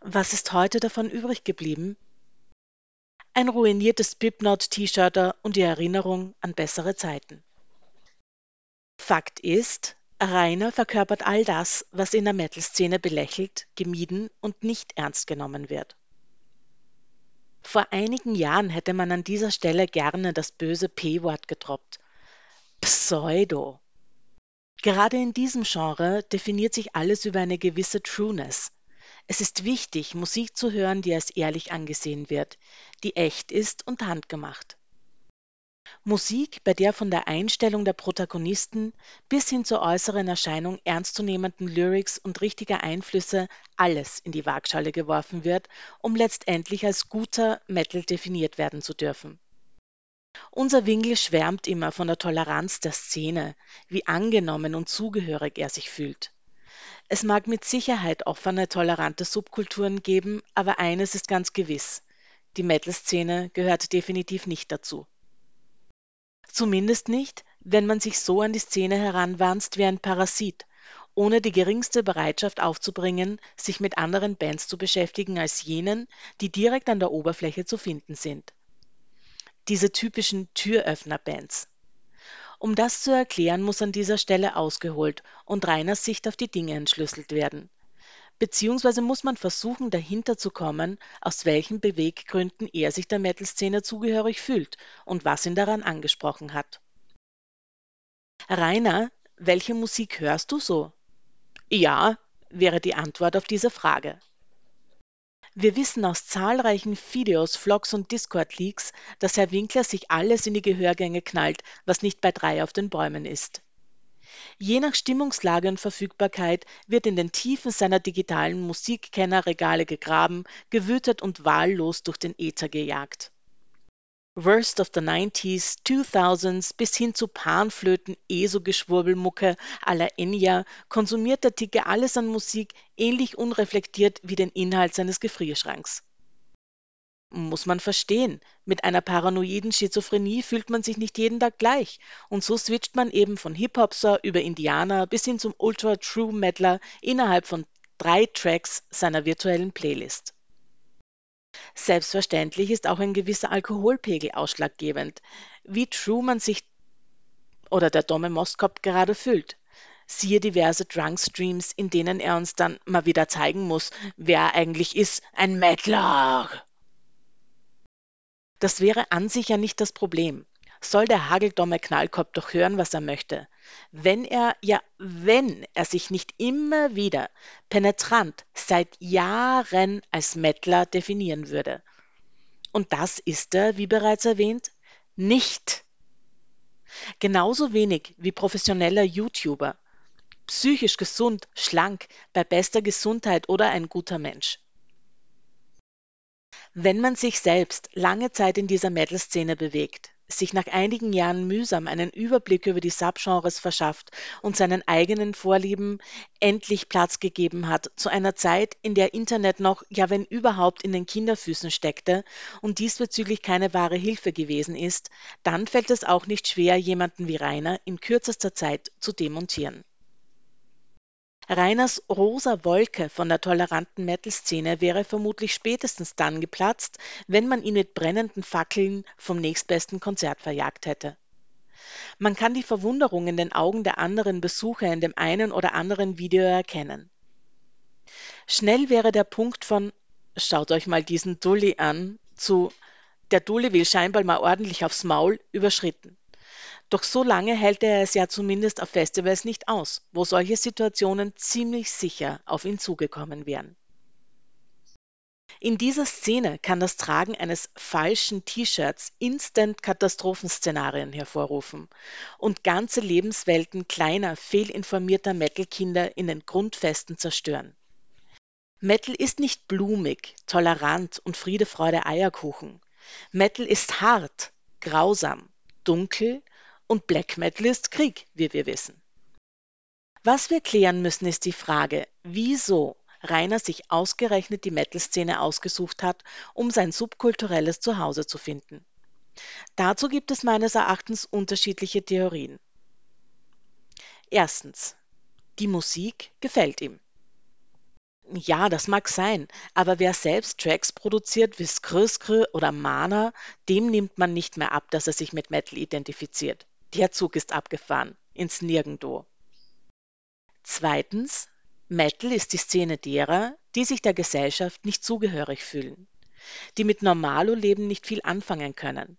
Was 0.00 0.32
ist 0.32 0.52
heute 0.52 0.80
davon 0.80 1.10
übrig 1.10 1.44
geblieben? 1.44 1.96
ein 3.32 3.48
ruiniertes 3.48 4.12
Slipknot-T-Shirt 4.12 5.34
und 5.42 5.56
die 5.56 5.62
Erinnerung 5.62 6.34
an 6.40 6.54
bessere 6.54 6.94
Zeiten. 6.96 7.42
Fakt 8.98 9.40
ist, 9.40 9.96
Rainer 10.20 10.72
verkörpert 10.72 11.26
all 11.26 11.44
das, 11.44 11.86
was 11.92 12.12
in 12.12 12.24
der 12.24 12.34
Metal-Szene 12.34 12.98
belächelt, 12.98 13.66
gemieden 13.76 14.30
und 14.40 14.62
nicht 14.62 14.92
ernst 14.96 15.26
genommen 15.26 15.70
wird. 15.70 15.96
Vor 17.62 17.86
einigen 17.92 18.34
Jahren 18.34 18.70
hätte 18.70 18.94
man 18.94 19.12
an 19.12 19.24
dieser 19.24 19.50
Stelle 19.50 19.86
gerne 19.86 20.32
das 20.32 20.52
böse 20.52 20.88
P-Wort 20.88 21.48
getroppt. 21.48 21.98
Pseudo. 22.80 23.80
Gerade 24.82 25.16
in 25.16 25.32
diesem 25.32 25.64
Genre 25.64 26.22
definiert 26.32 26.74
sich 26.74 26.96
alles 26.96 27.24
über 27.24 27.40
eine 27.40 27.58
gewisse 27.58 28.02
Trueness, 28.02 28.72
es 29.30 29.40
ist 29.40 29.62
wichtig, 29.62 30.16
Musik 30.16 30.56
zu 30.56 30.72
hören, 30.72 31.02
die 31.02 31.14
als 31.14 31.30
ehrlich 31.30 31.70
angesehen 31.70 32.30
wird, 32.30 32.58
die 33.04 33.14
echt 33.14 33.52
ist 33.52 33.86
und 33.86 34.02
handgemacht. 34.02 34.76
Musik, 36.04 36.62
bei 36.64 36.74
der 36.74 36.92
von 36.92 37.10
der 37.10 37.28
Einstellung 37.28 37.84
der 37.84 37.92
Protagonisten 37.92 38.92
bis 39.28 39.48
hin 39.48 39.64
zur 39.64 39.82
äußeren 39.82 40.28
Erscheinung 40.28 40.78
ernstzunehmenden 40.84 41.68
Lyrics 41.68 42.18
und 42.18 42.40
richtiger 42.40 42.82
Einflüsse 42.82 43.48
alles 43.76 44.18
in 44.20 44.32
die 44.32 44.46
Waagschale 44.46 44.92
geworfen 44.92 45.44
wird, 45.44 45.68
um 46.00 46.16
letztendlich 46.16 46.86
als 46.86 47.08
guter 47.08 47.60
Metal 47.66 48.02
definiert 48.02 48.58
werden 48.58 48.82
zu 48.82 48.94
dürfen. 48.94 49.38
Unser 50.52 50.86
Winkel 50.86 51.16
schwärmt 51.16 51.66
immer 51.66 51.92
von 51.92 52.06
der 52.06 52.18
Toleranz 52.18 52.80
der 52.80 52.92
Szene, 52.92 53.56
wie 53.88 54.06
angenommen 54.06 54.74
und 54.74 54.88
zugehörig 54.88 55.58
er 55.58 55.68
sich 55.68 55.90
fühlt. 55.90 56.32
Es 57.08 57.24
mag 57.24 57.48
mit 57.48 57.64
Sicherheit 57.64 58.26
offene, 58.26 58.68
tolerante 58.68 59.24
Subkulturen 59.24 60.02
geben, 60.02 60.42
aber 60.54 60.78
eines 60.78 61.16
ist 61.16 61.26
ganz 61.26 61.52
gewiss: 61.52 62.04
Die 62.56 62.62
Metal-Szene 62.62 63.50
gehört 63.52 63.92
definitiv 63.92 64.46
nicht 64.46 64.70
dazu. 64.70 65.06
Zumindest 66.52 67.08
nicht, 67.08 67.44
wenn 67.60 67.86
man 67.86 68.00
sich 68.00 68.18
so 68.18 68.40
an 68.40 68.52
die 68.52 68.58
Szene 68.58 68.96
heranwanzt 68.96 69.78
wie 69.78 69.84
ein 69.84 69.98
Parasit, 69.98 70.66
ohne 71.14 71.40
die 71.40 71.52
geringste 71.52 72.02
Bereitschaft 72.02 72.60
aufzubringen, 72.60 73.40
sich 73.56 73.80
mit 73.80 73.98
anderen 73.98 74.36
Bands 74.36 74.66
zu 74.68 74.78
beschäftigen 74.78 75.38
als 75.38 75.62
jenen, 75.62 76.08
die 76.40 76.50
direkt 76.50 76.88
an 76.88 77.00
der 77.00 77.12
Oberfläche 77.12 77.64
zu 77.64 77.76
finden 77.76 78.14
sind. 78.14 78.52
Diese 79.68 79.92
typischen 79.92 80.48
Türöffner-Bands. 80.54 81.68
Um 82.58 82.74
das 82.74 83.02
zu 83.02 83.10
erklären, 83.10 83.62
muss 83.62 83.80
an 83.82 83.92
dieser 83.92 84.18
Stelle 84.18 84.56
ausgeholt 84.56 85.22
und 85.44 85.66
Rainers 85.66 86.04
Sicht 86.04 86.28
auf 86.28 86.36
die 86.36 86.50
Dinge 86.50 86.74
entschlüsselt 86.74 87.32
werden. 87.32 87.70
Beziehungsweise 88.40 89.02
muss 89.02 89.22
man 89.22 89.36
versuchen, 89.36 89.90
dahinter 89.90 90.38
zu 90.38 90.50
kommen, 90.50 90.98
aus 91.20 91.44
welchen 91.44 91.78
Beweggründen 91.78 92.70
er 92.72 92.90
sich 92.90 93.06
der 93.06 93.18
Metal-Szene 93.18 93.82
zugehörig 93.82 94.40
fühlt 94.40 94.78
und 95.04 95.26
was 95.26 95.44
ihn 95.44 95.54
daran 95.54 95.82
angesprochen 95.82 96.54
hat. 96.54 96.80
Rainer, 98.48 99.10
welche 99.36 99.74
Musik 99.74 100.20
hörst 100.20 100.50
du 100.52 100.58
so? 100.58 100.90
Ja, 101.68 102.16
wäre 102.48 102.80
die 102.80 102.94
Antwort 102.94 103.36
auf 103.36 103.44
diese 103.44 103.68
Frage. 103.68 104.18
Wir 105.54 105.76
wissen 105.76 106.06
aus 106.06 106.26
zahlreichen 106.26 106.96
Videos, 107.12 107.56
Vlogs 107.56 107.92
und 107.92 108.10
Discord-Leaks, 108.10 108.92
dass 109.18 109.36
Herr 109.36 109.50
Winkler 109.50 109.84
sich 109.84 110.10
alles 110.10 110.46
in 110.46 110.54
die 110.54 110.62
Gehörgänge 110.62 111.20
knallt, 111.20 111.62
was 111.84 112.00
nicht 112.00 112.22
bei 112.22 112.32
drei 112.32 112.62
auf 112.62 112.72
den 112.72 112.88
Bäumen 112.88 113.26
ist. 113.26 113.60
Je 114.58 114.80
nach 114.80 114.94
Stimmungslage 114.94 115.68
und 115.68 115.80
Verfügbarkeit 115.80 116.66
wird 116.86 117.06
in 117.06 117.16
den 117.16 117.32
Tiefen 117.32 117.70
seiner 117.70 118.00
digitalen 118.00 118.60
Musikkennerregale 118.60 119.86
gegraben, 119.86 120.44
gewütet 120.70 121.22
und 121.22 121.44
wahllos 121.44 122.02
durch 122.02 122.18
den 122.18 122.34
Äther 122.38 122.68
gejagt. 122.68 123.32
Worst 124.36 124.78
of 124.78 124.90
the 124.94 125.00
90s, 125.00 125.78
2000s 125.84 126.76
bis 126.76 126.96
hin 126.96 127.14
zu 127.14 127.26
Panflöten, 127.26 128.16
ESO-Geschwurbelmucke 128.28 129.56
à 129.84 129.94
la 129.94 130.06
Enya 130.16 130.64
konsumiert 130.88 131.42
der 131.42 131.56
Ticke 131.56 131.86
alles 131.86 132.16
an 132.16 132.28
Musik 132.28 132.72
ähnlich 132.96 133.36
unreflektiert 133.36 134.20
wie 134.22 134.36
den 134.36 134.50
Inhalt 134.50 134.94
seines 134.94 135.18
Gefrierschranks. 135.18 136.04
Muss 137.32 137.64
man 137.64 137.78
verstehen, 137.78 138.40
mit 138.64 138.82
einer 138.82 139.00
paranoiden 139.00 139.70
Schizophrenie 139.70 140.42
fühlt 140.42 140.68
man 140.68 140.82
sich 140.82 140.96
nicht 140.96 141.16
jeden 141.16 141.38
Tag 141.38 141.58
gleich 141.58 142.00
und 142.28 142.42
so 142.42 142.56
switcht 142.56 142.96
man 142.96 143.10
eben 143.10 143.36
von 143.36 143.54
Hip-Hopser 143.54 144.18
über 144.24 144.40
Indianer 144.40 145.06
bis 145.06 145.24
hin 145.24 145.38
zum 145.38 145.54
Ultra-True-Metaler 145.56 146.80
innerhalb 147.00 147.46
von 147.46 147.66
drei 147.98 148.26
Tracks 148.26 148.82
seiner 148.90 149.26
virtuellen 149.26 149.70
Playlist. 149.70 150.34
Selbstverständlich 151.74 152.70
ist 152.72 152.88
auch 152.88 152.98
ein 152.98 153.14
gewisser 153.14 153.52
Alkoholpegel 153.52 154.32
ausschlaggebend, 154.32 155.22
wie 155.62 155.86
true 155.86 156.24
man 156.24 156.40
sich 156.40 156.64
oder 157.70 157.90
der 157.90 158.02
dumme 158.02 158.30
Moskop 158.30 158.82
gerade 158.82 159.14
fühlt. 159.14 159.56
Siehe 160.06 160.40
diverse 160.40 160.84
Drunk-Streams, 160.84 161.70
in 161.76 161.90
denen 161.90 162.18
er 162.18 162.36
uns 162.36 162.56
dann 162.56 162.80
mal 162.86 163.06
wieder 163.06 163.28
zeigen 163.28 163.68
muss, 163.68 163.92
wer 164.16 164.40
er 164.40 164.54
eigentlich 164.56 164.96
ist, 164.96 165.22
ein 165.32 165.60
Mettler. 165.60 166.50
Das 168.60 168.80
wäre 168.80 169.10
an 169.10 169.28
sich 169.28 169.48
ja 169.48 169.56
nicht 169.56 169.80
das 169.80 169.92
Problem 169.92 170.46
soll 170.80 171.04
der 171.04 171.28
hageldomme 171.28 171.78
Knallkopf 171.78 172.30
doch 172.32 172.54
hören, 172.54 172.78
was 172.78 172.94
er 172.94 173.00
möchte. 173.00 173.46
Wenn 173.92 174.24
er, 174.24 174.56
ja, 174.62 174.80
wenn 174.98 175.66
er 175.74 175.84
sich 175.84 176.10
nicht 176.10 176.34
immer 176.38 176.96
wieder 176.96 177.30
penetrant 177.68 178.44
seit 178.54 178.96
Jahren 178.98 180.00
als 180.10 180.36
Mettler 180.36 180.86
definieren 180.86 181.48
würde. 181.48 181.82
Und 182.72 182.92
das 182.92 183.18
ist 183.18 183.54
er, 183.54 183.76
wie 183.76 183.86
bereits 183.86 184.24
erwähnt, 184.24 184.70
nicht. 185.16 185.84
Genauso 187.18 187.72
wenig 187.72 188.14
wie 188.16 188.32
professioneller 188.32 189.02
YouTuber. 189.02 189.76
Psychisch 190.46 190.96
gesund, 190.96 191.46
schlank, 191.54 192.08
bei 192.32 192.42
bester 192.42 192.82
Gesundheit 192.82 193.48
oder 193.48 193.70
ein 193.70 193.88
guter 193.88 194.18
Mensch. 194.18 194.58
Wenn 196.74 197.00
man 197.00 197.16
sich 197.16 197.40
selbst 197.40 197.88
lange 197.94 198.30
Zeit 198.30 198.56
in 198.56 198.68
dieser 198.68 198.90
Metal-Szene 198.90 199.56
bewegt, 199.56 200.10
sich 200.28 200.52
nach 200.52 200.68
einigen 200.68 201.12
Jahren 201.12 201.48
mühsam 201.48 201.88
einen 201.88 202.10
Überblick 202.10 202.66
über 202.66 202.80
die 202.80 202.90
Subgenres 202.90 203.58
verschafft 203.58 204.12
und 204.40 204.56
seinen 204.56 204.86
eigenen 204.86 205.34
Vorlieben 205.34 205.98
endlich 206.38 206.88
Platz 206.88 207.18
gegeben 207.18 207.66
hat, 207.66 207.90
zu 207.96 208.08
einer 208.08 208.36
Zeit, 208.36 208.76
in 208.82 208.94
der 208.94 209.14
Internet 209.14 209.58
noch, 209.58 209.82
ja 209.88 210.10
wenn 210.10 210.24
überhaupt, 210.24 210.84
in 210.84 210.92
den 210.92 211.06
Kinderfüßen 211.06 211.72
steckte 211.72 212.22
und 212.60 212.78
diesbezüglich 212.78 213.42
keine 213.42 213.74
wahre 213.74 213.96
Hilfe 213.96 214.32
gewesen 214.32 214.76
ist, 214.76 215.10
dann 215.42 215.66
fällt 215.66 215.90
es 215.90 216.04
auch 216.04 216.28
nicht 216.28 216.46
schwer, 216.46 216.76
jemanden 216.76 217.26
wie 217.26 217.34
Rainer 217.36 217.80
in 217.84 218.00
kürzester 218.00 218.54
Zeit 218.54 218.92
zu 219.00 219.12
demontieren. 219.12 219.82
Rainers 221.52 222.00
rosa 222.08 222.64
Wolke 222.64 223.08
von 223.08 223.28
der 223.28 223.40
toleranten 223.40 224.04
Metal-Szene 224.04 224.80
wäre 224.80 225.02
vermutlich 225.02 225.52
spätestens 225.52 226.14
dann 226.14 226.40
geplatzt, 226.40 226.98
wenn 227.26 227.48
man 227.48 227.64
ihn 227.64 227.74
mit 227.74 227.92
brennenden 227.92 228.44
Fackeln 228.44 229.04
vom 229.16 229.38
nächstbesten 229.38 229.98
Konzert 229.98 230.40
verjagt 230.40 230.86
hätte. 230.86 231.16
Man 232.18 232.36
kann 232.36 232.54
die 232.54 232.62
Verwunderung 232.62 233.26
in 233.26 233.36
den 233.36 233.50
Augen 233.50 233.82
der 233.82 233.98
anderen 233.98 234.40
Besucher 234.40 234.92
in 234.92 235.00
dem 235.00 235.12
einen 235.16 235.50
oder 235.50 235.74
anderen 235.74 236.18
Video 236.18 236.44
erkennen. 236.44 237.10
Schnell 238.46 238.88
wäre 238.88 239.10
der 239.10 239.24
Punkt 239.24 239.64
von 239.64 239.92
Schaut 240.36 240.70
euch 240.70 240.86
mal 240.86 241.02
diesen 241.02 241.40
Dulli 241.40 241.74
an 241.78 242.20
zu 242.36 242.72
Der 243.32 243.40
Dulli 243.40 243.72
will 243.72 243.84
scheinbar 243.84 244.22
mal 244.22 244.38
ordentlich 244.38 244.84
aufs 244.84 245.02
Maul 245.02 245.40
überschritten. 245.50 246.16
Doch 246.90 247.04
so 247.04 247.22
lange 247.22 247.54
hält 247.56 247.84
er 247.84 248.02
es 248.02 248.14
ja 248.14 248.26
zumindest 248.26 248.82
auf 248.82 248.90
Festivals 248.90 249.44
nicht 249.44 249.68
aus, 249.68 250.02
wo 250.12 250.24
solche 250.24 250.56
Situationen 250.56 251.32
ziemlich 251.36 251.90
sicher 251.90 252.40
auf 252.44 252.64
ihn 252.64 252.80
zugekommen 252.80 253.46
wären. 253.46 253.76
In 255.60 255.78
dieser 255.78 256.06
Szene 256.06 256.58
kann 256.58 256.80
das 256.80 256.96
Tragen 256.96 257.36
eines 257.36 257.68
falschen 257.76 258.44
T-Shirts 258.44 259.12
instant 259.18 259.82
Katastrophenszenarien 259.82 261.12
hervorrufen 261.12 261.88
und 262.38 262.64
ganze 262.64 263.00
Lebenswelten 263.00 263.86
kleiner, 263.86 264.36
fehlinformierter 264.36 265.34
Metal-Kinder 265.34 266.16
in 266.16 266.26
den 266.26 266.40
Grundfesten 266.46 267.18
zerstören. 267.18 267.76
Metal 268.80 269.14
ist 269.14 269.38
nicht 269.38 269.68
blumig, 269.68 270.34
tolerant 270.46 271.20
und 271.22 271.36
Friede, 271.36 271.66
Freude, 271.66 272.06
Eierkuchen. 272.06 272.80
Metal 273.30 273.66
ist 273.66 274.00
hart, 274.00 274.52
grausam, 274.80 275.50
dunkel 275.84 276.42
und 276.90 277.06
Black 277.06 277.38
Metal 277.38 277.66
ist 277.66 277.92
Krieg, 277.92 278.26
wie 278.34 278.52
wir 278.52 278.66
wissen. 278.66 279.00
Was 280.24 280.50
wir 280.50 280.60
klären 280.60 281.02
müssen, 281.02 281.24
ist 281.26 281.44
die 281.44 281.52
Frage, 281.52 282.08
wieso 282.24 282.96
Rainer 283.22 283.60
sich 283.60 283.92
ausgerechnet 283.92 284.64
die 284.64 284.72
Metal-Szene 284.72 285.40
ausgesucht 285.40 286.02
hat, 286.02 286.24
um 286.52 286.72
sein 286.72 286.90
subkulturelles 286.90 287.78
Zuhause 287.78 288.26
zu 288.26 288.38
finden. 288.38 288.84
Dazu 289.76 290.08
gibt 290.08 290.32
es 290.32 290.42
meines 290.42 290.74
Erachtens 290.74 291.26
unterschiedliche 291.26 292.04
Theorien. 292.04 292.58
Erstens. 294.28 294.96
Die 295.60 295.68
Musik 295.68 296.32
gefällt 296.40 296.80
ihm. 296.80 296.98
Ja, 298.32 298.68
das 298.68 298.88
mag 298.88 299.08
sein, 299.08 299.46
aber 299.74 300.00
wer 300.00 300.12
selbst 300.12 300.58
Tracks 300.58 300.90
produziert 300.90 301.60
wie 301.60 301.66
Skrskr 301.66 302.48
oder 302.52 302.72
Mana, 302.72 303.32
dem 303.68 303.92
nimmt 303.92 304.18
man 304.18 304.32
nicht 304.32 304.56
mehr 304.56 304.72
ab, 304.72 304.90
dass 304.90 305.06
er 305.06 305.12
sich 305.12 305.32
mit 305.32 305.50
Metal 305.50 305.78
identifiziert. 305.78 306.66
Der 306.94 307.12
Zug 307.12 307.36
ist 307.36 307.52
abgefahren, 307.52 308.16
ins 308.34 308.62
Nirgendwo. 308.62 309.24
Zweitens, 310.64 311.48
Metal 311.86 312.32
ist 312.32 312.52
die 312.52 312.56
Szene 312.56 312.98
derer, 312.98 313.56
die 313.76 313.84
sich 313.84 314.02
der 314.02 314.12
Gesellschaft 314.12 314.84
nicht 314.84 315.04
zugehörig 315.04 315.64
fühlen, 315.64 316.08
die 316.78 316.84
mit 316.84 317.02
Normalo-Leben 317.02 317.86
nicht 317.86 318.06
viel 318.06 318.20
anfangen 318.24 318.74
können. 318.74 319.16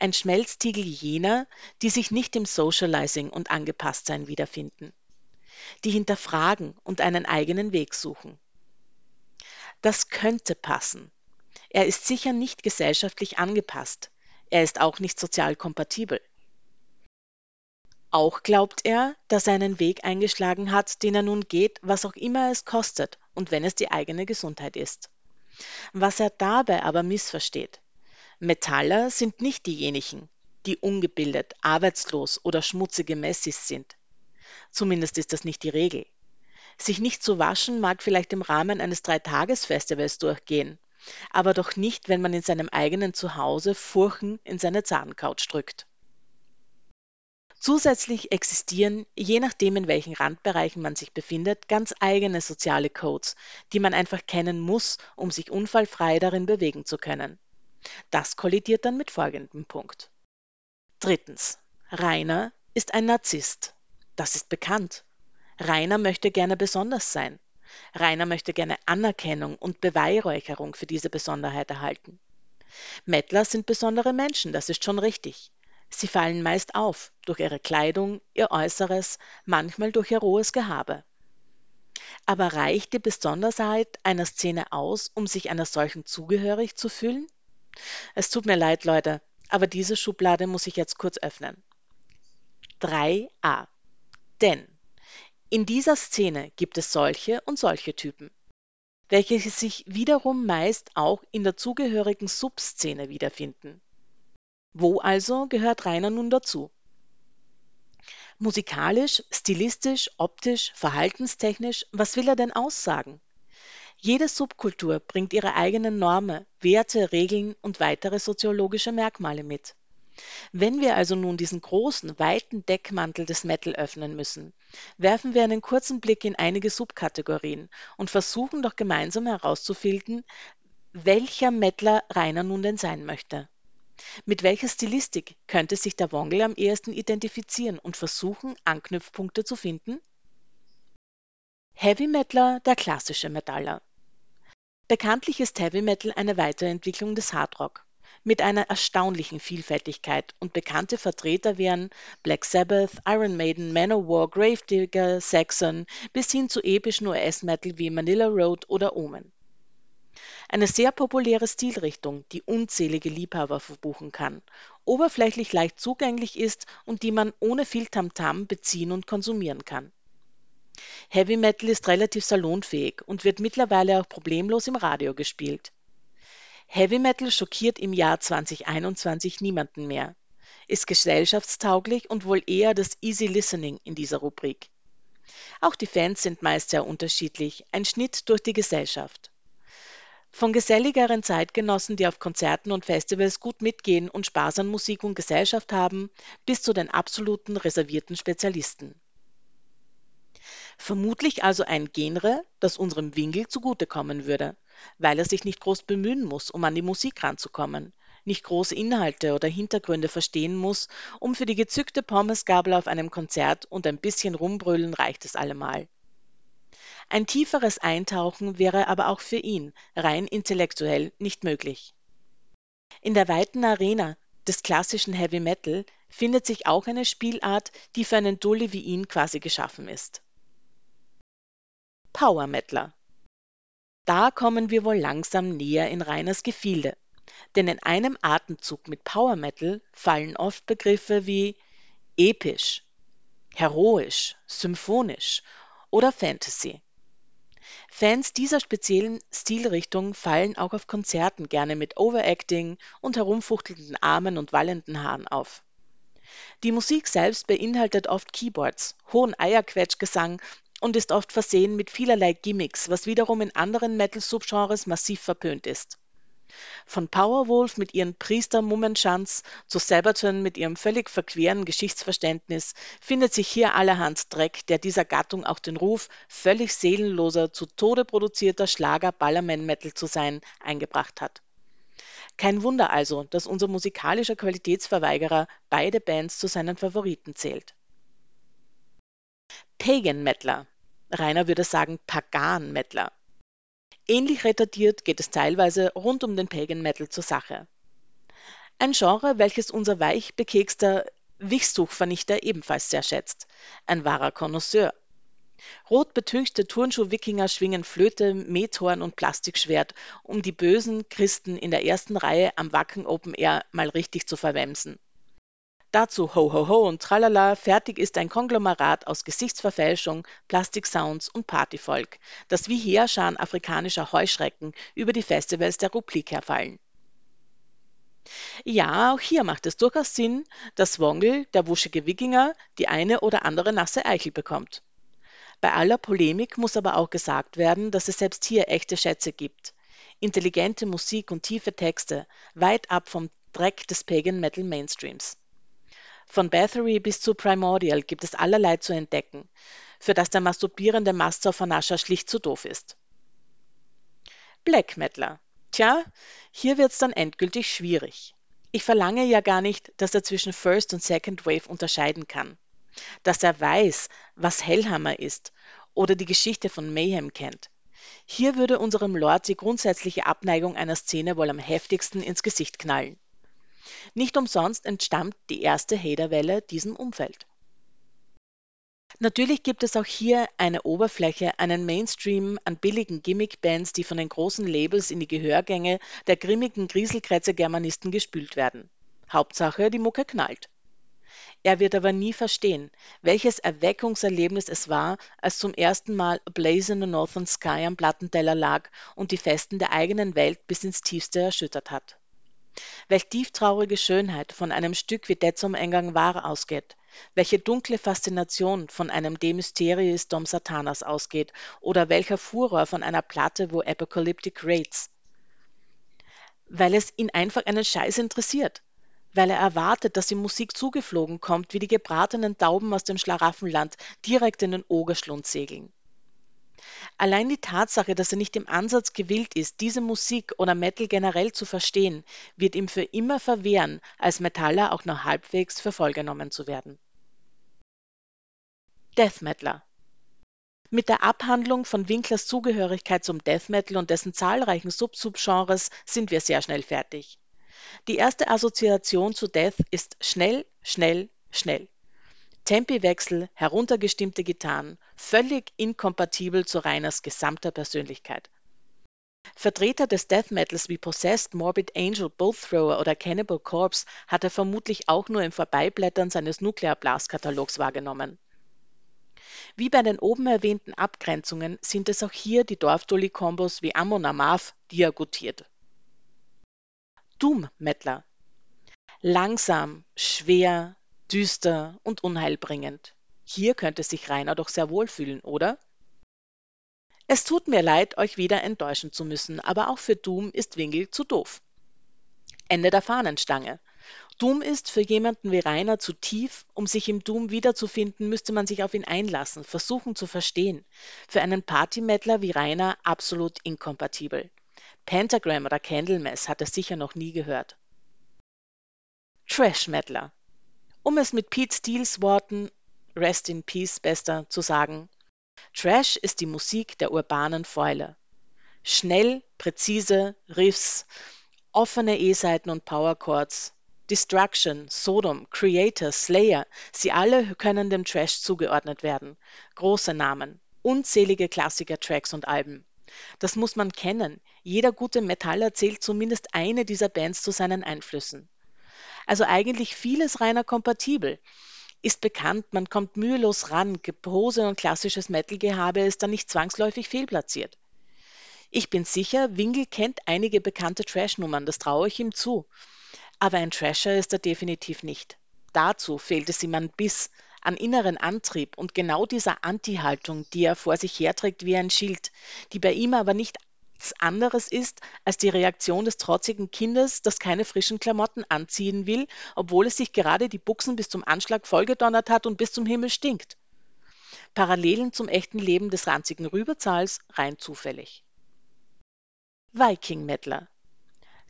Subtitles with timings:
[0.00, 1.46] Ein Schmelztiegel jener,
[1.82, 4.92] die sich nicht im Socializing und Angepasstsein wiederfinden,
[5.84, 8.38] die hinterfragen und einen eigenen Weg suchen.
[9.82, 11.12] Das könnte passen.
[11.70, 14.10] Er ist sicher nicht gesellschaftlich angepasst.
[14.50, 16.20] Er ist auch nicht sozial kompatibel.
[18.14, 22.14] Auch glaubt er, dass er einen Weg eingeschlagen hat, den er nun geht, was auch
[22.14, 25.10] immer es kostet und wenn es die eigene Gesundheit ist.
[25.92, 27.80] Was er dabei aber missversteht.
[28.38, 30.28] Metaller sind nicht diejenigen,
[30.64, 33.96] die ungebildet, arbeitslos oder schmutzige Messis sind.
[34.70, 36.06] Zumindest ist das nicht die Regel.
[36.78, 40.78] Sich nicht zu waschen mag vielleicht im Rahmen eines Dreitagesfestivals durchgehen,
[41.30, 45.88] aber doch nicht, wenn man in seinem eigenen Zuhause Furchen in seine Zahncouch drückt.
[47.64, 53.36] Zusätzlich existieren, je nachdem in welchen Randbereichen man sich befindet, ganz eigene soziale Codes,
[53.72, 57.38] die man einfach kennen muss, um sich unfallfrei darin bewegen zu können.
[58.10, 60.10] Das kollidiert dann mit folgendem Punkt.
[61.00, 61.58] Drittens.
[61.90, 63.74] Rainer ist ein Narzisst.
[64.14, 65.02] Das ist bekannt.
[65.58, 67.40] Rainer möchte gerne besonders sein.
[67.94, 72.20] Rainer möchte gerne Anerkennung und Beweihräucherung für diese Besonderheit erhalten.
[73.06, 75.50] Mettler sind besondere Menschen, das ist schon richtig.
[76.00, 81.04] Sie fallen meist auf durch ihre Kleidung, ihr Äußeres, manchmal durch ihr rohes Gehabe.
[82.26, 87.26] Aber reicht die Besonderheit einer Szene aus, um sich einer solchen zugehörig zu fühlen?
[88.14, 91.62] Es tut mir leid, Leute, aber diese Schublade muss ich jetzt kurz öffnen.
[92.80, 93.66] 3a.
[94.40, 94.66] Denn
[95.48, 98.30] in dieser Szene gibt es solche und solche Typen,
[99.08, 103.80] welche sich wiederum meist auch in der zugehörigen Subszene wiederfinden.
[104.76, 106.68] Wo also gehört Rainer nun dazu?
[108.38, 113.20] Musikalisch, stilistisch, optisch, verhaltenstechnisch, was will er denn aussagen?
[113.98, 119.76] Jede Subkultur bringt ihre eigenen Normen, Werte, Regeln und weitere soziologische Merkmale mit.
[120.50, 124.52] Wenn wir also nun diesen großen, weiten Deckmantel des Metal öffnen müssen,
[124.98, 130.24] werfen wir einen kurzen Blick in einige Subkategorien und versuchen doch gemeinsam herauszufinden,
[130.92, 133.48] welcher Metaler Rainer nun denn sein möchte.
[134.24, 140.00] Mit welcher Stilistik könnte sich der Wongel am ehesten identifizieren und versuchen, Anknüpfpunkte zu finden?
[141.74, 143.82] Heavy Metaler, der klassische Metaller.
[144.88, 147.84] Bekanntlich ist Heavy Metal eine Weiterentwicklung des Hard Rock
[148.24, 151.90] mit einer erstaunlichen Vielfältigkeit und bekannte Vertreter wären
[152.22, 155.84] Black Sabbath, Iron Maiden, Manowar, Gravedigger, Saxon
[156.14, 159.33] bis hin zu epischen US-Metal wie Manila Road oder Omen.
[160.48, 164.42] Eine sehr populäre Stilrichtung, die unzählige Liebhaber verbuchen kann,
[164.84, 169.92] oberflächlich leicht zugänglich ist und die man ohne viel Tamtam beziehen und konsumieren kann.
[171.08, 175.72] Heavy Metal ist relativ salonfähig und wird mittlerweile auch problemlos im Radio gespielt.
[176.66, 180.16] Heavy Metal schockiert im Jahr 2021 niemanden mehr,
[180.66, 184.70] ist gesellschaftstauglich und wohl eher das Easy Listening in dieser Rubrik.
[185.60, 189.30] Auch die Fans sind meist sehr unterschiedlich, ein Schnitt durch die Gesellschaft.
[190.36, 195.14] Von geselligeren Zeitgenossen, die auf Konzerten und Festivals gut mitgehen und Spaß an Musik und
[195.14, 196.10] Gesellschaft haben,
[196.44, 199.00] bis zu den absoluten reservierten Spezialisten.
[200.76, 204.56] Vermutlich also ein Genre, das unserem Winkel zugutekommen würde,
[204.98, 207.92] weil er sich nicht groß bemühen muss, um an die Musik ranzukommen,
[208.24, 210.88] nicht große Inhalte oder Hintergründe verstehen muss,
[211.20, 215.86] um für die gezückte Pommesgabel auf einem Konzert und ein bisschen rumbrüllen reicht es allemal.
[217.08, 221.94] Ein tieferes Eintauchen wäre aber auch für ihn rein intellektuell nicht möglich.
[223.00, 224.16] In der weiten Arena
[224.46, 229.08] des klassischen Heavy Metal findet sich auch eine Spielart, die für einen Dulli wie ihn
[229.08, 230.22] quasi geschaffen ist.
[232.12, 232.94] Power Metaler.
[234.04, 236.96] Da kommen wir wohl langsam näher in Rainers Gefilde,
[237.56, 241.56] denn in einem Atemzug mit Power Metal fallen oft Begriffe wie
[242.16, 242.84] episch,
[243.54, 245.42] heroisch, symphonisch
[245.90, 246.80] oder Fantasy.
[247.90, 254.52] Fans dieser speziellen Stilrichtung fallen auch auf Konzerten gerne mit Overacting und herumfuchtelnden Armen und
[254.52, 255.62] wallenden Haaren auf.
[256.62, 260.40] Die Musik selbst beinhaltet oft Keyboards, hohen Eierquetschgesang
[260.80, 265.98] und ist oft versehen mit vielerlei Gimmicks, was wiederum in anderen Metal-Subgenres massiv verpönt ist.
[266.86, 273.74] Von Powerwolf mit ihren Priester-Mummenschanz zu Sabaton mit ihrem völlig verqueren Geschichtsverständnis findet sich hier
[273.74, 280.06] allerhand Dreck, der dieser Gattung auch den Ruf, völlig seelenloser, zu Tode produzierter Schlager-Ballerman-Metal zu
[280.06, 281.42] sein, eingebracht hat.
[282.36, 287.74] Kein Wunder also, dass unser musikalischer Qualitätsverweigerer beide Bands zu seinen Favoriten zählt.
[289.78, 290.66] Pagan Metaler.
[291.10, 293.12] Rainer würde sagen Pagan Metaler.
[294.06, 297.66] Ähnlich retardiert geht es teilweise rund um den Pagan Metal zur Sache.
[298.78, 301.06] Ein Genre, welches unser weich bekekster
[301.38, 303.46] Wichstuchvernichter ebenfalls sehr schätzt.
[303.86, 304.92] Ein wahrer Connoisseur.
[305.88, 312.18] Rot betünchte Turnschuh-Wikinger schwingen Flöte, Methorn und Plastikschwert, um die bösen Christen in der ersten
[312.18, 314.98] Reihe am Wacken Open Air mal richtig zu verwemsen.
[315.94, 322.18] Dazu Ho Ho Ho und Tralala, fertig ist ein Konglomerat aus Gesichtsverfälschung, Plastiksounds und Partyvolk,
[322.48, 326.80] das wie Heerscharen afrikanischer Heuschrecken über die Festivals der Rubrik herfallen.
[328.64, 330.44] Ja, auch hier macht es durchaus Sinn,
[330.74, 334.82] dass Wongel, der wuschige Wikinger, die eine oder andere nasse Eichel bekommt.
[335.60, 339.74] Bei aller Polemik muss aber auch gesagt werden, dass es selbst hier echte Schätze gibt.
[340.18, 342.26] Intelligente Musik und tiefe Texte,
[342.56, 345.36] weit ab vom Dreck des Pagan Metal Mainstreams.
[346.34, 349.48] Von Bathory bis zu Primordial gibt es allerlei zu entdecken,
[350.00, 352.96] für das der masturbierende Mastzauphernascher schlicht zu doof ist.
[354.64, 355.38] Black Metaler.
[355.70, 356.02] Tja,
[356.50, 358.34] hier wird's dann endgültig schwierig.
[358.72, 362.58] Ich verlange ja gar nicht, dass er zwischen First und Second Wave unterscheiden kann.
[363.22, 365.52] Dass er weiß, was Hellhammer ist
[365.94, 367.70] oder die Geschichte von Mayhem kennt.
[368.26, 373.20] Hier würde unserem Lord die grundsätzliche Abneigung einer Szene wohl am heftigsten ins Gesicht knallen.
[374.14, 377.46] Nicht umsonst entstammt die erste Haterwelle diesem Umfeld.
[379.20, 384.28] Natürlich gibt es auch hier eine Oberfläche, einen Mainstream an billigen Gimmick-Bands, die von den
[384.28, 388.90] großen Labels in die Gehörgänge der grimmigen Grieselkrätze-Germanisten gespült werden.
[389.30, 390.68] Hauptsache, die Mucke knallt.
[391.62, 392.90] Er wird aber nie verstehen,
[393.22, 397.96] welches Erweckungserlebnis es war, als zum ersten Mal A Blaze in the Northern Sky am
[397.96, 402.18] Plattenteller lag und die Festen der eigenen Welt bis ins Tiefste erschüttert hat.
[403.08, 406.96] Welch tieftraurige Schönheit von einem Stück wie zum Eingang war ausgeht,
[407.34, 413.22] welche dunkle Faszination von einem De Mysteriis Dom Satanas ausgeht oder welcher Furor von einer
[413.22, 415.10] Platte wo Apocalyptic Raids.
[416.68, 418.82] Weil es ihn einfach einen Scheiß interessiert,
[419.34, 423.96] weil er erwartet, dass ihm Musik zugeflogen kommt, wie die gebratenen Tauben aus dem Schlaraffenland
[424.26, 425.92] direkt in den Ogerschlund segeln.
[427.18, 431.52] Allein die Tatsache, dass er nicht im Ansatz gewillt ist, diese Musik oder Metal generell
[431.52, 432.24] zu verstehen,
[432.56, 436.98] wird ihm für immer verwehren, als Metaller auch nur halbwegs für voll genommen zu werden.
[439.16, 439.84] Death Metaler
[440.94, 446.40] mit der Abhandlung von Winklers Zugehörigkeit zum Death Metal und dessen zahlreichen Sub-Subgenres sind wir
[446.40, 447.38] sehr schnell fertig.
[448.06, 451.88] Die erste Assoziation zu Death ist schnell, schnell, schnell.
[452.64, 458.48] Tempiwechsel, heruntergestimmte Gitarren, völlig inkompatibel zu Rainers gesamter Persönlichkeit.
[459.54, 464.50] Vertreter des Death Metals wie Possessed, Morbid Angel, Bolt Thrower oder Cannibal Corpse hat er
[464.50, 468.38] vermutlich auch nur im Vorbeiblättern seines Nuclear Blast Katalogs wahrgenommen.
[469.76, 474.74] Wie bei den oben erwähnten Abgrenzungen sind es auch hier die Dorfdolly-Kombos wie Ammon Amarth,
[474.90, 475.64] die er gutiert.
[477.38, 478.24] Doom Metaler.
[479.20, 480.96] Langsam, schwer,
[481.32, 483.14] düster und unheilbringend.
[483.44, 485.78] Hier könnte sich Rainer doch sehr wohl fühlen, oder?
[487.26, 491.10] Es tut mir leid, euch wieder enttäuschen zu müssen, aber auch für Doom ist Wingel
[491.10, 491.62] zu doof.
[492.68, 493.80] Ende der Fahnenstange.
[494.38, 498.66] Doom ist für jemanden wie Rainer zu tief, um sich im Doom wiederzufinden, müsste man
[498.66, 500.84] sich auf ihn einlassen, versuchen zu verstehen.
[501.28, 504.50] Für einen Partymettler wie Rainer absolut inkompatibel.
[505.06, 507.76] Pentagram oder Candlemass hat er sicher noch nie gehört.
[509.48, 510.32] Trash-Mettler.
[511.06, 512.70] Um es mit Pete Steeles Worten
[513.14, 515.10] Rest in Peace besser zu sagen,
[515.74, 518.16] Trash ist die Musik der urbanen Fäule.
[518.82, 521.04] Schnell, präzise, Riffs,
[521.72, 523.74] offene E-Seiten und Powerchords,
[524.08, 529.36] Destruction, Sodom, Creator, Slayer, sie alle können dem Trash zugeordnet werden.
[529.74, 532.86] Große Namen, unzählige Klassiker-Tracks und Alben.
[533.40, 534.40] Das muss man kennen.
[534.62, 538.48] Jeder gute Metaller zählt zumindest eine dieser Bands zu seinen Einflüssen.
[539.26, 541.38] Also eigentlich vieles reiner kompatibel.
[542.02, 547.78] Ist bekannt, man kommt mühelos ran, Gepose und klassisches Metal-Gehabe ist dann nicht zwangsläufig fehlplatziert.
[548.70, 552.66] Ich bin sicher, Winkel kennt einige bekannte Trash-Nummern, das traue ich ihm zu.
[553.38, 555.38] Aber ein Trasher ist er definitiv nicht.
[555.72, 557.30] Dazu fehlt es ihm an Biss,
[557.60, 562.30] an inneren Antrieb und genau dieser Anti-Haltung, die er vor sich herträgt wie ein Schild,
[562.72, 563.32] die bei ihm aber
[564.04, 569.26] nichts anderes ist als die Reaktion des trotzigen Kindes, das keine frischen Klamotten anziehen will,
[569.56, 573.08] obwohl es sich gerade die Buchsen bis zum Anschlag vollgedonnert hat und bis zum Himmel
[573.08, 573.56] stinkt.
[574.54, 578.22] Parallelen zum echten Leben des ranzigen Rüberzahls rein zufällig.
[579.72, 580.68] Viking-Mettler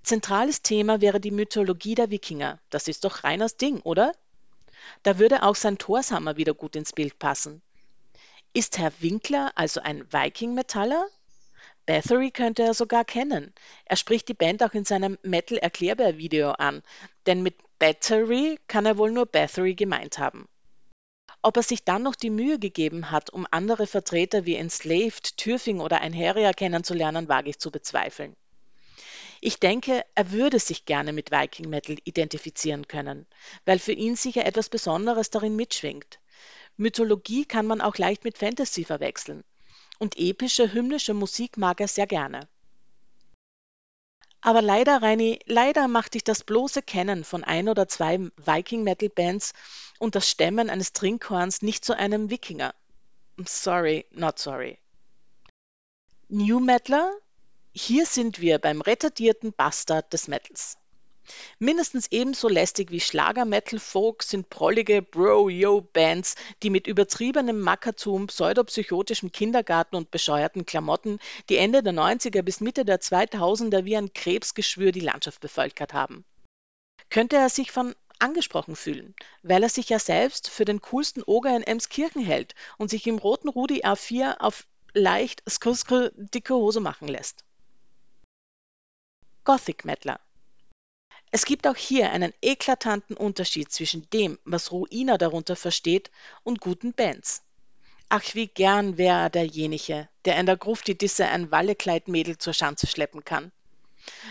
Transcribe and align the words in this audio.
Zentrales 0.05 0.63
Thema 0.63 1.01
wäre 1.01 1.19
die 1.19 1.33
Mythologie 1.33 1.97
der 1.97 2.11
Wikinger. 2.11 2.61
Das 2.71 2.87
ist 2.89 3.05
doch 3.05 3.25
Reiners 3.25 3.57
Ding, 3.57 3.81
oder? 3.81 4.13
Da 5.03 5.19
würde 5.19 5.43
auch 5.43 5.57
sein 5.57 5.79
Torshammer 5.79 6.37
wieder 6.37 6.55
gut 6.55 6.77
ins 6.77 6.93
Bild 6.93 7.19
passen. 7.19 7.63
Ist 8.53 8.79
Herr 8.79 8.93
Winkler 9.01 9.51
also 9.57 9.81
ein 9.81 10.07
Viking-Metaller? 10.13 11.09
Bathory 11.87 12.31
könnte 12.31 12.63
er 12.63 12.73
sogar 12.73 13.05
kennen. 13.05 13.53
Er 13.85 13.97
spricht 13.97 14.29
die 14.29 14.35
Band 14.35 14.63
auch 14.63 14.73
in 14.73 14.85
seinem 14.85 15.19
Metal-Erklärbär-Video 15.23 16.53
an, 16.53 16.83
denn 17.27 17.43
mit 17.43 17.57
Battery 17.79 18.59
kann 18.69 18.87
er 18.87 18.97
wohl 18.97 19.11
nur 19.11 19.27
Bathory 19.27 19.75
gemeint 19.75 20.19
haben. 20.19 20.49
Ob 21.43 21.59
er 21.59 21.63
sich 21.63 21.85
dann 21.85 22.03
noch 22.03 22.15
die 22.15 22.31
Mühe 22.31 22.59
gegeben 22.59 23.11
hat, 23.11 23.29
um 23.29 23.47
andere 23.51 23.87
Vertreter 23.87 24.47
wie 24.47 24.57
Enslaved, 24.57 25.37
Türfing 25.37 25.81
oder 25.81 26.01
Einheria 26.01 26.55
kennenzulernen, 26.55 27.29
wage 27.29 27.51
ich 27.51 27.59
zu 27.59 27.71
bezweifeln. 27.71 28.35
Ich 29.43 29.61
denke, 29.61 30.07
er 30.15 30.31
würde 30.31 30.59
sich 30.59 30.87
gerne 30.87 31.13
mit 31.13 31.31
Viking 31.31 31.69
Metal 31.69 31.97
identifizieren 32.05 32.89
können, 32.89 33.27
weil 33.67 33.79
für 33.79 33.93
ihn 33.93 34.17
sicher 34.17 34.47
etwas 34.47 34.71
Besonderes 34.71 35.29
darin 35.29 35.55
mitschwingt. 35.55 36.19
Mythologie 36.79 37.45
kann 37.45 37.67
man 37.67 37.83
auch 37.83 37.99
leicht 37.99 38.25
mit 38.25 38.39
Fantasy 38.39 38.85
verwechseln. 38.85 39.45
Und 40.05 40.19
epische, 40.19 40.71
hymnische 40.71 41.15
Musik 41.15 41.57
mag 41.57 41.81
er 41.81 41.89
sehr 41.89 42.07
gerne. 42.07 42.47
Aber 44.43 44.61
leider, 44.61 45.01
Reini, 45.01 45.39
leider 45.47 45.89
macht 45.89 46.13
dich 46.13 46.23
das 46.23 46.45
bloße 46.45 46.83
Kennen 46.83 47.25
von 47.25 47.43
ein 47.43 47.71
oder 47.71 47.89
zwei 47.89 48.19
Viking-Metal-Bands 48.37 49.55
und 49.99 50.15
das 50.15 50.29
Stemmen 50.29 50.69
eines 50.69 50.93
Trinkhorns 50.93 51.63
nicht 51.63 51.87
zu 51.87 51.97
einem 51.97 52.29
Wikinger. 52.29 52.75
Sorry, 53.47 54.05
not 54.11 54.39
sorry. 54.39 54.79
New 56.29 56.61
Metaler 56.61 57.11
hier 57.73 58.05
sind 58.05 58.43
wir 58.43 58.59
beim 58.59 58.83
retardierten 58.83 59.55
Bastard 59.55 60.13
des 60.13 60.29
Metals. 60.29 60.77
Mindestens 61.59 62.09
ebenso 62.11 62.49
lästig 62.49 62.91
wie 62.91 63.01
Schlager-Metal-Folk 63.01 64.23
sind 64.23 64.51
prollige 64.51 65.03
Bro-Yo-Bands, 65.03 66.37
die 66.63 66.71
mit 66.71 66.87
übertriebenem 66.87 67.61
Mackertum, 67.61 68.27
pseudopsychotischem 68.27 69.33
Kindergarten 69.33 69.97
und 69.97 70.11
bescheuerten 70.11 70.67
Klamotten, 70.67 71.19
die 71.49 71.57
Ende 71.57 71.83
der 71.83 71.95
90er 71.95 72.43
bis 72.43 72.61
Mitte 72.61 72.85
der 72.85 73.01
2000er 73.01 73.85
wie 73.85 73.97
ein 73.97 74.13
Krebsgeschwür 74.13 74.93
die 74.93 75.01
Landschaft 75.01 75.41
bevölkert 75.41 75.93
haben. 75.93 76.25
Könnte 77.11 77.37
er 77.37 77.49
sich 77.49 77.71
von 77.71 77.95
angesprochen 78.19 78.77
fühlen, 78.77 79.15
weil 79.43 79.63
er 79.63 79.69
sich 79.69 79.89
ja 79.89 79.99
selbst 79.99 80.49
für 80.49 80.65
den 80.65 80.81
coolsten 80.81 81.23
Oger 81.25 81.55
in 81.57 81.63
Emskirchen 81.63 82.25
hält 82.25 82.55
und 82.79 82.91
sich 82.91 83.07
im 83.07 83.19
roten 83.19 83.49
Rudi 83.49 83.85
A4 83.85 84.41
auf 84.41 84.67
leicht 84.95 85.43
skrskr 85.49 86.11
dicke 86.15 86.55
Hose 86.55 86.81
machen 86.81 87.09
lässt. 87.09 87.45
Gothic 89.45 89.85
Mettler. 89.85 90.21
Es 91.37 91.47
gibt 91.47 91.67
auch 91.67 91.75
hier 91.75 92.13
einen 92.13 92.33
eklatanten 92.43 93.17
Unterschied 93.17 93.73
zwischen 93.73 94.09
dem, 94.11 94.39
was 94.45 94.71
Ruina 94.71 95.19
darunter 95.19 95.57
versteht, 95.57 96.13
und 96.45 96.61
guten 96.61 96.93
Bands. 96.93 97.43
Ach, 98.09 98.23
wie 98.35 98.47
gern 98.47 98.99
wäre 98.99 99.23
er 99.23 99.31
derjenige, 99.31 100.09
der 100.27 100.39
in 100.39 100.47
der 100.47 100.57
Gruft 100.57 100.87
die 100.87 100.97
Disse 100.97 101.27
ein 101.27 101.51
Wallekleidmädel 101.51 102.39
zur 102.39 102.53
Schanze 102.53 102.87
schleppen 102.87 103.25
kann. 103.25 103.51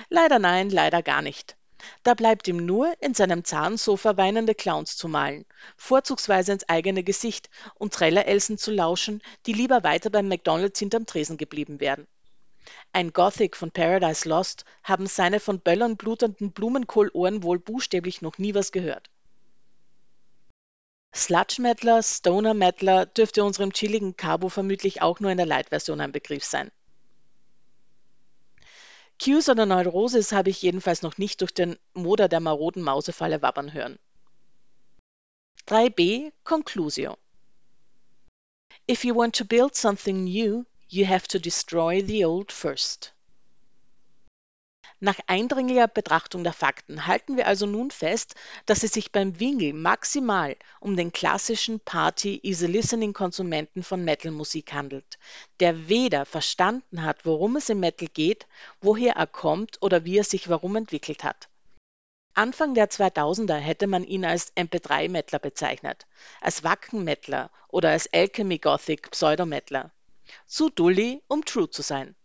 Leider 0.08 0.40
nein, 0.40 0.70
leider 0.70 1.04
gar 1.04 1.22
nicht. 1.22 1.58
Da 2.04 2.14
bleibt 2.14 2.48
ihm 2.48 2.66
nur, 2.66 2.94
in 3.02 3.14
seinem 3.14 3.44
Zahnsofa 3.44 4.16
weinende 4.16 4.56
Clowns 4.56 4.96
zu 4.96 5.10
malen, 5.10 5.44
vorzugsweise 5.76 6.54
ins 6.54 6.70
eigene 6.70 7.04
Gesicht 7.04 7.50
und 7.76 7.94
Treller-Elsen 7.94 8.58
zu 8.58 8.72
lauschen, 8.72 9.22
die 9.46 9.52
lieber 9.52 9.84
weiter 9.84 10.10
beim 10.10 10.30
McDonalds 10.30 10.80
hinterm 10.80 11.06
Tresen 11.06 11.36
geblieben 11.36 11.82
wären. 11.82 12.08
Ein 12.92 13.14
Gothic 13.14 13.56
von 13.56 13.72
Paradise 13.72 14.28
Lost 14.28 14.66
haben 14.84 15.08
seine 15.08 15.40
von 15.40 15.60
Böllern 15.60 15.98
blutenden 15.98 16.52
Blumenkohlohren 16.52 17.44
wohl 17.44 17.60
buchstäblich 17.60 18.22
noch 18.22 18.38
nie 18.38 18.54
was 18.54 18.72
gehört. 18.72 19.10
Sludge-Mettler, 21.16 22.02
Stoner-Mettler 22.02 23.06
dürfte 23.06 23.44
unserem 23.44 23.72
chilligen 23.72 24.18
Cabo 24.18 24.50
vermutlich 24.50 25.02
auch 25.02 25.20
nur 25.20 25.32
in 25.32 25.38
der 25.38 25.46
Light-Version 25.46 26.02
ein 26.02 26.12
Begriff 26.12 26.44
sein. 26.44 26.72
Qs 29.20 29.48
oder 29.48 29.66
Neurosis 29.66 30.32
habe 30.32 30.50
ich 30.50 30.62
jedenfalls 30.62 31.02
noch 31.02 31.18
nicht 31.18 31.42
durch 31.42 31.54
den 31.54 31.78
Moder 31.94 32.28
der 32.28 32.40
maroden 32.40 32.82
Mausefalle 32.82 33.42
wabbern 33.42 33.74
hören. 33.74 34.00
3b 35.68 36.34
Conclusio 36.44 37.18
If 38.90 39.06
you 39.06 39.16
want 39.16 39.36
to 39.38 39.46
build 39.46 39.76
something 39.76 40.24
new, 40.26 40.66
You 40.96 41.08
have 41.08 41.28
to 41.30 41.40
destroy 41.40 42.06
the 42.06 42.24
old 42.24 42.52
first. 42.52 43.16
Nach 45.00 45.20
eindringlicher 45.26 45.88
Betrachtung 45.88 46.44
der 46.44 46.54
Fakten 46.54 47.08
halten 47.08 47.36
wir 47.36 47.48
also 47.48 47.66
nun 47.66 47.90
fest, 47.90 48.36
dass 48.68 48.84
es 48.84 48.94
sich 48.94 49.12
beim 49.12 49.40
Wingel 49.40 49.74
maximal 49.74 50.56
um 50.80 50.96
den 50.96 51.12
klassischen 51.12 51.80
Party-Easy-Listening-Konsumenten 51.80 53.82
von 53.82 54.06
Metal-Musik 54.06 54.74
handelt, 54.74 55.18
der 55.60 55.90
weder 55.90 56.28
verstanden 56.28 57.04
hat, 57.04 57.26
worum 57.26 57.56
es 57.56 57.70
im 57.70 57.80
Metal 57.80 58.08
geht, 58.08 58.46
woher 58.80 59.16
er 59.16 59.26
kommt 59.26 59.82
oder 59.82 60.06
wie 60.06 60.20
er 60.20 60.24
sich 60.24 60.48
warum 60.48 60.76
entwickelt 60.76 61.24
hat. 61.24 61.50
Anfang 62.36 62.76
der 62.76 62.92
2000er 62.92 63.58
hätte 63.58 63.88
man 63.88 64.04
ihn 64.04 64.26
als 64.26 64.56
MP3-Mettler 64.56 65.40
bezeichnet, 65.40 66.06
als 66.40 66.64
Wacken-Mettler 66.64 67.50
oder 67.70 67.90
als 67.90 68.14
Alchemy-Gothic-Pseudo-Mettler. 68.14 69.92
Zu 70.46 70.70
dully, 70.70 71.22
um 71.28 71.46
true 71.46 71.70
zu 71.70 71.82
sein. 71.82 72.16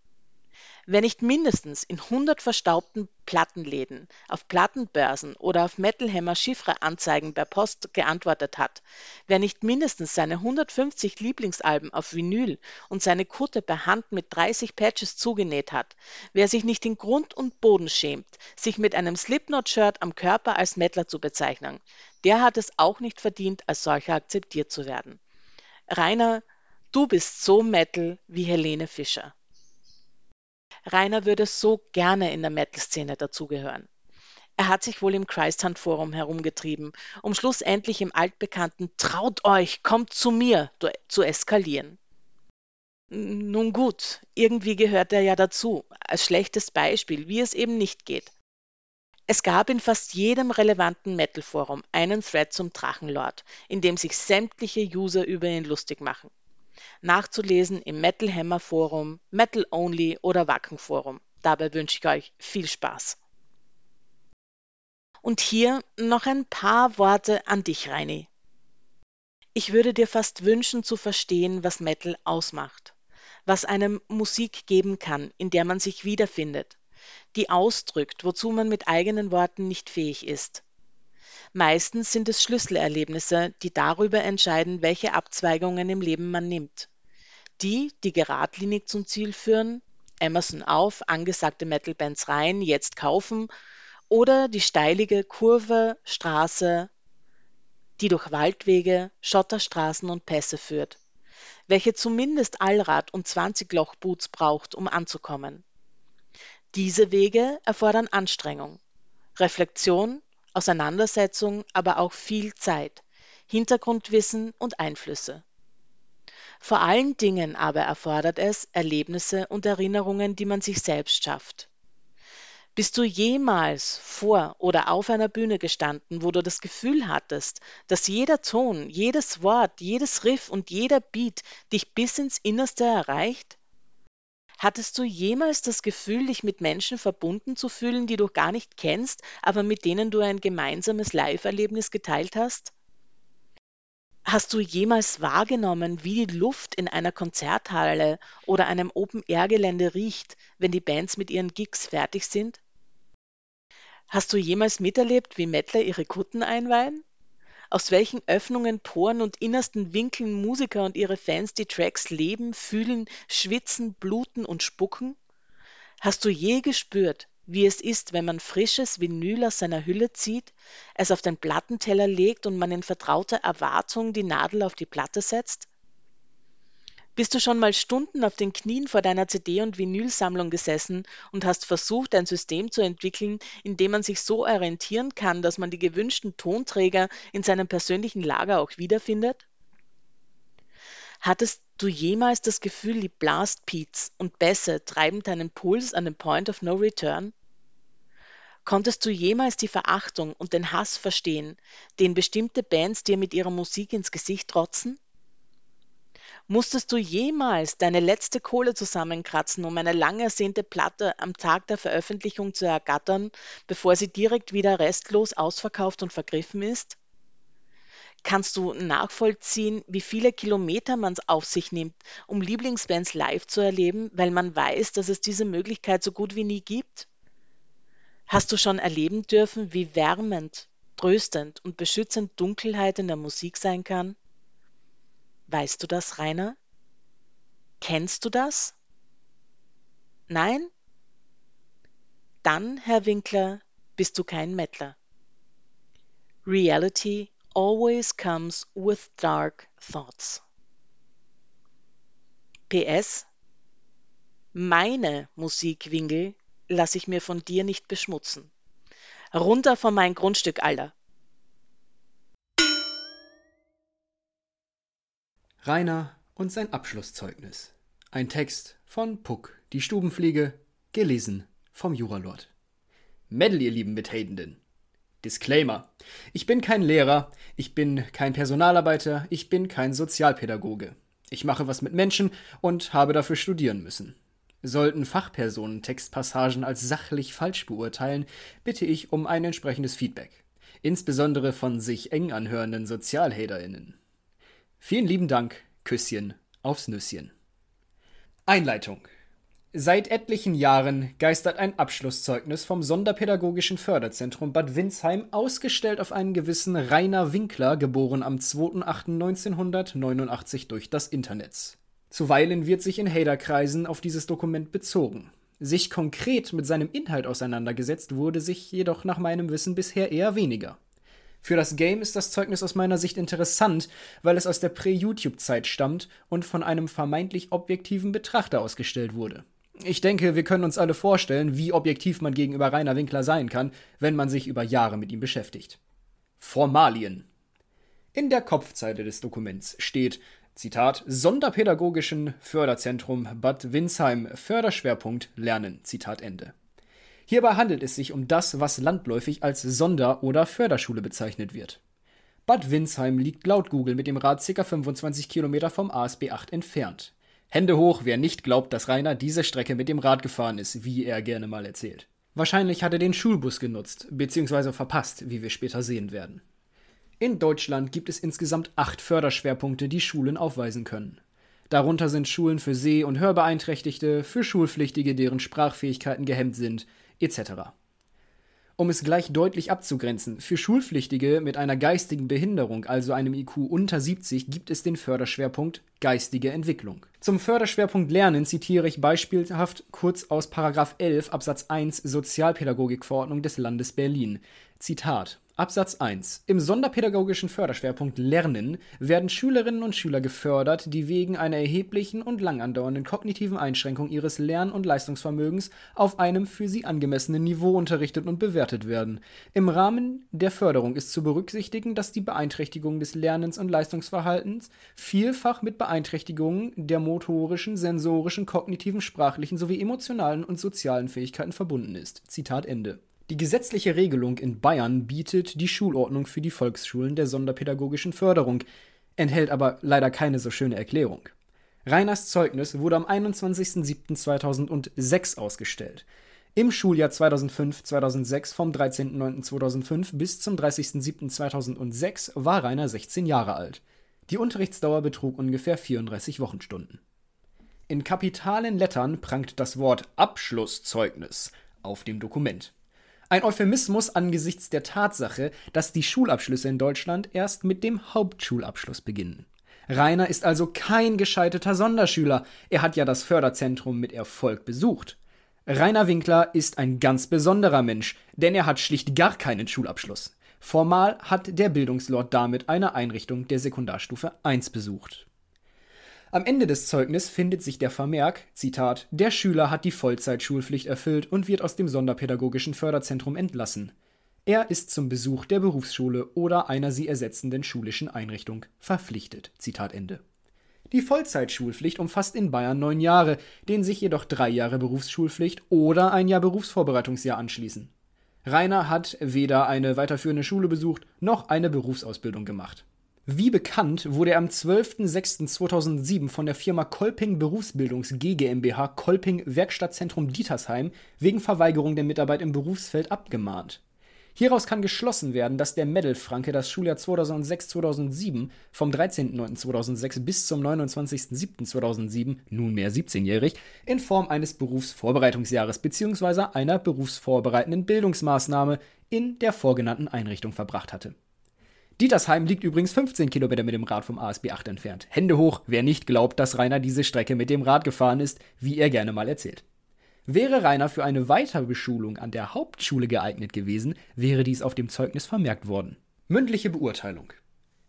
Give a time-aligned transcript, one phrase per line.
[0.90, 7.44] Wer nicht mindestens in 100 verstaubten Plattenläden, auf Plattenbörsen oder auf Metal Hammer Chiffre-Anzeigen per
[7.44, 8.82] Post geantwortet hat,
[9.26, 12.58] wer nicht mindestens seine 150 Lieblingsalben auf Vinyl
[12.88, 15.94] und seine Kutte per Hand mit 30 Patches zugenäht hat,
[16.32, 20.78] wer sich nicht in Grund und Boden schämt, sich mit einem Slipknot-Shirt am Körper als
[20.78, 21.80] Mettler zu bezeichnen,
[22.24, 25.20] der hat es auch nicht verdient, als solcher akzeptiert zu werden.
[25.86, 26.42] Rainer
[26.90, 29.34] Du bist so Metal wie Helene Fischer.
[30.86, 33.86] Rainer würde so gerne in der Metal-Szene dazugehören.
[34.56, 40.14] Er hat sich wohl im Christhunt Forum herumgetrieben, um schlussendlich im altbekannten Traut euch, kommt
[40.14, 40.72] zu mir
[41.08, 41.98] zu eskalieren.
[43.10, 48.32] Nun gut, irgendwie gehört er ja dazu, als schlechtes Beispiel, wie es eben nicht geht.
[49.26, 54.80] Es gab in fast jedem relevanten Metal-Forum einen Thread zum Drachenlord, in dem sich sämtliche
[54.80, 56.30] User über ihn lustig machen
[57.00, 61.20] nachzulesen im Metal Hammer Forum, Metal Only oder Wacken Forum.
[61.42, 63.18] Dabei wünsche ich euch viel Spaß.
[65.22, 68.28] Und hier noch ein paar Worte an dich, Reini.
[69.52, 72.94] Ich würde dir fast wünschen zu verstehen, was Metal ausmacht,
[73.44, 76.78] was einem Musik geben kann, in der man sich wiederfindet,
[77.34, 80.62] die ausdrückt, wozu man mit eigenen Worten nicht fähig ist.
[81.52, 86.88] Meistens sind es Schlüsselerlebnisse, die darüber entscheiden, welche Abzweigungen im Leben man nimmt.
[87.62, 89.82] Die, die geradlinig zum Ziel führen,
[90.20, 93.48] Emerson auf, angesagte Metalbands rein, jetzt kaufen,
[94.08, 96.88] oder die steilige Kurve, Straße,
[98.00, 100.98] die durch Waldwege, Schotterstraßen und Pässe führt,
[101.66, 105.64] welche zumindest Allrad und 20-Loch-Boots braucht, um anzukommen.
[106.74, 108.78] Diese Wege erfordern Anstrengung,
[109.38, 110.22] Reflexion,
[110.58, 113.04] Auseinandersetzung, aber auch viel Zeit,
[113.46, 115.44] Hintergrundwissen und Einflüsse.
[116.58, 121.68] Vor allen Dingen aber erfordert es Erlebnisse und Erinnerungen, die man sich selbst schafft.
[122.74, 128.08] Bist du jemals vor oder auf einer Bühne gestanden, wo du das Gefühl hattest, dass
[128.08, 133.57] jeder Ton, jedes Wort, jedes Riff und jeder Beat dich bis ins Innerste erreicht?
[134.58, 138.76] Hattest du jemals das Gefühl, dich mit Menschen verbunden zu fühlen, die du gar nicht
[138.76, 142.74] kennst, aber mit denen du ein gemeinsames Live-Erlebnis geteilt hast?
[144.22, 150.70] Hast du jemals wahrgenommen, wie die Luft in einer Konzerthalle oder einem Open-Air-Gelände riecht, wenn
[150.70, 152.60] die Bands mit ihren Gigs fertig sind?
[154.08, 157.04] Hast du jemals miterlebt, wie Mettler ihre Kutten einweihen?
[157.70, 163.06] Aus welchen Öffnungen, Poren und innersten Winkeln Musiker und ihre Fans die Tracks leben, fühlen,
[163.28, 165.16] schwitzen, bluten und spucken?
[166.00, 170.54] Hast du je gespürt, wie es ist, wenn man frisches Vinyl aus seiner Hülle zieht,
[170.94, 175.20] es auf den Plattenteller legt und man in vertrauter Erwartung die Nadel auf die Platte
[175.20, 175.68] setzt?
[177.18, 181.44] Bist du schon mal Stunden auf den Knien vor deiner CD- und Vinylsammlung gesessen und
[181.44, 185.68] hast versucht, ein System zu entwickeln, in dem man sich so orientieren kann, dass man
[185.68, 189.48] die gewünschten Tonträger in seinem persönlichen Lager auch wiederfindet?
[191.18, 196.48] Hattest du jemals das Gefühl, die Blastbeats und Bässe treiben deinen Puls an den Point
[196.48, 197.32] of No Return?
[198.64, 201.56] Konntest du jemals die Verachtung und den Hass verstehen,
[201.98, 205.00] den bestimmte Bands dir mit ihrer Musik ins Gesicht trotzen?
[206.50, 211.76] Musstest du jemals deine letzte Kohle zusammenkratzen, um eine lang ersehnte Platte am Tag der
[211.76, 213.30] Veröffentlichung zu ergattern,
[213.66, 216.96] bevor sie direkt wieder restlos ausverkauft und vergriffen ist?
[218.22, 221.94] Kannst du nachvollziehen, wie viele Kilometer man auf sich nimmt,
[222.26, 226.44] um Lieblingsbands live zu erleben, weil man weiß, dass es diese Möglichkeit so gut wie
[226.44, 227.08] nie gibt?
[228.26, 230.66] Hast du schon erleben dürfen, wie wärmend,
[230.96, 234.16] tröstend und beschützend Dunkelheit in der Musik sein kann?
[235.48, 236.56] Weißt du das, Rainer?
[237.80, 238.74] Kennst du das?
[240.28, 240.68] Nein?
[242.42, 243.60] Dann, Herr Winkler,
[243.96, 244.94] bist du kein Mettler.
[246.46, 250.42] Reality always comes with dark thoughts.
[252.68, 253.24] PS
[254.52, 256.34] Meine Musikwinkel
[256.68, 258.50] lasse ich mir von dir nicht beschmutzen.
[259.32, 260.92] Runter von mein Grundstück, Alter.
[265.68, 267.74] Rainer und sein Abschlusszeugnis.
[268.10, 270.54] Ein Text von Puck, die Stubenfliege,
[270.94, 272.48] gelesen vom Juralord.
[273.28, 274.56] Medal, ihr lieben Beteiligten.
[275.26, 275.92] Disclaimer.
[276.32, 280.96] Ich bin kein Lehrer, ich bin kein Personalarbeiter, ich bin kein Sozialpädagoge.
[281.28, 282.30] Ich mache was mit Menschen
[282.62, 284.14] und habe dafür studieren müssen.
[284.62, 288.24] Sollten Fachpersonen Textpassagen als sachlich falsch beurteilen,
[288.64, 290.30] bitte ich um ein entsprechendes Feedback.
[290.80, 293.97] Insbesondere von sich eng anhörenden SozialhaterInnen.
[294.78, 296.32] Vielen lieben Dank, Küsschen
[296.62, 297.30] aufs Nüsschen.
[298.46, 299.02] Einleitung.
[299.74, 306.74] Seit etlichen Jahren geistert ein Abschlusszeugnis vom Sonderpädagogischen Förderzentrum Bad Windsheim ausgestellt auf einen gewissen
[306.74, 311.76] Rainer Winkler, geboren am 2.8.1989 durch das Internet.
[312.08, 315.30] Zuweilen wird sich in Haterkreisen auf dieses Dokument bezogen.
[315.60, 320.78] Sich konkret mit seinem Inhalt auseinandergesetzt wurde sich jedoch nach meinem Wissen bisher eher weniger.
[321.40, 323.88] Für das Game ist das Zeugnis aus meiner Sicht interessant,
[324.22, 329.44] weil es aus der Prä-YouTube-Zeit stammt und von einem vermeintlich objektiven Betrachter ausgestellt wurde.
[329.84, 333.72] Ich denke, wir können uns alle vorstellen, wie objektiv man gegenüber Rainer Winkler sein kann,
[334.00, 335.78] wenn man sich über Jahre mit ihm beschäftigt.
[336.38, 337.24] Formalien.
[338.12, 340.20] In der Kopfzeile des Dokuments steht,
[340.54, 346.52] Zitat, Sonderpädagogischen Förderzentrum Bad Windsheim, Förderschwerpunkt Lernen, Zitat Ende.
[347.30, 351.78] Hierbei handelt es sich um das, was landläufig als Sonder- oder Förderschule bezeichnet wird.
[352.46, 354.64] Bad Windsheim liegt laut Google mit dem Rad ca.
[354.64, 357.12] 25 Kilometer vom ASB 8 entfernt.
[357.50, 361.04] Hände hoch, wer nicht glaubt, dass Rainer diese Strecke mit dem Rad gefahren ist, wie
[361.04, 362.08] er gerne mal erzählt.
[362.34, 366.40] Wahrscheinlich hat er den Schulbus genutzt, beziehungsweise verpasst, wie wir später sehen werden.
[367.18, 371.20] In Deutschland gibt es insgesamt acht Förderschwerpunkte, die Schulen aufweisen können.
[371.68, 376.86] Darunter sind Schulen für Seh- und Hörbeeinträchtigte, für Schulpflichtige, deren Sprachfähigkeiten gehemmt sind,
[377.20, 377.72] etc.
[378.80, 384.00] Um es gleich deutlich abzugrenzen, für Schulpflichtige mit einer geistigen Behinderung, also einem IQ unter
[384.00, 387.04] 70, gibt es den Förderschwerpunkt geistige Entwicklung.
[387.18, 390.48] Zum Förderschwerpunkt Lernen zitiere ich beispielhaft kurz aus
[390.98, 394.38] 11 Absatz 1 Sozialpädagogikverordnung des Landes Berlin.
[394.78, 396.44] Zitat Absatz 1.
[396.46, 402.60] Im sonderpädagogischen Förderschwerpunkt Lernen werden Schülerinnen und Schüler gefördert, die wegen einer erheblichen und lang
[402.60, 408.38] andauernden kognitiven Einschränkung ihres Lern- und Leistungsvermögens auf einem für sie angemessenen Niveau unterrichtet und
[408.38, 409.18] bewertet werden.
[409.52, 415.62] Im Rahmen der Förderung ist zu berücksichtigen, dass die Beeinträchtigung des Lernens und Leistungsverhaltens vielfach
[415.62, 422.22] mit Beeinträchtigungen der motorischen, sensorischen, kognitiven, sprachlichen sowie emotionalen und sozialen Fähigkeiten verbunden ist.
[422.28, 423.00] Zitat Ende.
[423.30, 428.64] Die gesetzliche Regelung in Bayern bietet die Schulordnung für die Volksschulen der sonderpädagogischen Förderung,
[429.16, 431.28] enthält aber leider keine so schöne Erklärung.
[431.84, 436.06] Reiners Zeugnis wurde am 21.07.2006 ausgestellt.
[436.54, 443.82] Im Schuljahr 2005-2006 vom 13.09.2005 bis zum 30.07.2006 war Rainer 16 Jahre alt.
[444.30, 446.98] Die Unterrichtsdauer betrug ungefähr 34 Wochenstunden.
[447.88, 451.52] In kapitalen Lettern prangt das Wort Abschlusszeugnis
[451.82, 452.72] auf dem Dokument.
[453.30, 459.44] Ein Euphemismus angesichts der Tatsache, dass die Schulabschlüsse in Deutschland erst mit dem Hauptschulabschluss beginnen.
[459.86, 465.18] Rainer ist also kein gescheiterter Sonderschüler, er hat ja das Förderzentrum mit Erfolg besucht.
[465.66, 470.34] Rainer Winkler ist ein ganz besonderer Mensch, denn er hat schlicht gar keinen Schulabschluss.
[470.58, 475.27] Formal hat der Bildungslord damit eine Einrichtung der Sekundarstufe 1 besucht.
[476.30, 481.32] Am Ende des Zeugnisses findet sich der Vermerk, Zitat, der Schüler hat die Vollzeitschulpflicht erfüllt
[481.32, 483.92] und wird aus dem sonderpädagogischen Förderzentrum entlassen.
[484.44, 489.52] Er ist zum Besuch der Berufsschule oder einer sie ersetzenden schulischen Einrichtung verpflichtet.
[489.58, 490.20] Zitat Ende.
[490.92, 496.28] Die Vollzeitschulpflicht umfasst in Bayern neun Jahre, denen sich jedoch drei Jahre Berufsschulpflicht oder ein
[496.28, 497.88] Jahr Berufsvorbereitungsjahr anschließen.
[498.44, 502.84] Rainer hat weder eine weiterführende Schule besucht noch eine Berufsausbildung gemacht.
[503.30, 510.92] Wie bekannt wurde er am 12.06.2007 von der Firma Kolping Berufsbildungs GmbH Kolping Werkstattzentrum Dietersheim
[511.18, 513.82] wegen Verweigerung der Mitarbeit im Berufsfeld abgemahnt.
[514.32, 522.38] Hieraus kann geschlossen werden, dass der Medal-Franke das Schuljahr 2006-2007 vom 13.09.2006 bis zum 29.07.2007,
[522.48, 526.46] nunmehr 17-jährig, in Form eines Berufsvorbereitungsjahres bzw.
[526.54, 528.78] einer berufsvorbereitenden Bildungsmaßnahme
[529.10, 531.14] in der vorgenannten Einrichtung verbracht hatte.
[532.00, 535.08] Dietersheim liegt übrigens 15 Kilometer mit dem Rad vom ASB 8 entfernt.
[535.10, 538.78] Hände hoch, wer nicht glaubt, dass Rainer diese Strecke mit dem Rad gefahren ist, wie
[538.78, 539.64] er gerne mal erzählt.
[540.24, 545.26] Wäre Rainer für eine Weiterbeschulung an der Hauptschule geeignet gewesen, wäre dies auf dem Zeugnis
[545.26, 545.96] vermerkt worden.
[546.28, 547.32] Mündliche Beurteilung.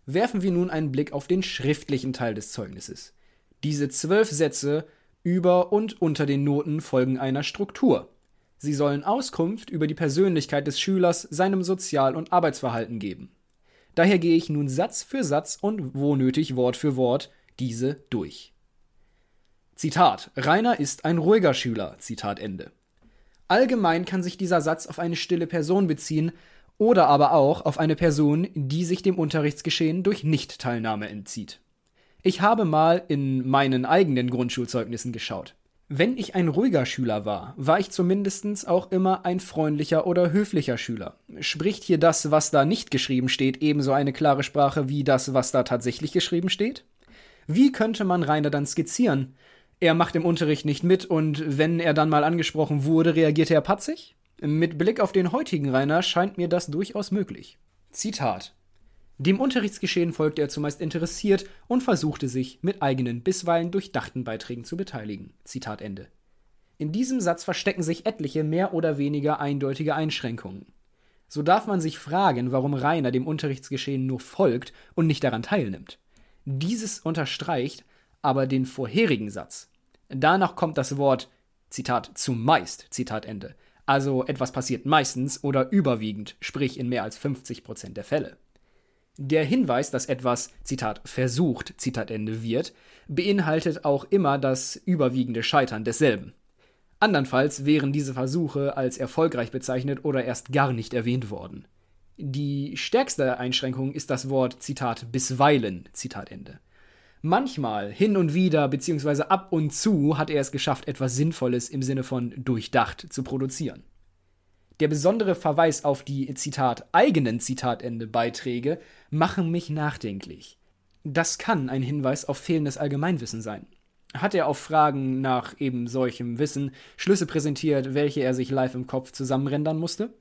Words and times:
Werfen 0.08 0.42
wir 0.42 0.52
nun 0.52 0.72
einen 0.72 0.92
Blick 0.92 1.12
auf 1.12 1.28
den 1.28 1.44
schriftlichen 1.44 2.14
Teil 2.14 2.34
des 2.34 2.52
Zeugnisses. 2.52 3.14
Diese 3.64 3.90
zwölf 3.90 4.30
Sätze 4.30 4.88
über 5.22 5.72
und 5.72 6.02
unter 6.02 6.26
den 6.26 6.44
Noten 6.44 6.82
folgen 6.82 7.20
einer 7.20 7.44
Struktur. 7.44 8.10
Sie 8.58 8.74
sollen 8.74 9.04
Auskunft 9.04 9.70
über 9.70 9.86
die 9.86 9.94
Persönlichkeit 9.94 10.66
des 10.66 10.80
Schülers, 10.80 11.22
seinem 11.24 11.62
Sozial- 11.62 12.16
und 12.16 12.34
Arbeitsverhalten 12.34 12.98
geben. 12.98 13.30
Daher 14.00 14.18
gehe 14.18 14.38
ich 14.38 14.48
nun 14.48 14.70
Satz 14.70 15.04
für 15.04 15.26
Satz 15.26 15.58
und 15.60 15.94
wo 15.94 16.16
nötig 16.16 16.56
Wort 16.56 16.78
für 16.78 16.96
Wort 16.96 17.30
diese 17.60 17.96
durch. 18.10 18.54
Zitat: 19.76 20.32
Rainer 20.38 20.80
ist 20.80 21.04
ein 21.04 21.18
ruhiger 21.18 21.54
Schüler. 21.54 21.98
Zitat 22.00 22.40
Ende. 22.40 22.72
Allgemein 23.50 24.06
kann 24.06 24.24
sich 24.24 24.38
dieser 24.38 24.62
Satz 24.62 24.88
auf 24.88 25.00
eine 25.00 25.18
stille 25.18 25.48
Person 25.48 25.88
beziehen 25.88 26.32
oder 26.78 27.08
aber 27.08 27.34
auch 27.34 27.66
auf 27.66 27.78
eine 27.78 27.98
Person, 27.98 28.48
die 28.56 28.86
sich 28.86 29.02
dem 29.02 29.20
Unterrichtsgeschehen 29.20 30.02
durch 30.02 30.24
Nichtteilnahme 30.24 31.10
entzieht. 31.10 31.60
Ich 32.24 32.40
habe 32.40 32.64
mal 32.64 33.04
in 33.10 33.50
meinen 33.50 33.84
eigenen 33.84 34.30
Grundschulzeugnissen 34.30 35.12
geschaut. 35.12 35.56
Wenn 35.92 36.20
ich 36.20 36.36
ein 36.36 36.50
ruhiger 36.50 36.86
Schüler 36.86 37.26
war, 37.26 37.56
war 37.58 37.80
ich 37.80 37.90
zumindest 37.90 38.68
auch 38.68 38.92
immer 38.92 39.26
ein 39.26 39.40
freundlicher 39.40 40.06
oder 40.06 40.32
höflicher 40.32 40.78
Schüler. 40.78 41.16
Spricht 41.40 41.84
hier 41.84 41.98
das, 41.98 42.30
was 42.30 42.52
da 42.52 42.64
nicht 42.64 42.92
geschrieben 42.92 43.28
steht, 43.28 43.64
ebenso 43.64 43.92
eine 43.92 44.14
klare 44.14 44.44
Sprache 44.44 44.88
wie 44.88 45.04
das, 45.04 45.34
was 45.34 45.52
da 45.52 45.64
tatsächlich 45.64 46.12
geschrieben 46.12 46.50
steht? 46.50 46.86
Wie 47.48 47.72
könnte 47.72 48.04
man 48.04 48.22
Rainer 48.22 48.52
dann 48.52 48.68
skizzieren? 48.68 49.34
Er 49.80 49.96
macht 49.96 50.16
im 50.16 50.26
Unterricht 50.26 50.64
nicht 50.64 50.84
mit 50.84 51.06
und 51.06 51.58
wenn 51.58 51.80
er 51.80 51.96
dann 51.96 52.10
mal 52.10 52.24
angesprochen 52.24 52.84
wurde, 52.84 53.16
reagierte 53.16 53.56
er 53.56 53.62
patzig? 53.62 54.16
Mit 54.40 54.78
Blick 54.78 55.00
auf 55.00 55.12
den 55.12 55.32
heutigen 55.32 55.72
Rainer 55.72 56.04
scheint 56.04 56.38
mir 56.38 56.50
das 56.50 56.68
durchaus 56.68 57.10
möglich. 57.10 57.58
Zitat 57.90 58.54
dem 59.22 59.42
Unterrichtsgeschehen 59.42 60.14
folgte 60.14 60.42
er 60.42 60.48
zumeist 60.48 60.80
interessiert 60.80 61.46
und 61.68 61.84
versuchte 61.84 62.30
sich 62.30 62.60
mit 62.62 62.82
eigenen, 62.82 63.22
bisweilen 63.22 63.70
durchdachten 63.70 64.24
Beiträgen 64.24 64.64
zu 64.64 64.78
beteiligen. 64.78 65.34
Zitat 65.44 65.82
Ende. 65.82 66.08
In 66.78 66.94
diesem 66.94 67.20
Satz 67.20 67.44
verstecken 67.44 67.84
sich 67.84 68.06
etliche 68.06 68.46
mehr 68.46 68.74
oder 68.74 68.98
weniger 68.98 69.42
eindeutige 69.42 69.94
Einschränkungen. 69.94 70.68
So 71.28 71.44
darf 71.44 71.68
man 71.68 71.82
sich 71.82 72.00
fragen, 72.00 72.54
warum 72.54 72.74
Rainer 72.74 73.12
dem 73.12 73.28
Unterrichtsgeschehen 73.28 74.06
nur 74.06 74.22
folgt 74.22 74.72
und 74.96 75.06
nicht 75.06 75.22
daran 75.26 75.44
teilnimmt. 75.44 76.00
Dieses 76.46 77.02
unterstreicht 77.02 77.84
aber 78.22 78.48
den 78.48 78.66
vorherigen 78.66 79.30
Satz. 79.30 79.70
Danach 80.08 80.56
kommt 80.56 80.78
das 80.78 80.96
Wort 80.96 81.30
Zitat 81.70 82.12
zumeist, 82.16 82.88
Zitat 82.90 83.26
Ende. 83.26 83.54
Also 83.86 84.26
etwas 84.26 84.54
passiert 84.54 84.86
meistens 84.86 85.44
oder 85.44 85.72
überwiegend, 85.72 86.38
sprich 86.40 86.80
in 86.80 86.88
mehr 86.88 87.04
als 87.04 87.18
50 87.18 87.66
Prozent 87.66 87.98
der 87.98 88.06
Fälle. 88.06 88.38
Der 89.22 89.44
Hinweis, 89.44 89.92
dass 89.92 90.06
etwas, 90.06 90.50
Zitat, 90.64 91.02
versucht, 91.04 91.74
Zitat 91.76 92.10
Ende 92.10 92.42
wird, 92.42 92.72
beinhaltet 93.10 93.84
auch 93.84 94.06
immer 94.06 94.38
das 94.38 94.78
überwiegende 94.78 95.44
Scheitern 95.44 95.84
desselben. 95.84 96.32
Andernfalls 97.02 97.66
wären 97.66 97.92
diese 97.92 98.14
Versuche 98.14 98.78
als 98.78 98.98
erfolgreich 98.98 99.52
bezeichnet 99.52 100.06
oder 100.06 100.24
erst 100.24 100.54
gar 100.54 100.72
nicht 100.72 100.94
erwähnt 100.94 101.30
worden. 101.32 101.66
Die 102.16 102.78
stärkste 102.78 103.38
Einschränkung 103.38 103.92
ist 103.92 104.10
das 104.10 104.30
Wort, 104.30 104.64
Zitat, 104.64 105.12
bisweilen, 105.12 105.90
Zitat 105.92 106.32
Ende. 106.32 106.62
Manchmal, 107.22 107.92
hin 107.92 108.16
und 108.16 108.34
wieder, 108.34 108.70
beziehungsweise 108.70 109.30
ab 109.30 109.52
und 109.52 109.74
zu 109.74 110.18
hat 110.18 110.30
er 110.30 110.40
es 110.40 110.54
geschafft, 110.54 110.88
etwas 110.88 111.18
Sinnvolles 111.18 111.68
im 111.68 111.82
Sinne 111.82 112.04
von 112.04 112.34
durchdacht 112.38 113.08
zu 113.12 113.24
produzieren. 113.24 113.84
Der 114.80 114.88
besondere 114.88 115.36
Verweis 115.36 115.84
auf 115.84 116.04
die 116.04 116.34
Zitat 116.36 116.88
eigenen 116.94 117.40
Zitatende 117.40 118.08
Beiträge 118.08 118.80
machen 119.10 119.52
mich 119.52 119.70
nachdenklich. 119.70 120.58
Das 121.04 121.38
kann 121.38 121.70
ein 121.70 121.82
Hinweis 121.82 122.26
auf 122.26 122.38
fehlendes 122.38 122.78
Allgemeinwissen 122.78 123.42
sein. 123.42 123.68
Hat 124.14 124.34
er 124.34 124.48
auf 124.48 124.58
Fragen 124.58 125.22
nach 125.22 125.60
eben 125.60 125.88
solchem 125.88 126.40
Wissen 126.40 126.72
Schlüsse 126.98 127.26
präsentiert, 127.26 127.94
welche 127.94 128.22
er 128.22 128.34
sich 128.34 128.50
live 128.50 128.74
im 128.74 128.88
Kopf 128.88 129.12
zusammenrendern 129.12 129.78
musste? 129.78 130.14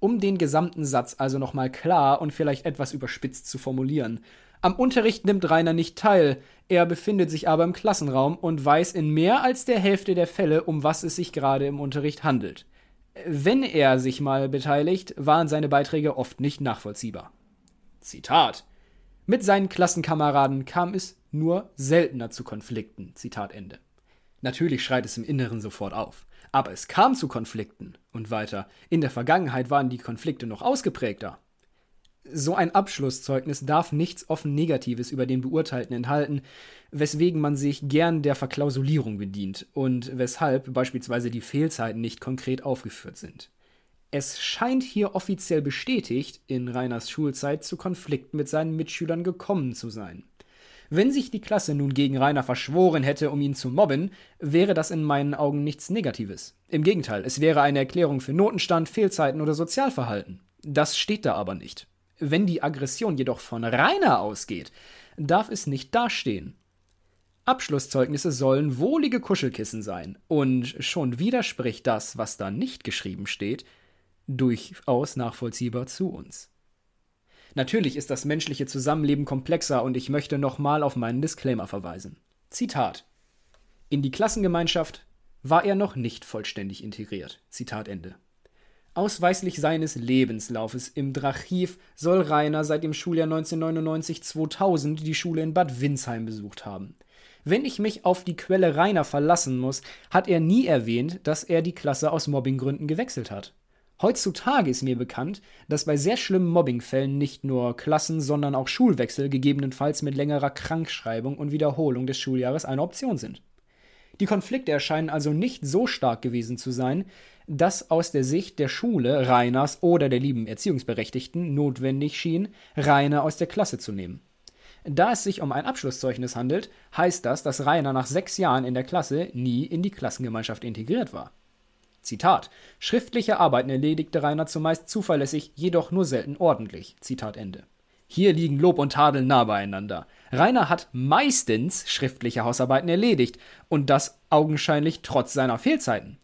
Um 0.00 0.18
den 0.18 0.36
gesamten 0.36 0.84
Satz 0.84 1.16
also 1.18 1.38
nochmal 1.38 1.70
klar 1.70 2.20
und 2.20 2.32
vielleicht 2.32 2.66
etwas 2.66 2.92
überspitzt 2.92 3.48
zu 3.48 3.58
formulieren. 3.58 4.20
Am 4.62 4.74
Unterricht 4.74 5.24
nimmt 5.24 5.48
Rainer 5.48 5.72
nicht 5.72 5.96
teil, 5.96 6.38
er 6.68 6.86
befindet 6.86 7.30
sich 7.30 7.48
aber 7.48 7.64
im 7.64 7.72
Klassenraum 7.72 8.36
und 8.36 8.62
weiß 8.62 8.92
in 8.92 9.10
mehr 9.10 9.42
als 9.42 9.64
der 9.64 9.78
Hälfte 9.78 10.14
der 10.14 10.26
Fälle, 10.26 10.64
um 10.64 10.82
was 10.82 11.02
es 11.02 11.16
sich 11.16 11.32
gerade 11.32 11.66
im 11.66 11.80
Unterricht 11.80 12.24
handelt. 12.24 12.66
Wenn 13.26 13.62
er 13.62 13.98
sich 13.98 14.20
mal 14.20 14.48
beteiligt, 14.48 15.14
waren 15.16 15.48
seine 15.48 15.68
Beiträge 15.68 16.16
oft 16.16 16.40
nicht 16.40 16.60
nachvollziehbar. 16.60 17.32
Zitat 18.00 18.64
Mit 19.26 19.44
seinen 19.44 19.68
Klassenkameraden 19.68 20.64
kam 20.64 20.94
es 20.94 21.16
nur 21.30 21.70
seltener 21.74 22.30
zu 22.30 22.44
Konflikten. 22.44 23.12
Zitat 23.14 23.52
Ende. 23.52 23.78
Natürlich 24.40 24.82
schreit 24.82 25.04
es 25.04 25.16
im 25.16 25.24
Inneren 25.24 25.60
sofort 25.60 25.92
auf. 25.92 26.26
Aber 26.52 26.72
es 26.72 26.88
kam 26.88 27.14
zu 27.14 27.28
Konflikten. 27.28 27.94
Und 28.12 28.30
weiter. 28.30 28.68
In 28.88 29.00
der 29.00 29.10
Vergangenheit 29.10 29.70
waren 29.70 29.88
die 29.88 29.98
Konflikte 29.98 30.46
noch 30.46 30.62
ausgeprägter. 30.62 31.38
So 32.32 32.54
ein 32.54 32.74
Abschlusszeugnis 32.74 33.64
darf 33.66 33.92
nichts 33.92 34.28
offen 34.28 34.54
Negatives 34.54 35.10
über 35.10 35.26
den 35.26 35.40
Beurteilten 35.40 35.94
enthalten, 35.94 36.42
weswegen 36.90 37.40
man 37.40 37.56
sich 37.56 37.88
gern 37.88 38.22
der 38.22 38.34
Verklausulierung 38.34 39.18
bedient 39.18 39.66
und 39.72 40.16
weshalb 40.16 40.72
beispielsweise 40.72 41.30
die 41.30 41.40
Fehlzeiten 41.40 42.00
nicht 42.00 42.20
konkret 42.20 42.64
aufgeführt 42.64 43.16
sind. 43.16 43.50
Es 44.10 44.40
scheint 44.40 44.82
hier 44.82 45.14
offiziell 45.14 45.62
bestätigt, 45.62 46.40
in 46.48 46.68
Rainers 46.68 47.10
Schulzeit 47.10 47.62
zu 47.62 47.76
Konflikten 47.76 48.36
mit 48.36 48.48
seinen 48.48 48.74
Mitschülern 48.74 49.22
gekommen 49.22 49.72
zu 49.72 49.88
sein. 49.88 50.24
Wenn 50.92 51.12
sich 51.12 51.30
die 51.30 51.40
Klasse 51.40 51.74
nun 51.76 51.94
gegen 51.94 52.18
Rainer 52.18 52.42
verschworen 52.42 53.04
hätte, 53.04 53.30
um 53.30 53.40
ihn 53.40 53.54
zu 53.54 53.70
mobben, 53.70 54.10
wäre 54.40 54.74
das 54.74 54.90
in 54.90 55.04
meinen 55.04 55.34
Augen 55.34 55.62
nichts 55.62 55.88
Negatives. 55.90 56.56
Im 56.66 56.82
Gegenteil, 56.82 57.22
es 57.24 57.40
wäre 57.40 57.60
eine 57.60 57.78
Erklärung 57.78 58.20
für 58.20 58.32
Notenstand, 58.32 58.88
Fehlzeiten 58.88 59.40
oder 59.40 59.54
Sozialverhalten. 59.54 60.40
Das 60.62 60.98
steht 60.98 61.24
da 61.24 61.34
aber 61.34 61.54
nicht. 61.54 61.86
Wenn 62.20 62.46
die 62.46 62.62
Aggression 62.62 63.16
jedoch 63.16 63.40
von 63.40 63.64
Rainer 63.64 64.20
ausgeht, 64.20 64.72
darf 65.16 65.48
es 65.48 65.66
nicht 65.66 65.94
dastehen. 65.94 66.54
Abschlusszeugnisse 67.46 68.30
sollen 68.30 68.78
wohlige 68.78 69.18
Kuschelkissen 69.20 69.82
sein, 69.82 70.18
und 70.28 70.76
schon 70.78 71.18
widerspricht 71.18 71.86
das, 71.86 72.18
was 72.18 72.36
da 72.36 72.50
nicht 72.50 72.84
geschrieben 72.84 73.26
steht, 73.26 73.64
durchaus 74.28 75.16
nachvollziehbar 75.16 75.86
zu 75.86 76.10
uns. 76.10 76.50
Natürlich 77.54 77.96
ist 77.96 78.10
das 78.10 78.24
menschliche 78.24 78.66
Zusammenleben 78.66 79.24
komplexer 79.24 79.82
und 79.82 79.96
ich 79.96 80.08
möchte 80.08 80.38
nochmal 80.38 80.82
auf 80.82 80.94
meinen 80.94 81.22
Disclaimer 81.22 81.66
verweisen. 81.66 82.18
Zitat. 82.50 83.06
In 83.88 84.02
die 84.02 84.12
Klassengemeinschaft 84.12 85.04
war 85.42 85.64
er 85.64 85.74
noch 85.74 85.96
nicht 85.96 86.24
vollständig 86.24 86.84
integriert. 86.84 87.42
Zitat 87.48 87.88
Ende. 87.88 88.14
Ausweislich 88.94 89.60
seines 89.60 89.94
Lebenslaufes 89.94 90.88
im 90.88 91.12
Drachiv 91.12 91.78
soll 91.94 92.22
Rainer 92.22 92.64
seit 92.64 92.82
dem 92.82 92.92
Schuljahr 92.92 93.28
1999-2000 93.28 95.04
die 95.04 95.14
Schule 95.14 95.42
in 95.42 95.54
Bad 95.54 95.80
Windsheim 95.80 96.26
besucht 96.26 96.66
haben. 96.66 96.96
Wenn 97.44 97.64
ich 97.64 97.78
mich 97.78 98.04
auf 98.04 98.24
die 98.24 98.36
Quelle 98.36 98.74
Rainer 98.74 99.04
verlassen 99.04 99.58
muss, 99.58 99.82
hat 100.10 100.28
er 100.28 100.40
nie 100.40 100.66
erwähnt, 100.66 101.20
dass 101.22 101.44
er 101.44 101.62
die 101.62 101.74
Klasse 101.74 102.10
aus 102.10 102.26
Mobbinggründen 102.26 102.88
gewechselt 102.88 103.30
hat. 103.30 103.54
Heutzutage 104.02 104.70
ist 104.70 104.82
mir 104.82 104.96
bekannt, 104.96 105.40
dass 105.68 105.84
bei 105.84 105.96
sehr 105.96 106.16
schlimmen 106.16 106.48
Mobbingfällen 106.48 107.16
nicht 107.16 107.44
nur 107.44 107.76
Klassen, 107.76 108.20
sondern 108.20 108.56
auch 108.56 108.66
Schulwechsel 108.66 109.28
gegebenenfalls 109.28 110.02
mit 110.02 110.16
längerer 110.16 110.50
Krankschreibung 110.50 111.38
und 111.38 111.52
Wiederholung 111.52 112.06
des 112.06 112.18
Schuljahres 112.18 112.64
eine 112.64 112.82
Option 112.82 113.18
sind. 113.18 113.40
Die 114.20 114.26
Konflikte 114.26 114.72
erscheinen 114.72 115.08
also 115.08 115.32
nicht 115.32 115.64
so 115.64 115.86
stark 115.86 116.20
gewesen 116.22 116.58
zu 116.58 116.70
sein, 116.70 117.06
dass 117.46 117.90
aus 117.90 118.12
der 118.12 118.24
Sicht 118.24 118.58
der 118.58 118.68
Schule, 118.68 119.28
Rainers 119.28 119.82
oder 119.82 120.08
der 120.08 120.20
lieben 120.20 120.46
Erziehungsberechtigten 120.46 121.54
notwendig 121.54 122.18
schien, 122.18 122.48
Rainer 122.76 123.22
aus 123.22 123.36
der 123.36 123.46
Klasse 123.46 123.78
zu 123.78 123.92
nehmen. 123.92 124.20
Da 124.84 125.12
es 125.12 125.24
sich 125.24 125.42
um 125.42 125.52
ein 125.52 125.66
Abschlusszeugnis 125.66 126.36
handelt, 126.36 126.70
heißt 126.96 127.24
das, 127.26 127.42
dass 127.42 127.66
Rainer 127.66 127.92
nach 127.92 128.06
sechs 128.06 128.38
Jahren 128.38 128.64
in 128.64 128.74
der 128.74 128.84
Klasse 128.84 129.28
nie 129.34 129.64
in 129.64 129.82
die 129.82 129.90
Klassengemeinschaft 129.90 130.64
integriert 130.64 131.12
war. 131.12 131.32
Zitat: 132.02 132.50
Schriftliche 132.78 133.38
Arbeiten 133.38 133.68
erledigte 133.68 134.22
Rainer 134.22 134.46
zumeist 134.46 134.88
zuverlässig, 134.88 135.52
jedoch 135.54 135.90
nur 135.90 136.06
selten 136.06 136.36
ordentlich. 136.38 136.96
Zitat 137.00 137.36
Ende. 137.36 137.64
Hier 138.06 138.32
liegen 138.32 138.58
Lob 138.58 138.78
und 138.78 138.94
Tadel 138.94 139.22
nah 139.22 139.44
beieinander. 139.44 140.06
Rainer 140.32 140.68
hat 140.68 140.88
meistens 140.92 141.88
schriftliche 141.88 142.42
Hausarbeiten 142.42 142.88
erledigt 142.88 143.38
und 143.68 143.88
das 143.88 144.18
augenscheinlich 144.30 145.02
trotz 145.02 145.32
seiner 145.32 145.58
Fehlzeiten. 145.58 146.18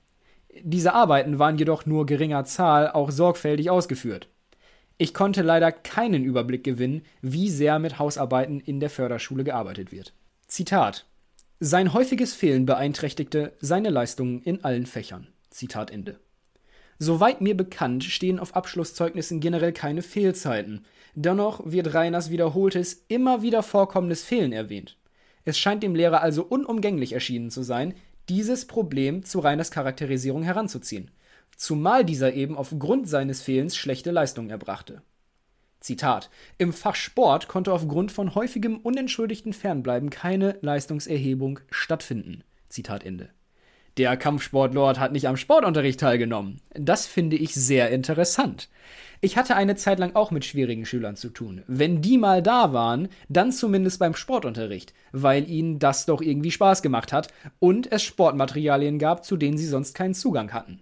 Diese 0.63 0.95
Arbeiten 0.95 1.39
waren 1.39 1.59
jedoch 1.59 1.87
nur 1.87 2.07
geringer 2.07 2.45
Zahl 2.45 2.91
auch 2.91 3.11
sorgfältig 3.11 3.71
ausgeführt. 3.71 4.29
Ich 4.99 5.13
konnte 5.13 5.43
leider 5.43 5.73
keinen 5.73 6.25
Überblick 6.25 6.65
gewinnen, 6.65 7.03
wie 7.21 7.51
sehr 7.51 7.79
mit 7.79 7.99
Hausarbeiten 7.99 8.61
in 8.61 8.81
der 8.81 8.91
Förderschule 8.91 9.45
gearbeitet 9.45 9.93
wird. 9.93 10.15
Zitat 10.47 11.05
Sein 11.61 11.93
häufiges 11.93 12.35
Fehlen 12.35 12.65
beeinträchtigte 12.65 13.53
seine 13.61 13.91
Leistungen 13.91 14.41
in 14.43 14.65
allen 14.65 14.87
Fächern. 14.87 15.29
Zitat 15.51 15.91
Ende. 15.91 16.19
Soweit 16.99 17.43
mir 17.43 17.55
bekannt, 17.55 18.05
stehen 18.05 18.39
auf 18.39 18.57
Abschlusszeugnissen 18.57 19.41
generell 19.41 19.73
keine 19.73 20.01
Fehlzeiten. 20.01 20.87
Dennoch 21.15 21.61
wird 21.65 21.93
Reiners 21.93 22.31
wiederholtes, 22.31 23.05
immer 23.09 23.43
wieder 23.43 23.63
vorkommendes 23.63 24.25
Fehlen 24.25 24.53
erwähnt. 24.53 24.97
Es 25.45 25.59
scheint 25.59 25.83
dem 25.83 25.95
Lehrer 25.95 26.23
also 26.23 26.43
unumgänglich 26.43 27.13
erschienen 27.13 27.51
zu 27.51 27.63
sein, 27.63 27.95
dieses 28.29 28.67
Problem 28.67 29.25
zu 29.25 29.41
Reiners 29.41 29.71
Charakterisierung 29.71 30.43
heranzuziehen, 30.43 31.11
zumal 31.57 32.05
dieser 32.05 32.35
eben 32.35 32.57
aufgrund 32.57 33.09
seines 33.09 33.43
Fehlens 33.43 33.77
schlechte 33.77 34.11
Leistungen 34.11 34.51
erbrachte. 34.51 35.03
Zitat: 35.81 36.31
Im 36.59 36.73
Fach 36.73 36.97
Sport 36.97 37.49
konnte 37.49 37.73
aufgrund 37.73 38.11
von 38.11 38.35
häufigem 38.35 38.79
unentschuldigten 38.79 39.53
Fernbleiben 39.53 40.11
keine 40.11 40.59
Leistungserhebung 40.61 41.61
stattfinden. 41.71 42.43
Zitat 42.69 43.05
Ende. 43.05 43.31
Der 43.97 44.17
Kampfsportlord 44.19 45.01
hat 45.01 45.13
nicht 45.13 45.27
am 45.27 45.39
Sportunterricht 45.39 46.01
teilgenommen. 46.01 46.61
Das 46.75 47.07
finde 47.07 47.37
ich 47.37 47.55
sehr 47.55 47.91
interessant. 47.91 48.69
Ich 49.23 49.39
hatte 49.39 49.57
eine 49.57 49.75
Zeit 49.77 49.99
lang 49.99 50.15
auch 50.15 50.31
mit 50.31 50.45
schwierigen 50.45 50.85
Schülern 50.85 51.17
zu 51.17 51.31
tun. 51.31 51.63
Wenn 51.67 52.03
die 52.03 52.19
mal 52.19 52.43
da 52.43 52.75
waren, 52.75 53.09
dann 53.31 53.53
zumindest 53.53 53.99
beim 53.99 54.15
Sportunterricht, 54.15 54.93
weil 55.13 55.49
ihnen 55.49 55.79
das 55.79 56.05
doch 56.05 56.21
irgendwie 56.21 56.51
Spaß 56.51 56.83
gemacht 56.83 57.15
hat 57.15 57.29
und 57.59 57.91
es 57.91 58.03
Sportmaterialien 58.03 58.99
gab, 58.99 59.25
zu 59.25 59.39
denen 59.39 59.57
sie 59.57 59.67
sonst 59.67 59.95
keinen 59.95 60.13
Zugang 60.13 60.53
hatten. 60.53 60.81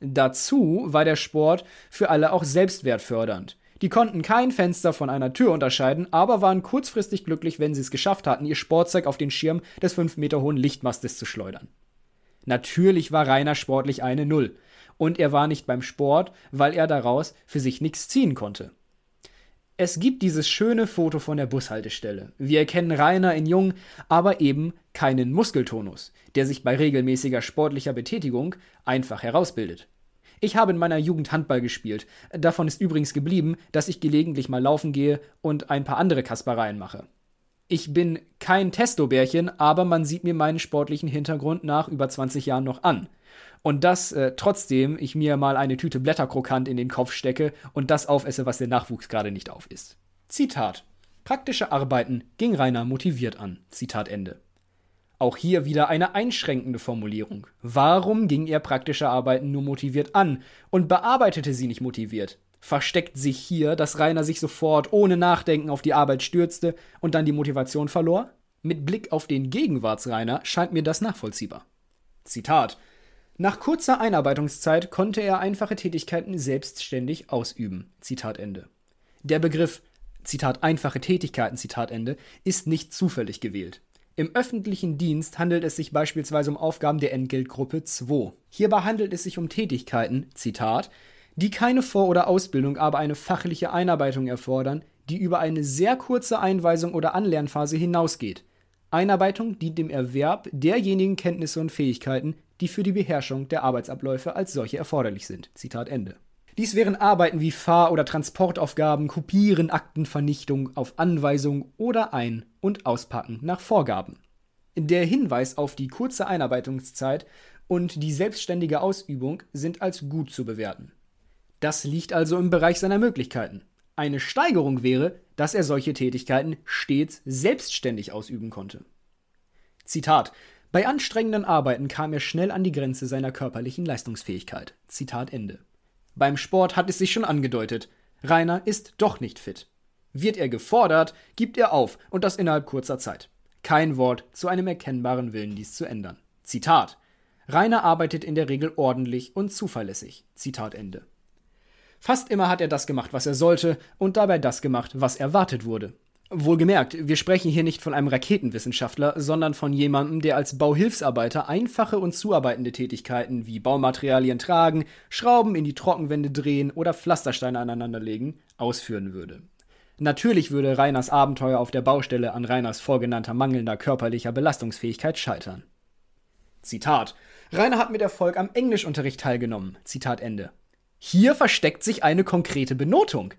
Dazu 0.00 0.84
war 0.86 1.04
der 1.04 1.16
Sport 1.16 1.64
für 1.90 2.08
alle 2.08 2.32
auch 2.32 2.44
selbstwertfördernd. 2.44 3.58
Die 3.82 3.90
konnten 3.90 4.22
kein 4.22 4.50
Fenster 4.50 4.94
von 4.94 5.10
einer 5.10 5.34
Tür 5.34 5.52
unterscheiden, 5.52 6.10
aber 6.10 6.40
waren 6.40 6.62
kurzfristig 6.62 7.24
glücklich, 7.24 7.60
wenn 7.60 7.74
sie 7.74 7.82
es 7.82 7.90
geschafft 7.90 8.26
hatten, 8.26 8.46
ihr 8.46 8.54
Sportzeug 8.54 9.06
auf 9.06 9.18
den 9.18 9.30
Schirm 9.30 9.60
des 9.82 9.92
fünf 9.92 10.16
Meter 10.16 10.40
hohen 10.40 10.56
Lichtmastes 10.56 11.18
zu 11.18 11.26
schleudern. 11.26 11.68
Natürlich 12.44 13.12
war 13.12 13.26
Rainer 13.26 13.54
sportlich 13.54 14.02
eine 14.02 14.26
Null. 14.26 14.56
Und 14.96 15.18
er 15.18 15.32
war 15.32 15.48
nicht 15.48 15.66
beim 15.66 15.82
Sport, 15.82 16.32
weil 16.52 16.74
er 16.74 16.86
daraus 16.86 17.34
für 17.46 17.60
sich 17.60 17.80
nichts 17.80 18.08
ziehen 18.08 18.34
konnte. 18.34 18.70
Es 19.76 19.98
gibt 19.98 20.22
dieses 20.22 20.48
schöne 20.48 20.86
Foto 20.86 21.18
von 21.18 21.36
der 21.36 21.46
Bushaltestelle. 21.46 22.30
Wir 22.38 22.60
erkennen 22.60 22.92
Rainer 22.92 23.34
in 23.34 23.44
Jung, 23.44 23.74
aber 24.08 24.40
eben 24.40 24.72
keinen 24.92 25.32
Muskeltonus, 25.32 26.12
der 26.36 26.46
sich 26.46 26.62
bei 26.62 26.76
regelmäßiger 26.76 27.42
sportlicher 27.42 27.92
Betätigung 27.92 28.54
einfach 28.84 29.24
herausbildet. 29.24 29.88
Ich 30.38 30.54
habe 30.54 30.70
in 30.70 30.78
meiner 30.78 30.98
Jugend 30.98 31.32
Handball 31.32 31.60
gespielt. 31.60 32.06
Davon 32.32 32.68
ist 32.68 32.80
übrigens 32.80 33.14
geblieben, 33.14 33.56
dass 33.72 33.88
ich 33.88 33.98
gelegentlich 33.98 34.48
mal 34.48 34.62
laufen 34.62 34.92
gehe 34.92 35.20
und 35.40 35.70
ein 35.70 35.82
paar 35.82 35.96
andere 35.96 36.22
Kaspereien 36.22 36.78
mache. 36.78 37.08
Ich 37.66 37.94
bin 37.94 38.20
kein 38.40 38.72
Testo-Bärchen, 38.72 39.58
aber 39.58 39.86
man 39.86 40.04
sieht 40.04 40.22
mir 40.22 40.34
meinen 40.34 40.58
sportlichen 40.58 41.08
Hintergrund 41.08 41.64
nach 41.64 41.88
über 41.88 42.08
20 42.08 42.44
Jahren 42.44 42.64
noch 42.64 42.82
an. 42.82 43.08
Und 43.62 43.84
das 43.84 44.12
äh, 44.12 44.32
trotzdem 44.36 44.98
ich 45.00 45.14
mir 45.14 45.38
mal 45.38 45.56
eine 45.56 45.78
Tüte 45.78 45.98
Blätterkrokant 45.98 46.68
in 46.68 46.76
den 46.76 46.90
Kopf 46.90 47.12
stecke 47.12 47.54
und 47.72 47.90
das 47.90 48.06
aufesse, 48.06 48.44
was 48.44 48.58
der 48.58 48.68
Nachwuchs 48.68 49.08
gerade 49.08 49.30
nicht 49.30 49.48
auf 49.48 49.66
ist. 49.70 49.96
Zitat. 50.28 50.84
Praktische 51.24 51.72
Arbeiten 51.72 52.24
ging 52.36 52.54
Rainer 52.54 52.84
motiviert 52.84 53.40
an. 53.40 53.60
Zitat 53.70 54.08
Ende. 54.08 54.40
Auch 55.18 55.38
hier 55.38 55.64
wieder 55.64 55.88
eine 55.88 56.14
einschränkende 56.14 56.78
Formulierung. 56.78 57.46
Warum 57.62 58.28
ging 58.28 58.46
er 58.46 58.60
praktische 58.60 59.08
Arbeiten 59.08 59.52
nur 59.52 59.62
motiviert 59.62 60.14
an 60.14 60.42
und 60.68 60.86
bearbeitete 60.86 61.54
sie 61.54 61.66
nicht 61.66 61.80
motiviert? 61.80 62.38
Versteckt 62.64 63.18
sich 63.18 63.36
hier, 63.36 63.76
dass 63.76 63.98
Rainer 63.98 64.24
sich 64.24 64.40
sofort 64.40 64.90
ohne 64.90 65.18
Nachdenken 65.18 65.68
auf 65.68 65.82
die 65.82 65.92
Arbeit 65.92 66.22
stürzte 66.22 66.74
und 67.00 67.14
dann 67.14 67.26
die 67.26 67.32
Motivation 67.32 67.88
verlor? 67.88 68.30
Mit 68.62 68.86
Blick 68.86 69.12
auf 69.12 69.26
den 69.26 69.50
Gegenwartsrainer 69.50 70.40
scheint 70.44 70.72
mir 70.72 70.82
das 70.82 71.02
nachvollziehbar. 71.02 71.66
Zitat 72.24 72.78
Nach 73.36 73.60
kurzer 73.60 74.00
Einarbeitungszeit 74.00 74.90
konnte 74.90 75.20
er 75.20 75.40
einfache 75.40 75.76
Tätigkeiten 75.76 76.38
selbstständig 76.38 77.28
ausüben. 77.28 77.92
Zitat 78.00 78.38
Ende. 78.38 78.70
Der 79.22 79.40
Begriff 79.40 79.82
Zitat 80.22 80.62
einfache 80.62 81.00
Tätigkeiten 81.00 81.58
Zitat 81.58 81.90
Ende 81.90 82.16
ist 82.44 82.66
nicht 82.66 82.94
zufällig 82.94 83.40
gewählt. 83.40 83.82
Im 84.16 84.34
öffentlichen 84.34 84.96
Dienst 84.96 85.38
handelt 85.38 85.64
es 85.64 85.76
sich 85.76 85.92
beispielsweise 85.92 86.50
um 86.50 86.56
Aufgaben 86.56 86.98
der 86.98 87.12
Entgeltgruppe 87.12 87.84
2. 87.84 88.32
Hierbei 88.48 88.80
handelt 88.80 89.12
es 89.12 89.24
sich 89.24 89.36
um 89.36 89.50
Tätigkeiten, 89.50 90.30
Zitat, 90.32 90.88
die 91.36 91.50
keine 91.50 91.82
Vor- 91.82 92.08
oder 92.08 92.26
Ausbildung, 92.26 92.76
aber 92.76 92.98
eine 92.98 93.14
fachliche 93.14 93.72
Einarbeitung 93.72 94.26
erfordern, 94.26 94.84
die 95.08 95.18
über 95.18 95.38
eine 95.38 95.64
sehr 95.64 95.96
kurze 95.96 96.38
Einweisung 96.38 96.94
oder 96.94 97.14
Anlernphase 97.14 97.76
hinausgeht. 97.76 98.44
Einarbeitung 98.90 99.58
dient 99.58 99.76
dem 99.76 99.90
Erwerb 99.90 100.48
derjenigen 100.52 101.16
Kenntnisse 101.16 101.60
und 101.60 101.72
Fähigkeiten, 101.72 102.36
die 102.60 102.68
für 102.68 102.84
die 102.84 102.92
Beherrschung 102.92 103.48
der 103.48 103.64
Arbeitsabläufe 103.64 104.36
als 104.36 104.52
solche 104.52 104.78
erforderlich 104.78 105.26
sind. 105.26 105.50
Zitat 105.54 105.88
Ende. 105.88 106.16
Dies 106.56 106.76
wären 106.76 106.94
Arbeiten 106.94 107.40
wie 107.40 107.50
Fahr- 107.50 107.90
oder 107.90 108.04
Transportaufgaben, 108.04 109.08
Kopieren, 109.08 109.70
Aktenvernichtung 109.70 110.76
auf 110.76 110.94
Anweisung 110.98 111.72
oder 111.76 112.14
Ein- 112.14 112.44
und 112.60 112.86
Auspacken 112.86 113.40
nach 113.42 113.58
Vorgaben. 113.58 114.20
Der 114.76 115.04
Hinweis 115.04 115.58
auf 115.58 115.74
die 115.74 115.88
kurze 115.88 116.28
Einarbeitungszeit 116.28 117.26
und 117.66 118.00
die 118.00 118.12
selbstständige 118.12 118.80
Ausübung 118.80 119.42
sind 119.52 119.82
als 119.82 120.08
gut 120.08 120.30
zu 120.30 120.44
bewerten. 120.44 120.92
Das 121.64 121.84
liegt 121.84 122.12
also 122.12 122.36
im 122.36 122.50
Bereich 122.50 122.78
seiner 122.78 122.98
Möglichkeiten. 122.98 123.62
Eine 123.96 124.20
Steigerung 124.20 124.82
wäre, 124.82 125.18
dass 125.34 125.54
er 125.54 125.64
solche 125.64 125.94
Tätigkeiten 125.94 126.58
stets 126.66 127.22
selbstständig 127.24 128.12
ausüben 128.12 128.50
konnte. 128.50 128.84
Zitat 129.86 130.32
Bei 130.72 130.86
anstrengenden 130.86 131.46
Arbeiten 131.46 131.88
kam 131.88 132.12
er 132.12 132.20
schnell 132.20 132.50
an 132.50 132.64
die 132.64 132.70
Grenze 132.70 133.06
seiner 133.06 133.32
körperlichen 133.32 133.86
Leistungsfähigkeit. 133.86 134.74
Zitat 134.88 135.32
Ende. 135.32 135.58
Beim 136.14 136.36
Sport 136.36 136.76
hat 136.76 136.90
es 136.90 136.98
sich 136.98 137.14
schon 137.14 137.24
angedeutet. 137.24 137.88
Rainer 138.22 138.60
ist 138.66 138.92
doch 138.98 139.20
nicht 139.20 139.38
fit. 139.38 139.66
Wird 140.12 140.36
er 140.36 140.50
gefordert, 140.50 141.14
gibt 141.34 141.56
er 141.56 141.72
auf 141.72 141.96
und 142.10 142.24
das 142.24 142.36
innerhalb 142.36 142.66
kurzer 142.66 142.98
Zeit. 142.98 143.30
Kein 143.62 143.96
Wort 143.96 144.24
zu 144.34 144.48
einem 144.48 144.66
erkennbaren 144.66 145.32
Willen, 145.32 145.54
dies 145.56 145.74
zu 145.74 145.86
ändern. 145.86 146.18
Zitat 146.42 146.98
Rainer 147.48 147.84
arbeitet 147.84 148.22
in 148.22 148.34
der 148.34 148.50
Regel 148.50 148.74
ordentlich 148.76 149.34
und 149.34 149.50
zuverlässig. 149.50 150.26
Zitat 150.34 150.74
Ende. 150.74 151.06
Fast 152.06 152.30
immer 152.30 152.50
hat 152.50 152.60
er 152.60 152.68
das 152.68 152.86
gemacht, 152.86 153.14
was 153.14 153.24
er 153.24 153.32
sollte, 153.32 153.78
und 153.96 154.18
dabei 154.18 154.38
das 154.38 154.60
gemacht, 154.60 154.90
was 155.00 155.16
erwartet 155.16 155.64
wurde. 155.64 155.94
Wohlgemerkt, 156.28 157.08
wir 157.08 157.16
sprechen 157.16 157.50
hier 157.50 157.62
nicht 157.62 157.80
von 157.80 157.94
einem 157.94 158.08
Raketenwissenschaftler, 158.08 159.14
sondern 159.16 159.54
von 159.54 159.72
jemandem, 159.72 160.20
der 160.20 160.36
als 160.36 160.58
Bauhilfsarbeiter 160.58 161.48
einfache 161.48 161.98
und 161.98 162.14
zuarbeitende 162.14 162.72
Tätigkeiten 162.72 163.46
wie 163.46 163.58
Baumaterialien 163.58 164.38
tragen, 164.38 164.84
Schrauben 165.08 165.54
in 165.54 165.64
die 165.64 165.74
Trockenwände 165.74 166.30
drehen 166.30 166.70
oder 166.72 166.92
Pflastersteine 166.92 167.58
aneinanderlegen 167.58 168.38
ausführen 168.58 169.14
würde. 169.14 169.40
Natürlich 169.96 170.50
würde 170.50 170.76
Reiners 170.76 171.08
Abenteuer 171.08 171.58
auf 171.58 171.70
der 171.70 171.80
Baustelle 171.80 172.34
an 172.34 172.44
Reiners 172.44 172.82
vorgenannter 172.82 173.32
mangelnder 173.32 173.78
körperlicher 173.78 174.32
Belastungsfähigkeit 174.32 175.16
scheitern. 175.16 175.62
Zitat 176.60 177.14
Rainer 177.50 177.78
hat 177.78 177.90
mit 177.90 178.02
Erfolg 178.02 178.36
am 178.36 178.50
Englischunterricht 178.52 179.20
teilgenommen. 179.20 179.78
Zitat 179.84 180.20
Ende. 180.20 180.50
Hier 181.06 181.34
versteckt 181.34 181.84
sich 181.84 182.02
eine 182.02 182.24
konkrete 182.24 182.74
Benotung. 182.74 183.34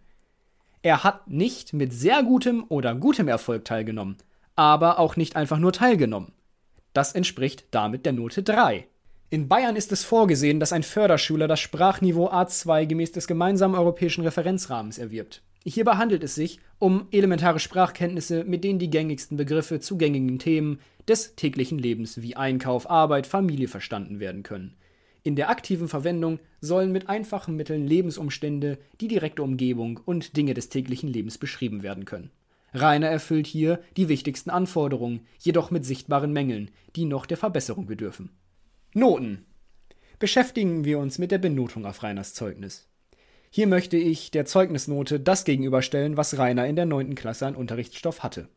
Er 0.84 1.04
hat 1.04 1.28
nicht 1.28 1.74
mit 1.74 1.92
sehr 1.92 2.22
gutem 2.22 2.64
oder 2.70 2.94
gutem 2.94 3.28
Erfolg 3.28 3.66
teilgenommen, 3.66 4.18
aber 4.56 5.00
auch 5.00 5.16
nicht 5.16 5.36
einfach 5.36 5.58
nur 5.58 5.74
teilgenommen. 5.74 6.32
Das 6.94 7.14
entspricht 7.14 7.66
damit 7.72 8.06
der 8.06 8.14
Note 8.14 8.44
3. 8.44 8.86
In 9.32 9.48
Bayern 9.48 9.76
ist 9.76 9.92
es 9.92 10.04
vorgesehen, 10.04 10.60
dass 10.60 10.74
ein 10.74 10.84
Förderschüler 10.84 11.48
das 11.48 11.60
Sprachniveau 11.60 12.30
A2 12.30 12.86
gemäß 12.86 13.14
des 13.14 13.26
gemeinsamen 13.26 13.74
europäischen 13.74 14.24
Referenzrahmens 14.24 15.00
erwirbt. 15.00 15.42
Hierbei 15.66 15.94
handelt 15.94 16.24
es 16.24 16.36
sich 16.36 16.60
um 16.78 17.08
elementare 17.10 17.58
Sprachkenntnisse, 17.58 18.44
mit 18.44 18.64
denen 18.64 18.78
die 18.78 18.92
gängigsten 18.92 19.38
Begriffe 19.38 19.80
zu 19.80 19.98
gängigen 19.98 20.38
Themen 20.38 20.82
des 21.08 21.36
täglichen 21.36 21.80
Lebens 21.80 22.22
wie 22.22 22.36
Einkauf, 22.36 22.88
Arbeit, 22.88 23.26
Familie 23.26 23.68
verstanden 23.68 24.20
werden 24.20 24.44
können. 24.44 24.76
In 25.26 25.35
der 25.35 25.49
aktiven 25.49 25.88
Verwendung 25.88 26.38
sollen 26.61 26.91
mit 26.91 27.10
einfachen 27.10 27.56
Mitteln 27.56 27.88
Lebensumstände, 27.88 28.77
die 29.02 29.07
direkte 29.07 29.41
Umgebung 29.41 29.99
und 30.06 30.38
Dinge 30.38 30.53
des 30.53 30.69
täglichen 30.69 31.10
Lebens 31.10 31.39
beschrieben 31.39 31.81
werden 31.81 32.06
können. 32.06 32.30
Rainer 32.76 33.07
erfüllt 33.07 33.47
hier 33.47 33.81
die 33.97 34.07
wichtigsten 34.07 34.52
Anforderungen, 34.52 35.22
jedoch 35.39 35.72
mit 35.72 35.84
sichtbaren 35.84 36.31
Mängeln, 36.31 36.69
die 36.95 37.06
noch 37.06 37.26
der 37.26 37.38
Verbesserung 37.38 37.88
bedürfen. 37.88 38.30
Noten. 38.93 39.47
Beschäftigen 40.19 40.85
wir 40.85 40.99
uns 40.99 41.18
mit 41.18 41.31
der 41.31 41.39
Benotung 41.39 41.88
auf 41.88 42.03
Rainers 42.03 42.35
Zeugnis. 42.35 42.88
Hier 43.49 43.65
möchte 43.65 43.97
ich 43.97 44.30
der 44.30 44.45
Zeugnisnote 44.45 45.19
das 45.19 45.43
gegenüberstellen, 45.43 46.18
was 46.18 46.38
Rainer 46.38 46.68
in 46.68 46.76
der 46.76 46.85
9. 46.85 47.15
Klasse 47.15 47.47
an 47.47 47.56
Unterrichtsstoff 47.56 48.22
hatte. 48.22 48.47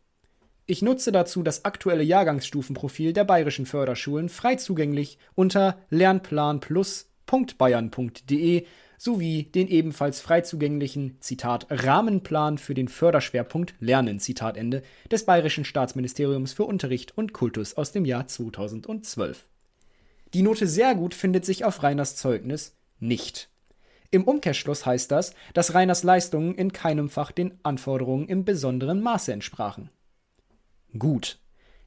Ich 0.71 0.83
nutze 0.83 1.13
dazu 1.13 1.43
das 1.43 1.65
aktuelle 1.65 2.03
Jahrgangsstufenprofil 2.03 3.15
der 3.15 3.25
bayerischen 3.25 3.65
Förderschulen 3.65 4.29
frei 4.29 4.57
zugänglich 4.57 5.17
unter 5.35 5.79
lernplanplus.bayern.de 5.89 8.67
sowie 8.99 9.45
den 9.45 9.69
ebenfalls 9.69 10.21
frei 10.21 10.43
zugänglichen 10.43 11.17
Zitat 11.21 11.69
Rahmenplan 11.71 12.59
für 12.59 12.75
den 12.75 12.89
Förderschwerpunkt 12.89 13.73
Lernen 13.81 14.21
Zitat 14.21 14.59
des 15.11 15.25
Bayerischen 15.25 15.65
Staatsministeriums 15.65 16.53
für 16.53 16.65
Unterricht 16.65 17.17
und 17.17 17.33
Kultus 17.33 17.79
aus 17.79 17.93
dem 17.93 18.05
Jahr 18.05 18.27
2012. 18.27 19.47
Die 20.35 20.43
Note 20.43 20.67
sehr 20.67 20.95
gut 20.95 21.15
findet 21.15 21.47
sich 21.47 21.65
auf 21.65 21.83
Reiners 21.83 22.17
Zeugnis 22.17 22.77
nicht. 23.01 23.49
Im 24.11 24.25
Umkehrschluss 24.25 24.85
heißt 24.85 25.11
das, 25.11 25.33
dass 25.55 25.73
Reiners 25.73 26.03
Leistungen 26.03 26.55
in 26.57 26.75
keinem 26.75 27.09
Fach 27.09 27.33
den 27.33 27.59
Anforderungen 27.63 28.29
im 28.29 28.45
besonderen 28.45 29.01
Maße 29.01 29.33
entsprachen 29.33 29.89
gut. 30.97 31.39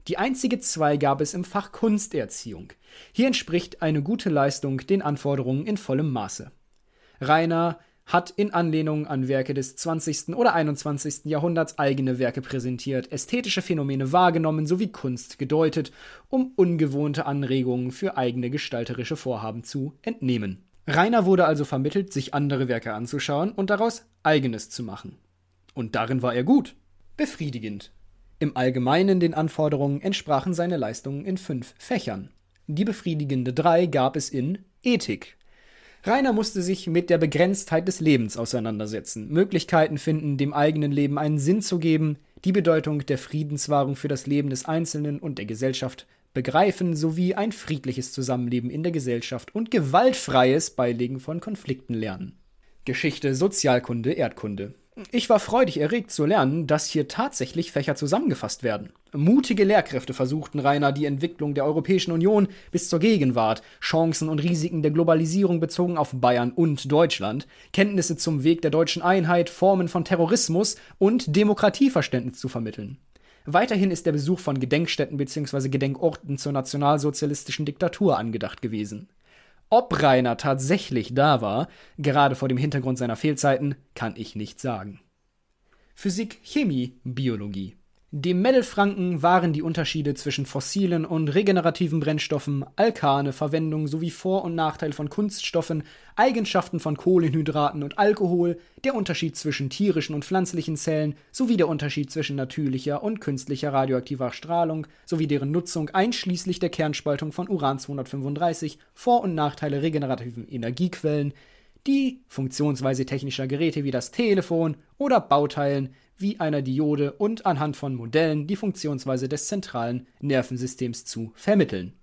Die 0.07 0.17
einzige 0.17 0.59
2 0.59 0.97
gab 0.97 1.21
es 1.21 1.33
im 1.33 1.43
Fach 1.43 1.71
Kunsterziehung. 1.71 2.73
Hier 3.11 3.27
entspricht 3.27 3.81
eine 3.81 4.01
gute 4.01 4.29
Leistung 4.29 4.77
den 4.79 5.01
Anforderungen 5.01 5.65
in 5.65 5.77
vollem 5.77 6.11
Maße. 6.11 6.51
Rainer 7.19 7.79
hat 8.05 8.31
in 8.31 8.53
Anlehnung 8.53 9.07
an 9.07 9.27
Werke 9.27 9.53
des 9.53 9.75
20. 9.75 10.35
oder 10.35 10.53
21. 10.53 11.25
Jahrhunderts 11.25 11.77
eigene 11.77 12.19
Werke 12.19 12.41
präsentiert, 12.41 13.11
ästhetische 13.11 13.61
Phänomene 13.61 14.11
wahrgenommen 14.11 14.65
sowie 14.65 14.91
Kunst 14.91 15.39
gedeutet, 15.39 15.91
um 16.27 16.51
ungewohnte 16.55 17.25
Anregungen 17.25 17.91
für 17.91 18.17
eigene 18.17 18.49
gestalterische 18.49 19.15
Vorhaben 19.15 19.63
zu 19.63 19.93
entnehmen. 20.01 20.65
Rainer 20.87 21.25
wurde 21.25 21.45
also 21.45 21.63
vermittelt, 21.63 22.11
sich 22.11 22.33
andere 22.33 22.67
Werke 22.67 22.93
anzuschauen 22.93 23.51
und 23.51 23.69
daraus 23.69 24.05
eigenes 24.23 24.69
zu 24.69 24.83
machen. 24.83 25.17
Und 25.73 25.95
darin 25.95 26.21
war 26.21 26.33
er 26.33 26.43
gut. 26.43 26.75
Befriedigend. 27.17 27.91
Im 28.41 28.57
Allgemeinen 28.57 29.19
den 29.19 29.35
Anforderungen 29.35 30.01
entsprachen 30.01 30.55
seine 30.55 30.75
Leistungen 30.75 31.25
in 31.25 31.37
fünf 31.37 31.75
Fächern. 31.77 32.31
Die 32.65 32.85
befriedigende 32.85 33.53
drei 33.53 33.85
gab 33.85 34.15
es 34.15 34.31
in 34.31 34.57
Ethik. 34.81 35.37
Rainer 36.05 36.33
musste 36.33 36.63
sich 36.63 36.87
mit 36.87 37.11
der 37.11 37.19
Begrenztheit 37.19 37.87
des 37.87 37.99
Lebens 37.99 38.37
auseinandersetzen, 38.37 39.29
Möglichkeiten 39.29 39.99
finden, 39.99 40.37
dem 40.37 40.53
eigenen 40.53 40.91
Leben 40.91 41.19
einen 41.19 41.37
Sinn 41.37 41.61
zu 41.61 41.77
geben, 41.77 42.17
die 42.43 42.51
Bedeutung 42.51 43.05
der 43.05 43.19
Friedenswahrung 43.19 43.95
für 43.95 44.07
das 44.07 44.25
Leben 44.25 44.49
des 44.49 44.65
Einzelnen 44.65 45.19
und 45.19 45.37
der 45.37 45.45
Gesellschaft 45.45 46.07
begreifen 46.33 46.95
sowie 46.95 47.35
ein 47.35 47.51
friedliches 47.51 48.11
Zusammenleben 48.11 48.71
in 48.71 48.81
der 48.81 48.91
Gesellschaft 48.91 49.53
und 49.53 49.69
gewaltfreies 49.69 50.71
Beilegen 50.71 51.19
von 51.19 51.41
Konflikten 51.41 51.93
lernen. 51.93 52.39
Geschichte, 52.85 53.35
Sozialkunde, 53.35 54.13
Erdkunde. 54.13 54.73
Ich 55.11 55.29
war 55.29 55.39
freudig 55.39 55.79
erregt 55.79 56.11
zu 56.11 56.25
lernen, 56.25 56.67
dass 56.67 56.85
hier 56.85 57.07
tatsächlich 57.07 57.71
Fächer 57.71 57.95
zusammengefasst 57.95 58.61
werden. 58.61 58.91
Mutige 59.13 59.63
Lehrkräfte 59.63 60.13
versuchten 60.13 60.59
Rainer 60.59 60.91
die 60.91 61.05
Entwicklung 61.05 61.53
der 61.53 61.65
Europäischen 61.65 62.11
Union 62.11 62.49
bis 62.71 62.89
zur 62.89 62.99
Gegenwart, 62.99 63.61
Chancen 63.79 64.27
und 64.27 64.39
Risiken 64.39 64.81
der 64.81 64.91
Globalisierung 64.91 65.61
bezogen 65.61 65.97
auf 65.97 66.11
Bayern 66.13 66.51
und 66.51 66.91
Deutschland, 66.91 67.47
Kenntnisse 67.71 68.17
zum 68.17 68.43
Weg 68.43 68.61
der 68.61 68.71
deutschen 68.71 69.01
Einheit, 69.01 69.49
Formen 69.49 69.87
von 69.87 70.03
Terrorismus 70.03 70.75
und 70.97 71.35
Demokratieverständnis 71.35 72.37
zu 72.37 72.49
vermitteln. 72.49 72.97
Weiterhin 73.45 73.91
ist 73.91 74.05
der 74.05 74.11
Besuch 74.11 74.39
von 74.39 74.59
Gedenkstätten 74.59 75.17
bzw. 75.17 75.69
Gedenkorten 75.69 76.37
zur 76.37 76.51
nationalsozialistischen 76.51 77.65
Diktatur 77.65 78.17
angedacht 78.17 78.61
gewesen. 78.61 79.07
Ob 79.73 80.03
Rainer 80.03 80.35
tatsächlich 80.35 81.13
da 81.13 81.41
war, 81.41 81.69
gerade 81.97 82.35
vor 82.35 82.49
dem 82.49 82.57
Hintergrund 82.57 82.97
seiner 82.97 83.15
Fehlzeiten, 83.15 83.75
kann 83.95 84.15
ich 84.17 84.35
nicht 84.35 84.59
sagen. 84.59 84.99
Physik, 85.95 86.39
Chemie, 86.43 86.99
Biologie. 87.05 87.77
Dem 88.13 88.41
Mädelfranken 88.41 89.23
waren 89.23 89.53
die 89.53 89.61
Unterschiede 89.61 90.15
zwischen 90.15 90.45
fossilen 90.45 91.05
und 91.05 91.29
regenerativen 91.29 92.01
Brennstoffen, 92.01 92.65
Alkane, 92.75 93.31
Verwendung 93.31 93.87
sowie 93.87 94.11
Vor- 94.11 94.43
und 94.43 94.53
Nachteil 94.53 94.91
von 94.91 95.09
Kunststoffen, 95.09 95.83
Eigenschaften 96.17 96.81
von 96.81 96.97
Kohlenhydraten 96.97 97.83
und 97.83 97.97
Alkohol, 97.97 98.59
der 98.83 98.95
Unterschied 98.95 99.37
zwischen 99.37 99.69
tierischen 99.69 100.13
und 100.13 100.25
pflanzlichen 100.25 100.75
Zellen 100.75 101.15
sowie 101.31 101.55
der 101.55 101.69
Unterschied 101.69 102.11
zwischen 102.11 102.35
natürlicher 102.35 103.01
und 103.01 103.21
künstlicher 103.21 103.71
radioaktiver 103.71 104.33
Strahlung 104.33 104.87
sowie 105.05 105.27
deren 105.27 105.51
Nutzung 105.51 105.89
einschließlich 105.91 106.59
der 106.59 106.69
Kernspaltung 106.69 107.31
von 107.31 107.47
Uran-235, 107.47 108.77
Vor- 108.93 109.21
und 109.21 109.35
Nachteile 109.35 109.81
regenerativen 109.81 110.49
Energiequellen, 110.49 111.33
die 111.87 112.19
Funktionsweise 112.27 113.05
technischer 113.05 113.47
Geräte 113.47 113.85
wie 113.85 113.91
das 113.91 114.11
Telefon 114.11 114.75
oder 114.97 115.21
Bauteilen 115.21 115.95
wie 116.21 116.39
einer 116.39 116.61
Diode 116.61 117.13
und 117.13 117.45
anhand 117.45 117.75
von 117.75 117.95
Modellen 117.95 118.47
die 118.47 118.55
Funktionsweise 118.55 119.27
des 119.27 119.47
zentralen 119.47 120.07
Nervensystems 120.19 121.05
zu 121.05 121.31
vermitteln. 121.35 121.93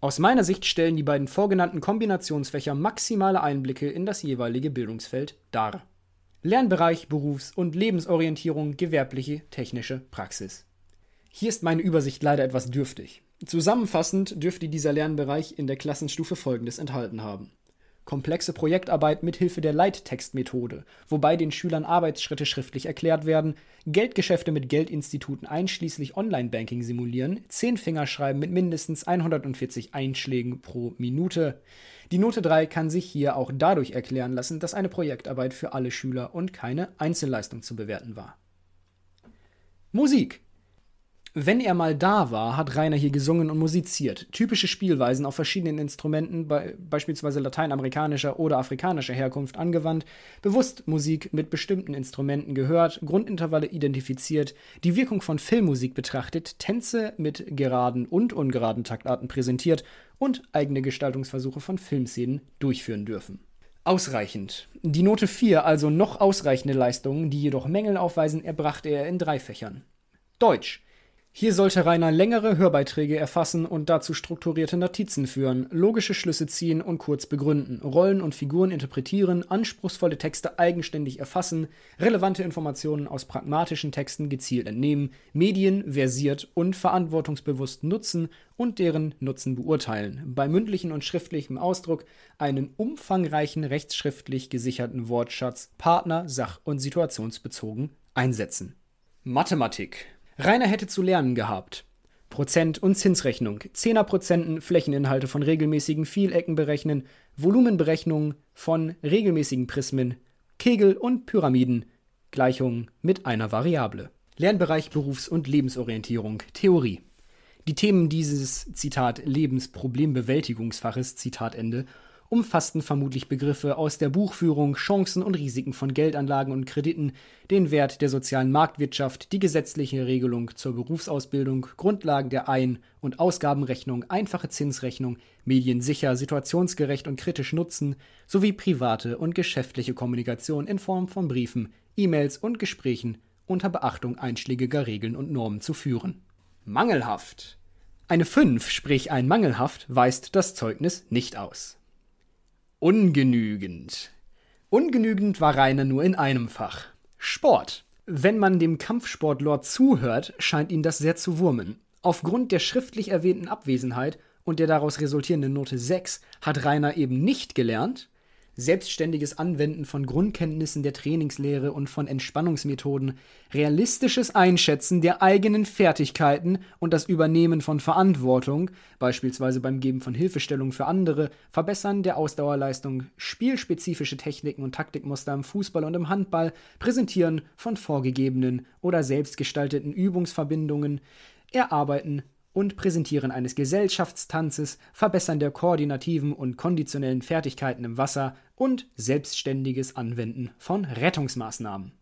Aus 0.00 0.18
meiner 0.18 0.44
Sicht 0.44 0.64
stellen 0.64 0.96
die 0.96 1.02
beiden 1.02 1.26
vorgenannten 1.26 1.80
Kombinationsfächer 1.80 2.74
maximale 2.74 3.42
Einblicke 3.42 3.88
in 3.88 4.06
das 4.06 4.22
jeweilige 4.22 4.70
Bildungsfeld 4.70 5.36
dar. 5.50 5.82
Lernbereich 6.42 7.08
Berufs- 7.08 7.52
und 7.52 7.74
Lebensorientierung 7.74 8.76
gewerbliche 8.76 9.42
technische 9.50 10.00
Praxis. 10.10 10.66
Hier 11.30 11.48
ist 11.48 11.62
meine 11.62 11.82
Übersicht 11.82 12.22
leider 12.22 12.44
etwas 12.44 12.70
dürftig. 12.70 13.22
Zusammenfassend 13.44 14.42
dürfte 14.42 14.68
dieser 14.68 14.92
Lernbereich 14.92 15.58
in 15.58 15.66
der 15.66 15.76
Klassenstufe 15.76 16.36
folgendes 16.36 16.78
enthalten 16.78 17.22
haben 17.22 17.50
komplexe 18.08 18.54
Projektarbeit 18.54 19.22
mit 19.22 19.36
Hilfe 19.36 19.60
der 19.60 19.74
Leittextmethode, 19.74 20.86
wobei 21.10 21.36
den 21.36 21.52
Schülern 21.52 21.84
Arbeitsschritte 21.84 22.46
schriftlich 22.46 22.86
erklärt 22.86 23.26
werden, 23.26 23.54
Geldgeschäfte 23.86 24.50
mit 24.50 24.70
Geldinstituten 24.70 25.46
einschließlich 25.46 26.16
Online-Banking 26.16 26.82
simulieren, 26.82 27.44
Zehnfingerschreiben 27.48 28.40
mit 28.40 28.50
mindestens 28.50 29.04
140 29.04 29.92
Einschlägen 29.92 30.62
pro 30.62 30.94
Minute. 30.96 31.60
Die 32.10 32.16
Note 32.16 32.40
3 32.40 32.64
kann 32.64 32.88
sich 32.88 33.04
hier 33.04 33.36
auch 33.36 33.50
dadurch 33.54 33.90
erklären 33.90 34.32
lassen, 34.32 34.58
dass 34.58 34.72
eine 34.72 34.88
Projektarbeit 34.88 35.52
für 35.52 35.74
alle 35.74 35.90
Schüler 35.90 36.34
und 36.34 36.54
keine 36.54 36.88
Einzelleistung 36.96 37.60
zu 37.60 37.76
bewerten 37.76 38.16
war. 38.16 38.38
Musik 39.92 40.40
wenn 41.34 41.60
er 41.60 41.74
mal 41.74 41.94
da 41.94 42.30
war, 42.30 42.56
hat 42.56 42.74
Rainer 42.76 42.96
hier 42.96 43.10
gesungen 43.10 43.50
und 43.50 43.58
musiziert. 43.58 44.26
Typische 44.32 44.66
Spielweisen 44.66 45.26
auf 45.26 45.34
verschiedenen 45.34 45.78
Instrumenten, 45.78 46.48
be 46.48 46.76
beispielsweise 46.78 47.40
lateinamerikanischer 47.40 48.38
oder 48.38 48.58
afrikanischer 48.58 49.14
Herkunft, 49.14 49.58
angewandt, 49.58 50.04
bewusst 50.42 50.88
Musik 50.88 51.32
mit 51.32 51.50
bestimmten 51.50 51.94
Instrumenten 51.94 52.54
gehört, 52.54 53.00
Grundintervalle 53.04 53.66
identifiziert, 53.66 54.54
die 54.84 54.96
Wirkung 54.96 55.20
von 55.20 55.38
Filmmusik 55.38 55.94
betrachtet, 55.94 56.58
Tänze 56.58 57.12
mit 57.18 57.44
geraden 57.48 58.06
und 58.06 58.32
ungeraden 58.32 58.84
Taktarten 58.84 59.28
präsentiert 59.28 59.84
und 60.18 60.42
eigene 60.52 60.82
Gestaltungsversuche 60.82 61.60
von 61.60 61.78
Filmszenen 61.78 62.40
durchführen 62.58 63.04
dürfen. 63.04 63.40
Ausreichend. 63.84 64.68
Die 64.82 65.02
Note 65.02 65.26
4, 65.26 65.64
also 65.64 65.88
noch 65.88 66.20
ausreichende 66.20 66.74
Leistungen, 66.74 67.30
die 67.30 67.40
jedoch 67.40 67.66
Mängel 67.66 67.96
aufweisen, 67.96 68.44
erbrachte 68.44 68.90
er 68.90 69.08
in 69.08 69.18
drei 69.18 69.38
Fächern. 69.38 69.82
Deutsch. 70.38 70.82
Hier 71.40 71.54
sollte 71.54 71.86
Rainer 71.86 72.10
längere 72.10 72.56
Hörbeiträge 72.56 73.16
erfassen 73.16 73.64
und 73.64 73.88
dazu 73.88 74.12
strukturierte 74.12 74.76
Notizen 74.76 75.28
führen, 75.28 75.68
logische 75.70 76.12
Schlüsse 76.12 76.48
ziehen 76.48 76.82
und 76.82 76.98
kurz 76.98 77.26
begründen, 77.26 77.80
Rollen 77.80 78.22
und 78.22 78.34
Figuren 78.34 78.72
interpretieren, 78.72 79.48
anspruchsvolle 79.48 80.18
Texte 80.18 80.58
eigenständig 80.58 81.20
erfassen, 81.20 81.68
relevante 82.00 82.42
Informationen 82.42 83.06
aus 83.06 83.24
pragmatischen 83.24 83.92
Texten 83.92 84.30
gezielt 84.30 84.66
entnehmen, 84.66 85.12
Medien 85.32 85.92
versiert 85.92 86.48
und 86.54 86.74
verantwortungsbewusst 86.74 87.84
nutzen 87.84 88.30
und 88.56 88.80
deren 88.80 89.14
Nutzen 89.20 89.54
beurteilen, 89.54 90.24
bei 90.34 90.48
mündlichem 90.48 90.90
und 90.90 91.04
schriftlichem 91.04 91.56
Ausdruck 91.56 92.04
einen 92.38 92.70
umfangreichen 92.76 93.62
rechtsschriftlich 93.62 94.50
gesicherten 94.50 95.08
Wortschatz 95.08 95.70
partner-, 95.78 96.28
sach- 96.28 96.58
und 96.64 96.80
situationsbezogen 96.80 97.90
einsetzen. 98.14 98.74
Mathematik 99.22 100.17
Rainer 100.38 100.66
hätte 100.66 100.86
zu 100.86 101.02
lernen 101.02 101.34
gehabt. 101.34 101.84
Prozent- 102.30 102.78
und 102.78 102.94
Zinsrechnung, 102.94 103.64
Zehnerprozenten 103.72 104.60
Flächeninhalte 104.60 105.26
von 105.26 105.42
regelmäßigen 105.42 106.06
Vielecken 106.06 106.54
berechnen, 106.54 107.06
Volumenberechnungen 107.36 108.34
von 108.54 108.94
regelmäßigen 109.02 109.66
Prismen, 109.66 110.14
Kegel 110.58 110.96
und 110.96 111.26
Pyramiden, 111.26 111.86
Gleichungen 112.30 112.90
mit 113.02 113.26
einer 113.26 113.50
Variable. 113.50 114.10
Lernbereich 114.36 114.90
Berufs- 114.90 115.28
und 115.28 115.48
Lebensorientierung, 115.48 116.42
Theorie. 116.52 117.00
Die 117.66 117.74
Themen 117.74 118.08
dieses 118.08 118.72
Zitat 118.72 119.22
Lebensproblembewältigungsfaches 119.24 121.16
Zitat 121.16 121.56
Ende 121.56 121.86
umfassten 122.28 122.82
vermutlich 122.82 123.28
Begriffe 123.28 123.76
aus 123.76 123.98
der 123.98 124.08
Buchführung, 124.08 124.74
Chancen 124.74 125.22
und 125.22 125.34
Risiken 125.34 125.72
von 125.72 125.94
Geldanlagen 125.94 126.52
und 126.52 126.66
Krediten, 126.66 127.12
den 127.50 127.70
Wert 127.70 128.00
der 128.02 128.08
sozialen 128.08 128.52
Marktwirtschaft, 128.52 129.32
die 129.32 129.38
gesetzliche 129.38 130.06
Regelung 130.06 130.54
zur 130.54 130.74
Berufsausbildung, 130.74 131.66
Grundlagen 131.76 132.30
der 132.30 132.48
Ein- 132.48 132.78
und 133.00 133.18
Ausgabenrechnung, 133.18 134.04
einfache 134.08 134.48
Zinsrechnung, 134.48 135.18
mediensicher, 135.44 136.16
situationsgerecht 136.16 137.08
und 137.08 137.18
kritisch 137.18 137.52
nutzen, 137.52 137.96
sowie 138.26 138.52
private 138.52 139.18
und 139.18 139.34
geschäftliche 139.34 139.94
Kommunikation 139.94 140.66
in 140.66 140.78
Form 140.78 141.08
von 141.08 141.28
Briefen, 141.28 141.72
E-Mails 141.96 142.36
und 142.36 142.58
Gesprächen 142.58 143.18
unter 143.46 143.70
Beachtung 143.70 144.18
einschlägiger 144.18 144.86
Regeln 144.86 145.16
und 145.16 145.30
Normen 145.30 145.60
zu 145.60 145.72
führen. 145.72 146.20
Mangelhaft. 146.64 147.58
Eine 148.06 148.26
5, 148.26 148.68
sprich 148.68 149.10
ein 149.10 149.26
Mangelhaft, 149.26 149.86
weist 149.88 150.36
das 150.36 150.54
Zeugnis 150.54 151.06
nicht 151.10 151.36
aus. 151.36 151.77
Ungenügend. 152.80 154.12
Ungenügend 154.70 155.40
war 155.40 155.56
Rainer 155.56 155.84
nur 155.84 156.04
in 156.04 156.14
einem 156.14 156.48
Fach. 156.48 156.84
Sport. 157.16 157.84
Wenn 158.06 158.38
man 158.38 158.60
dem 158.60 158.78
Kampfsportlord 158.78 159.64
zuhört, 159.64 160.32
scheint 160.38 160.70
ihn 160.70 160.84
das 160.84 160.98
sehr 160.98 161.16
zu 161.16 161.40
wurmen. 161.40 161.80
Aufgrund 162.02 162.52
der 162.52 162.60
schriftlich 162.60 163.08
erwähnten 163.08 163.48
Abwesenheit 163.48 164.20
und 164.44 164.60
der 164.60 164.68
daraus 164.68 165.00
resultierenden 165.00 165.54
Note 165.54 165.76
6 165.76 166.20
hat 166.40 166.64
Rainer 166.64 166.96
eben 166.96 167.24
nicht 167.24 167.56
gelernt, 167.56 168.08
selbstständiges 168.58 169.38
Anwenden 169.38 169.84
von 169.84 170.04
Grundkenntnissen 170.04 170.82
der 170.82 170.92
Trainingslehre 170.92 171.72
und 171.72 171.88
von 171.88 172.08
Entspannungsmethoden, 172.08 173.16
realistisches 173.54 174.34
Einschätzen 174.34 175.00
der 175.00 175.22
eigenen 175.22 175.64
Fertigkeiten 175.64 176.58
und 176.80 176.92
das 176.92 177.04
Übernehmen 177.04 177.60
von 177.60 177.78
Verantwortung, 177.78 178.72
beispielsweise 178.98 179.60
beim 179.60 179.78
Geben 179.78 180.00
von 180.00 180.12
Hilfestellungen 180.12 180.72
für 180.72 180.86
andere, 180.86 181.30
Verbessern 181.52 182.02
der 182.02 182.16
Ausdauerleistung, 182.16 183.04
spielspezifische 183.16 184.16
Techniken 184.16 184.64
und 184.64 184.74
Taktikmuster 184.74 185.32
im 185.32 185.44
Fußball 185.44 185.84
und 185.84 185.94
im 185.94 186.08
Handball, 186.08 186.52
Präsentieren 186.80 187.42
von 187.54 187.76
vorgegebenen 187.76 188.66
oder 188.80 189.04
selbstgestalteten 189.04 189.92
Übungsverbindungen, 189.92 191.00
Erarbeiten 191.52 192.24
und 192.52 192.76
Präsentieren 192.76 193.30
eines 193.30 193.54
Gesellschaftstanzes, 193.54 194.78
Verbessern 194.92 195.38
der 195.38 195.52
koordinativen 195.52 196.32
und 196.32 196.56
konditionellen 196.56 197.22
Fertigkeiten 197.22 197.84
im 197.84 197.98
Wasser 197.98 198.34
und 198.58 198.86
selbstständiges 198.96 199.96
Anwenden 199.96 200.50
von 200.58 200.84
Rettungsmaßnahmen. 200.84 201.92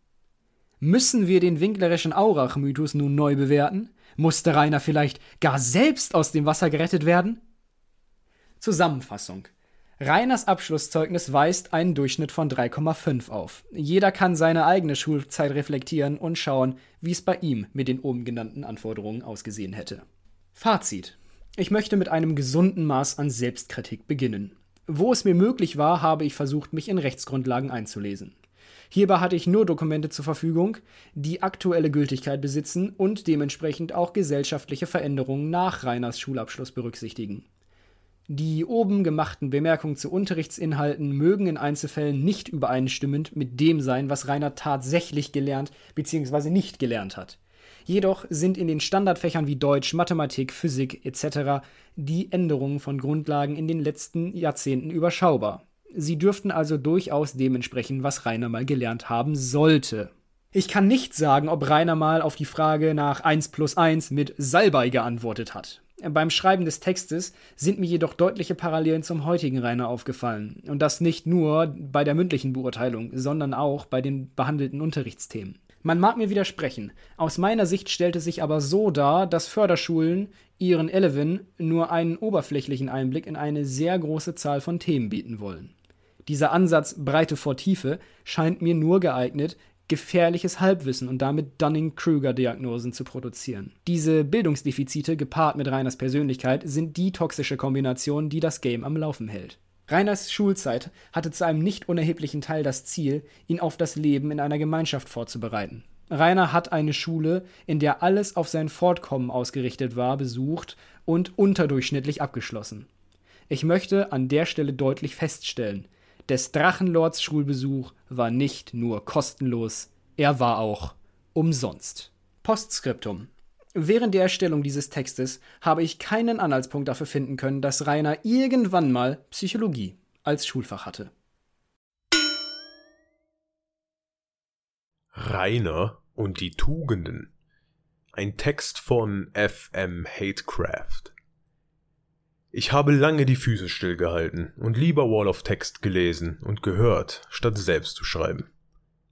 Müssen 0.79 1.27
wir 1.27 1.41
den 1.41 1.61
winklerischen 1.61 2.13
Aurach-Mythos 2.13 2.95
nun 2.95 3.15
neu 3.15 3.37
bewerten? 3.37 3.91
Musste 4.17 4.55
Rainer 4.55 4.81
vielleicht 4.81 5.21
gar 5.41 5.59
selbst 5.59 6.15
aus 6.15 6.33
dem 6.33 6.45
Wasser 6.45 6.71
gerettet 6.71 7.07
werden? 7.07 7.41
Zusammenfassung. 8.59 9.49
Rainers 9.99 10.47
Abschlusszeugnis 10.47 11.33
weist 11.33 11.73
einen 11.73 11.95
Durchschnitt 11.95 12.31
von 12.31 12.51
3,5 12.51 13.31
auf. 13.31 13.65
Jeder 13.73 14.13
kann 14.13 14.37
seine 14.37 14.67
eigene 14.67 14.95
Schulzeit 14.97 15.53
reflektieren 15.53 16.19
und 16.19 16.37
schauen, 16.37 16.79
wie 17.01 17.13
es 17.13 17.23
bei 17.23 17.37
ihm 17.37 17.67
mit 17.73 17.89
den 17.89 18.01
oben 18.01 18.27
genannten 18.27 18.65
Anforderungen 18.65 19.23
ausgesehen 19.23 19.73
hätte. 19.73 20.03
Fazit. 20.53 21.17
Ich 21.57 21.71
möchte 21.71 21.97
mit 21.97 22.09
einem 22.09 22.37
gesunden 22.37 22.85
Maß 22.85 23.19
an 23.19 23.31
Selbstkritik 23.31 24.07
beginnen. 24.07 24.55
Wo 24.87 25.13
es 25.13 25.25
mir 25.25 25.35
möglich 25.35 25.77
war, 25.77 26.01
habe 26.01 26.25
ich 26.25 26.35
versucht, 26.35 26.73
mich 26.73 26.89
in 26.89 26.99
Rechtsgrundlagen 26.99 27.71
einzulesen. 27.71 28.35
Hierbei 28.89 29.19
hatte 29.19 29.35
ich 29.35 29.49
nur 29.49 29.67
Dokumente 29.67 30.11
zur 30.11 30.25
Verfügung, 30.25 30.77
die 31.15 31.43
aktuelle 31.43 31.91
Gültigkeit 31.91 32.41
besitzen 32.41 32.91
und 32.97 33.27
dementsprechend 33.27 33.93
auch 33.93 34.13
gesellschaftliche 34.13 34.87
Veränderungen 34.87 35.51
nach 35.51 35.83
Reiners 35.83 36.21
Schulabschluss 36.21 36.71
berücksichtigen. 36.71 37.45
Die 38.29 38.65
oben 38.65 39.05
gemachten 39.05 39.51
Bemerkungen 39.51 39.97
zu 39.97 40.11
Unterrichtsinhalten 40.11 41.13
mögen 41.13 41.47
in 41.47 41.57
Einzelfällen 41.57 42.25
nicht 42.25 42.49
übereinstimmend 42.49 43.37
mit 43.37 43.61
dem 43.61 43.81
sein, 43.81 44.11
was 44.11 44.27
Rainer 44.27 44.55
tatsächlich 44.55 45.33
gelernt 45.33 45.71
bzw. 45.95 46.51
nicht 46.51 46.79
gelernt 46.79 47.17
hat. 47.17 47.39
Jedoch 47.87 48.25
sind 48.31 48.59
in 48.59 48.67
den 48.67 48.81
Standardfächern 48.81 49.47
wie 49.47 49.55
Deutsch, 49.55 49.95
Mathematik, 49.95 50.53
Physik 50.53 51.07
etc. 51.07 51.65
die 51.95 52.33
Änderungen 52.33 52.81
von 52.81 52.99
Grundlagen 52.99 53.55
in 53.55 53.69
den 53.69 53.79
letzten 53.79 54.37
Jahrzehnten 54.37 54.91
überschaubar. 54.91 55.63
Sie 55.95 56.19
dürften 56.19 56.51
also 56.51 56.79
durchaus 56.79 57.35
dem 57.35 57.55
entsprechen, 57.55 58.03
was 58.03 58.27
Rainer 58.27 58.49
mal 58.49 58.65
gelernt 58.65 59.09
haben 59.09 59.37
sollte. 59.37 60.11
Ich 60.51 60.67
kann 60.67 60.89
nicht 60.89 61.15
sagen, 61.15 61.49
ob 61.49 61.71
Rainer 61.71 61.95
mal 61.95 62.23
auf 62.23 62.35
die 62.35 62.45
Frage 62.45 62.93
nach 62.93 63.21
1 63.21 63.51
plus 63.51 63.77
1 63.77 64.11
mit 64.11 64.35
Salbei 64.37 64.89
geantwortet 64.89 65.55
hat. 65.55 65.81
Beim 66.03 66.31
Schreiben 66.31 66.65
des 66.65 66.81
Textes 66.81 67.35
sind 67.55 67.79
mir 67.79 67.87
jedoch 67.87 68.15
deutliche 68.15 68.57
Parallelen 68.57 69.05
zum 69.05 69.25
heutigen 69.25 69.59
Rainer 69.59 69.89
aufgefallen. 69.89 70.61
Und 70.67 70.81
das 70.81 71.01
nicht 71.01 71.25
nur 71.25 71.73
bei 71.79 72.03
der 72.03 72.15
mündlichen 72.17 72.53
Beurteilung, 72.53 73.13
sondern 73.15 73.55
auch 73.55 73.87
bei 73.87 74.03
den 74.03 74.35
behandelten 74.35 74.81
Unterrichtsthemen. 74.81 75.57
Man 75.87 76.01
mag 76.01 76.17
mir 76.17 76.31
widersprechen. 76.31 76.91
Aus 77.17 77.39
meiner 77.39 77.65
Sicht 77.65 77.91
stellt 77.91 78.17
es 78.17 78.25
sich 78.25 78.43
aber 78.43 78.61
so 78.61 78.91
dar, 78.91 79.25
dass 79.25 79.47
Förderschulen 79.47 80.31
ihren 80.59 80.89
Eleven 80.89 81.47
nur 81.59 81.93
einen 81.93 82.17
oberflächlichen 82.17 82.89
Einblick 82.89 83.25
in 83.25 83.37
eine 83.37 83.65
sehr 83.65 83.97
große 83.97 84.35
Zahl 84.35 84.61
von 84.61 84.81
Themen 84.81 85.11
bieten 85.11 85.39
wollen. 85.39 85.75
Dieser 86.27 86.51
Ansatz 86.51 86.97
Breite 86.99 87.37
vor 87.37 87.57
Tiefe 87.57 88.01
scheint 88.25 88.63
mir 88.63 88.75
nur 88.75 88.99
geeignet, 88.99 89.57
gefährliches 89.87 90.59
Halbwissen 90.59 91.07
und 91.07 91.19
damit 91.19 91.63
Dunning-Kruger-Diagnosen 91.63 92.93
zu 92.93 93.05
produzieren. 93.05 93.71
Diese 93.87 94.25
Bildungsdefizite 94.25 95.17
gepaart 95.17 95.55
mit 95.55 95.69
Reiners 95.69 95.95
Persönlichkeit 95.95 96.65
sind 96.67 96.97
die 96.97 97.13
toxische 97.13 97.57
Kombination, 97.57 98.29
die 98.29 98.41
das 98.41 98.61
Game 98.61 98.83
am 98.83 98.97
Laufen 98.97 99.29
hält. 99.29 99.61
Reiners 99.89 100.33
Schulzeit 100.33 100.91
hatte 101.13 101.31
zu 101.31 101.47
einem 101.47 101.61
nicht 101.61 101.89
unerheblichen 101.89 102.41
Teil 102.41 102.63
das 102.63 102.85
Ziel, 102.85 103.23
ihn 103.47 103.61
auf 103.61 103.77
das 103.77 103.97
Leben 103.97 104.31
in 104.31 104.41
einer 104.41 104.59
Gemeinschaft 104.59 105.09
vorzubereiten. 105.09 105.85
Rainer 106.11 106.53
hat 106.53 106.73
eine 106.73 106.93
Schule, 106.93 107.45
in 107.67 107.79
der 107.79 108.03
alles 108.03 108.37
auf 108.37 108.49
sein 108.49 108.69
Fortkommen 108.69 109.31
ausgerichtet 109.31 109.97
war, 109.97 110.17
besucht 110.17 110.77
und 111.05 111.39
unterdurchschnittlich 111.39 112.23
abgeschlossen. 112.23 112.87
Ich 113.49 113.65
möchte 113.65 114.13
an 114.13 114.29
der 114.29 114.47
Stelle 114.47 114.73
deutlich 114.73 115.15
feststellen, 115.15 115.87
des 116.29 116.51
Drachenlords 116.51 117.23
Schulbesuch 117.23 117.93
war 118.09 118.33
nicht 118.33 118.75
nur 118.75 119.05
kostenlos, 119.05 119.91
er 120.17 120.41
war 120.41 120.59
auch 120.59 120.95
umsonst. 121.33 122.11
Postskriptum. 122.43 123.29
Während 123.79 124.15
der 124.15 124.23
Erstellung 124.23 124.63
dieses 124.63 124.89
Textes 124.89 125.39
habe 125.61 125.83
ich 125.83 125.99
keinen 125.99 126.41
Anhaltspunkt 126.41 126.89
dafür 126.89 127.05
finden 127.05 127.37
können, 127.37 127.61
dass 127.61 127.87
Rainer 127.87 128.25
irgendwann 128.25 128.91
mal 128.91 129.23
Psychologie 129.29 129.99
als 130.23 130.47
Schulfach 130.47 130.87
hatte. 130.87 131.11
Rainer 135.13 135.99
und 136.15 136.41
die 136.41 136.53
Tugenden. 136.53 137.35
Ein 138.13 138.39
Text 138.39 138.79
von 138.79 139.29
F. 139.35 139.69
M. 139.75 140.07
Hatecraft. 140.07 141.13
Ich 142.51 142.73
habe 142.73 142.93
lange 142.93 143.27
die 143.27 143.37
Füße 143.37 143.69
stillgehalten 143.69 144.55
und 144.57 144.79
lieber 144.79 145.11
Wall 145.11 145.29
of 145.29 145.43
Text 145.43 145.83
gelesen 145.83 146.39
und 146.41 146.63
gehört, 146.63 147.27
statt 147.29 147.59
selbst 147.59 147.97
zu 147.97 148.05
schreiben. 148.05 148.49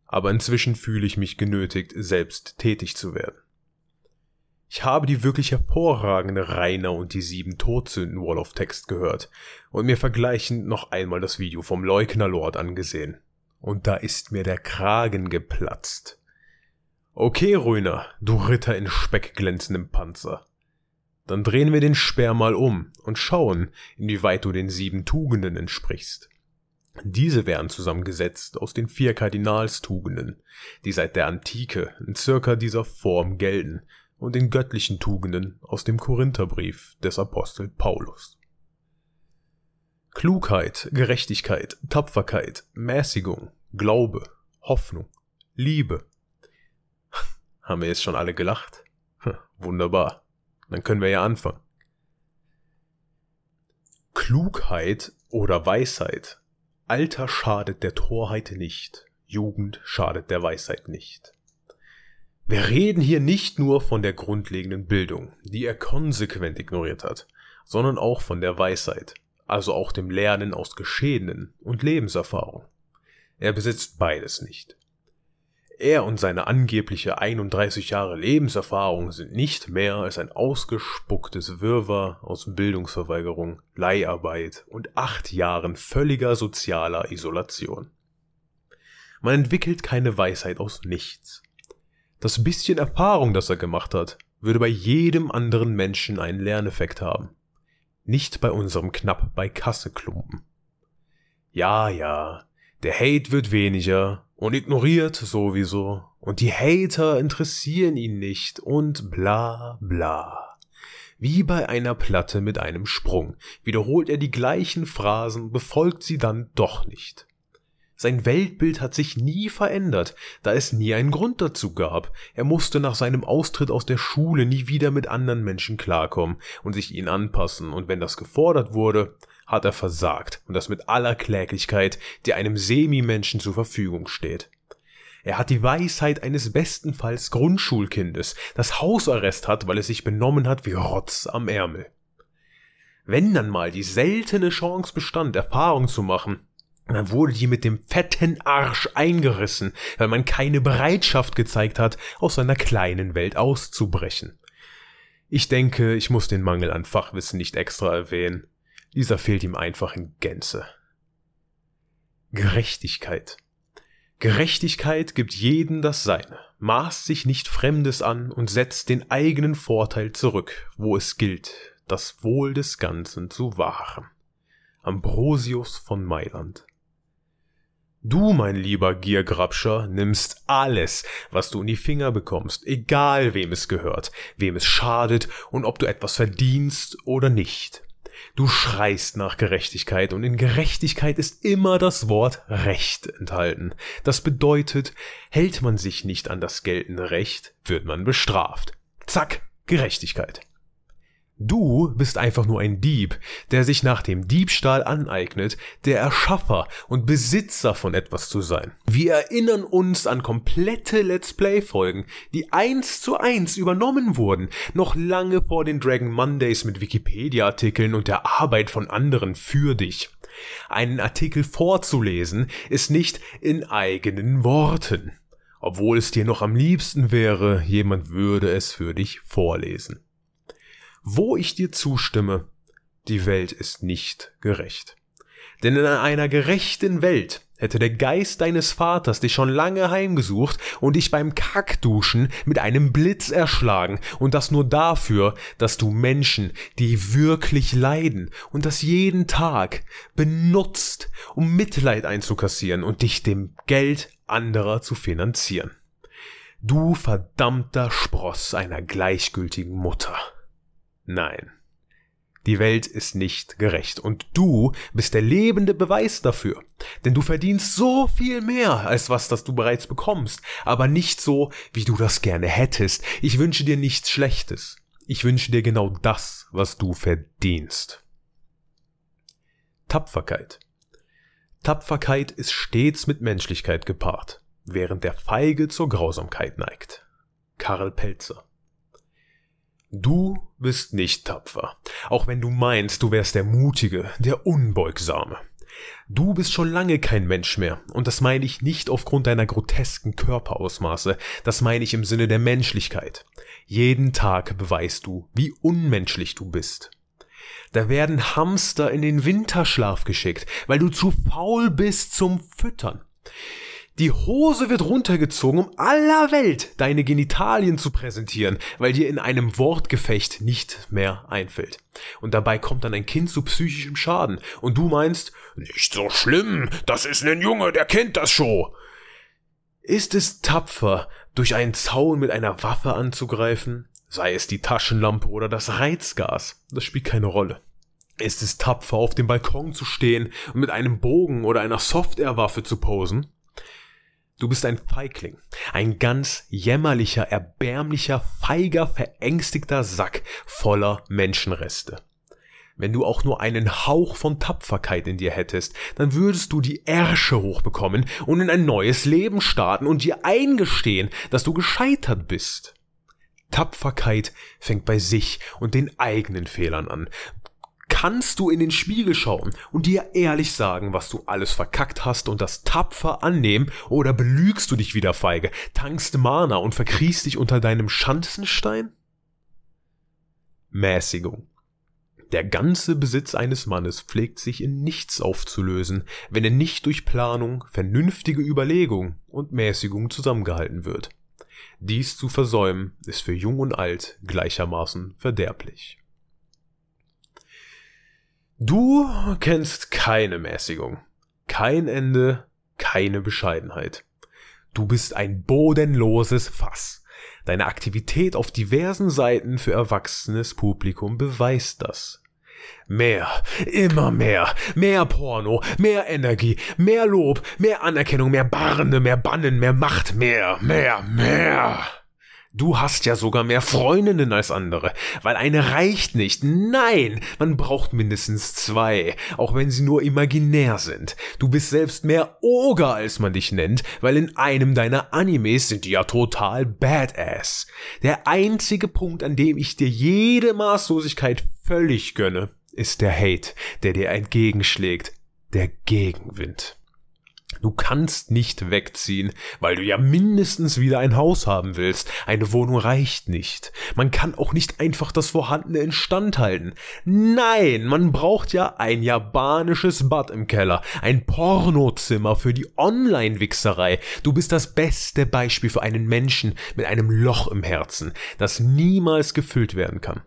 Aber 0.07 0.31
inzwischen 0.31 0.75
fühle 0.75 1.05
ich 1.05 1.19
mich 1.19 1.37
genötigt, 1.37 1.93
selbst 1.95 2.57
tätig 2.57 2.97
zu 2.97 3.15
werden. 3.15 3.44
Ich 4.69 4.85
habe 4.85 5.07
die 5.07 5.23
wirklich 5.23 5.53
hervorragende 5.53 6.49
Rainer 6.49 6.93
und 6.93 7.15
die 7.15 7.23
sieben 7.23 7.59
Todsünden 7.59 8.21
Wall 8.21 8.39
of 8.39 8.55
Text 8.55 8.89
gehört 8.89 9.31
und 9.71 9.87
mir 9.87 9.97
vergleichend 9.97 10.67
noch 10.67 10.91
einmal 10.91 11.21
das 11.21 11.39
Video 11.39 11.63
vom 11.63 11.85
Leugnerlord 11.85 12.57
angesehen. 12.57 13.19
Und 13.61 13.87
da 13.87 13.97
ist 13.97 14.33
mir 14.33 14.43
der 14.43 14.59
Kragen 14.59 15.31
geplatzt. 15.31 16.21
Okay, 17.15 17.55
Röner, 17.55 18.07
du 18.21 18.37
Ritter 18.37 18.77
in 18.77 18.89
speckglänzendem 18.89 19.89
Panzer. 19.89 20.45
Dann 21.27 21.45
drehen 21.45 21.73
wir 21.73 21.81
den 21.81 21.95
Speer 21.95 22.35
mal 22.35 22.55
um 22.55 22.93
und 23.03 23.19
schauen, 23.19 23.71
inwieweit 23.97 24.45
du 24.45 24.53
den 24.53 24.69
sieben 24.69 25.05
Tugenden 25.05 25.57
entsprichst. 25.57 26.29
Diese 27.03 27.47
werden 27.47 27.71
zusammengesetzt 27.71 28.59
aus 28.59 28.75
den 28.75 28.89
vier 28.89 29.15
Kardinalstugenden, 29.15 30.43
die 30.85 30.93
seit 30.93 31.17
der 31.17 31.27
Antike 31.27 31.95
in 32.07 32.15
circa 32.15 32.57
dieser 32.57 32.85
Form 32.85 33.39
gelten, 33.39 33.83
und 34.19 34.35
den 34.35 34.51
göttlichen 34.51 35.01
Tugenden 35.01 35.59
aus 35.63 35.85
dem 35.85 35.99
Korintherbrief 35.99 36.97
des 37.03 37.19
Apostel 37.19 37.69
Paulus. 37.69 38.39
Klugheit, 40.13 40.89
Gerechtigkeit, 40.93 41.77
Tapferkeit, 41.89 42.65
Mäßigung, 42.73 43.51
Glaube, 43.73 44.25
Hoffnung, 44.63 45.09
Liebe. 45.55 46.07
Haben 47.63 47.83
wir 47.83 47.89
jetzt 47.89 48.03
schon 48.03 48.15
alle 48.15 48.35
gelacht? 48.35 48.85
Wunderbar. 49.59 50.25
Dann 50.69 50.83
können 50.83 51.01
wir 51.01 51.09
ja 51.09 51.25
anfangen. 51.25 51.61
Klugheit 54.15 55.13
oder 55.29 55.67
Weisheit. 55.67 56.41
Alter 56.87 57.29
schadet 57.29 57.83
der 57.83 57.95
Torheit 57.95 58.53
nicht, 58.57 59.07
Jugend 59.27 59.81
schadet 59.85 60.31
der 60.31 60.43
Weisheit 60.43 60.89
nicht. 60.89 61.34
Wir 62.47 62.69
reden 62.69 63.01
hier 63.01 63.21
nicht 63.21 63.59
nur 63.59 63.81
von 63.81 64.03
der 64.03 64.13
grundlegenden 64.13 64.87
Bildung, 64.87 65.33
die 65.45 65.65
er 65.65 65.75
konsequent 65.75 66.59
ignoriert 66.59 67.03
hat, 67.03 67.27
sondern 67.65 67.97
auch 67.97 68.21
von 68.21 68.43
der 68.43 68.59
Weisheit, 68.59 69.15
also 69.47 69.73
auch 69.73 69.93
dem 69.93 70.11
Lernen 70.11 70.53
aus 70.53 70.77
Geschehenen 70.77 71.55
und 71.61 71.83
Lebenserfahrung. 71.83 72.67
Er 73.39 73.55
besitzt 73.55 73.99
beides 73.99 74.43
nicht. 74.43 74.77
Er 75.79 76.05
und 76.05 76.21
seine 76.21 76.47
angebliche 76.47 77.19
31 77.19 77.91
Jahre 77.91 78.17
Lebenserfahrung 78.17 79.11
sind 79.11 79.33
nicht 79.33 79.71
mehr 79.71 79.97
als 79.97 80.19
ein 80.19 80.31
ausgespucktes 80.31 81.61
Wirrwarr 81.61 82.19
aus 82.23 82.55
Bildungsverweigerung, 82.55 83.63
Leiharbeit 83.75 84.65
und 84.69 84.97
acht 84.99 85.33
Jahren 85.33 85.77
völliger 85.77 86.37
sozialer 86.37 87.11
Isolation. 87.11 87.91
Man 89.23 89.37
entwickelt 89.37 89.83
keine 89.83 90.17
Weisheit 90.19 90.61
aus 90.61 90.83
nichts. 90.85 91.43
Das 92.25 92.43
bisschen 92.43 92.79
Erfahrung, 92.79 93.35
das 93.35 93.51
er 93.51 93.57
gemacht 93.57 93.93
hat, 93.93 94.17
würde 94.41 94.59
bei 94.59 94.67
jedem 94.67 95.31
anderen 95.31 95.77
Menschen 95.77 96.19
einen 96.19 96.41
Lerneffekt 96.41 97.03
haben. 97.03 97.29
Nicht 98.07 98.41
bei 98.41 98.51
unserem 98.51 98.93
knapp 98.93 99.35
bei 99.35 99.51
Kasse 99.51 99.91
Klumpen. 99.91 100.41
Ja, 101.53 101.91
ja, 101.91 102.45
der 102.83 102.95
Hate 102.95 103.31
wird 103.31 103.53
weniger 103.53 104.25
und 104.37 104.55
ignoriert 104.55 105.17
sowieso 105.17 106.03
und 106.19 106.41
die 106.41 106.51
Hater 106.51 107.21
interessieren 107.21 107.99
ihn 107.99 108.19
nicht 108.21 108.59
und 108.59 109.11
bla 109.11 109.77
bla. 109.83 110.57
Wie 111.19 111.43
bei 111.43 111.69
einer 111.69 111.95
Platte 111.95 112.41
mit 112.41 112.57
einem 112.57 112.87
Sprung 112.87 113.37
wiederholt 113.65 114.09
er 114.09 114.17
die 114.17 114.31
gleichen 114.31 114.87
Phrasen, 114.87 115.53
befolgt 115.53 116.03
sie 116.03 116.17
dann 116.17 116.49
doch 116.55 116.87
nicht. 116.87 117.27
Sein 118.05 118.27
Weltbild 118.27 118.83
hat 118.83 118.93
sich 118.93 119.17
nie 119.17 119.49
verändert, 119.49 120.15
da 120.43 120.53
es 120.53 120.75
nie 120.75 120.93
einen 120.93 121.11
Grund 121.11 121.41
dazu 121.41 121.73
gab. 121.73 122.13
Er 122.35 122.45
musste 122.45 122.79
nach 122.79 122.97
seinem 122.97 123.25
Austritt 123.25 123.71
aus 123.71 123.87
der 123.87 123.97
Schule 123.97 124.45
nie 124.45 124.69
wieder 124.69 124.91
mit 124.91 125.09
anderen 125.09 125.43
Menschen 125.43 125.79
klarkommen 125.79 126.37
und 126.63 126.75
sich 126.75 126.95
ihnen 126.95 127.09
anpassen, 127.09 127.73
und 127.73 127.89
wenn 127.89 128.01
das 128.01 128.19
gefordert 128.19 128.75
wurde, 128.75 129.17
hat 129.47 129.65
er 129.65 129.73
versagt, 129.73 130.43
und 130.47 130.53
das 130.53 130.69
mit 130.69 130.87
aller 130.87 131.15
Kläglichkeit, 131.15 131.99
die 132.27 132.35
einem 132.35 132.59
Semi-Menschen 132.59 133.41
zur 133.41 133.55
Verfügung 133.55 134.07
steht. 134.07 134.51
Er 135.23 135.39
hat 135.39 135.49
die 135.49 135.63
Weisheit 135.63 136.23
eines 136.23 136.53
bestenfalls 136.53 137.31
Grundschulkindes, 137.31 138.37
das 138.55 138.83
Hausarrest 138.83 139.49
hat, 139.49 139.67
weil 139.67 139.79
es 139.79 139.87
sich 139.87 140.05
benommen 140.05 140.47
hat 140.47 140.67
wie 140.67 140.75
Rotz 140.75 141.27
am 141.27 141.49
Ärmel. 141.49 141.87
Wenn 143.07 143.33
dann 143.33 143.49
mal 143.49 143.71
die 143.71 143.83
seltene 143.83 144.51
Chance 144.51 144.93
bestand, 144.93 145.37
Erfahrung 145.37 145.89
zu 145.89 146.03
machen, 146.03 146.41
dann 146.87 147.11
wurde 147.11 147.33
die 147.33 147.47
mit 147.47 147.65
dem 147.65 147.83
fetten 147.87 148.41
Arsch 148.43 148.89
eingerissen, 148.95 149.73
weil 149.97 150.09
man 150.09 150.25
keine 150.25 150.61
Bereitschaft 150.61 151.35
gezeigt 151.35 151.79
hat, 151.79 151.97
aus 152.19 152.35
seiner 152.35 152.57
kleinen 152.57 153.15
Welt 153.15 153.37
auszubrechen. 153.37 154.39
Ich 155.29 155.49
denke, 155.49 155.95
ich 155.95 156.11
muss 156.11 156.29
den 156.29 156.43
Mangel 156.43 156.71
an 156.71 156.85
Fachwissen 156.85 157.39
nicht 157.39 157.57
extra 157.57 157.95
erwähnen. 157.95 158.47
Dieser 158.95 159.19
fehlt 159.19 159.43
ihm 159.43 159.57
einfach 159.57 159.97
in 159.97 160.15
Gänze. 160.21 160.67
Gerechtigkeit. 162.33 163.39
Gerechtigkeit 164.19 165.15
gibt 165.15 165.35
jedem 165.35 165.83
das 165.83 166.05
Seine, 166.05 166.39
maßt 166.59 167.07
sich 167.07 167.27
nicht 167.27 167.49
Fremdes 167.49 168.03
an 168.03 168.31
und 168.31 168.51
setzt 168.51 168.89
den 168.89 169.11
eigenen 169.11 169.55
Vorteil 169.55 170.13
zurück, 170.13 170.71
wo 170.77 170.97
es 170.97 171.17
gilt, 171.17 171.53
das 171.89 172.23
Wohl 172.23 172.55
des 172.55 172.79
Ganzen 172.79 173.31
zu 173.31 173.57
wahren. 173.57 174.07
Ambrosius 174.83 175.79
von 175.79 176.05
Mailand 176.05 176.67
Du, 178.07 178.35
mein 178.35 178.55
lieber 178.55 178.95
Giergrabscher, 178.95 179.87
nimmst 179.87 180.43
alles, 180.47 181.05
was 181.31 181.49
du 181.49 181.63
in 181.63 181.67
die 181.67 181.75
Finger 181.75 182.13
bekommst, 182.13 182.67
egal 182.67 183.33
wem 183.33 183.51
es 183.51 183.67
gehört, 183.67 184.13
wem 184.37 184.57
es 184.57 184.67
schadet 184.67 185.27
und 185.51 185.65
ob 185.65 185.79
du 185.79 185.87
etwas 185.87 186.17
verdienst 186.17 186.99
oder 187.07 187.31
nicht. 187.31 187.83
Du 188.37 188.47
schreist 188.47 189.17
nach 189.17 189.39
Gerechtigkeit 189.39 190.13
und 190.13 190.23
in 190.23 190.37
Gerechtigkeit 190.37 191.19
ist 191.19 191.47
immer 191.47 191.79
das 191.79 192.11
Wort 192.11 192.43
Recht 192.47 193.07
enthalten. 193.07 193.75
Das 194.03 194.21
bedeutet, 194.21 194.93
hält 195.31 195.63
man 195.63 195.79
sich 195.79 196.05
nicht 196.05 196.29
an 196.29 196.43
das 196.43 196.63
geltende 196.63 197.11
Recht, 197.11 197.55
wird 197.65 197.87
man 197.87 198.05
bestraft. 198.05 198.73
Zack, 199.07 199.41
Gerechtigkeit. 199.65 200.43
Du 201.39 201.93
bist 201.97 202.17
einfach 202.17 202.47
nur 202.47 202.61
ein 202.61 202.81
Dieb, 202.81 203.19
der 203.51 203.65
sich 203.65 203.83
nach 203.83 204.03
dem 204.03 204.29
Diebstahl 204.29 204.85
aneignet, 204.85 205.57
der 205.85 205.99
Erschaffer 205.99 206.69
und 206.87 207.07
Besitzer 207.07 207.75
von 207.75 207.93
etwas 207.93 208.29
zu 208.29 208.41
sein. 208.41 208.71
Wir 208.87 209.15
erinnern 209.15 209.65
uns 209.65 210.07
an 210.07 210.23
komplette 210.23 211.03
Let's 211.03 211.33
Play-Folgen, 211.33 212.07
die 212.33 212.53
eins 212.53 213.01
zu 213.01 213.19
eins 213.19 213.57
übernommen 213.57 214.17
wurden, 214.17 214.49
noch 214.75 214.95
lange 214.95 215.43
vor 215.43 215.65
den 215.65 215.81
Dragon 215.81 216.13
Mondays 216.13 216.63
mit 216.63 216.81
Wikipedia-Artikeln 216.81 217.95
und 217.95 218.07
der 218.07 218.41
Arbeit 218.41 218.71
von 218.71 218.89
anderen 218.89 219.35
für 219.35 219.75
dich. 219.75 220.11
Einen 220.69 221.01
Artikel 221.01 221.43
vorzulesen 221.43 222.47
ist 222.71 222.93
nicht 222.93 223.19
in 223.41 223.65
eigenen 223.65 224.45
Worten, 224.45 225.11
obwohl 225.59 225.99
es 225.99 226.13
dir 226.13 226.25
noch 226.25 226.43
am 226.43 226.55
liebsten 226.55 227.11
wäre, 227.11 227.61
jemand 227.63 228.11
würde 228.11 228.51
es 228.51 228.73
für 228.73 228.95
dich 228.95 229.21
vorlesen 229.25 230.04
wo 231.05 231.37
ich 231.37 231.55
dir 231.55 231.71
zustimme, 231.71 232.49
die 233.09 233.27
Welt 233.27 233.53
ist 233.53 233.83
nicht 233.83 234.33
gerecht. 234.41 234.97
Denn 235.63 235.77
in 235.77 235.87
einer 235.87 236.29
gerechten 236.29 237.03
Welt 237.03 237.43
hätte 237.57 237.79
der 237.79 237.91
Geist 237.91 238.41
deines 238.41 238.73
Vaters 238.73 239.21
dich 239.21 239.33
schon 239.33 239.49
lange 239.49 239.91
heimgesucht 239.91 240.59
und 240.81 240.97
dich 240.97 241.11
beim 241.11 241.35
Kackduschen 241.35 242.29
mit 242.45 242.59
einem 242.59 242.93
Blitz 242.93 243.31
erschlagen 243.31 244.01
und 244.19 244.35
das 244.35 244.51
nur 244.51 244.65
dafür, 244.65 245.35
dass 245.59 245.77
du 245.77 245.91
Menschen, 245.91 246.53
die 246.79 247.15
wirklich 247.15 247.73
leiden 247.73 248.31
und 248.51 248.67
das 248.67 248.83
jeden 248.83 249.27
Tag 249.27 249.85
benutzt, 250.17 251.11
um 251.35 251.55
Mitleid 251.55 252.07
einzukassieren 252.07 252.83
und 252.83 253.03
dich 253.03 253.23
dem 253.23 253.55
Geld 253.67 254.11
anderer 254.27 254.81
zu 254.83 254.95
finanzieren. 254.95 255.71
Du 256.61 256.95
verdammter 256.95 257.91
Spross 257.91 258.55
einer 258.55 258.81
gleichgültigen 258.81 259.77
Mutter. 259.77 260.17
Nein. 261.05 261.51
Die 262.47 262.59
Welt 262.59 262.87
ist 262.87 263.15
nicht 263.15 263.59
gerecht 263.59 263.99
und 263.99 264.27
du 264.35 264.73
bist 264.93 265.15
der 265.15 265.23
lebende 265.23 265.73
Beweis 265.73 266.21
dafür. 266.21 266.63
Denn 267.05 267.15
du 267.15 267.23
verdienst 267.23 267.75
so 267.75 268.07
viel 268.07 268.43
mehr 268.43 268.87
als 268.87 269.09
was, 269.09 269.29
das 269.29 269.45
du 269.45 269.55
bereits 269.55 269.87
bekommst, 269.87 270.43
aber 270.65 270.87
nicht 270.87 271.21
so, 271.21 271.51
wie 271.73 271.85
du 271.85 271.97
das 271.97 272.21
gerne 272.21 272.49
hättest. 272.49 273.03
Ich 273.23 273.39
wünsche 273.39 273.65
dir 273.65 273.79
nichts 273.79 274.11
Schlechtes. 274.11 274.77
Ich 275.07 275.25
wünsche 275.25 275.53
dir 275.53 275.63
genau 275.63 275.89
das, 275.89 276.47
was 276.51 276.77
du 276.77 276.93
verdienst. 276.93 278.03
Tapferkeit. 279.89 280.61
Tapferkeit 281.63 282.31
ist 282.31 282.53
stets 282.53 283.07
mit 283.07 283.23
Menschlichkeit 283.23 283.87
gepaart, 283.87 284.43
während 284.67 285.03
der 285.03 285.15
Feige 285.15 285.69
zur 285.69 285.89
Grausamkeit 285.89 286.59
neigt. 286.59 287.07
Karl 287.57 287.91
Pelzer 287.91 288.44
Du 289.97 290.37
bist 290.59 290.93
nicht 290.93 291.25
tapfer, 291.25 291.77
auch 292.09 292.27
wenn 292.27 292.41
du 292.41 292.51
meinst, 292.51 293.05
du 293.05 293.13
wärst 293.13 293.37
der 293.37 293.45
Mutige, 293.45 294.11
der 294.19 294.45
Unbeugsame. 294.45 295.37
Du 296.09 296.35
bist 296.35 296.53
schon 296.53 296.69
lange 296.69 296.99
kein 296.99 297.29
Mensch 297.29 297.59
mehr, 297.59 297.81
und 297.93 298.09
das 298.09 298.21
meine 298.21 298.45
ich 298.45 298.61
nicht 298.61 298.91
aufgrund 298.91 299.29
deiner 299.29 299.47
grotesken 299.47 300.17
Körperausmaße, 300.17 301.17
das 301.45 301.61
meine 301.61 301.85
ich 301.85 301.95
im 301.95 302.05
Sinne 302.05 302.27
der 302.27 302.41
Menschlichkeit. 302.41 303.25
Jeden 303.67 304.13
Tag 304.13 304.59
beweist 304.59 305.07
du, 305.07 305.29
wie 305.33 305.55
unmenschlich 305.63 306.35
du 306.35 306.51
bist. 306.51 306.91
Da 307.71 307.89
werden 307.89 308.35
Hamster 308.35 308.91
in 308.91 309.01
den 309.01 309.25
Winterschlaf 309.25 310.03
geschickt, 310.03 310.47
weil 310.67 310.81
du 310.81 310.89
zu 310.89 311.13
faul 311.31 311.71
bist 311.71 312.15
zum 312.15 312.41
Füttern. 312.57 313.05
Die 314.01 314.11
Hose 314.11 314.71
wird 314.71 314.83
runtergezogen, 314.83 315.61
um 315.61 315.71
aller 315.77 316.33
Welt 316.33 316.81
deine 316.81 317.05
Genitalien 317.05 317.79
zu 317.79 317.93
präsentieren, 317.93 318.59
weil 318.79 318.93
dir 318.93 319.09
in 319.09 319.21
einem 319.21 319.57
Wortgefecht 319.57 320.41
nicht 320.41 320.89
mehr 320.91 321.25
einfällt. 321.29 321.79
Und 322.21 322.35
dabei 322.35 322.59
kommt 322.59 322.83
dann 322.83 322.93
ein 322.93 323.07
Kind 323.07 323.31
zu 323.31 323.43
psychischem 323.43 323.95
Schaden. 323.95 324.41
Und 324.61 324.79
du 324.79 324.89
meinst, 324.89 325.33
nicht 325.55 325.95
so 325.95 326.11
schlimm, 326.11 326.71
das 326.87 327.05
ist 327.05 327.23
ein 327.23 327.41
Junge, 327.41 327.71
der 327.71 327.85
kennt 327.85 328.17
das 328.17 328.33
schon. 328.33 328.67
Ist 329.81 330.17
es 330.17 330.41
tapfer, 330.41 331.09
durch 331.37 331.55
einen 331.55 331.75
Zaun 331.75 332.19
mit 332.19 332.33
einer 332.33 332.65
Waffe 332.65 332.95
anzugreifen? 332.95 333.89
Sei 334.09 334.35
es 334.35 334.49
die 334.49 334.61
Taschenlampe 334.61 335.29
oder 335.29 335.49
das 335.49 335.79
Reizgas. 335.79 336.65
Das 336.71 336.83
spielt 336.83 337.05
keine 337.05 337.27
Rolle. 337.27 337.61
Ist 338.19 338.43
es 338.43 338.59
tapfer, 338.59 338.97
auf 338.97 339.15
dem 339.15 339.29
Balkon 339.29 339.73
zu 339.73 339.85
stehen 339.85 340.33
und 340.53 340.61
mit 340.61 340.71
einem 340.71 340.99
Bogen 340.99 341.45
oder 341.45 341.61
einer 341.61 341.79
Softwarewaffe 341.79 342.65
zu 342.65 342.79
posen? 342.79 343.29
Du 344.45 344.49
bist 344.51 344.67
ein 344.67 344.77
Feigling, 344.77 345.39
ein 345.73 345.99
ganz 345.99 346.45
jämmerlicher, 346.51 347.23
erbärmlicher, 347.23 348.21
feiger, 348.43 348.87
verängstigter 348.87 349.85
Sack 349.85 350.23
voller 350.45 351.03
Menschenreste. 351.09 352.03
Wenn 352.77 352.93
du 352.93 353.07
auch 353.07 353.25
nur 353.25 353.41
einen 353.41 353.87
Hauch 353.87 354.17
von 354.17 354.39
Tapferkeit 354.41 355.09
in 355.09 355.17
dir 355.17 355.31
hättest, 355.31 355.73
dann 355.95 356.13
würdest 356.13 356.53
du 356.53 356.61
die 356.61 356.83
Ärsche 356.85 357.41
hochbekommen 357.41 358.05
und 358.27 358.43
in 358.43 358.51
ein 358.51 358.67
neues 358.67 359.07
Leben 359.07 359.41
starten 359.41 359.87
und 359.87 360.05
dir 360.05 360.27
eingestehen, 360.27 361.09
dass 361.31 361.43
du 361.43 361.55
gescheitert 361.55 362.29
bist. 362.29 362.75
Tapferkeit 363.51 364.35
fängt 364.61 364.85
bei 364.85 364.99
sich 364.99 365.41
und 365.59 365.73
den 365.73 365.99
eigenen 365.99 366.47
Fehlern 366.47 366.89
an 366.89 367.09
kannst 367.89 368.39
du 368.39 368.51
in 368.51 368.61
den 368.61 368.71
Spiegel 368.71 369.15
schauen 369.15 369.55
und 369.73 369.87
dir 369.87 370.11
ehrlich 370.15 370.53
sagen, 370.53 370.93
was 370.93 371.09
du 371.09 371.23
alles 371.27 371.53
verkackt 371.53 372.05
hast 372.05 372.29
und 372.29 372.41
das 372.41 372.65
tapfer 372.65 373.23
annehmen 373.23 373.71
oder 373.89 374.13
belügst 374.13 374.71
du 374.71 374.77
dich 374.77 374.95
wieder 374.95 375.15
feige, 375.15 375.51
tankst 375.75 376.17
Mana 376.19 376.57
und 376.57 376.75
verkriechst 376.75 377.27
dich 377.27 377.37
unter 377.37 377.61
deinem 377.61 377.89
Schanzenstein? 377.89 378.93
Mäßigung. 380.71 381.47
Der 382.33 382.43
ganze 382.43 382.97
Besitz 382.97 383.35
eines 383.35 383.67
Mannes 383.67 384.01
pflegt 384.01 384.41
sich 384.41 384.63
in 384.63 384.83
nichts 384.83 385.21
aufzulösen, 385.21 386.05
wenn 386.31 386.45
er 386.45 386.51
nicht 386.51 386.85
durch 386.87 387.05
Planung, 387.05 387.65
vernünftige 387.71 388.43
Überlegung 388.43 389.17
und 389.29 389.53
Mäßigung 389.53 390.11
zusammengehalten 390.11 390.85
wird. 390.85 391.11
Dies 391.79 392.17
zu 392.17 392.29
versäumen 392.29 392.97
ist 393.07 393.21
für 393.21 393.35
Jung 393.35 393.61
und 393.61 393.73
Alt 393.73 394.19
gleichermaßen 394.27 395.15
verderblich. 395.17 395.99
Du 398.59 399.11
kennst 399.41 399.91
keine 399.91 400.39
Mäßigung, 400.39 400.99
kein 401.49 401.89
Ende, 401.89 402.47
keine 402.79 403.21
Bescheidenheit. 403.21 404.05
Du 404.75 404.87
bist 404.87 405.17
ein 405.17 405.43
bodenloses 405.43 406.49
Fass. 406.49 407.05
Deine 407.45 407.67
Aktivität 407.67 408.37
auf 408.37 408.53
diversen 408.53 409.11
Seiten 409.11 409.59
für 409.59 409.73
erwachsenes 409.73 410.55
Publikum 410.55 411.19
beweist 411.19 411.83
das. 411.83 412.23
Mehr, 412.87 413.27
immer 413.67 414.11
mehr, 414.11 414.55
mehr 414.77 415.05
Porno, 415.05 415.61
mehr 415.79 416.09
Energie, 416.09 416.57
mehr 416.77 417.07
Lob, 417.07 417.43
mehr 417.59 417.83
Anerkennung, 417.83 418.31
mehr 418.31 418.45
Barne, 418.45 419.01
mehr 419.01 419.17
Bannen, 419.17 419.59
mehr 419.59 419.73
Macht, 419.73 420.15
mehr, 420.15 420.59
mehr, 420.63 421.03
mehr. 421.03 421.81
Du 422.57 422.79
hast 422.79 423.05
ja 423.05 423.17
sogar 423.17 423.43
mehr 423.43 423.61
Freundinnen 423.61 424.33
als 424.33 424.53
andere, 424.53 424.93
weil 425.23 425.35
eine 425.35 425.73
reicht 425.73 426.15
nicht. 426.15 426.45
Nein, 426.45 427.21
man 427.41 427.57
braucht 427.57 427.93
mindestens 427.93 428.55
zwei, 428.55 429.17
auch 429.37 429.57
wenn 429.57 429.73
sie 429.73 429.83
nur 429.83 430.03
imaginär 430.03 430.79
sind. 430.79 431.17
Du 431.41 431.49
bist 431.49 431.71
selbst 431.71 432.05
mehr 432.05 432.39
Oger, 432.43 432.95
als 432.95 433.19
man 433.19 433.33
dich 433.33 433.51
nennt, 433.51 433.83
weil 434.01 434.17
in 434.17 434.37
einem 434.37 434.77
deiner 434.77 435.13
Animes 435.13 435.69
sind 435.69 435.85
die 435.85 435.91
ja 435.91 436.05
total 436.05 436.65
badass. 436.65 437.67
Der 438.05 438.29
einzige 438.29 438.87
Punkt, 438.87 439.25
an 439.25 439.35
dem 439.35 439.59
ich 439.59 439.75
dir 439.75 439.89
jede 439.89 440.55
Maßlosigkeit 440.55 441.49
völlig 441.65 442.15
gönne, 442.15 442.51
ist 442.71 443.01
der 443.01 443.19
Hate, 443.19 443.51
der 443.83 443.95
dir 443.95 444.11
entgegenschlägt, 444.11 445.13
der 445.53 445.67
Gegenwind. 445.87 446.77
Du 447.65 447.71
kannst 447.71 448.31
nicht 448.31 448.69
wegziehen, 448.69 449.33
weil 449.59 449.77
du 449.77 449.83
ja 449.83 449.97
mindestens 449.97 450.79
wieder 450.79 450.99
ein 450.99 451.17
Haus 451.17 451.47
haben 451.47 451.79
willst. 451.79 452.11
Eine 452.27 452.53
Wohnung 452.53 452.77
reicht 452.77 453.31
nicht. 453.31 453.73
Man 453.95 454.11
kann 454.11 454.35
auch 454.35 454.53
nicht 454.53 454.81
einfach 454.81 455.13
das 455.13 455.31
Vorhandene 455.31 455.79
instand 455.79 456.37
halten. 456.37 456.75
Nein, 457.07 457.87
man 457.87 458.13
braucht 458.13 458.53
ja 458.53 458.77
ein 458.77 459.03
japanisches 459.03 460.11
Bad 460.11 460.31
im 460.31 460.47
Keller, 460.47 460.83
ein 461.01 461.25
Pornozimmer 461.25 462.37
für 462.37 462.53
die 462.53 462.67
Online-Wichserei. 462.77 463.99
Du 464.23 464.35
bist 464.35 464.53
das 464.53 464.75
beste 464.75 465.25
Beispiel 465.25 465.71
für 465.71 465.81
einen 465.81 466.07
Menschen 466.07 466.59
mit 466.77 466.85
einem 466.85 467.11
Loch 467.11 467.49
im 467.49 467.63
Herzen, 467.63 468.13
das 468.37 468.61
niemals 468.61 469.33
gefüllt 469.33 469.75
werden 469.75 470.03
kann. 470.03 470.21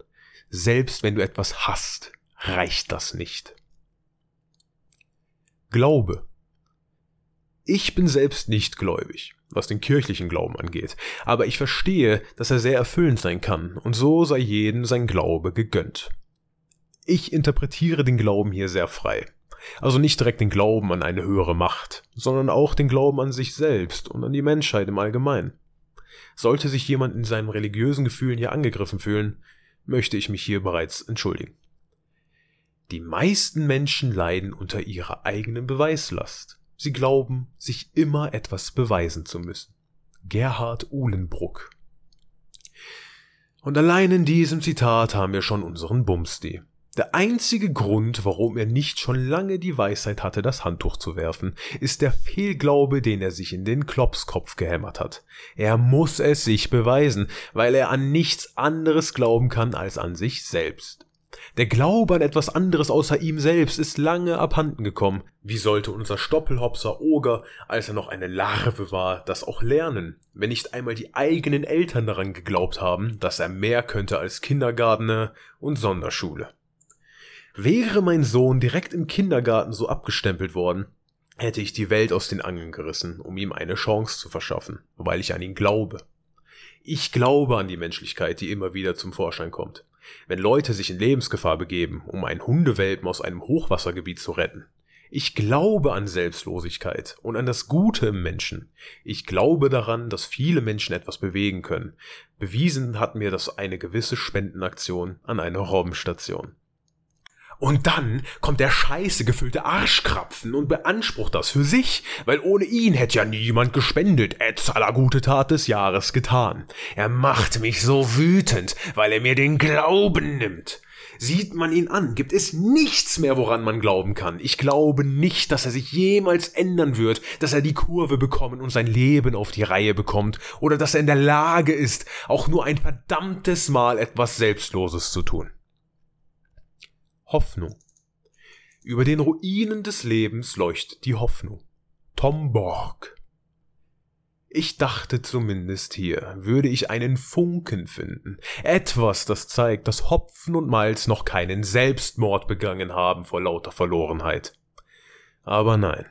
Selbst 0.49 1.03
wenn 1.03 1.13
du 1.13 1.21
etwas 1.21 1.67
hast, 1.67 2.13
reicht 2.39 2.91
das 2.91 3.13
nicht. 3.13 3.53
Glaube 5.69 6.26
ich 7.67 7.95
bin 7.95 8.07
selbst 8.07 8.49
nicht 8.49 8.77
gläubig, 8.77 9.35
was 9.49 9.67
den 9.67 9.81
kirchlichen 9.81 10.29
Glauben 10.29 10.55
angeht, 10.55 10.97
aber 11.25 11.45
ich 11.45 11.57
verstehe, 11.57 12.21
dass 12.37 12.49
er 12.49 12.59
sehr 12.59 12.77
erfüllend 12.77 13.19
sein 13.19 13.41
kann, 13.41 13.77
und 13.77 13.93
so 13.93 14.25
sei 14.25 14.37
jedem 14.37 14.85
sein 14.85 15.05
Glaube 15.05 15.51
gegönnt. 15.51 16.09
Ich 17.05 17.31
interpretiere 17.31 18.03
den 18.03 18.17
Glauben 18.17 18.51
hier 18.51 18.69
sehr 18.69 18.87
frei. 18.87 19.25
Also 19.81 19.97
nicht 19.97 20.19
direkt 20.19 20.39
den 20.39 20.49
Glauben 20.49 20.91
an 20.93 21.03
eine 21.03 21.23
höhere 21.23 21.55
Macht, 21.55 22.03
sondern 22.15 22.49
auch 22.49 22.73
den 22.73 22.87
Glauben 22.87 23.19
an 23.19 23.31
sich 23.31 23.55
selbst 23.55 24.07
und 24.07 24.23
an 24.23 24.33
die 24.33 24.41
Menschheit 24.41 24.87
im 24.87 24.99
Allgemeinen. 24.99 25.53
Sollte 26.35 26.69
sich 26.69 26.87
jemand 26.87 27.15
in 27.15 27.23
seinen 27.23 27.49
religiösen 27.49 28.05
Gefühlen 28.05 28.37
hier 28.37 28.51
angegriffen 28.51 28.99
fühlen, 28.99 29.43
möchte 29.85 30.17
ich 30.17 30.29
mich 30.29 30.43
hier 30.43 30.61
bereits 30.61 31.01
entschuldigen. 31.01 31.55
Die 32.91 33.01
meisten 33.01 33.67
Menschen 33.67 34.13
leiden 34.13 34.53
unter 34.53 34.81
ihrer 34.81 35.25
eigenen 35.25 35.67
Beweislast. 35.67 36.56
Sie 36.77 36.93
glauben, 36.93 37.47
sich 37.57 37.89
immer 37.95 38.33
etwas 38.33 38.71
beweisen 38.71 39.25
zu 39.25 39.39
müssen. 39.39 39.73
Gerhard 40.29 40.91
Uhlenbruck. 40.91 41.71
Und 43.63 43.77
allein 43.77 44.11
in 44.11 44.25
diesem 44.25 44.61
Zitat 44.61 45.15
haben 45.15 45.33
wir 45.33 45.41
schon 45.41 45.63
unseren 45.63 46.05
Bumsti. 46.05 46.61
Der 46.97 47.13
einzige 47.13 47.71
Grund, 47.71 48.25
warum 48.25 48.57
er 48.57 48.65
nicht 48.65 48.99
schon 48.99 49.15
lange 49.15 49.59
die 49.59 49.77
Weisheit 49.77 50.23
hatte, 50.23 50.41
das 50.41 50.65
Handtuch 50.65 50.97
zu 50.97 51.15
werfen, 51.15 51.55
ist 51.79 52.01
der 52.01 52.11
Fehlglaube, 52.11 53.01
den 53.01 53.21
er 53.21 53.31
sich 53.31 53.53
in 53.53 53.65
den 53.65 53.85
Klopskopf 53.85 54.55
gehämmert 54.55 54.99
hat. 54.99 55.23
Er 55.55 55.77
muss 55.77 56.19
es 56.19 56.43
sich 56.43 56.69
beweisen, 56.69 57.27
weil 57.53 57.75
er 57.75 57.89
an 57.89 58.11
nichts 58.11 58.57
anderes 58.57 59.13
glauben 59.13 59.49
kann 59.49 59.75
als 59.75 59.97
an 59.97 60.15
sich 60.15 60.45
selbst. 60.45 61.06
Der 61.55 61.65
Glaube 61.65 62.15
an 62.15 62.21
etwas 62.21 62.49
anderes 62.49 62.91
außer 62.91 63.21
ihm 63.21 63.39
selbst 63.39 63.79
ist 63.79 63.97
lange 63.97 64.37
abhanden 64.37 64.83
gekommen. 64.83 65.23
Wie 65.41 65.57
sollte 65.57 65.91
unser 65.91 66.17
Stoppelhopser 66.17 66.99
Oger, 66.99 67.43
als 67.67 67.87
er 67.87 67.93
noch 67.93 68.09
eine 68.09 68.27
Larve 68.27 68.91
war, 68.91 69.23
das 69.25 69.43
auch 69.43 69.61
lernen, 69.61 70.19
wenn 70.33 70.49
nicht 70.49 70.73
einmal 70.73 70.95
die 70.95 71.15
eigenen 71.15 71.63
Eltern 71.63 72.05
daran 72.05 72.33
geglaubt 72.33 72.81
haben, 72.81 73.19
dass 73.19 73.39
er 73.39 73.49
mehr 73.49 73.81
könnte 73.81 74.19
als 74.19 74.41
Kindergartner 74.41 75.33
und 75.59 75.77
Sonderschule? 75.77 76.49
Wäre 77.55 78.03
mein 78.03 78.23
Sohn 78.23 78.59
direkt 78.59 78.93
im 78.93 79.07
Kindergarten 79.07 79.73
so 79.73 79.87
abgestempelt 79.89 80.53
worden, 80.53 80.85
hätte 81.37 81.61
ich 81.61 81.73
die 81.73 81.89
Welt 81.89 82.13
aus 82.13 82.27
den 82.27 82.41
Angeln 82.41 82.71
gerissen, 82.71 83.19
um 83.19 83.37
ihm 83.37 83.51
eine 83.51 83.75
Chance 83.75 84.19
zu 84.19 84.29
verschaffen, 84.29 84.79
weil 84.95 85.19
ich 85.19 85.33
an 85.33 85.41
ihn 85.41 85.55
glaube. 85.55 86.03
Ich 86.83 87.11
glaube 87.11 87.57
an 87.57 87.67
die 87.67 87.77
Menschlichkeit, 87.77 88.41
die 88.41 88.51
immer 88.51 88.73
wieder 88.73 88.95
zum 88.95 89.11
Vorschein 89.11 89.51
kommt. 89.51 89.83
Wenn 90.27 90.39
Leute 90.39 90.73
sich 90.73 90.89
in 90.89 90.99
Lebensgefahr 90.99 91.57
begeben, 91.57 92.03
um 92.05 92.25
einen 92.25 92.45
Hundewelpen 92.45 93.07
aus 93.07 93.21
einem 93.21 93.41
Hochwassergebiet 93.41 94.19
zu 94.19 94.31
retten. 94.31 94.65
Ich 95.09 95.35
glaube 95.35 95.93
an 95.93 96.07
Selbstlosigkeit 96.07 97.15
und 97.21 97.37
an 97.37 97.45
das 97.45 97.67
Gute 97.67 98.07
im 98.07 98.23
Menschen. 98.23 98.69
Ich 99.03 99.25
glaube 99.25 99.69
daran, 99.69 100.09
dass 100.09 100.25
viele 100.25 100.59
Menschen 100.59 100.93
etwas 100.93 101.17
bewegen 101.17 101.61
können. 101.61 101.93
Bewiesen 102.39 102.99
hat 102.99 103.15
mir 103.15 103.31
das 103.31 103.57
eine 103.57 103.77
gewisse 103.77 104.17
Spendenaktion 104.17 105.19
an 105.23 105.39
einer 105.39 105.59
Robbenstation. 105.59 106.55
Und 107.59 107.87
dann 107.87 108.21
kommt 108.39 108.59
der 108.59 108.69
scheiße 108.69 109.25
gefüllte 109.25 109.65
Arschkrapfen 109.65 110.53
und 110.53 110.67
beansprucht 110.67 111.33
das 111.33 111.49
für 111.49 111.63
sich, 111.63 112.03
weil 112.25 112.39
ohne 112.39 112.65
ihn 112.65 112.93
hätte 112.93 113.17
ja 113.17 113.25
niemand 113.25 113.73
gespendet, 113.73 114.39
Eds 114.39 114.69
aller 114.69 114.93
gute 114.93 115.21
Tat 115.21 115.49
des 115.49 115.65
Jahres 115.65 116.13
getan. 116.13 116.65
Er 116.95 117.09
macht 117.09 117.59
mich 117.59 117.81
so 117.81 118.15
wütend, 118.15 118.75
weil 118.93 119.11
er 119.11 119.21
mir 119.21 119.33
den 119.33 119.57
Glauben 119.57 120.37
nimmt. 120.37 120.81
Sieht 121.19 121.55
man 121.55 121.71
ihn 121.73 121.87
an, 121.87 122.13
gibt 122.13 122.31
es 122.31 122.53
nichts 122.53 123.17
mehr, 123.17 123.37
woran 123.37 123.63
man 123.63 123.79
glauben 123.79 124.13
kann. 124.13 124.39
Ich 124.39 124.59
glaube 124.59 125.03
nicht, 125.03 125.51
dass 125.51 125.65
er 125.65 125.71
sich 125.71 125.91
jemals 125.91 126.49
ändern 126.49 126.97
wird, 126.97 127.21
dass 127.39 127.53
er 127.53 127.61
die 127.61 127.73
Kurve 127.73 128.19
bekommen 128.19 128.61
und 128.61 128.69
sein 128.69 128.85
Leben 128.85 129.35
auf 129.35 129.49
die 129.49 129.63
Reihe 129.63 129.95
bekommt, 129.95 130.37
oder 130.59 130.77
dass 130.77 130.93
er 130.93 130.99
in 130.99 131.07
der 131.07 131.15
Lage 131.15 131.73
ist, 131.73 132.05
auch 132.27 132.47
nur 132.47 132.65
ein 132.65 132.77
verdammtes 132.77 133.69
Mal 133.69 133.97
etwas 133.97 134.37
Selbstloses 134.37 135.11
zu 135.11 135.23
tun. 135.23 135.49
Hoffnung. 137.27 137.75
Über 138.83 139.03
den 139.03 139.19
Ruinen 139.19 139.83
des 139.83 140.03
Lebens 140.03 140.55
leuchtet 140.55 141.03
die 141.03 141.15
Hoffnung. 141.15 141.61
Tom 142.15 142.53
Borg. 142.53 143.17
Ich 144.47 144.77
dachte 144.77 145.21
zumindest 145.21 145.93
hier 145.93 146.35
würde 146.37 146.69
ich 146.69 146.89
einen 146.89 147.17
Funken 147.17 147.87
finden, 147.87 148.37
etwas, 148.63 149.25
das 149.25 149.49
zeigt, 149.49 149.89
dass 149.89 150.09
Hopfen 150.09 150.55
und 150.55 150.69
Malz 150.69 151.07
noch 151.07 151.25
keinen 151.25 151.63
Selbstmord 151.63 152.47
begangen 152.47 152.93
haben 152.93 153.25
vor 153.25 153.41
lauter 153.41 153.73
Verlorenheit. 153.73 154.53
Aber 155.43 155.75
nein. 155.75 156.05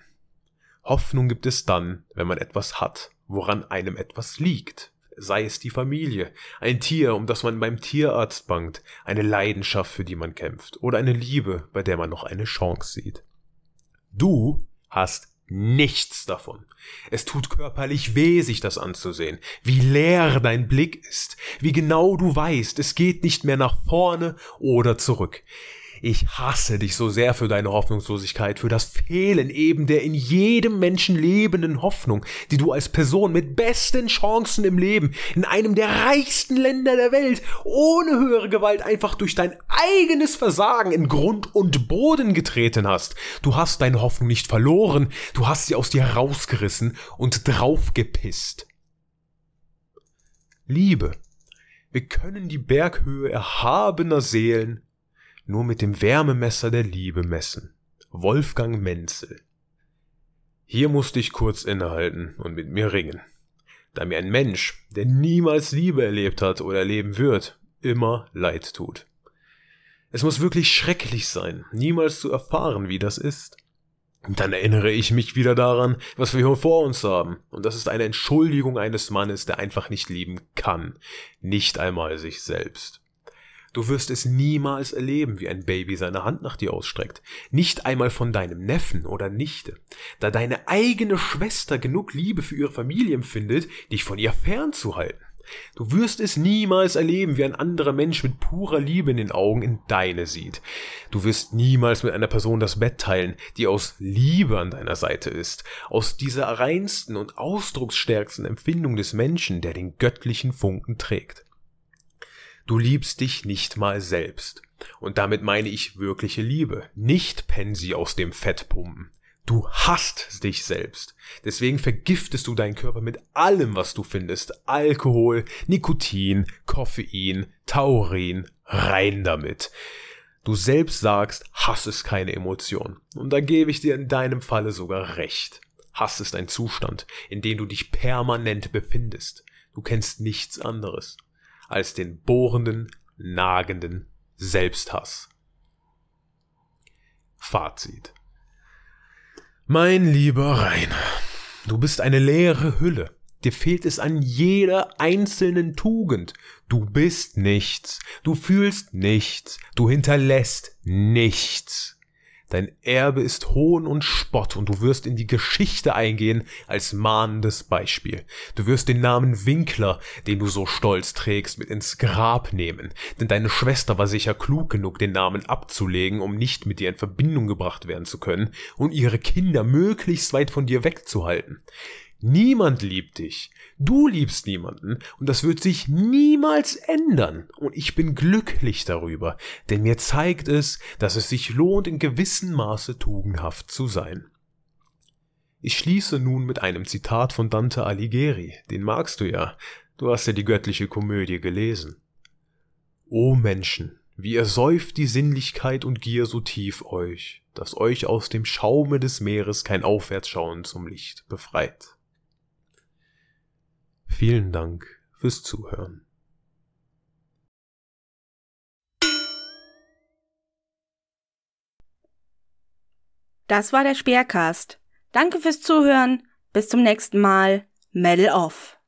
Hoffnung 0.85 1.29
gibt 1.29 1.47
es 1.47 1.65
dann, 1.65 2.05
wenn 2.15 2.27
man 2.27 2.37
etwas 2.37 2.79
hat, 2.79 3.11
woran 3.27 3.65
einem 3.65 3.97
etwas 3.97 4.39
liegt, 4.39 4.93
sei 5.17 5.45
es 5.45 5.59
die 5.59 5.71
Familie, 5.71 6.33
ein 6.61 6.81
Tier, 6.81 7.15
um 7.15 7.27
das 7.27 7.43
man 7.43 7.59
beim 7.59 7.81
Tierarzt 7.81 8.47
bangt, 8.47 8.83
eine 9.05 9.23
Leidenschaft, 9.23 9.91
für 9.91 10.05
die 10.05 10.17
man 10.17 10.35
kämpft, 10.35 10.83
oder 10.83 10.99
eine 10.99 11.13
Liebe, 11.13 11.69
bei 11.73 11.83
der 11.83 11.97
man 11.97 12.11
noch 12.11 12.25
eine 12.25 12.45
Chance 12.45 12.93
sieht. 12.93 13.25
Du 14.13 14.67
hast 14.91 15.33
nichts 15.49 16.27
davon. 16.27 16.65
Es 17.11 17.25
tut 17.25 17.51
körperlich 17.51 18.15
weh, 18.15 18.41
sich 18.43 18.61
das 18.61 18.79
anzusehen, 18.79 19.39
wie 19.63 19.81
leer 19.81 20.41
dein 20.41 20.69
Blick 20.69 21.05
ist, 21.07 21.37
wie 21.61 21.73
genau 21.73 22.17
du 22.17 22.35
weißt, 22.35 22.79
es 22.79 22.95
geht 22.95 23.23
nicht 23.23 23.45
mehr 23.45 23.57
nach 23.57 23.85
vorne 23.87 24.37
oder 24.59 24.99
zurück. 24.99 25.43
Ich 26.03 26.27
hasse 26.27 26.79
dich 26.79 26.95
so 26.95 27.09
sehr 27.09 27.33
für 27.33 27.49
deine 27.49 27.71
Hoffnungslosigkeit, 27.71 28.59
für 28.59 28.69
das 28.69 28.85
Fehlen 28.85 29.51
eben 29.51 29.87
der 29.87 30.03
in 30.03 30.15
jedem 30.15 30.79
Menschen 30.79 31.17
lebenden 31.17 31.83
Hoffnung, 31.83 32.25
die 32.51 32.59
du 32.59 32.73
als 32.73 32.89
Person 32.89 33.33
mit 33.33 33.57
besten 33.57 34.09
Chancen 34.09 34.65
im 34.65 34.79
Leben 34.79 35.13
in 35.35 35.45
einem 35.45 35.75
der 35.75 35.89
reichsten 35.89 36.57
Länder 36.57 36.97
der 36.97 37.13
Welt 37.13 37.43
ohne 37.65 38.13
höhere 38.13 38.49
Gewalt 38.49 38.83
einfach 38.83 39.15
durch 39.15 39.35
dein 39.35 39.57
eigenes 39.69 40.37
Versagen 40.37 40.93
in 40.93 41.09
Grund 41.09 41.55
und 41.55 41.89
Boden 41.89 42.35
getreten 42.35 42.87
hast. 42.87 43.15
Du 43.43 43.57
hast 43.57 43.81
deine 43.81 44.03
Hoffnung 44.03 44.29
nicht 44.29 44.47
verloren, 44.47 45.09
du 45.35 45.47
hast 45.47 45.67
sie 45.67 45.75
aus 45.75 45.91
dir 45.91 46.05
rausgerissen 46.05 46.97
und 47.17 47.49
draufgepisst. 47.49 48.67
Liebe. 50.67 51.13
Wir 51.93 52.07
können 52.07 52.49
die 52.49 52.59
Berghöhe 52.59 53.31
erhabener 53.31 54.21
Seelen 54.21 54.86
nur 55.47 55.65
mit 55.65 55.81
dem 55.81 56.01
Wärmemesser 56.03 56.71
der 56.71 56.83
Liebe 56.83 57.23
messen. 57.23 57.73
Wolfgang 58.11 58.83
Menzel. 58.83 59.41
Hier 60.65 60.89
musste 60.89 61.21
ich 61.21 61.33
kurz 61.33 61.63
innehalten 61.63 62.35
und 62.39 62.55
mit 62.55 62.69
mir 62.69 62.93
ringen, 62.93 63.21
da 63.95 64.05
mir 64.05 64.19
ein 64.19 64.31
Mensch, 64.31 64.85
der 64.91 65.07
niemals 65.07 65.73
Liebe 65.73 66.05
erlebt 66.05 66.43
hat 66.43 66.61
oder 66.61 66.81
erleben 66.81 67.19
wird, 67.19 67.59
immer 67.81 68.29
leid 68.33 68.75
tut. 68.75 69.07
Es 70.11 70.23
muss 70.23 70.41
wirklich 70.41 70.75
schrecklich 70.75 71.29
sein, 71.29 71.65
niemals 71.73 72.21
zu 72.21 72.33
erfahren, 72.33 72.89
wie 72.89 72.99
das 72.99 73.19
ist. 73.19 73.57
Und 74.27 74.41
dann 74.41 74.53
erinnere 74.53 74.91
ich 74.91 75.13
mich 75.13 75.37
wieder 75.37 75.55
daran, 75.55 75.97
was 76.17 76.35
wir 76.35 76.45
hier 76.45 76.57
vor 76.57 76.85
uns 76.85 77.05
haben. 77.05 77.37
Und 77.51 77.65
das 77.65 77.77
ist 77.77 77.89
eine 77.89 78.05
Entschuldigung 78.05 78.77
eines 78.77 79.11
Mannes, 79.11 79.47
der 79.47 79.61
einfach 79.61 79.89
nicht 79.89 80.09
lieben 80.09 80.41
kann. 80.57 80.99
Nicht 81.41 81.79
einmal 81.79 82.19
sich 82.19 82.43
selbst. 82.43 83.01
Du 83.77 83.89
wirst 83.89 84.11
es 84.11 84.25
niemals 84.25 84.95
erleben, 84.95 85.39
wie 85.39 85.51
ein 85.51 85.67
Baby 85.67 85.99
seine 85.99 86.25
Hand 86.25 86.41
nach 86.41 86.57
dir 86.57 86.73
ausstreckt. 86.73 87.21
Nicht 87.51 87.85
einmal 87.85 88.09
von 88.09 88.33
deinem 88.33 88.65
Neffen 88.65 89.05
oder 89.05 89.29
Nichte. 89.29 89.75
Da 90.19 90.31
deine 90.31 90.67
eigene 90.67 91.19
Schwester 91.19 91.77
genug 91.77 92.15
Liebe 92.15 92.41
für 92.41 92.57
ihre 92.57 92.73
Familie 92.73 93.15
empfindet, 93.15 93.69
dich 93.93 94.03
von 94.03 94.17
ihr 94.17 94.33
fernzuhalten. 94.33 95.21
Du 95.75 95.93
wirst 95.93 96.21
es 96.21 96.39
niemals 96.39 96.97
erleben, 96.97 97.37
wie 97.37 97.45
ein 97.45 97.55
anderer 97.55 97.93
Mensch 97.93 98.23
mit 98.23 98.41
purer 98.41 98.81
Liebe 98.81 99.11
in 99.11 99.19
den 99.19 99.31
Augen 99.31 99.61
in 99.61 99.79
deine 99.89 100.25
sieht. 100.25 100.63
Du 101.11 101.23
wirst 101.25 101.53
niemals 101.53 102.03
mit 102.03 102.15
einer 102.15 102.29
Person 102.29 102.61
das 102.61 102.79
Bett 102.79 102.97
teilen, 102.97 103.35
die 103.59 103.67
aus 103.67 103.97
Liebe 103.99 104.59
an 104.59 104.71
deiner 104.71 104.97
Seite 104.97 105.29
ist, 105.29 105.65
aus 105.91 106.17
dieser 106.17 106.47
reinsten 106.47 107.15
und 107.15 107.37
ausdrucksstärksten 107.37 108.47
Empfindung 108.47 108.97
des 108.97 109.13
Menschen, 109.13 109.61
der 109.61 109.75
den 109.75 109.99
göttlichen 109.99 110.55
Funken 110.55 110.97
trägt. 110.97 111.46
Du 112.67 112.79
liebst 112.79 113.21
dich 113.21 113.45
nicht 113.45 113.77
mal 113.77 114.01
selbst. 114.01 114.61
Und 114.99 115.19
damit 115.19 115.43
meine 115.43 115.69
ich 115.69 115.99
wirkliche 115.99 116.43
Liebe, 116.43 116.91
nicht 116.97 117.47
Pensi 117.47 117.95
aus 117.95 118.17
dem 118.17 118.33
Fettpumpen. 118.33 119.11
Du 119.47 119.69
hasst 119.69 120.43
dich 120.43 120.65
selbst. 120.65 121.15
Deswegen 121.45 121.79
vergiftest 121.79 122.49
du 122.49 122.57
deinen 122.57 122.75
Körper 122.75 123.01
mit 123.01 123.21
allem, 123.33 123.77
was 123.77 123.95
du 123.95 124.03
findest. 124.03 124.69
Alkohol, 124.69 125.45
Nikotin, 125.69 126.47
Koffein, 126.67 127.47
Taurin, 127.67 128.49
rein 128.65 129.23
damit. 129.23 129.71
Du 130.43 130.57
selbst 130.57 130.99
sagst, 130.99 131.45
Hass 131.53 131.87
ist 131.87 132.03
keine 132.03 132.35
Emotion. 132.35 132.99
Und 133.15 133.33
da 133.33 133.39
gebe 133.39 133.71
ich 133.71 133.81
dir 133.81 133.95
in 133.95 134.09
deinem 134.09 134.43
Falle 134.43 134.73
sogar 134.73 135.17
recht. 135.17 135.61
Hass 135.95 136.21
ist 136.21 136.35
ein 136.35 136.49
Zustand, 136.49 137.07
in 137.31 137.43
dem 137.43 137.59
du 137.59 137.67
dich 137.67 137.93
permanent 137.93 138.73
befindest. 138.73 139.45
Du 139.73 139.83
kennst 139.83 140.21
nichts 140.21 140.61
anderes 140.61 141.17
als 141.69 141.95
den 141.95 142.21
bohrenden, 142.21 142.91
nagenden 143.17 144.07
Selbsthass. 144.37 145.29
Fazit. 147.37 148.13
Mein 149.67 150.13
lieber 150.13 150.61
Rainer, 150.61 151.03
du 151.67 151.79
bist 151.79 152.01
eine 152.01 152.19
leere 152.19 152.81
Hülle. 152.81 153.17
Dir 153.45 153.53
fehlt 153.53 153.85
es 153.85 153.99
an 153.99 154.23
jeder 154.23 155.01
einzelnen 155.01 155.77
Tugend. 155.77 156.33
Du 156.69 156.85
bist 156.85 157.37
nichts. 157.37 158.01
Du 158.23 158.35
fühlst 158.35 158.95
nichts. 158.95 159.59
Du 159.75 159.89
hinterlässt 159.89 160.77
nichts. 160.83 161.96
Dein 162.49 162.71
Erbe 162.83 163.23
ist 163.23 163.51
Hohn 163.51 163.87
und 163.87 164.05
Spott 164.05 164.57
und 164.57 164.69
du 164.69 164.81
wirst 164.81 165.07
in 165.07 165.17
die 165.17 165.27
Geschichte 165.27 165.95
eingehen 165.97 166.45
als 166.69 166.93
mahnendes 166.93 167.65
Beispiel. 167.65 168.25
Du 168.55 168.67
wirst 168.67 168.89
den 168.89 169.01
Namen 169.01 169.47
Winkler, 169.47 169.99
den 170.29 170.39
du 170.39 170.47
so 170.47 170.65
stolz 170.65 171.13
trägst, 171.13 171.59
mit 171.59 171.69
ins 171.71 171.99
Grab 171.99 172.53
nehmen, 172.53 172.95
denn 173.19 173.27
deine 173.27 173.49
Schwester 173.49 173.99
war 173.99 174.07
sicher 174.07 174.35
klug 174.35 174.71
genug, 174.71 175.01
den 175.01 175.13
Namen 175.13 175.45
abzulegen, 175.47 176.21
um 176.21 176.37
nicht 176.37 176.67
mit 176.67 176.79
dir 176.79 176.91
in 176.91 176.97
Verbindung 176.97 177.49
gebracht 177.49 177.89
werden 177.89 178.05
zu 178.05 178.19
können 178.19 178.51
und 178.77 178.93
ihre 178.93 179.19
Kinder 179.19 179.65
möglichst 179.65 180.33
weit 180.33 180.53
von 180.53 180.67
dir 180.67 180.85
wegzuhalten. 180.85 181.63
Niemand 182.21 182.83
liebt 182.83 183.19
dich. 183.19 183.51
Du 183.79 184.09
liebst 184.09 184.47
niemanden 184.47 184.99
und 185.19 185.29
das 185.29 185.45
wird 185.45 185.61
sich 185.61 185.87
niemals 185.87 186.77
ändern. 186.77 187.49
Und 187.59 187.77
ich 187.77 187.95
bin 187.95 188.15
glücklich 188.15 188.85
darüber, 188.85 189.37
denn 189.69 189.83
mir 189.83 189.99
zeigt 189.99 190.49
es, 190.49 190.79
dass 190.99 191.17
es 191.17 191.29
sich 191.29 191.51
lohnt, 191.51 191.87
in 191.87 191.99
gewissem 191.99 192.53
Maße 192.53 192.99
tugendhaft 192.99 193.71
zu 193.71 193.87
sein. 193.87 194.29
Ich 195.61 195.77
schließe 195.77 196.19
nun 196.19 196.45
mit 196.45 196.63
einem 196.63 196.87
Zitat 196.87 197.33
von 197.33 197.51
Dante 197.51 197.85
Alighieri, 197.85 198.55
den 198.71 198.83
magst 198.83 199.21
du 199.21 199.31
ja, 199.31 199.57
du 199.99 200.11
hast 200.11 200.27
ja 200.27 200.33
die 200.33 200.45
göttliche 200.45 200.87
Komödie 200.87 201.41
gelesen. 201.41 201.97
O 203.09 203.35
Menschen, 203.35 203.99
wie 204.17 204.37
ersäuft 204.37 204.97
die 204.97 205.07
Sinnlichkeit 205.07 205.85
und 205.85 206.01
Gier 206.01 206.27
so 206.27 206.41
tief 206.41 206.83
euch, 206.85 207.43
dass 207.53 207.77
euch 207.77 208.07
aus 208.07 208.29
dem 208.29 208.45
Schaume 208.45 209.01
des 209.01 209.21
Meeres 209.21 209.65
kein 209.65 209.85
Aufwärtsschauen 209.85 210.65
zum 210.65 210.87
Licht 210.87 211.27
befreit. 211.29 211.96
Vielen 214.07 214.53
Dank 214.53 214.87
fürs 215.13 215.43
Zuhören. 215.43 216.07
Das 223.47 223.73
war 223.73 223.85
der 223.85 223.95
Speercast. 223.95 224.81
Danke 225.13 225.39
fürs 225.39 225.61
Zuhören. 225.61 226.27
Bis 226.53 226.69
zum 226.69 226.83
nächsten 226.83 227.21
Mal. 227.21 227.67
Medal 227.93 228.35
off. 228.35 228.79